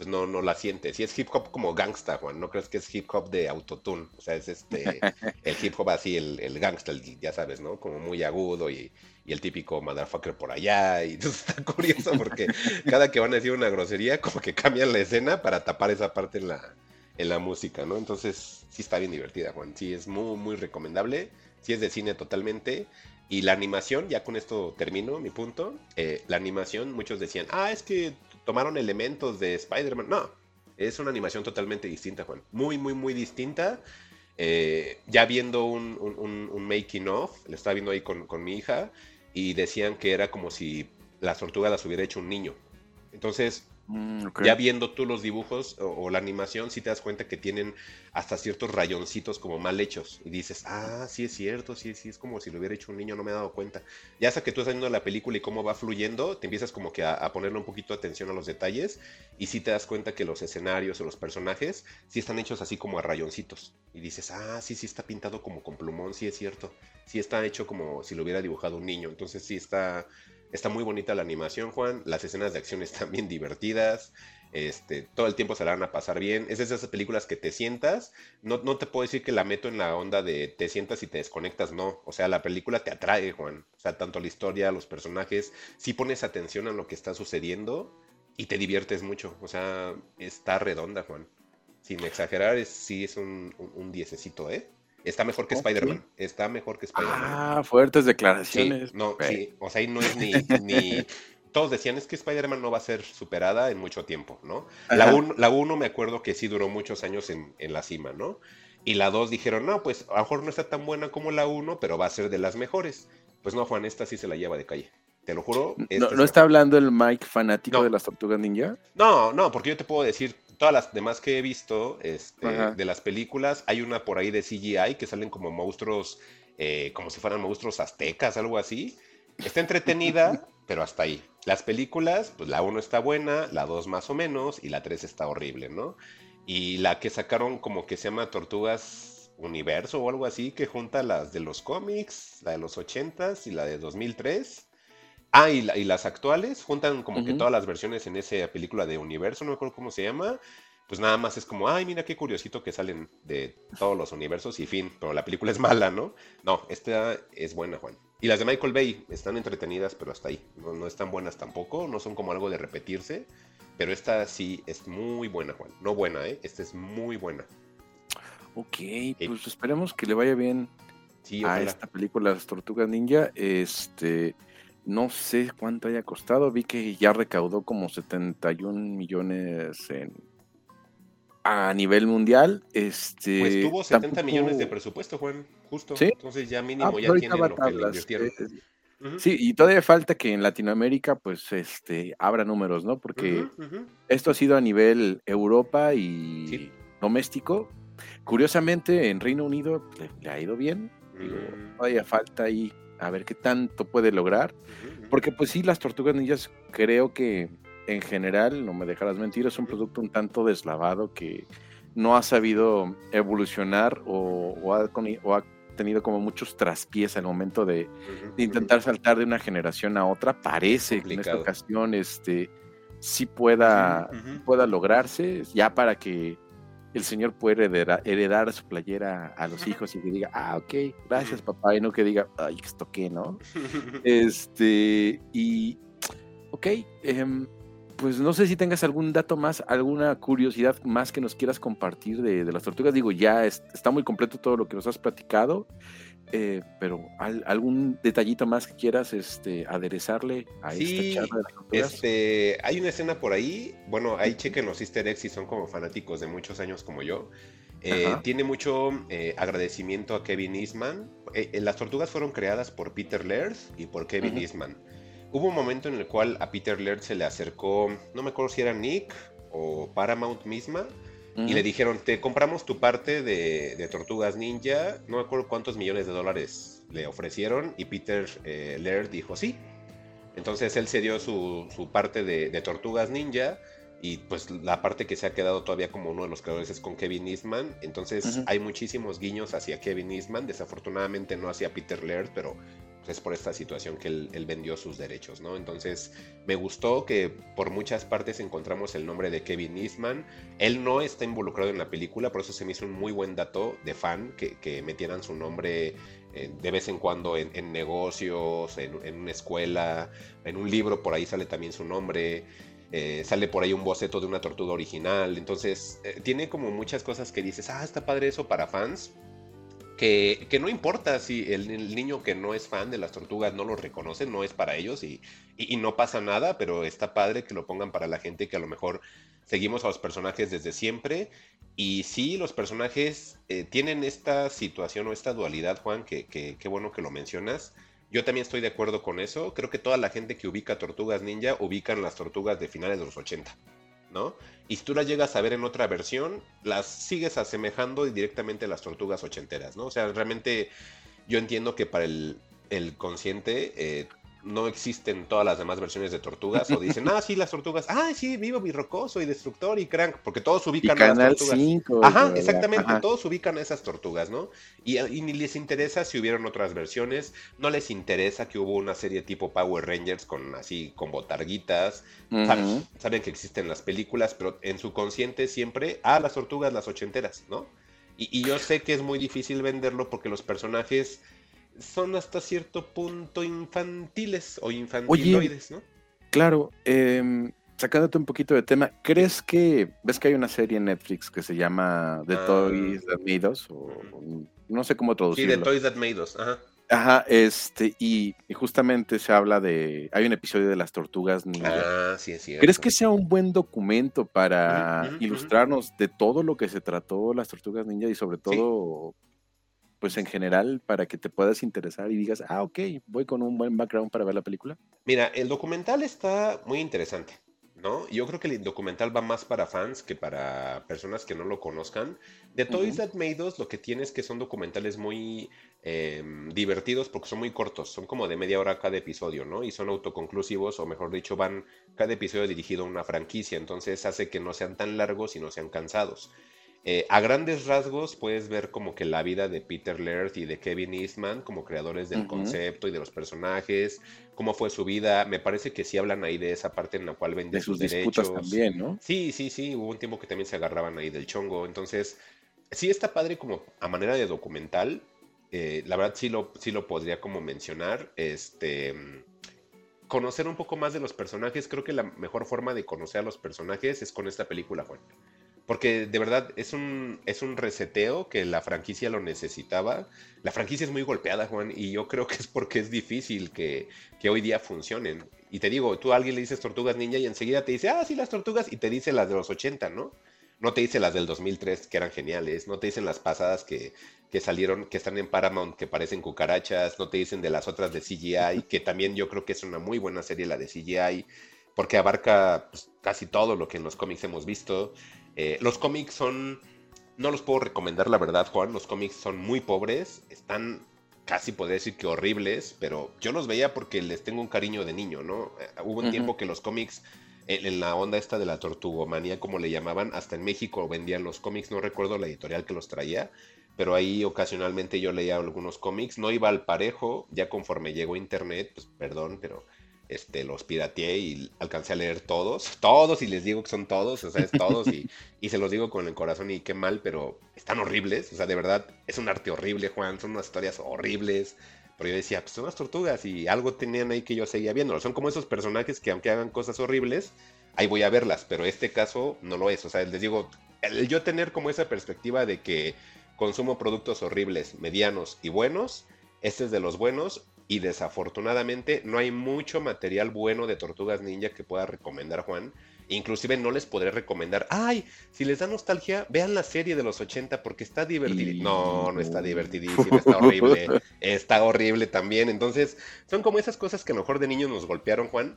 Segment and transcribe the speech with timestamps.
[0.00, 0.98] pues no, no la sientes.
[0.98, 2.40] Y es hip hop como gangsta, Juan.
[2.40, 4.06] No crees que es hip hop de autotune.
[4.16, 4.98] O sea, es este
[5.44, 7.78] el hip hop así, el, el gangsta, ya sabes, ¿no?
[7.78, 8.90] Como muy agudo y,
[9.26, 11.04] el típico motherfucker por allá.
[11.04, 12.46] Y está curioso porque
[12.88, 16.14] cada que van a decir una grosería, como que cambian la escena para tapar esa
[16.14, 16.74] parte en la,
[17.18, 17.98] en la música, ¿no?
[17.98, 19.76] Entonces, sí está bien divertida, Juan.
[19.76, 21.28] Sí, es muy, muy recomendable.
[21.60, 22.86] Sí es de cine totalmente.
[23.28, 25.74] Y la animación, ya con esto termino mi punto.
[25.96, 28.14] Eh, la animación, muchos decían, ah, es que
[28.50, 30.08] tomaron elementos de Spider-Man.
[30.08, 30.28] No,
[30.76, 32.42] es una animación totalmente distinta, Juan.
[32.50, 33.80] Muy, muy, muy distinta.
[34.38, 38.90] Eh, ya viendo un, making of, lo estaba viendo ahí con, mi hija,
[39.34, 40.88] y decían que era como si
[41.20, 42.56] las tortugas las hubiera hecho un niño.
[43.12, 44.28] Entonces, Mm.
[44.44, 47.74] Ya viendo tú los dibujos o, la animación, sí te das cuenta que tienen
[48.12, 50.20] hasta ciertos rayoncitos como mal hechos.
[50.24, 52.98] Y dices, ah, sí es cierto, sí, sí, es como si lo hubiera hecho un
[52.98, 53.82] niño, no me he dado cuenta.
[54.20, 56.92] Ya hasta que tú estás viendo la película y cómo va fluyendo, te empiezas como
[56.92, 59.00] que a, a ponerle un poquito de atención a los detalles
[59.38, 62.76] y sí te das cuenta que los escenarios o los personajes sí están hechos así
[62.76, 63.74] como a rayoncitos.
[63.92, 66.72] Y dices, ah, sí, sí está pintado como con plumón, sí es cierto.
[67.06, 69.08] Sí está hecho como si lo hubiera dibujado un niño.
[69.08, 70.06] Entonces sí está,
[70.52, 72.02] está muy bonita la animación, Juan.
[72.04, 74.12] Las escenas de acción están bien divertidas.
[74.52, 76.46] Este, todo el tiempo se la van a pasar bien.
[76.48, 78.12] Es de esas películas que te sientas.
[78.42, 81.06] No, no te puedo decir que la meto en la onda de te sientas y
[81.06, 82.00] te desconectas, no.
[82.04, 83.64] O sea, la película te atrae, Juan.
[83.76, 85.52] O sea, tanto la historia, los personajes.
[85.76, 87.96] Si pones atención a lo que está sucediendo
[88.36, 89.36] y te diviertes mucho.
[89.40, 91.28] O sea, está redonda, Juan.
[91.82, 94.68] Sin exagerar, es, sí es un, un, un diececito, ¿eh?
[95.04, 95.54] Está mejor que.
[95.54, 96.04] Spider-Man.
[96.16, 97.20] Está mejor que Spider-Man.
[97.22, 98.94] Ah, fuertes Sí, declaraciones.
[98.94, 100.32] no, sí, o sea, ahí no es ni,
[100.62, 101.06] ni...
[101.52, 104.66] Todos decían, es que Spider-Man no va a ser superada en mucho tiempo, ¿no?
[104.88, 105.14] La Ajá.
[105.14, 108.38] 1 la uno me acuerdo que sí duró muchos años en, en la cima, ¿no?
[108.84, 111.46] Y la 2 dijeron, no, pues a lo mejor no está tan buena como la
[111.46, 113.08] 1, pero va a ser de las mejores.
[113.42, 114.90] Pues no, Juan, esta sí se la lleva de calle.
[115.24, 115.74] Te lo juro.
[115.88, 116.44] esta ¿No, es no está mejor.
[116.44, 117.84] hablando el Mike fanático No.
[117.84, 118.76] de las tortugas ninja?
[118.94, 122.84] No, no, porque yo te puedo decir, todas las demás que he visto este, de
[122.84, 126.18] las películas, hay una por ahí de CGI que salen como monstruos,
[126.58, 128.98] eh, como si fueran monstruos aztecas, algo así.
[129.38, 131.24] Está entretenida, pero hasta ahí.
[131.46, 135.02] Las películas, pues la 1 está buena, la 2 más o menos, y la 3
[135.02, 135.96] está horrible, ¿no?
[136.44, 141.02] Y la que sacaron como que se llama Tortugas Universo o algo así, que junta
[141.02, 144.66] las de los cómics, la de los 80s y la de 2003.
[145.32, 148.86] Ah, y, la- y las actuales juntan como que todas las versiones en esa película
[148.86, 150.38] de universo, no me acuerdo cómo se llama.
[150.88, 154.58] Pues nada más es como, ay, mira qué curiosito que salen de todos los universos
[154.58, 156.14] y fin, pero la película es mala, ¿no?
[156.42, 157.96] No, esta es buena, Juan.
[158.20, 160.44] Y las de Michael Bay están entretenidas, pero hasta ahí.
[160.56, 163.24] No, no están buenas tampoco, no son como algo de repetirse,
[163.78, 165.70] pero esta sí es muy buena, Juan.
[165.80, 166.40] No buena, ¿eh?
[166.42, 167.46] Esta es muy buena.
[168.56, 168.78] Ok,
[169.26, 170.68] pues esperemos que le vaya bien
[171.22, 173.30] Sí, a esta película Las Tortugas Ninja.
[173.36, 174.34] Este,
[174.84, 176.50] no sé cuánto haya costado.
[176.50, 180.12] Vi que ya recaudó como 71 millones en,
[181.44, 182.64] a nivel mundial.
[182.72, 185.96] Este, Pues tuvo 70 tampoco- millones de presupuesto, Juan, justo.
[185.96, 186.06] ¿Sí?
[186.12, 188.26] Entonces ya Ah, mínimo pues ya va lo que le invirtieron.
[188.28, 188.32] eh,
[189.16, 192.98] Sí, y todavía falta que en Latinoamérica pues este abra números, ¿no?
[192.98, 193.46] Porque
[194.08, 196.70] esto ha sido a nivel Europa y Sí.
[197.00, 197.70] doméstico.
[198.24, 200.90] Curiosamente en Reino Unido le, le ha ido bien.
[201.18, 201.76] Digo, Mm.
[201.78, 204.54] todavía falta ahí a ver qué tanto puede lograr.
[205.08, 207.48] Porque pues sí, las tortugas ninjas creo que
[207.86, 211.46] en general, no me dejarás mentir, es un producto un tanto deslavado que
[211.96, 215.42] no ha sabido evolucionar o, o ha, coni- o ha
[215.76, 217.88] tenido como muchos traspiés al momento de,
[218.36, 220.40] intentar saltar de una generación a otra.
[220.40, 222.50] Parece que en esta ocasión este,
[223.00, 224.08] sí pueda,
[224.44, 226.38] pueda lograrse, ya para que
[226.94, 230.74] el señor pueda heredar, heredar su playera a los hijos y que diga, ah, ok,
[231.08, 233.38] gracias papá, y no que diga, ay, esto qué, ¿no?
[234.04, 235.78] Este, y,
[236.50, 236.66] ok,
[237.02, 237.46] em,
[237.96, 242.22] pues no sé si tengas algún dato más, alguna curiosidad más que nos quieras compartir
[242.22, 242.94] de, de las tortugas.
[242.94, 245.66] Digo, ya es- está muy completo todo lo que nos has platicado,
[246.32, 251.42] eh, pero al- algún detallito más que quieras este, aderezarle a Sí, esta charla de
[251.42, 251.94] las tortugas.
[251.94, 255.66] Este, hay una escena por ahí, bueno, ahí chequen los easter eggs si son como
[255.66, 257.30] fanáticos de muchos años como yo.
[257.82, 258.22] Eh, Ajá.
[258.22, 261.10] tiene mucho eh, agradecimiento a Kevin Eastman.
[261.52, 264.40] Las tortugas fueron creadas por Peter Laird y por Kevin Ujú.
[264.42, 264.76] Eastman.
[265.32, 268.48] Hubo un momento en el cual a Peter Laird se le acercó, no me acuerdo
[268.52, 269.14] si era Nick
[269.52, 270.88] o Paramount misma,
[271.36, 275.76] y le dijeron, te compramos tu parte de, de Tortugas Ninja, no me acuerdo cuántos
[275.76, 279.56] millones de dólares le ofrecieron, y Peter eh, Laird dijo sí.
[280.36, 283.58] Entonces él cedió su, su parte de, de Tortugas Ninja,
[284.02, 286.80] y pues la parte que se ha quedado todavía como uno de los creadores es
[286.80, 287.76] con Kevin Eastman.
[287.82, 292.56] Entonces hay muchísimos guiños hacia Kevin Eastman, desafortunadamente no hacia Peter Laird, pero
[293.08, 295.56] es por esta situación que él, vendió sus derechos, ¿no?
[295.56, 296.12] Entonces
[296.46, 300.26] me gustó que por muchas partes encontramos el nombre de Kevin Eastman.
[300.58, 303.34] Él no está involucrado en la película, por eso se me hizo un muy buen
[303.36, 305.94] dato de fan que, metieran su nombre
[306.34, 310.10] eh, de vez en cuando en, negocios, en, en una escuela,
[310.44, 312.44] en un libro, por ahí sale también su nombre.
[312.92, 315.38] eh, sale por ahí un boceto de una tortuga original.
[315.38, 319.12] Entonces, eh, tiene como muchas cosas que dices, ah, está padre eso para fans.
[320.00, 323.64] Que, que no importa si el, niño que no es fan de las tortugas no
[323.64, 325.20] lo reconoce, no es para ellos y,
[325.58, 328.60] y- no pasa nada, pero está padre que lo pongan para la gente que a
[328.60, 329.02] lo mejor
[329.44, 331.28] seguimos a los personajes desde siempre.
[331.76, 336.68] Y sí, los personajes eh, tienen esta situación o esta dualidad, Juan, que, que, qué
[336.68, 337.74] bueno que lo mencionas.
[338.10, 339.52] Yo también estoy de acuerdo con eso.
[339.52, 343.04] Creo que toda la gente que ubica Tortugas Ninja ubican las tortugas de finales de
[343.04, 343.54] los 80.
[344.10, 344.34] ¿No?
[344.68, 348.68] Y si tú las llegas a ver en otra versión, las sigues asemejando directamente a
[348.68, 349.86] las tortugas ochenteras, ¿no?
[349.86, 350.70] O sea, realmente
[351.26, 352.38] yo entiendo que para el,
[352.70, 354.08] el consciente eh,
[354.42, 358.10] no existen todas las demás versiones de tortugas o dicen, ah, sí, las tortugas, ah,
[358.14, 361.58] sí, vivo Birrocoso y Destructor y Crank, porque todos ubican a las tortugas.
[362.02, 364.50] Ajá, exactamente, todos ubican a esas tortugas, ¿no?
[364.84, 369.22] Y, ni les interesa si hubieron otras versiones, no les interesa que hubo una serie
[369.22, 372.04] tipo Power Rangers con así, con botarguitas,
[372.98, 377.44] saben, que existen las películas, pero en su consciente siempre, ah, las tortugas, las ochenteras,
[377.48, 377.66] ¿no?
[378.16, 381.20] Y, y yo sé que es muy difícil venderlo porque los personajes
[381.78, 385.82] son hasta cierto punto infantiles o infantiloides, ¿no?
[386.30, 390.84] Claro, eh, sacándote un poquito de tema, ¿crees que ves que hay una serie en
[390.84, 392.46] Netflix que se llama The ah.
[392.46, 393.66] Toys That Made Us?
[393.70, 393.90] O,
[394.68, 395.52] no sé cómo traducirlo.
[395.52, 396.58] Sí, The Toys That Made Us, ajá.
[396.92, 400.10] Ajá, este, y, justamente se habla de.
[400.12, 401.72] Hay un episodio de las tortugas ninja.
[401.72, 402.58] Ah, sí, sí.
[402.58, 407.46] ¿Crees que sea un buen documento para ilustrarnos de todo lo que se trató las
[407.46, 409.14] tortugas ninja y sobre todo
[410.00, 413.56] pues en general para que te puedas interesar y digas, ah, ok, voy con un
[413.56, 414.76] buen background para ver la película?
[415.04, 417.34] Mira, el documental está muy interesante,
[417.76, 418.08] ¿no?
[418.08, 421.60] Yo creo que el documental va más para fans que para personas que no lo
[421.60, 422.18] conozcan.
[422.54, 425.50] De Toys That Made Us, lo que tiene es que son documentales muy
[425.82, 429.62] em, divertidos porque son muy cortos, son como de media hora cada episodio, ¿no?
[429.62, 434.30] Y son autoconclusivos, o mejor dicho, van cada episodio dirigido a una franquicia, entonces hace
[434.30, 436.30] que no sean tan largos y no sean cansados.
[436.82, 440.58] Eh, a grandes rasgos puedes ver como que la vida de Peter Laird y de
[440.58, 444.00] Kevin Eastman como creadores del concepto y de los personajes,
[444.34, 445.26] cómo fue su vida.
[445.26, 448.32] Me parece que sí hablan ahí de esa parte en la cual venden sus, derechos.
[448.32, 448.98] también, ¿no?
[449.00, 449.74] Sí, sí, sí.
[449.74, 451.66] Hubo un tiempo que también se agarraban ahí del chongo.
[451.66, 452.18] Entonces,
[452.70, 455.02] sí está padre como a manera de documental.
[455.52, 458.10] Eh, la verdad sí lo, sí lo podría como mencionar.
[458.16, 458.94] Este
[460.08, 461.68] conocer un poco más de los personajes.
[461.68, 465.00] Creo que la mejor forma de conocer a los personajes es con esta película, Juan.
[465.66, 470.08] Porque de verdad es un, es un reseteo que la franquicia lo necesitaba.
[470.42, 473.88] La franquicia es muy golpeada, Juan, y yo creo que es porque es difícil que,
[474.28, 475.24] hoy día funcionen.
[475.50, 478.04] Y te digo, tú a alguien le dices tortugas ninja y enseguida te dice, ah,
[478.04, 480.12] sí, las tortugas, y te dice las de los 80, ¿no?
[480.60, 482.68] No te dice las del 2003, que eran geniales.
[482.68, 483.94] No te dicen las pasadas que,
[484.40, 486.98] salieron, que están en Paramount, que parecen cucarachas.
[486.98, 489.78] No te dicen de las otras de CGI, que también yo creo que es una
[489.78, 491.24] muy buena serie la de CGI,
[491.74, 494.92] porque abarca pues, casi todo lo que en los cómics hemos visto.
[495.36, 496.60] Eh, los cómics son,
[497.16, 500.80] no los puedo recomendar la verdad, Juan, los cómics son muy pobres, están
[501.30, 504.92] casi podría decir que horribles, pero yo los veía porque les tengo un cariño de
[504.92, 505.52] niño, ¿no?
[505.60, 507.02] Eh, hubo un tiempo que los cómics,
[507.46, 511.38] en, la onda esta de la tortugomanía, como le llamaban, hasta en México vendían los
[511.38, 513.30] cómics, no recuerdo la editorial que los traía,
[513.76, 518.72] pero ahí ocasionalmente yo leía algunos cómics, no iba al parejo, ya conforme llegó internet,
[518.74, 519.64] pues perdón, pero
[520.10, 524.24] este, los pirateé y alcancé a leer todos, todos, y les digo que son todos,
[524.24, 525.08] o sea, es todos, y,
[525.40, 528.46] y, se los digo con el corazón y qué mal, pero están horribles, o sea,
[528.46, 531.54] de verdad, es un arte horrible, Juan, son unas historias horribles,
[531.96, 534.98] pero yo decía, pues son unas tortugas, y algo tenían ahí que yo seguía viendo,
[534.98, 537.30] son como esos personajes que aunque hagan cosas horribles,
[537.76, 540.50] ahí voy a verlas, pero este caso no lo es, o sea, les digo,
[540.82, 542.96] el yo tener como esa perspectiva de que
[543.36, 546.04] consumo productos horribles, medianos y buenos,
[546.42, 551.50] este es de los buenos, y desafortunadamente no hay mucho material bueno de Tortugas Ninja
[551.50, 552.72] que pueda recomendar Juan.
[553.06, 557.20] Inclusive no les podré recomendar, ay, si les da nostalgia, vean la serie de los
[557.20, 558.60] 80 porque está divertida.
[558.60, 560.88] No, no está divertidísima, está horrible,
[561.20, 562.48] está horrible también.
[562.48, 562.96] Entonces,
[563.28, 565.56] son como esas cosas que a lo mejor de niños nos golpearon, Juan,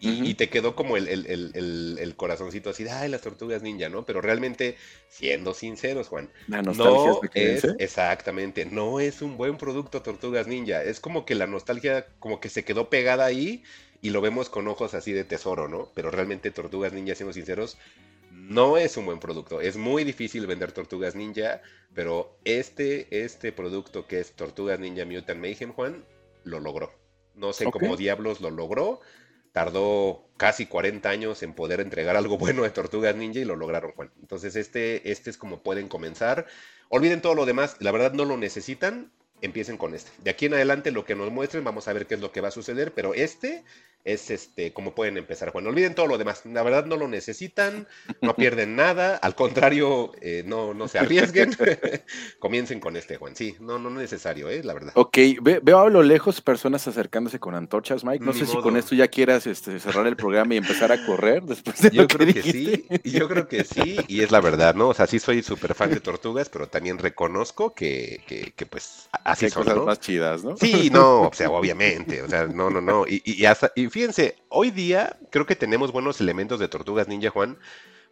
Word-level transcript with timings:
y, 0.00 0.34
te 0.34 0.48
quedó 0.48 0.76
como 0.76 0.96
el, 0.96 1.08
el, 1.08 2.14
corazoncito 2.16 2.70
así, 2.70 2.86
ay, 2.88 3.08
las 3.08 3.22
tortugas 3.22 3.62
ninja, 3.62 3.88
¿no? 3.88 4.04
Pero 4.04 4.20
realmente, 4.20 4.76
siendo 5.08 5.54
sinceros, 5.54 6.08
Juan, 6.08 6.30
no 6.48 7.20
es, 7.34 7.64
exactamente, 7.78 8.66
no 8.66 9.00
es 9.00 9.22
un 9.22 9.36
buen 9.36 9.56
producto 9.56 10.02
tortugas 10.02 10.46
ninja. 10.46 10.82
Es 10.82 11.00
como 11.00 11.24
que 11.24 11.34
la 11.34 11.46
nostalgia, 11.46 12.06
como 12.18 12.40
que 12.40 12.48
se 12.48 12.64
quedó 12.64 12.90
pegada 12.90 13.24
ahí 13.24 13.64
y 14.02 14.10
lo 14.10 14.20
vemos 14.20 14.50
con 14.50 14.68
ojos 14.68 14.94
así 14.94 15.12
de 15.12 15.24
tesoro, 15.24 15.68
¿no? 15.68 15.90
Pero 15.94 16.10
realmente 16.10 16.50
tortugas 16.50 16.92
ninja, 16.92 17.14
siendo 17.14 17.32
sinceros, 17.32 17.78
no 18.30 18.76
es 18.76 18.96
un 18.96 19.06
buen 19.06 19.18
producto. 19.18 19.60
Es 19.60 19.76
muy 19.76 20.04
difícil 20.04 20.46
vender 20.46 20.72
tortugas 20.72 21.14
ninja, 21.14 21.62
pero 21.94 22.36
este, 22.44 23.24
este 23.24 23.50
producto 23.50 24.06
que 24.06 24.20
es 24.20 24.32
Tortugas 24.32 24.78
Ninja 24.78 25.04
Mutant 25.04 25.40
Mayhem, 25.40 25.72
Juan, 25.72 26.04
lo 26.44 26.60
logró. 26.60 26.92
No 27.34 27.52
sé 27.52 27.64
cómo 27.70 27.96
diablos 27.96 28.40
lo 28.40 28.50
logró 28.50 29.00
tardó 29.56 30.28
casi 30.36 30.66
40 30.66 31.08
años 31.08 31.42
en 31.42 31.54
poder 31.54 31.80
entregar 31.80 32.14
algo 32.14 32.36
bueno 32.44 32.64
de 32.64 32.68
Tortugas 32.68 33.16
Ninja 33.16 33.40
y 33.40 33.46
lo 33.46 33.56
lograron, 33.56 33.92
Juan. 33.92 34.12
Entonces, 34.20 34.54
este, 34.54 35.10
este 35.10 35.30
es 35.30 35.38
como 35.38 35.62
pueden 35.62 35.88
comenzar. 35.88 36.44
Olviden 36.90 37.22
todo 37.22 37.34
lo 37.34 37.46
demás, 37.46 37.76
la 37.80 37.90
verdad 37.90 38.12
no 38.12 38.26
lo 38.26 38.36
necesitan, 38.36 39.10
empiecen 39.40 39.78
con 39.78 39.94
este. 39.94 40.10
De 40.22 40.28
aquí 40.28 40.44
en 40.44 40.52
adelante 40.52 40.90
lo 40.90 41.06
que 41.06 41.14
nos 41.14 41.32
muestren, 41.32 41.64
vamos 41.64 41.88
a 41.88 41.94
ver 41.94 42.06
qué 42.06 42.16
es 42.16 42.20
lo 42.20 42.32
que 42.32 42.42
va 42.42 42.48
a 42.48 42.50
suceder, 42.50 42.92
pero 42.92 43.14
este 43.14 43.64
es 44.06 44.30
este 44.30 44.72
como 44.72 44.94
pueden 44.94 45.18
empezar. 45.18 45.52
Bueno, 45.52 45.68
olviden 45.68 45.94
todo 45.94 46.06
lo 46.06 46.16
demás. 46.16 46.42
La 46.46 46.62
verdad 46.62 46.86
no 46.86 46.96
lo 46.96 47.08
necesitan, 47.08 47.88
no 48.22 48.36
pierden 48.36 48.76
nada. 48.76 49.16
Al 49.16 49.34
contrario, 49.34 50.12
eh, 50.20 50.44
no, 50.46 50.74
no 50.74 50.88
se 50.88 51.00
arriesguen. 51.00 51.54
Comiencen 52.38 52.78
con 52.80 52.96
este, 52.96 53.16
Juan. 53.16 53.34
Sí, 53.34 53.56
no, 53.60 53.78
no 53.78 53.88
es 53.90 53.96
necesario, 53.96 54.48
¿eh? 54.48 54.62
la 54.62 54.74
verdad. 54.74 54.92
Ok, 54.94 55.18
veo 55.40 55.80
a 55.80 55.90
lo 55.90 56.02
lejos 56.04 56.40
personas 56.40 56.86
acercándose 56.86 57.40
con 57.40 57.56
antorchas, 57.56 58.04
Mike. 58.04 58.24
No 58.24 58.32
sé 58.32 58.46
si 58.46 58.56
con 58.56 58.76
esto 58.76 58.94
ya 58.94 59.08
quieras 59.08 59.46
este, 59.46 59.80
cerrar 59.80 60.06
el 60.06 60.16
programa 60.16 60.54
y 60.54 60.58
empezar 60.58 60.92
a 60.92 61.04
correr 61.04 61.42
después 61.42 61.82
de 61.82 61.90
Yo 61.90 62.06
creo 62.06 62.32
que, 62.32 62.42
sí, 62.42 62.86
yo 63.04 63.28
creo 63.28 63.48
que 63.48 63.64
sí, 63.64 63.96
y 64.06 64.22
es 64.22 64.30
la 64.30 64.40
verdad, 64.40 64.76
¿no? 64.76 64.88
O 64.88 64.94
sea, 64.94 65.06
sí 65.08 65.18
soy 65.18 65.42
súper 65.42 65.74
fan 65.74 65.90
de 65.90 66.00
tortugas, 66.00 66.48
pero 66.48 66.68
también 66.68 66.98
reconozco 66.98 67.74
que, 67.74 68.22
que, 68.26 68.66
pues 68.66 69.08
así 69.24 69.50
son, 69.50 69.64
cosas 69.64 69.84
más 69.84 70.00
chidas, 70.00 70.44
¿no? 70.44 70.56
Sí, 70.56 70.90
no, 70.90 71.22
o 71.22 71.32
sea, 71.32 71.50
obviamente, 71.50 72.22
o 72.22 72.28
sea, 72.28 72.46
no, 72.46 72.70
no, 72.70 72.80
no. 72.80 73.04
Y, 73.06 73.22
y, 73.24 73.44
hasta, 73.46 73.72
y 73.74 73.88
fíjense, 73.96 74.36
hoy 74.50 74.70
día 74.70 75.18
creo 75.30 75.46
que 75.46 75.56
tenemos 75.56 75.90
buenos 75.90 76.20
elementos 76.20 76.60
de 76.60 76.68
Tortugas 76.68 77.08
Ninja, 77.08 77.30
Juan. 77.30 77.56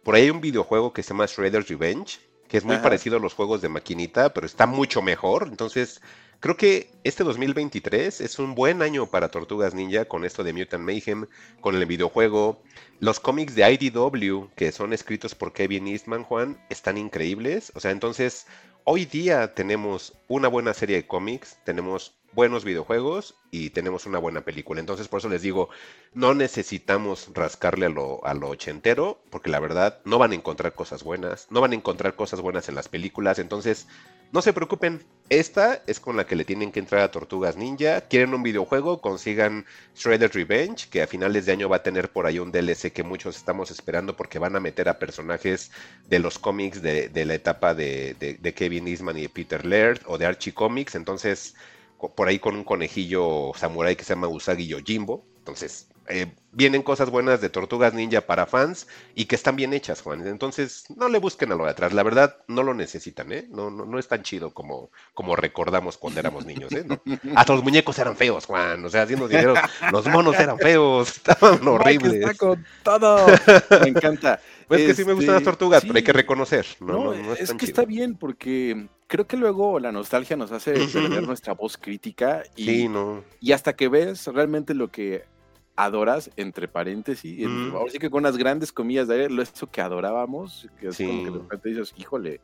Por 0.01 0.15
ahí 0.15 0.23
hay 0.23 0.29
un 0.31 0.41
videojuego 0.41 0.93
que 0.93 1.03
se 1.03 1.09
llama 1.09 1.27
Shredder's 1.27 1.67
Revenge, 1.67 2.19
que 2.47 2.57
es 2.57 2.65
muy 2.65 2.73
Ajá. 2.73 2.85
parecido 2.85 3.17
a 3.17 3.19
los 3.19 3.35
juegos 3.35 3.61
de 3.61 3.69
maquinita, 3.69 4.33
pero 4.33 4.47
está 4.47 4.65
mucho 4.65 5.03
mejor. 5.03 5.47
Entonces, 5.47 6.01
creo 6.39 6.57
que 6.57 6.89
este 7.03 7.23
2023 7.23 8.19
es 8.19 8.39
un 8.39 8.55
buen 8.55 8.81
año 8.81 9.05
para 9.05 9.29
Tortugas 9.29 9.75
Ninja 9.75 10.05
con 10.05 10.25
esto 10.25 10.43
de 10.43 10.53
Mutant 10.53 10.83
Mayhem, 10.83 11.27
con 11.61 11.75
el 11.75 11.85
videojuego. 11.85 12.63
Los 12.99 13.19
cómics 13.19 13.53
de 13.53 13.71
IDW, 13.71 14.47
que 14.55 14.71
son 14.71 14.91
escritos 14.91 15.35
por 15.35 15.53
Kevin 15.53 15.87
Eastman, 15.87 16.23
Juan, 16.23 16.59
están 16.71 16.97
increíbles. 16.97 17.71
O 17.75 17.79
sea, 17.79 17.91
entonces, 17.91 18.47
hoy 18.85 19.05
día 19.05 19.53
tenemos 19.53 20.13
una 20.27 20.47
buena 20.47 20.73
serie 20.73 20.95
de 20.95 21.07
cómics, 21.07 21.57
tenemos 21.65 22.13
buenos 22.33 22.63
videojuegos 22.63 23.35
y 23.49 23.71
tenemos 23.71 24.05
una 24.05 24.19
buena 24.19 24.41
película. 24.41 24.79
Entonces, 24.79 25.07
por 25.07 25.19
eso 25.19 25.29
les 25.29 25.41
digo, 25.41 25.69
no 26.13 26.33
necesitamos 26.33 27.29
rascarle 27.33 27.87
a 27.87 27.89
lo, 27.89 28.25
a 28.25 28.33
lo 28.33 28.49
ochentero, 28.49 29.19
porque 29.31 29.49
la 29.49 29.59
verdad 29.59 29.99
no 30.05 30.19
van 30.19 30.31
a 30.31 30.35
encontrar 30.35 30.73
cosas 30.73 31.03
buenas, 31.03 31.47
no 31.49 31.61
van 31.61 31.71
a 31.71 31.75
encontrar 31.75 32.15
cosas 32.15 32.41
buenas 32.41 32.69
en 32.69 32.75
las 32.75 32.87
películas. 32.87 33.39
Entonces, 33.39 33.87
no 34.31 34.41
se 34.41 34.53
preocupen, 34.53 35.05
esta 35.29 35.81
es 35.87 35.99
con 35.99 36.17
la 36.17 36.27
que 36.27 36.35
le 36.35 36.45
tienen 36.45 36.71
que 36.71 36.79
entrar 36.79 37.01
a 37.01 37.09
Tortugas 37.09 37.57
Ninja. 37.57 38.01
Quieren 38.01 38.33
un 38.33 38.43
videojuego, 38.43 39.01
consigan 39.01 39.65
Shredder's 39.95 40.35
Revenge, 40.35 40.87
que 40.89 41.01
a 41.01 41.07
finales 41.07 41.45
de 41.45 41.53
año 41.53 41.67
va 41.67 41.77
a 41.77 41.83
tener 41.83 42.11
por 42.11 42.27
ahí 42.27 42.37
un 42.37 42.51
DLC 42.51 42.91
que 42.91 43.01
muchos 43.01 43.35
estamos 43.35 43.71
esperando 43.71 44.15
porque 44.15 44.37
van 44.37 44.55
a 44.55 44.59
meter 44.59 44.87
a 44.87 44.99
personajes 44.99 45.71
de 46.07 46.19
los 46.19 46.37
cómics 46.37 46.81
de, 46.81 47.09
la 47.25 47.33
etapa 47.33 47.73
de, 47.73 48.53
Kevin 48.55 48.87
Eastman 48.87 49.17
y 49.17 49.23
de 49.23 49.29
Peter 49.29 49.65
Laird 49.65 50.01
o 50.05 50.19
de 50.19 50.27
Archie 50.27 50.53
Comics. 50.53 50.93
Entonces, 50.93 51.55
por 52.15 52.27
ahí 52.27 52.37
con 52.37 52.55
un 52.55 52.63
conejillo 52.63 53.51
samurai 53.55 53.95
que 53.95 54.03
se 54.03 54.13
llama 54.13 54.27
Usagi 54.27 54.67
Yojimbo. 54.67 55.25
Entonces, 55.39 55.87
eh, 56.07 56.33
vienen 56.51 56.83
cosas 56.83 57.09
buenas 57.09 57.41
de 57.41 57.49
Tortugas 57.49 57.93
Ninja 57.93 58.21
para 58.21 58.45
fans 58.45 58.87
y 59.15 59.25
que 59.25 59.35
están 59.35 59.55
bien 59.55 59.73
hechas, 59.73 60.01
Juan. 60.01 60.25
Entonces, 60.27 60.85
no 60.95 61.09
le 61.09 61.19
busquen 61.19 61.51
a 61.51 61.55
lo 61.55 61.65
de 61.65 61.71
atrás. 61.71 61.93
La 61.93 62.03
verdad, 62.03 62.37
no 62.47 62.63
lo 62.63 62.73
necesitan, 62.73 63.31
¿eh? 63.31 63.45
No, 63.49 63.69
no, 63.69 63.85
no 63.85 63.99
es 63.99 64.07
tan 64.07 64.23
chido 64.23 64.53
como, 64.53 64.89
como 65.13 65.35
recordamos 65.35 65.97
cuando 65.97 66.19
éramos 66.19 66.45
niños, 66.45 66.71
¿eh? 66.73 66.85
No. 66.85 67.01
Hasta 67.35 67.53
los 67.53 67.63
muñecos 67.63 67.97
eran 67.99 68.15
feos, 68.15 68.45
Juan. 68.45 68.83
O 68.85 68.89
sea, 68.89 69.03
haciendo 69.03 69.27
dinero, 69.27 69.53
los 69.91 70.05
monos 70.07 70.39
eran 70.39 70.57
feos, 70.59 71.09
estaban 71.17 71.59
Mike 71.59 71.69
horribles. 71.69 72.13
está 72.13 72.33
con 72.35 72.65
todo. 72.83 73.25
Me 73.81 73.89
encanta. 73.89 74.39
Pues 74.67 74.81
que 74.81 74.95
sí 74.95 75.05
me 75.05 75.13
gustan 75.13 75.35
las 75.35 75.41
Este, 75.41 75.51
tortugas, 75.51 75.81
sí. 75.81 75.87
pero 75.87 75.97
hay 75.97 76.03
que 76.03 76.13
reconocer. 76.13 76.65
No, 76.79 76.93
No, 76.93 77.13
no, 77.13 77.21
no 77.21 77.33
es, 77.33 77.41
es 77.41 77.47
tan 77.49 77.57
que 77.57 77.67
chido. 77.67 77.81
está 77.81 77.85
bien 77.85 78.15
porque 78.17 78.87
creo 79.05 79.27
que 79.27 79.37
luego 79.37 79.79
la 79.79 79.91
nostalgia 79.91 80.35
nos 80.35 80.51
hace 80.51 80.73
perder 80.73 81.21
nuestra 81.21 81.53
voz 81.53 81.77
crítica 81.77 82.41
y, 82.55 82.65
Sí, 82.65 82.87
no. 82.87 83.23
y 83.39 83.51
hasta 83.51 83.75
que 83.75 83.89
ves 83.89 84.25
realmente 84.25 84.73
lo 84.73 84.89
que 84.89 85.25
adoras, 85.75 86.29
entre 86.37 86.67
paréntesis, 86.67 87.47
Mm. 87.47 87.75
ahora 87.75 87.91
sí 87.91 87.99
que 87.99 88.09
con 88.09 88.19
unas 88.23 88.37
grandes 88.37 88.71
comillas 88.71 89.07
de 89.07 89.29
lo 89.29 89.41
eso 89.41 89.67
que 89.69 89.81
adorábamos, 89.81 90.67
que 90.79 90.87
es 90.89 90.97
como 90.97 91.23
que 91.23 91.31
de 91.31 91.37
repente 91.39 91.69
dices, 91.69 91.93
híjole, 91.97 92.39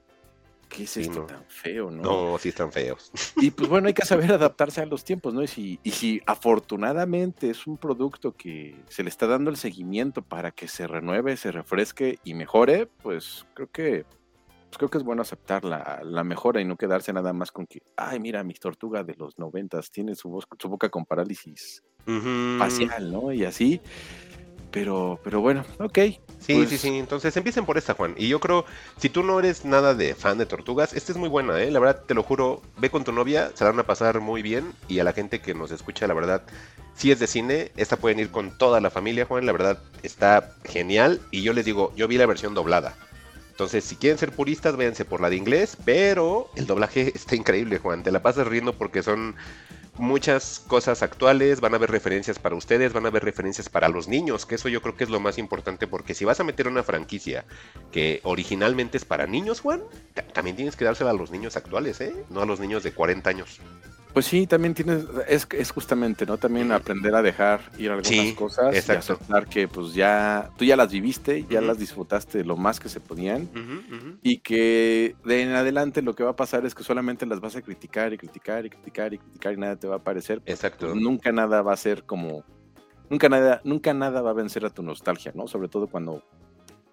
¿qué 0.70 0.84
es 0.84 0.90
Sí, 0.92 1.02
esto 1.02 1.22
no. 1.22 1.26
tan 1.26 1.44
feo, 1.48 1.92
no? 1.92 2.02
No, 2.02 2.38
sí 2.38 2.50
están 2.50 2.72
feos. 2.72 3.12
Y 3.38 3.52
pues 3.52 3.70
bueno, 3.70 3.88
hay 3.88 3.94
que 3.94 4.06
saber 4.06 4.32
adaptarse 4.32 4.82
a 4.82 4.86
los 4.86 5.04
tiempos, 5.04 5.34
¿no? 5.34 5.44
Y 5.44 5.48
si, 5.48 5.80
y 5.84 5.92
si 5.92 6.22
afortunadamente 6.26 7.50
es 7.50 7.68
un 7.68 7.78
producto 7.78 8.34
que 8.34 8.76
se 8.88 9.04
le 9.04 9.10
está 9.10 9.28
dando 9.28 9.50
el 9.50 9.58
seguimiento 9.58 10.22
para 10.22 10.52
que 10.52 10.68
se 10.68 10.88
renueve, 10.88 11.36
se 11.38 11.52
refresque 11.52 12.20
y 12.24 12.34
mejore, 12.34 12.88
pues 13.02 13.46
creo 13.54 13.70
que 13.70 14.06
pues 14.70 14.78
creo 14.78 14.90
que 14.90 15.00
es 15.00 15.04
bueno 15.04 15.22
aceptar 15.22 15.66
la, 15.66 16.00
la 16.06 16.24
mejora 16.24 16.62
y 16.62 16.66
no 16.66 16.78
quedarse 16.78 17.12
nada 17.12 17.34
más 17.34 17.52
con 17.52 17.66
que, 17.68 17.82
ay, 17.98 18.22
mira, 18.22 18.42
mi 18.46 18.54
tortuga 18.54 19.04
de 19.04 19.16
los 19.16 19.38
noventas 19.38 19.92
tiene 19.92 20.16
su, 20.16 20.30
voz, 20.30 20.46
su 20.58 20.70
boca 20.70 20.88
con 20.88 21.06
parálisis 21.06 21.84
Facial, 22.60 23.12
¿no? 23.12 23.32
Y 23.32 23.46
así. 23.46 23.82
Pero, 24.72 25.20
pero 25.24 25.42
bueno, 25.42 25.66
ok. 25.80 25.98
Sí, 26.40 26.54
Pues- 26.56 26.70
sí, 26.70 26.78
sí. 26.78 26.98
Entonces 26.98 27.36
empiecen 27.36 27.66
por 27.66 27.78
esta, 27.78 27.94
Juan. 27.94 28.16
Y 28.18 28.30
yo 28.30 28.40
creo, 28.40 28.66
si 28.98 29.10
tú 29.10 29.22
no 29.22 29.38
eres 29.40 29.66
nada 29.66 29.94
de 29.94 30.16
fan 30.16 30.38
de 30.38 30.46
tortugas, 30.46 30.94
esta 30.94 31.12
es 31.12 31.18
muy 31.18 31.30
buena, 31.30 31.62
¿eh? 31.62 31.70
La 31.70 31.80
verdad, 31.80 32.04
te 32.08 32.14
lo 32.14 32.24
juro, 32.24 32.62
ve 32.78 32.90
con 32.90 33.04
tu 33.04 33.12
novia, 33.12 33.52
se 33.54 33.64
la 33.64 33.72
van 33.72 33.80
a 33.82 33.86
pasar 33.86 34.22
muy 34.22 34.42
bien. 34.42 34.74
Y 34.88 35.00
a 35.00 35.04
la 35.04 35.14
gente 35.14 35.40
que 35.42 35.54
nos 35.54 35.72
escucha, 35.72 36.08
la 36.08 36.14
verdad, 36.14 36.44
si 36.96 37.12
es 37.12 37.20
de 37.20 37.28
cine, 37.28 37.72
esta 37.78 37.98
pueden 37.98 38.20
ir 38.20 38.32
con 38.32 38.58
toda 38.58 38.80
la 38.80 38.90
familia, 38.90 39.26
Juan. 39.26 39.46
La 39.46 39.52
verdad, 39.52 39.80
está 40.04 40.56
genial. 40.64 41.20
Y 41.32 41.42
yo 41.44 41.54
les 41.54 41.66
digo, 41.66 41.94
yo 41.96 42.08
vi 42.08 42.18
la 42.18 42.26
versión 42.26 42.54
doblada. 42.54 42.96
Entonces, 43.62 43.84
si 43.84 43.96
quieren 43.96 44.18
ser 44.18 44.32
puristas, 44.32 44.76
véanse 44.76 45.06
por 45.06 45.22
la 45.22 45.30
de 45.30 45.36
inglés, 45.36 45.78
pero 45.86 46.50
el 46.56 46.66
doblaje 46.66 47.12
está 47.16 47.36
increíble, 47.36 47.78
Juan. 47.78 48.02
Te 48.02 48.10
la 48.12 48.24
pasas 48.24 48.48
riendo 48.48 48.74
porque 48.76 49.04
son 49.04 49.36
muchas 50.00 50.64
cosas 50.66 51.04
actuales, 51.04 51.62
van 51.62 51.74
a 51.74 51.76
haber 51.76 51.92
referencias 51.92 52.40
para 52.40 52.56
ustedes, 52.56 52.92
van 52.92 53.06
a 53.06 53.10
haber 53.10 53.24
referencias 53.24 53.70
para 53.70 53.88
los 53.88 54.08
niños, 54.08 54.48
que 54.48 54.56
eso 54.56 54.68
yo 54.68 54.82
creo 54.82 54.96
que 54.98 55.04
es 55.04 55.12
lo 55.12 55.20
más 55.20 55.38
importante 55.38 55.86
porque 55.86 56.16
si 56.16 56.26
vas 56.26 56.40
a 56.40 56.44
meter 56.44 56.68
una 56.68 56.82
franquicia 56.82 57.46
que 57.92 58.20
originalmente 58.24 58.98
es 58.98 59.06
para 59.06 59.28
niños, 59.28 59.60
Juan, 59.62 59.84
ta- 60.16 60.24
también 60.24 60.56
tienes 60.56 60.76
que 60.76 60.86
dársela 60.86 61.12
a 61.12 61.14
los 61.14 61.30
niños 61.30 61.56
actuales, 61.56 62.02
¿eh? 62.02 62.16
No 62.32 62.42
a 62.42 62.48
los 62.48 62.60
niños 62.60 62.82
de 62.82 62.94
40 62.94 63.30
años. 63.30 63.60
Pues 64.14 64.26
sí, 64.26 64.46
también 64.46 64.74
tienes, 64.74 65.06
es, 65.28 65.48
es 65.52 65.72
justamente, 65.72 66.26
¿no? 66.26 66.38
También 66.38 66.72
aprender 66.74 67.16
a 67.16 67.22
dejar 67.22 67.62
ir 67.78 67.92
algunas 67.92 68.10
Sí, 68.10 68.34
cosas 68.36 68.76
exacto. 68.76 69.14
y 69.14 69.16
aceptar 69.16 69.48
que 69.48 69.68
pues 69.70 69.94
ya, 69.94 70.50
tú 70.58 70.66
ya 70.66 70.76
las 70.76 70.92
viviste, 70.92 71.46
ya 71.50 71.62
las 71.62 71.80
disfrutaste 71.80 72.44
lo 72.44 72.58
más 72.58 72.80
que 72.82 72.90
se 72.90 73.00
podían 73.00 73.50
y 74.22 74.40
que 74.40 75.16
de 75.24 75.42
en 75.44 75.52
adelante 75.52 76.02
lo 76.02 76.14
que 76.14 76.24
va 76.24 76.32
a 76.32 76.36
pasar 76.36 76.66
es 76.66 76.76
que 76.76 76.84
solamente 76.84 77.26
las 77.26 77.40
vas 77.40 77.56
a 77.56 77.62
criticar 77.62 78.12
y 78.12 78.18
criticar 78.18 78.66
y 78.66 78.70
criticar 78.70 79.14
y 79.14 79.18
criticar 79.18 79.54
y 79.54 79.58
nada 79.58 79.78
te 79.78 79.88
va 79.88 79.96
a 79.96 80.04
parecer. 80.04 80.42
Exacto. 80.46 80.88
Pues 80.90 81.02
nunca 81.02 81.32
nada 81.32 81.62
va 81.62 81.72
a 81.72 81.78
ser 81.78 82.04
como, 82.04 82.44
nunca 83.10 83.30
nada, 83.30 83.62
nunca 83.64 83.94
nada 83.94 84.22
va 84.22 84.32
a 84.32 84.34
vencer 84.34 84.66
a 84.66 84.70
tu 84.72 84.84
nostalgia, 84.84 85.32
¿no? 85.36 85.48
Sobre 85.48 85.70
todo 85.70 85.88
cuando 85.88 86.22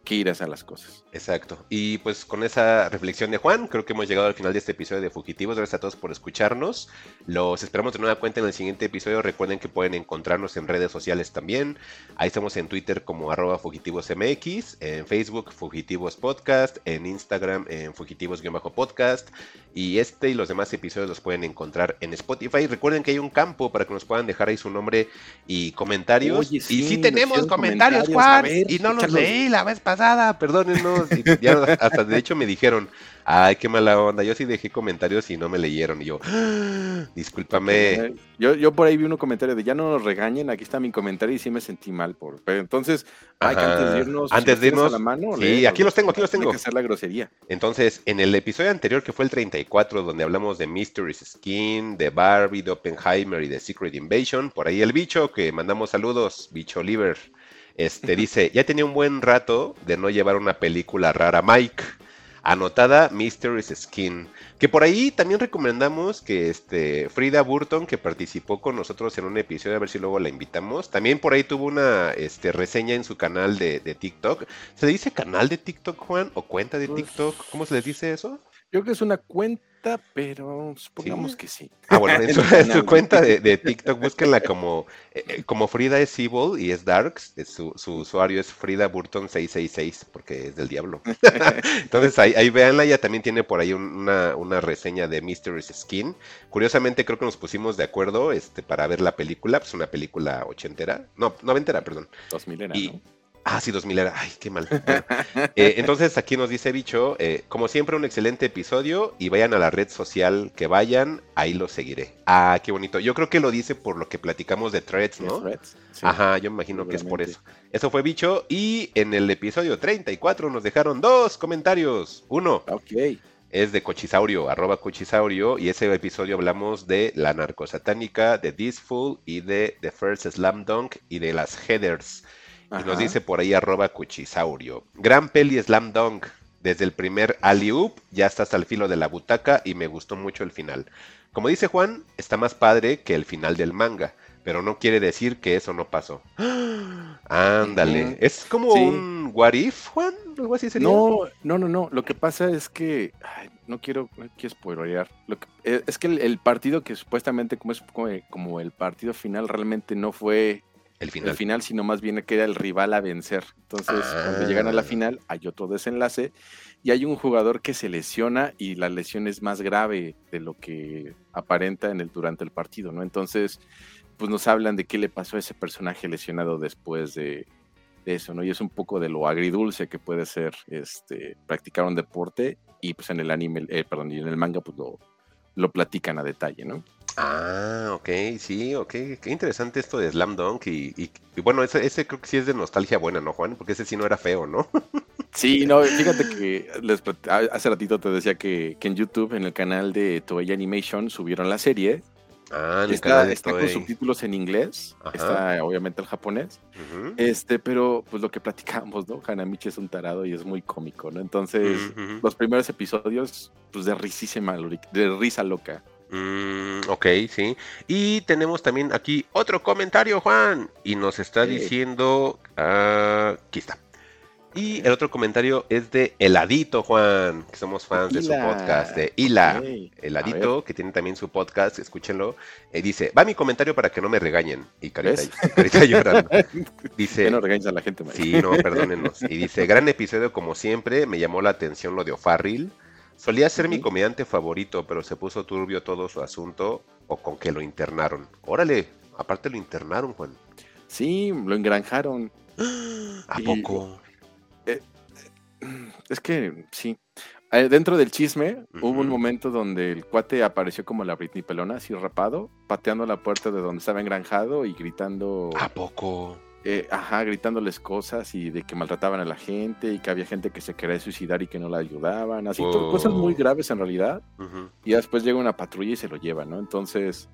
quieras 0.08 0.40
a 0.40 0.46
las 0.46 0.64
cosas. 0.64 1.04
Exacto. 1.12 1.58
Y 1.68 1.98
pues 1.98 2.24
con 2.24 2.42
esa 2.42 2.88
reflexión 2.88 3.30
de 3.30 3.36
Juan, 3.36 3.66
creo 3.66 3.84
que 3.84 3.92
hemos 3.92 4.08
llegado 4.08 4.26
al 4.26 4.32
final 4.32 4.54
de 4.54 4.58
este 4.58 4.72
episodio 4.72 5.02
de 5.02 5.10
Fugitivos. 5.10 5.58
Gracias 5.58 5.74
a 5.74 5.80
todos 5.80 5.96
por 5.96 6.10
escucharnos. 6.10 6.88
Los 7.26 7.62
esperamos 7.62 7.92
de 7.92 7.98
nueva 7.98 8.16
cuenta 8.16 8.40
en 8.40 8.46
el 8.46 8.54
siguiente 8.54 8.86
episodio. 8.86 9.20
Recuerden 9.20 9.58
que 9.58 9.68
pueden 9.68 9.92
encontrarnos 9.92 10.56
en 10.56 10.66
redes 10.66 10.90
sociales 10.90 11.32
también. 11.32 11.78
Ahí 12.16 12.28
estamos 12.28 12.56
en 12.56 12.68
Twitter 12.68 13.04
como 13.04 13.30
arroba 13.30 13.58
fugitivosmx, 13.58 14.78
en 14.80 15.06
Facebook 15.06 15.52
Fugitivos 15.52 16.16
Podcast, 16.16 16.78
en 16.86 17.04
Instagram 17.04 17.66
en 17.68 17.92
Fugitivos-podcast. 17.92 19.28
Y 19.74 19.98
este 19.98 20.30
y 20.30 20.34
los 20.34 20.48
demás 20.48 20.72
episodios 20.72 21.08
los 21.08 21.20
pueden 21.20 21.44
encontrar 21.44 21.96
en 22.00 22.12
Spotify. 22.12 22.66
Recuerden 22.66 23.02
que 23.02 23.12
hay 23.12 23.18
un 23.18 23.30
campo 23.30 23.70
para 23.70 23.84
que 23.84 23.94
nos 23.94 24.04
puedan 24.04 24.26
dejar 24.26 24.48
ahí 24.48 24.56
su 24.56 24.70
nombre 24.70 25.08
y 25.46 25.72
comentarios. 25.72 26.38
Oye, 26.38 26.56
y 26.56 26.60
sí, 26.60 26.98
tenemos 26.98 27.46
comentarios, 27.46 28.08
Juan. 28.08 28.42
ver, 28.42 28.70
y 28.70 28.78
no 28.78 28.92
los 28.92 29.10
leí 29.12 29.48
la 29.48 29.64
vez 29.64 29.80
pasada, 29.80 30.38
perdónenos. 30.38 31.08
Y 31.12 31.22
ya 31.40 31.62
hasta 31.80 32.04
de 32.04 32.18
hecho 32.18 32.34
me 32.34 32.46
dijeron, 32.46 32.88
ay, 33.30 33.56
qué 33.56 33.68
mala 33.68 34.00
onda. 34.00 34.22
Yo 34.22 34.34
sí 34.34 34.46
dejé 34.46 34.70
comentarios 34.70 35.30
y 35.30 35.36
no 35.36 35.50
me 35.50 35.58
leyeron. 35.58 36.00
Y 36.00 36.06
yo, 36.06 36.18
"Ah, 36.24 37.04
discúlpame. 37.14 38.14
Yo, 38.38 38.54
yo 38.54 38.72
por 38.72 38.86
ahí 38.86 38.96
vi 38.96 39.04
un 39.04 39.16
comentario 39.18 39.54
de 39.54 39.62
ya 39.62 39.74
no 39.74 39.90
nos 39.90 40.02
regañen, 40.02 40.48
aquí 40.48 40.64
está 40.64 40.80
mi 40.80 40.90
comentario 40.90 41.34
y 41.34 41.38
sí 41.38 41.50
me 41.50 41.60
sentí 41.60 41.92
mal 41.92 42.14
por. 42.14 42.40
Pero 42.42 42.60
entonces, 42.60 43.04
hay 43.38 43.54
que 43.54 43.62
antes 43.62 43.92
de 43.92 43.98
irnos, 44.00 44.32
Antes 44.32 44.58
si 44.58 44.60
de 44.64 44.70
tienes 44.70 44.80
a 44.80 44.86
irnos, 44.86 44.92
la 44.92 44.98
mano, 44.98 45.36
sí, 45.36 45.66
aquí 45.66 45.82
los 45.82 45.94
tengo, 45.94 46.10
aquí 46.10 46.22
los 46.22 46.30
tengo. 46.30 46.50
que 46.50 46.56
hacer 46.56 46.72
la 46.72 46.80
grosería. 46.80 47.30
Entonces, 47.48 48.00
en 48.06 48.20
el 48.20 48.34
episodio 48.34 48.70
anterior, 48.70 49.02
que 49.02 49.12
fue 49.12 49.26
el 49.26 49.30
34, 49.30 50.02
donde 50.02 50.24
hablamos 50.24 50.56
de 50.56 50.66
Mystery's 50.66 51.18
Skin, 51.18 51.98
de 51.98 52.08
Barbie, 52.08 52.62
de 52.62 52.70
Oppenheimer 52.70 53.42
y 53.42 53.48
de 53.48 53.60
Secret 53.60 53.94
Invasion, 53.94 54.50
por 54.50 54.68
ahí 54.68 54.80
el 54.80 54.92
bicho, 54.92 55.32
que 55.32 55.52
mandamos 55.52 55.90
saludos, 55.90 56.48
bicho 56.52 56.82
Liver, 56.82 57.18
este 57.76 58.16
dice, 58.16 58.50
ya 58.54 58.64
tenía 58.64 58.86
un 58.86 58.94
buen 58.94 59.20
rato 59.20 59.74
de 59.84 59.98
no 59.98 60.08
llevar 60.08 60.36
una 60.36 60.54
película 60.54 61.12
rara, 61.12 61.42
Mike. 61.42 61.84
Anotada 62.50 63.10
Mystery's 63.10 63.70
Skin. 63.76 64.26
Que 64.58 64.70
por 64.70 64.82
ahí 64.82 65.10
también 65.10 65.38
recomendamos 65.38 66.22
que 66.22 66.48
este 66.48 67.10
Frida 67.10 67.42
Burton, 67.42 67.86
que 67.86 67.98
participó 67.98 68.62
con 68.62 68.74
nosotros 68.74 69.18
en 69.18 69.26
un 69.26 69.36
episodio, 69.36 69.76
a 69.76 69.80
ver 69.80 69.90
si 69.90 69.98
luego 69.98 70.18
la 70.18 70.30
invitamos. 70.30 70.90
También 70.90 71.18
por 71.18 71.34
ahí 71.34 71.44
tuvo 71.44 71.66
una 71.66 72.10
este, 72.12 72.50
reseña 72.50 72.94
en 72.94 73.04
su 73.04 73.18
canal 73.18 73.58
de, 73.58 73.80
de 73.80 73.94
TikTok. 73.94 74.44
¿Se 74.74 74.86
le 74.86 74.92
dice 74.92 75.10
canal 75.10 75.50
de 75.50 75.58
TikTok, 75.58 75.98
Juan? 75.98 76.30
¿O 76.32 76.42
cuenta 76.42 76.78
de 76.78 76.88
Pues- 76.88 77.04
TikTok? 77.04 77.34
¿Cómo 77.50 77.66
se 77.66 77.74
les 77.74 77.84
dice 77.84 78.12
eso? 78.12 78.38
Yo 78.70 78.80
creo 78.80 78.84
que 78.84 78.92
es 78.92 79.00
una 79.02 79.18
cuenta, 79.18 79.62
pero 80.12 80.74
supongamos 80.76 81.36
que 81.36 81.46
sí. 81.48 81.70
Ah, 81.88 81.98
bueno, 81.98 82.22
en 82.22 82.34
su, 82.34 82.40
en 82.78 82.84
cuenta 82.86 83.20
de, 83.20 83.40
de 83.40 83.56
TikTok, 83.56 83.98
búsquenla 84.00 84.40
como, 84.40 84.86
eh, 85.12 85.24
eh, 85.28 85.42
como 85.44 85.66
Frida 85.68 85.98
es 86.00 86.18
Evil 86.18 86.58
y 86.60 86.70
es 86.70 86.84
Darks. 86.84 87.32
eh, 87.38 87.44
Su, 87.44 87.72
su 87.76 87.96
usuario 87.96 88.40
es 88.40 88.52
Frida 88.52 88.88
Burton 88.88 89.28
666 89.28 90.06
porque 90.12 90.48
es 90.48 90.56
del 90.56 90.68
diablo. 90.68 91.00
Entonces 91.82 92.18
ahí, 92.18 92.34
ahí 92.36 92.50
véanla, 92.50 92.84
ella 92.84 92.98
también 92.98 93.22
tiene 93.22 93.44
por 93.44 93.60
ahí 93.60 93.72
un- 93.72 93.82
una, 93.96 94.36
una 94.36 94.60
reseña 94.60 95.08
de 95.08 95.22
Mystery's 95.22 95.72
Skin. 95.72 96.14
Curiosamente 96.50 97.04
creo 97.04 97.18
que 97.18 97.24
nos 97.24 97.36
pusimos 97.36 97.76
de 97.76 97.84
acuerdo 97.84 98.32
este, 98.32 98.62
para 98.62 98.86
ver 98.86 99.00
la 99.00 99.16
película, 99.16 99.60
pues 99.60 99.72
una 99.74 99.86
película 99.86 100.44
ochentera, 100.46 101.06
no, 101.16 101.34
noventera, 101.42 101.82
perdón. 101.82 102.08
2000 102.30 102.62
era, 102.62 102.76
Y- 102.76 102.88
¿no? 102.88 103.17
Ah, 103.50 103.62
sí, 103.62 103.70
2000 103.70 103.98
era. 103.98 104.12
Ay, 104.14 104.30
qué 104.38 104.50
mal. 104.50 104.68
Eh, 105.56 105.74
entonces 105.78 106.18
aquí 106.18 106.36
nos 106.36 106.50
dice 106.50 106.70
Bicho, 106.70 107.16
eh, 107.18 107.44
como 107.48 107.66
siempre 107.66 107.96
un 107.96 108.04
excelente 108.04 108.46
episodio 108.46 109.14
y 109.18 109.30
vayan 109.30 109.54
a 109.54 109.58
la 109.58 109.70
red 109.70 109.88
social 109.88 110.52
que 110.54 110.66
vayan, 110.66 111.22
ahí 111.34 111.54
lo 111.54 111.66
seguiré. 111.66 112.14
Ah, 112.26 112.60
qué 112.62 112.72
bonito. 112.72 112.98
Yo 112.98 113.14
creo 113.14 113.30
que 113.30 113.40
lo 113.40 113.50
dice 113.50 113.74
por 113.74 113.96
lo 113.96 114.06
que 114.06 114.18
platicamos 114.18 114.70
de 114.70 114.82
threads, 114.82 115.22
¿no? 115.22 115.42
Ajá, 116.02 116.36
yo 116.36 116.50
me 116.50 116.56
imagino 116.56 116.86
que 116.86 116.96
es 116.96 117.04
por 117.04 117.22
eso. 117.22 117.40
Eso 117.72 117.90
fue 117.90 118.02
Bicho 118.02 118.44
y 118.50 118.90
en 118.94 119.14
el 119.14 119.30
episodio 119.30 119.78
34 119.78 120.50
nos 120.50 120.62
dejaron 120.62 121.00
dos 121.00 121.38
comentarios. 121.38 122.24
Uno. 122.28 122.64
Ok 122.68 123.18
es 123.50 123.72
de 123.72 123.82
Cochisaurio, 123.82 124.50
arroba 124.50 124.78
Cochisaurio, 124.78 125.58
y 125.58 125.68
ese 125.68 125.92
episodio 125.92 126.36
hablamos 126.36 126.86
de 126.86 127.12
la 127.16 127.32
narcosatánica, 127.32 128.38
de 128.38 128.52
This 128.52 128.80
Fool 128.80 129.20
y 129.24 129.40
de 129.40 129.76
The 129.80 129.90
First 129.90 130.26
Slam 130.26 130.64
Dunk 130.64 130.96
y 131.08 131.18
de 131.18 131.32
las 131.32 131.58
Headers. 131.68 132.24
Y 132.70 132.84
nos 132.84 132.98
dice 132.98 133.20
por 133.20 133.40
ahí 133.40 133.54
arroba 133.54 133.88
Cochisaurio. 133.88 134.84
Gran 134.94 135.28
peli 135.28 135.62
Slam 135.62 135.92
Dunk. 135.92 136.26
Desde 136.62 136.84
el 136.84 136.92
primer 136.92 137.38
alley 137.40 137.72
ya 138.10 138.26
está 138.26 138.42
hasta 138.42 138.56
el 138.56 138.66
filo 138.66 138.88
de 138.88 138.96
la 138.96 139.06
butaca 139.06 139.62
y 139.64 139.74
me 139.74 139.86
gustó 139.86 140.16
mucho 140.16 140.42
el 140.42 140.50
final. 140.50 140.86
Como 141.32 141.48
dice 141.48 141.68
Juan, 141.68 142.02
está 142.16 142.36
más 142.36 142.54
padre 142.54 143.02
que 143.02 143.14
el 143.14 143.24
final 143.24 143.56
del 143.56 143.72
manga, 143.72 144.12
pero 144.42 144.60
no 144.60 144.78
quiere 144.78 144.98
decir 144.98 145.38
que 145.38 145.56
eso 145.56 145.72
no 145.72 145.88
pasó. 145.88 146.20
Ándale, 147.28 148.16
es 148.20 148.44
como 148.48 148.72
un 148.72 149.30
what 149.32 149.52
if, 149.52 149.88
Juan, 149.88 150.14
algo 150.36 150.54
así 150.54 150.68
sería. 150.68 150.88
No, 150.88 151.20
no, 151.44 151.58
no, 151.58 151.68
no. 151.68 151.88
Lo 151.92 152.04
que 152.04 152.14
pasa 152.14 152.50
es 152.50 152.68
que 152.68 153.12
no 153.66 153.80
quiero, 153.80 154.08
no 154.16 154.28
quiero 154.36 154.54
spoilerear. 154.54 155.08
Lo 155.26 155.38
que, 155.38 155.46
eh, 155.64 155.82
es 155.86 155.98
que 155.98 156.06
el, 156.06 156.38
partido 156.38 156.82
que 156.82 156.96
supuestamente 156.96 157.56
como 157.56 157.72
es 157.72 157.82
como, 158.30 158.58
el 158.58 158.72
partido 158.72 159.12
final 159.12 159.48
realmente 159.48 159.94
no 159.94 160.12
fue 160.12 160.64
el 161.00 161.10
final. 161.10 161.30
el 161.30 161.36
final, 161.36 161.62
sino 161.62 161.84
más 161.84 162.00
bien 162.00 162.22
que 162.22 162.34
era 162.34 162.44
el 162.44 162.54
rival 162.54 162.92
a 162.92 163.00
vencer. 163.00 163.44
Entonces, 163.62 164.04
cuando 164.24 164.48
llegan 164.48 164.66
a 164.66 164.72
la 164.72 164.80
ah. 164.80 164.84
final, 164.84 165.20
hay 165.28 165.46
otro 165.46 165.66
desenlace 165.66 166.32
y 166.82 166.90
hay 166.90 167.04
un 167.04 167.16
jugador 167.16 167.60
que 167.60 167.74
se 167.74 167.88
lesiona 167.88 168.52
y 168.58 168.74
la 168.74 168.88
lesión 168.88 169.28
es 169.28 169.42
más 169.42 169.62
grave 169.62 170.16
de 170.30 170.40
lo 170.40 170.54
que 170.54 171.14
aparenta 171.32 171.90
en 171.90 172.00
el 172.00 172.10
durante 172.12 172.44
el 172.44 172.50
partido, 172.50 172.92
¿no? 172.92 173.02
Entonces, 173.02 173.60
pues 174.16 174.30
nos 174.30 174.46
hablan 174.48 174.76
de 174.76 174.84
qué 174.84 174.98
le 174.98 175.08
pasó 175.08 175.36
a 175.36 175.38
ese 175.38 175.54
personaje 175.54 176.08
lesionado 176.08 176.58
después 176.58 177.14
de, 177.14 177.46
eso, 178.04 178.32
¿no? 178.32 178.42
Y 178.42 178.50
es 178.50 178.60
un 178.60 178.70
poco 178.70 179.00
de 179.00 179.10
lo 179.10 179.28
agridulce 179.28 179.86
que 179.86 179.98
puede 179.98 180.24
ser 180.24 180.54
este, 180.66 181.36
practicar 181.46 181.84
un 181.84 181.94
deporte 181.94 182.56
y 182.80 182.94
pues 182.94 183.10
en 183.10 183.20
el 183.20 183.30
anime, 183.30 183.66
eh, 183.68 183.84
perdón, 183.84 184.10
y 184.10 184.18
en 184.18 184.26
el 184.28 184.36
manga 184.36 184.62
pues 184.62 184.78
lo, 184.78 184.98
lo 185.54 185.70
platican 185.70 186.18
a 186.18 186.22
detalle, 186.22 186.64
¿no? 186.64 186.82
Ah, 187.20 187.90
ok, 187.94 188.08
sí, 188.38 188.74
ok. 188.74 188.90
Qué 189.20 189.30
interesante 189.30 189.80
esto 189.80 189.98
de 189.98 190.10
Slam 190.10 190.36
Dunk. 190.36 190.66
Y, 190.66 191.10
bueno, 191.42 191.62
ese, 191.62 191.84
ese, 191.84 192.06
creo 192.06 192.20
que 192.20 192.28
sí 192.28 192.36
es 192.36 192.46
de 192.46 192.54
nostalgia 192.54 192.98
buena, 192.98 193.20
¿no, 193.20 193.32
Juan? 193.32 193.56
Porque 193.56 193.72
ese 193.72 193.84
sí 193.84 193.96
no 193.96 194.06
era 194.06 194.16
feo, 194.16 194.46
¿no? 194.46 194.68
Sí, 195.30 195.66
no, 195.66 195.82
fíjate 195.82 196.28
que 196.30 196.68
hace 197.52 197.70
ratito 197.70 198.00
te 198.00 198.08
decía 198.08 198.34
que, 198.34 198.76
que, 198.80 198.88
en 198.88 198.96
YouTube, 198.96 199.34
en 199.34 199.44
el 199.44 199.52
canal 199.52 199.92
de 199.92 200.20
Toei 200.20 200.50
Animation, 200.50 201.10
subieron 201.10 201.48
la 201.48 201.58
serie 201.58 202.02
Ah, 202.50 202.86
está, 202.88 203.30
está 203.30 203.50
con 203.50 203.68
subtítulos 203.68 204.22
en 204.22 204.32
inglés, 204.32 204.96
está 205.12 205.62
obviamente 205.62 206.00
el 206.00 206.06
japonés, 206.06 206.60
este, 207.18 207.58
pero 207.58 208.04
pues 208.10 208.22
lo 208.22 208.30
que 208.30 208.40
platicamos, 208.40 209.06
¿no? 209.06 209.20
Hanamichi 209.26 209.68
es 209.68 209.76
un 209.76 209.88
tarado 209.88 210.24
y 210.24 210.32
es 210.32 210.46
muy 210.46 210.62
cómico, 210.62 211.10
¿no? 211.10 211.20
Entonces, 211.20 211.92
los 212.22 212.34
primeros 212.34 212.68
episodios, 212.70 213.52
pues 213.70 213.84
de 213.84 213.94
risísima, 213.94 214.56
de 214.92 215.16
risa 215.18 215.42
loca. 215.42 215.82
Mm, 216.10 216.88
ok, 216.88 217.06
sí. 217.28 217.56
Y 217.86 218.22
tenemos 218.22 218.62
también 218.62 218.92
aquí 218.92 219.26
otro 219.32 219.62
comentario, 219.62 220.20
Juan, 220.20 220.70
y 220.84 220.96
nos 220.96 221.18
está 221.18 221.46
diciendo, 221.46 222.38
uh, 222.56 223.36
aquí 223.46 223.58
está. 223.58 223.78
Y 224.54 224.80
el 224.80 224.92
otro 224.92 225.10
comentario 225.10 225.66
es 225.68 225.90
de 225.90 226.14
Heladito, 226.18 226.82
Juan, 226.82 227.44
que 227.50 227.56
somos 227.56 227.86
fans 227.86 228.12
de 228.12 228.22
su 228.22 228.30
podcast, 228.30 228.96
de 228.96 229.12
Hila. 229.14 229.62
Heladito, 230.00 230.64
que 230.64 230.72
tiene 230.72 230.90
también 230.90 231.16
su 231.16 231.28
podcast, 231.28 231.78
escúchenlo. 231.78 232.34
Eh, 232.72 232.80
dice, 232.80 233.12
va 233.16 233.24
mi 233.24 233.34
comentario 233.34 233.74
para 233.74 233.90
que 233.90 234.00
no 234.00 234.08
me 234.08 234.18
regañen. 234.18 234.66
Y 234.80 234.90
Carita, 234.90 235.22
carita 235.54 235.84
llorando. 235.84 236.30
Dice, 236.96 237.24
que 237.24 237.30
no 237.30 237.40
regañes 237.40 237.66
a 237.66 237.72
la 237.72 237.82
gente, 237.82 238.04
Sí, 238.14 238.32
no, 238.42 238.52
perdónenos. 238.52 239.22
Y 239.22 239.36
dice, 239.36 239.66
gran 239.66 239.88
episodio 239.88 240.32
como 240.32 240.54
siempre, 240.54 241.06
me 241.06 241.18
llamó 241.18 241.42
la 241.42 241.50
atención 241.50 241.94
lo 241.94 242.02
de 242.02 242.12
O'Farrill. 242.12 242.72
Solía 243.18 243.50
ser 243.50 243.68
mi 243.68 243.80
comediante 243.80 244.24
favorito, 244.24 244.86
pero 244.86 245.02
se 245.02 245.16
puso 245.16 245.44
turbio 245.44 245.82
todo 245.82 246.08
su 246.08 246.22
asunto 246.22 246.84
o 247.08 247.16
con 247.16 247.36
que 247.36 247.50
lo 247.50 247.60
internaron. 247.60 248.28
Órale, 248.46 248.86
aparte 249.16 249.50
lo 249.50 249.56
internaron, 249.56 250.12
Juan. 250.12 250.30
Sí, 250.86 251.32
lo 251.32 251.56
engranjaron. 251.56 252.30
¿A 253.26 253.38
poco? 253.44 254.00
Es 256.08 256.20
que 256.20 256.66
sí. 256.70 256.96
Eh, 257.50 257.68
dentro 257.68 257.96
del 257.96 258.12
chisme, 258.12 258.66
hubo 258.80 259.00
un 259.00 259.08
momento 259.08 259.50
donde 259.50 259.90
el 259.90 260.04
cuate 260.04 260.44
apareció 260.44 260.84
como 260.84 261.02
la 261.02 261.16
Britney 261.16 261.42
Pelona, 261.42 261.76
así 261.76 261.94
rapado, 261.94 262.50
pateando 262.68 263.04
la 263.04 263.16
puerta 263.16 263.50
de 263.50 263.60
donde 263.60 263.80
estaba 263.80 264.00
engranjado 264.00 264.64
y 264.64 264.74
gritando. 264.74 265.50
¿A 265.58 265.68
poco? 265.68 266.38
Eh, 266.70 266.86
ajá, 266.90 267.24
gritándoles 267.24 267.80
cosas 267.80 268.34
y 268.34 268.50
de 268.50 268.62
que 268.62 268.76
maltrataban 268.76 269.20
a 269.20 269.24
la 269.24 269.36
gente 269.36 269.90
y 269.90 270.00
que 270.00 270.10
había 270.10 270.26
gente 270.26 270.50
que 270.50 270.60
se 270.60 270.74
quería 270.74 271.00
suicidar 271.00 271.40
y 271.40 271.46
que 271.46 271.58
no 271.58 271.70
la 271.70 271.78
ayudaban. 271.78 272.46
Así, 272.46 272.62
cosas 272.62 273.10
muy 273.10 273.32
graves 273.32 273.70
en 273.70 273.78
realidad. 273.78 274.20
Y 274.84 274.92
después 274.92 275.24
llega 275.24 275.38
una 275.38 275.56
patrulla 275.56 275.92
y 275.92 275.96
se 275.96 276.08
lo 276.08 276.16
lleva, 276.16 276.44
¿no? 276.44 276.58
Entonces, 276.58 277.30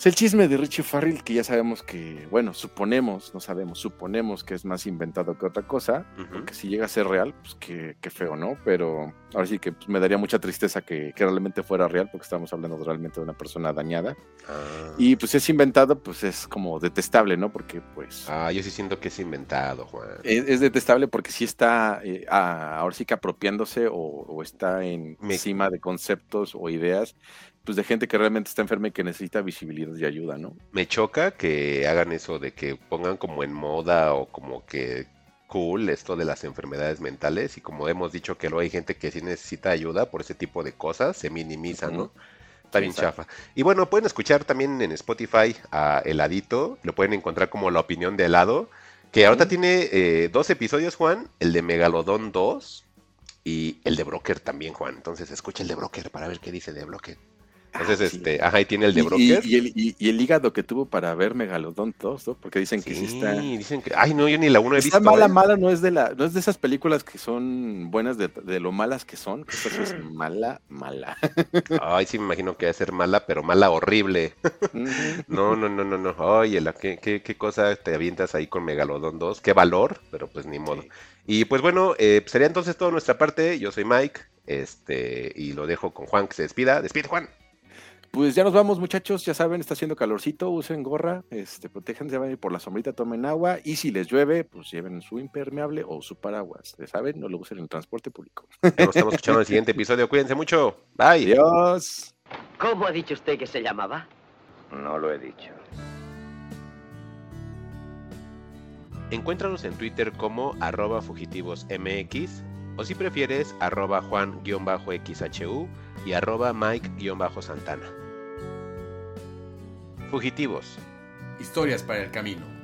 es 0.00 0.06
el 0.06 0.14
chisme 0.14 0.48
de 0.48 0.56
Richie 0.56 0.82
Farrell, 0.82 1.22
que 1.22 1.34
ya 1.34 1.44
sabemos 1.44 1.82
que, 1.82 2.26
bueno, 2.30 2.54
suponemos, 2.54 3.34
no 3.34 3.40
sabemos, 3.40 3.80
suponemos 3.80 4.42
que 4.42 4.54
es 4.54 4.64
más 4.64 4.86
inventado 4.86 5.36
que 5.36 5.44
otra 5.44 5.62
cosa, 5.64 6.06
porque 6.32 6.54
si 6.54 6.68
llega 6.68 6.86
a 6.86 6.88
ser 6.88 7.06
real, 7.06 7.34
pues 7.42 7.54
qué, 7.56 8.10
feo, 8.10 8.34
¿no? 8.34 8.56
Pero 8.64 9.12
ahora 9.34 9.46
sí 9.46 9.58
que 9.58 9.72
pues, 9.72 9.90
me 9.90 10.00
daría 10.00 10.16
mucha 10.16 10.38
tristeza 10.38 10.80
que, 10.80 11.12
realmente 11.14 11.62
fuera 11.62 11.86
real, 11.86 12.08
porque 12.10 12.24
estamos 12.24 12.50
hablando 12.54 12.82
realmente 12.82 13.16
de 13.16 13.24
una 13.24 13.36
persona 13.36 13.74
dañada. 13.74 14.16
Ah. 14.48 14.94
Y 14.96 15.16
pues 15.16 15.34
es 15.34 15.46
inventado, 15.50 15.98
pues 16.02 16.24
es 16.24 16.48
como 16.48 16.80
detestable, 16.80 17.36
¿no? 17.36 17.52
Porque 17.52 17.82
pues... 17.94 18.24
Ah, 18.30 18.50
yo 18.52 18.62
sí 18.62 18.70
siento 18.70 18.98
que 19.00 19.08
es 19.08 19.18
inventado, 19.18 19.84
Juan. 19.84 20.08
Es, 20.24 20.60
detestable 20.60 21.08
porque 21.08 21.30
sí 21.30 21.44
está, 21.44 22.00
eh, 22.02 22.24
ahora 22.30 22.94
sí 22.94 23.04
que 23.04 23.12
apropiándose 23.12 23.86
o, 23.92 24.42
está 24.42 24.82
encima 24.82 25.68
de 25.68 25.78
conceptos 25.78 26.54
o 26.54 26.70
ideas 26.70 27.14
pues 27.64 27.76
de 27.76 27.84
gente 27.84 28.08
que 28.08 28.18
realmente 28.18 28.48
está 28.48 28.62
enferma 28.62 28.88
y 28.88 28.90
que 28.90 29.04
necesita 29.04 29.42
visibilidad 29.42 29.94
y 29.94 30.04
ayuda, 30.04 30.38
¿no? 30.38 30.56
Me 30.72 30.86
choca 30.86 31.32
que 31.32 31.86
hagan 31.86 32.12
eso 32.12 32.38
de 32.38 32.52
que 32.52 32.76
pongan 32.76 33.16
como 33.16 33.44
en 33.44 33.52
moda 33.52 34.14
o 34.14 34.26
como 34.26 34.64
que 34.66 35.06
cool 35.46 35.88
esto 35.88 36.16
de 36.16 36.24
las 36.24 36.44
enfermedades 36.44 37.00
mentales 37.00 37.58
y 37.58 37.60
como 37.60 37.88
hemos 37.88 38.12
dicho 38.12 38.38
que 38.38 38.48
luego 38.48 38.60
hay 38.60 38.70
gente 38.70 38.96
que 38.96 39.10
sí 39.10 39.20
necesita 39.20 39.70
ayuda 39.70 40.10
por 40.10 40.20
ese 40.20 40.34
tipo 40.34 40.62
de 40.62 40.72
cosas, 40.72 41.16
se 41.16 41.28
minimiza, 41.28 41.90
¿no? 41.90 42.12
Está 42.64 42.78
bien 42.78 42.94
chafa. 42.94 43.26
Y 43.56 43.62
bueno, 43.62 43.90
pueden 43.90 44.06
escuchar 44.06 44.44
también 44.44 44.80
en 44.80 44.92
Spotify 44.92 45.56
a 45.72 46.02
Heladito, 46.04 46.78
lo 46.84 46.94
pueden 46.94 47.14
encontrar 47.14 47.50
como 47.50 47.68
la 47.72 47.80
opinión 47.80 48.16
de 48.16 48.26
helado, 48.26 48.70
que 49.10 49.26
ahorita 49.26 49.48
tiene 49.48 49.88
eh, 49.90 50.30
dos 50.32 50.48
episodios, 50.50 50.94
Juan, 50.94 51.28
el 51.40 51.52
de 51.52 51.62
Megalodón 51.62 52.30
2 52.30 52.84
y 53.42 53.78
el 53.82 53.96
de 53.96 54.04
Broker 54.04 54.38
también, 54.38 54.72
Juan. 54.72 54.94
Entonces 54.94 55.32
escucha 55.32 55.64
el 55.64 55.68
de 55.68 55.74
Broker 55.74 56.12
para 56.12 56.28
ver 56.28 56.38
qué 56.38 56.52
dice 56.52 56.72
de 56.72 56.84
Broker. 56.84 57.18
Entonces, 57.72 58.00
ah, 58.00 58.04
este, 58.16 58.42
ajá, 58.42 58.60
y 58.60 58.64
tiene 58.64 58.86
el 58.86 58.94
de 58.94 59.02
Broker. 59.02 59.20
Y, 59.44 59.54
el, 59.54 59.72
y, 59.74 60.08
el, 60.08 60.20
hígado 60.20 60.52
que 60.52 60.62
tuvo 60.62 60.86
para 60.86 61.14
ver 61.14 61.34
Megalodon 61.34 61.94
2, 61.98 62.28
¿no? 62.28 62.34
Porque 62.34 62.58
dicen 62.58 62.82
que 62.82 62.94
sí, 62.94 63.04
está. 63.04 63.32
dicen 63.32 63.80
que. 63.80 63.92
Ay, 63.96 64.12
no, 64.12 64.28
yo 64.28 64.38
ni 64.38 64.48
la 64.48 64.60
uno 64.60 64.74
he 64.76 64.78
está 64.78 64.98
visto. 64.98 65.10
mala, 65.10 65.26
¿eh? 65.26 65.28
mala, 65.28 65.56
no 65.56 65.70
es 65.70 65.80
de 65.80 65.90
la, 65.90 66.12
no 66.16 66.24
es 66.24 66.34
de 66.34 66.40
esas 66.40 66.58
películas 66.58 67.04
que 67.04 67.18
son 67.18 67.90
buenas 67.90 68.18
de, 68.18 68.28
de 68.28 68.60
lo 68.60 68.72
malas 68.72 69.04
que 69.04 69.16
son. 69.16 69.44
Que 69.44 69.54
eso 69.54 69.68
es 69.82 70.04
mala, 70.04 70.60
mala. 70.68 71.16
Ay, 71.80 72.06
sí, 72.06 72.18
me 72.18 72.24
imagino 72.24 72.56
que 72.56 72.66
va 72.66 72.70
a 72.70 72.74
ser 72.74 72.92
mala, 72.92 73.24
pero 73.24 73.42
mala 73.42 73.70
horrible. 73.70 74.34
no, 75.28 75.54
no, 75.54 75.68
no, 75.68 75.84
no, 75.84 75.96
no. 75.96 76.10
Oye, 76.18 76.60
la, 76.60 76.72
¿qué, 76.72 76.98
qué, 76.98 77.22
qué 77.22 77.36
cosa 77.36 77.76
te 77.76 77.94
avientas 77.94 78.34
ahí 78.34 78.46
con 78.46 78.64
Megalodon 78.64 79.18
2. 79.18 79.40
Qué 79.40 79.52
valor, 79.52 80.00
pero 80.10 80.28
pues 80.28 80.46
ni 80.46 80.58
modo. 80.58 80.84
Y 81.26 81.44
pues 81.44 81.62
bueno, 81.62 81.94
eh, 81.98 82.24
sería 82.26 82.48
entonces 82.48 82.76
toda 82.76 82.90
nuestra 82.90 83.16
parte. 83.16 83.58
Yo 83.58 83.70
soy 83.70 83.84
Mike. 83.84 84.20
Este, 84.46 85.32
y 85.36 85.52
lo 85.52 85.68
dejo 85.68 85.94
con 85.94 86.06
Juan 86.06 86.26
que 86.26 86.34
se 86.34 86.42
despida. 86.42 86.82
Despide, 86.82 87.06
Juan. 87.06 87.28
Pues 88.10 88.34
ya 88.34 88.42
nos 88.42 88.52
vamos, 88.52 88.80
muchachos. 88.80 89.24
Ya 89.24 89.34
saben, 89.34 89.60
está 89.60 89.74
haciendo 89.74 89.94
calorcito. 89.94 90.50
Usen 90.50 90.82
gorra, 90.82 91.22
este, 91.30 91.68
protéjanse, 91.68 92.36
por 92.36 92.50
la 92.52 92.58
sombrita, 92.58 92.92
tomen 92.92 93.24
agua. 93.24 93.58
Y 93.64 93.76
si 93.76 93.92
les 93.92 94.08
llueve, 94.08 94.44
pues 94.44 94.70
lleven 94.70 95.00
su 95.00 95.18
impermeable 95.18 95.84
o 95.86 96.02
su 96.02 96.16
paraguas. 96.16 96.74
Ya 96.78 96.86
saben, 96.88 97.20
no 97.20 97.28
lo 97.28 97.38
usen 97.38 97.58
en 97.58 97.64
el 97.64 97.68
transporte 97.68 98.10
público. 98.10 98.48
Nos 98.62 98.72
estamos 98.72 99.14
escuchando 99.14 99.38
en 99.38 99.42
el 99.42 99.46
siguiente 99.46 99.70
episodio. 99.72 100.08
Cuídense 100.08 100.34
mucho. 100.34 100.76
Bye. 100.94 101.32
Adiós. 101.32 102.14
¿Cómo 102.58 102.86
ha 102.86 102.90
dicho 102.90 103.14
usted 103.14 103.38
que 103.38 103.46
se 103.46 103.62
llamaba? 103.62 104.06
No 104.72 104.98
lo 104.98 105.12
he 105.12 105.18
dicho. 105.18 105.50
Encuéntranos 109.10 109.64
en 109.64 109.74
Twitter 109.74 110.12
como 110.12 110.54
arroba 110.60 111.02
fugitivosmx 111.02 112.42
o 112.76 112.84
si 112.84 112.94
prefieres 112.94 113.54
arroba 113.58 114.00
juan-xhu 114.02 115.68
y 116.06 116.12
arroba 116.12 116.52
mike-santana. 116.52 117.99
Fugitivos. 120.10 120.76
Historias 121.38 121.84
para 121.84 122.02
el 122.02 122.10
camino. 122.10 122.59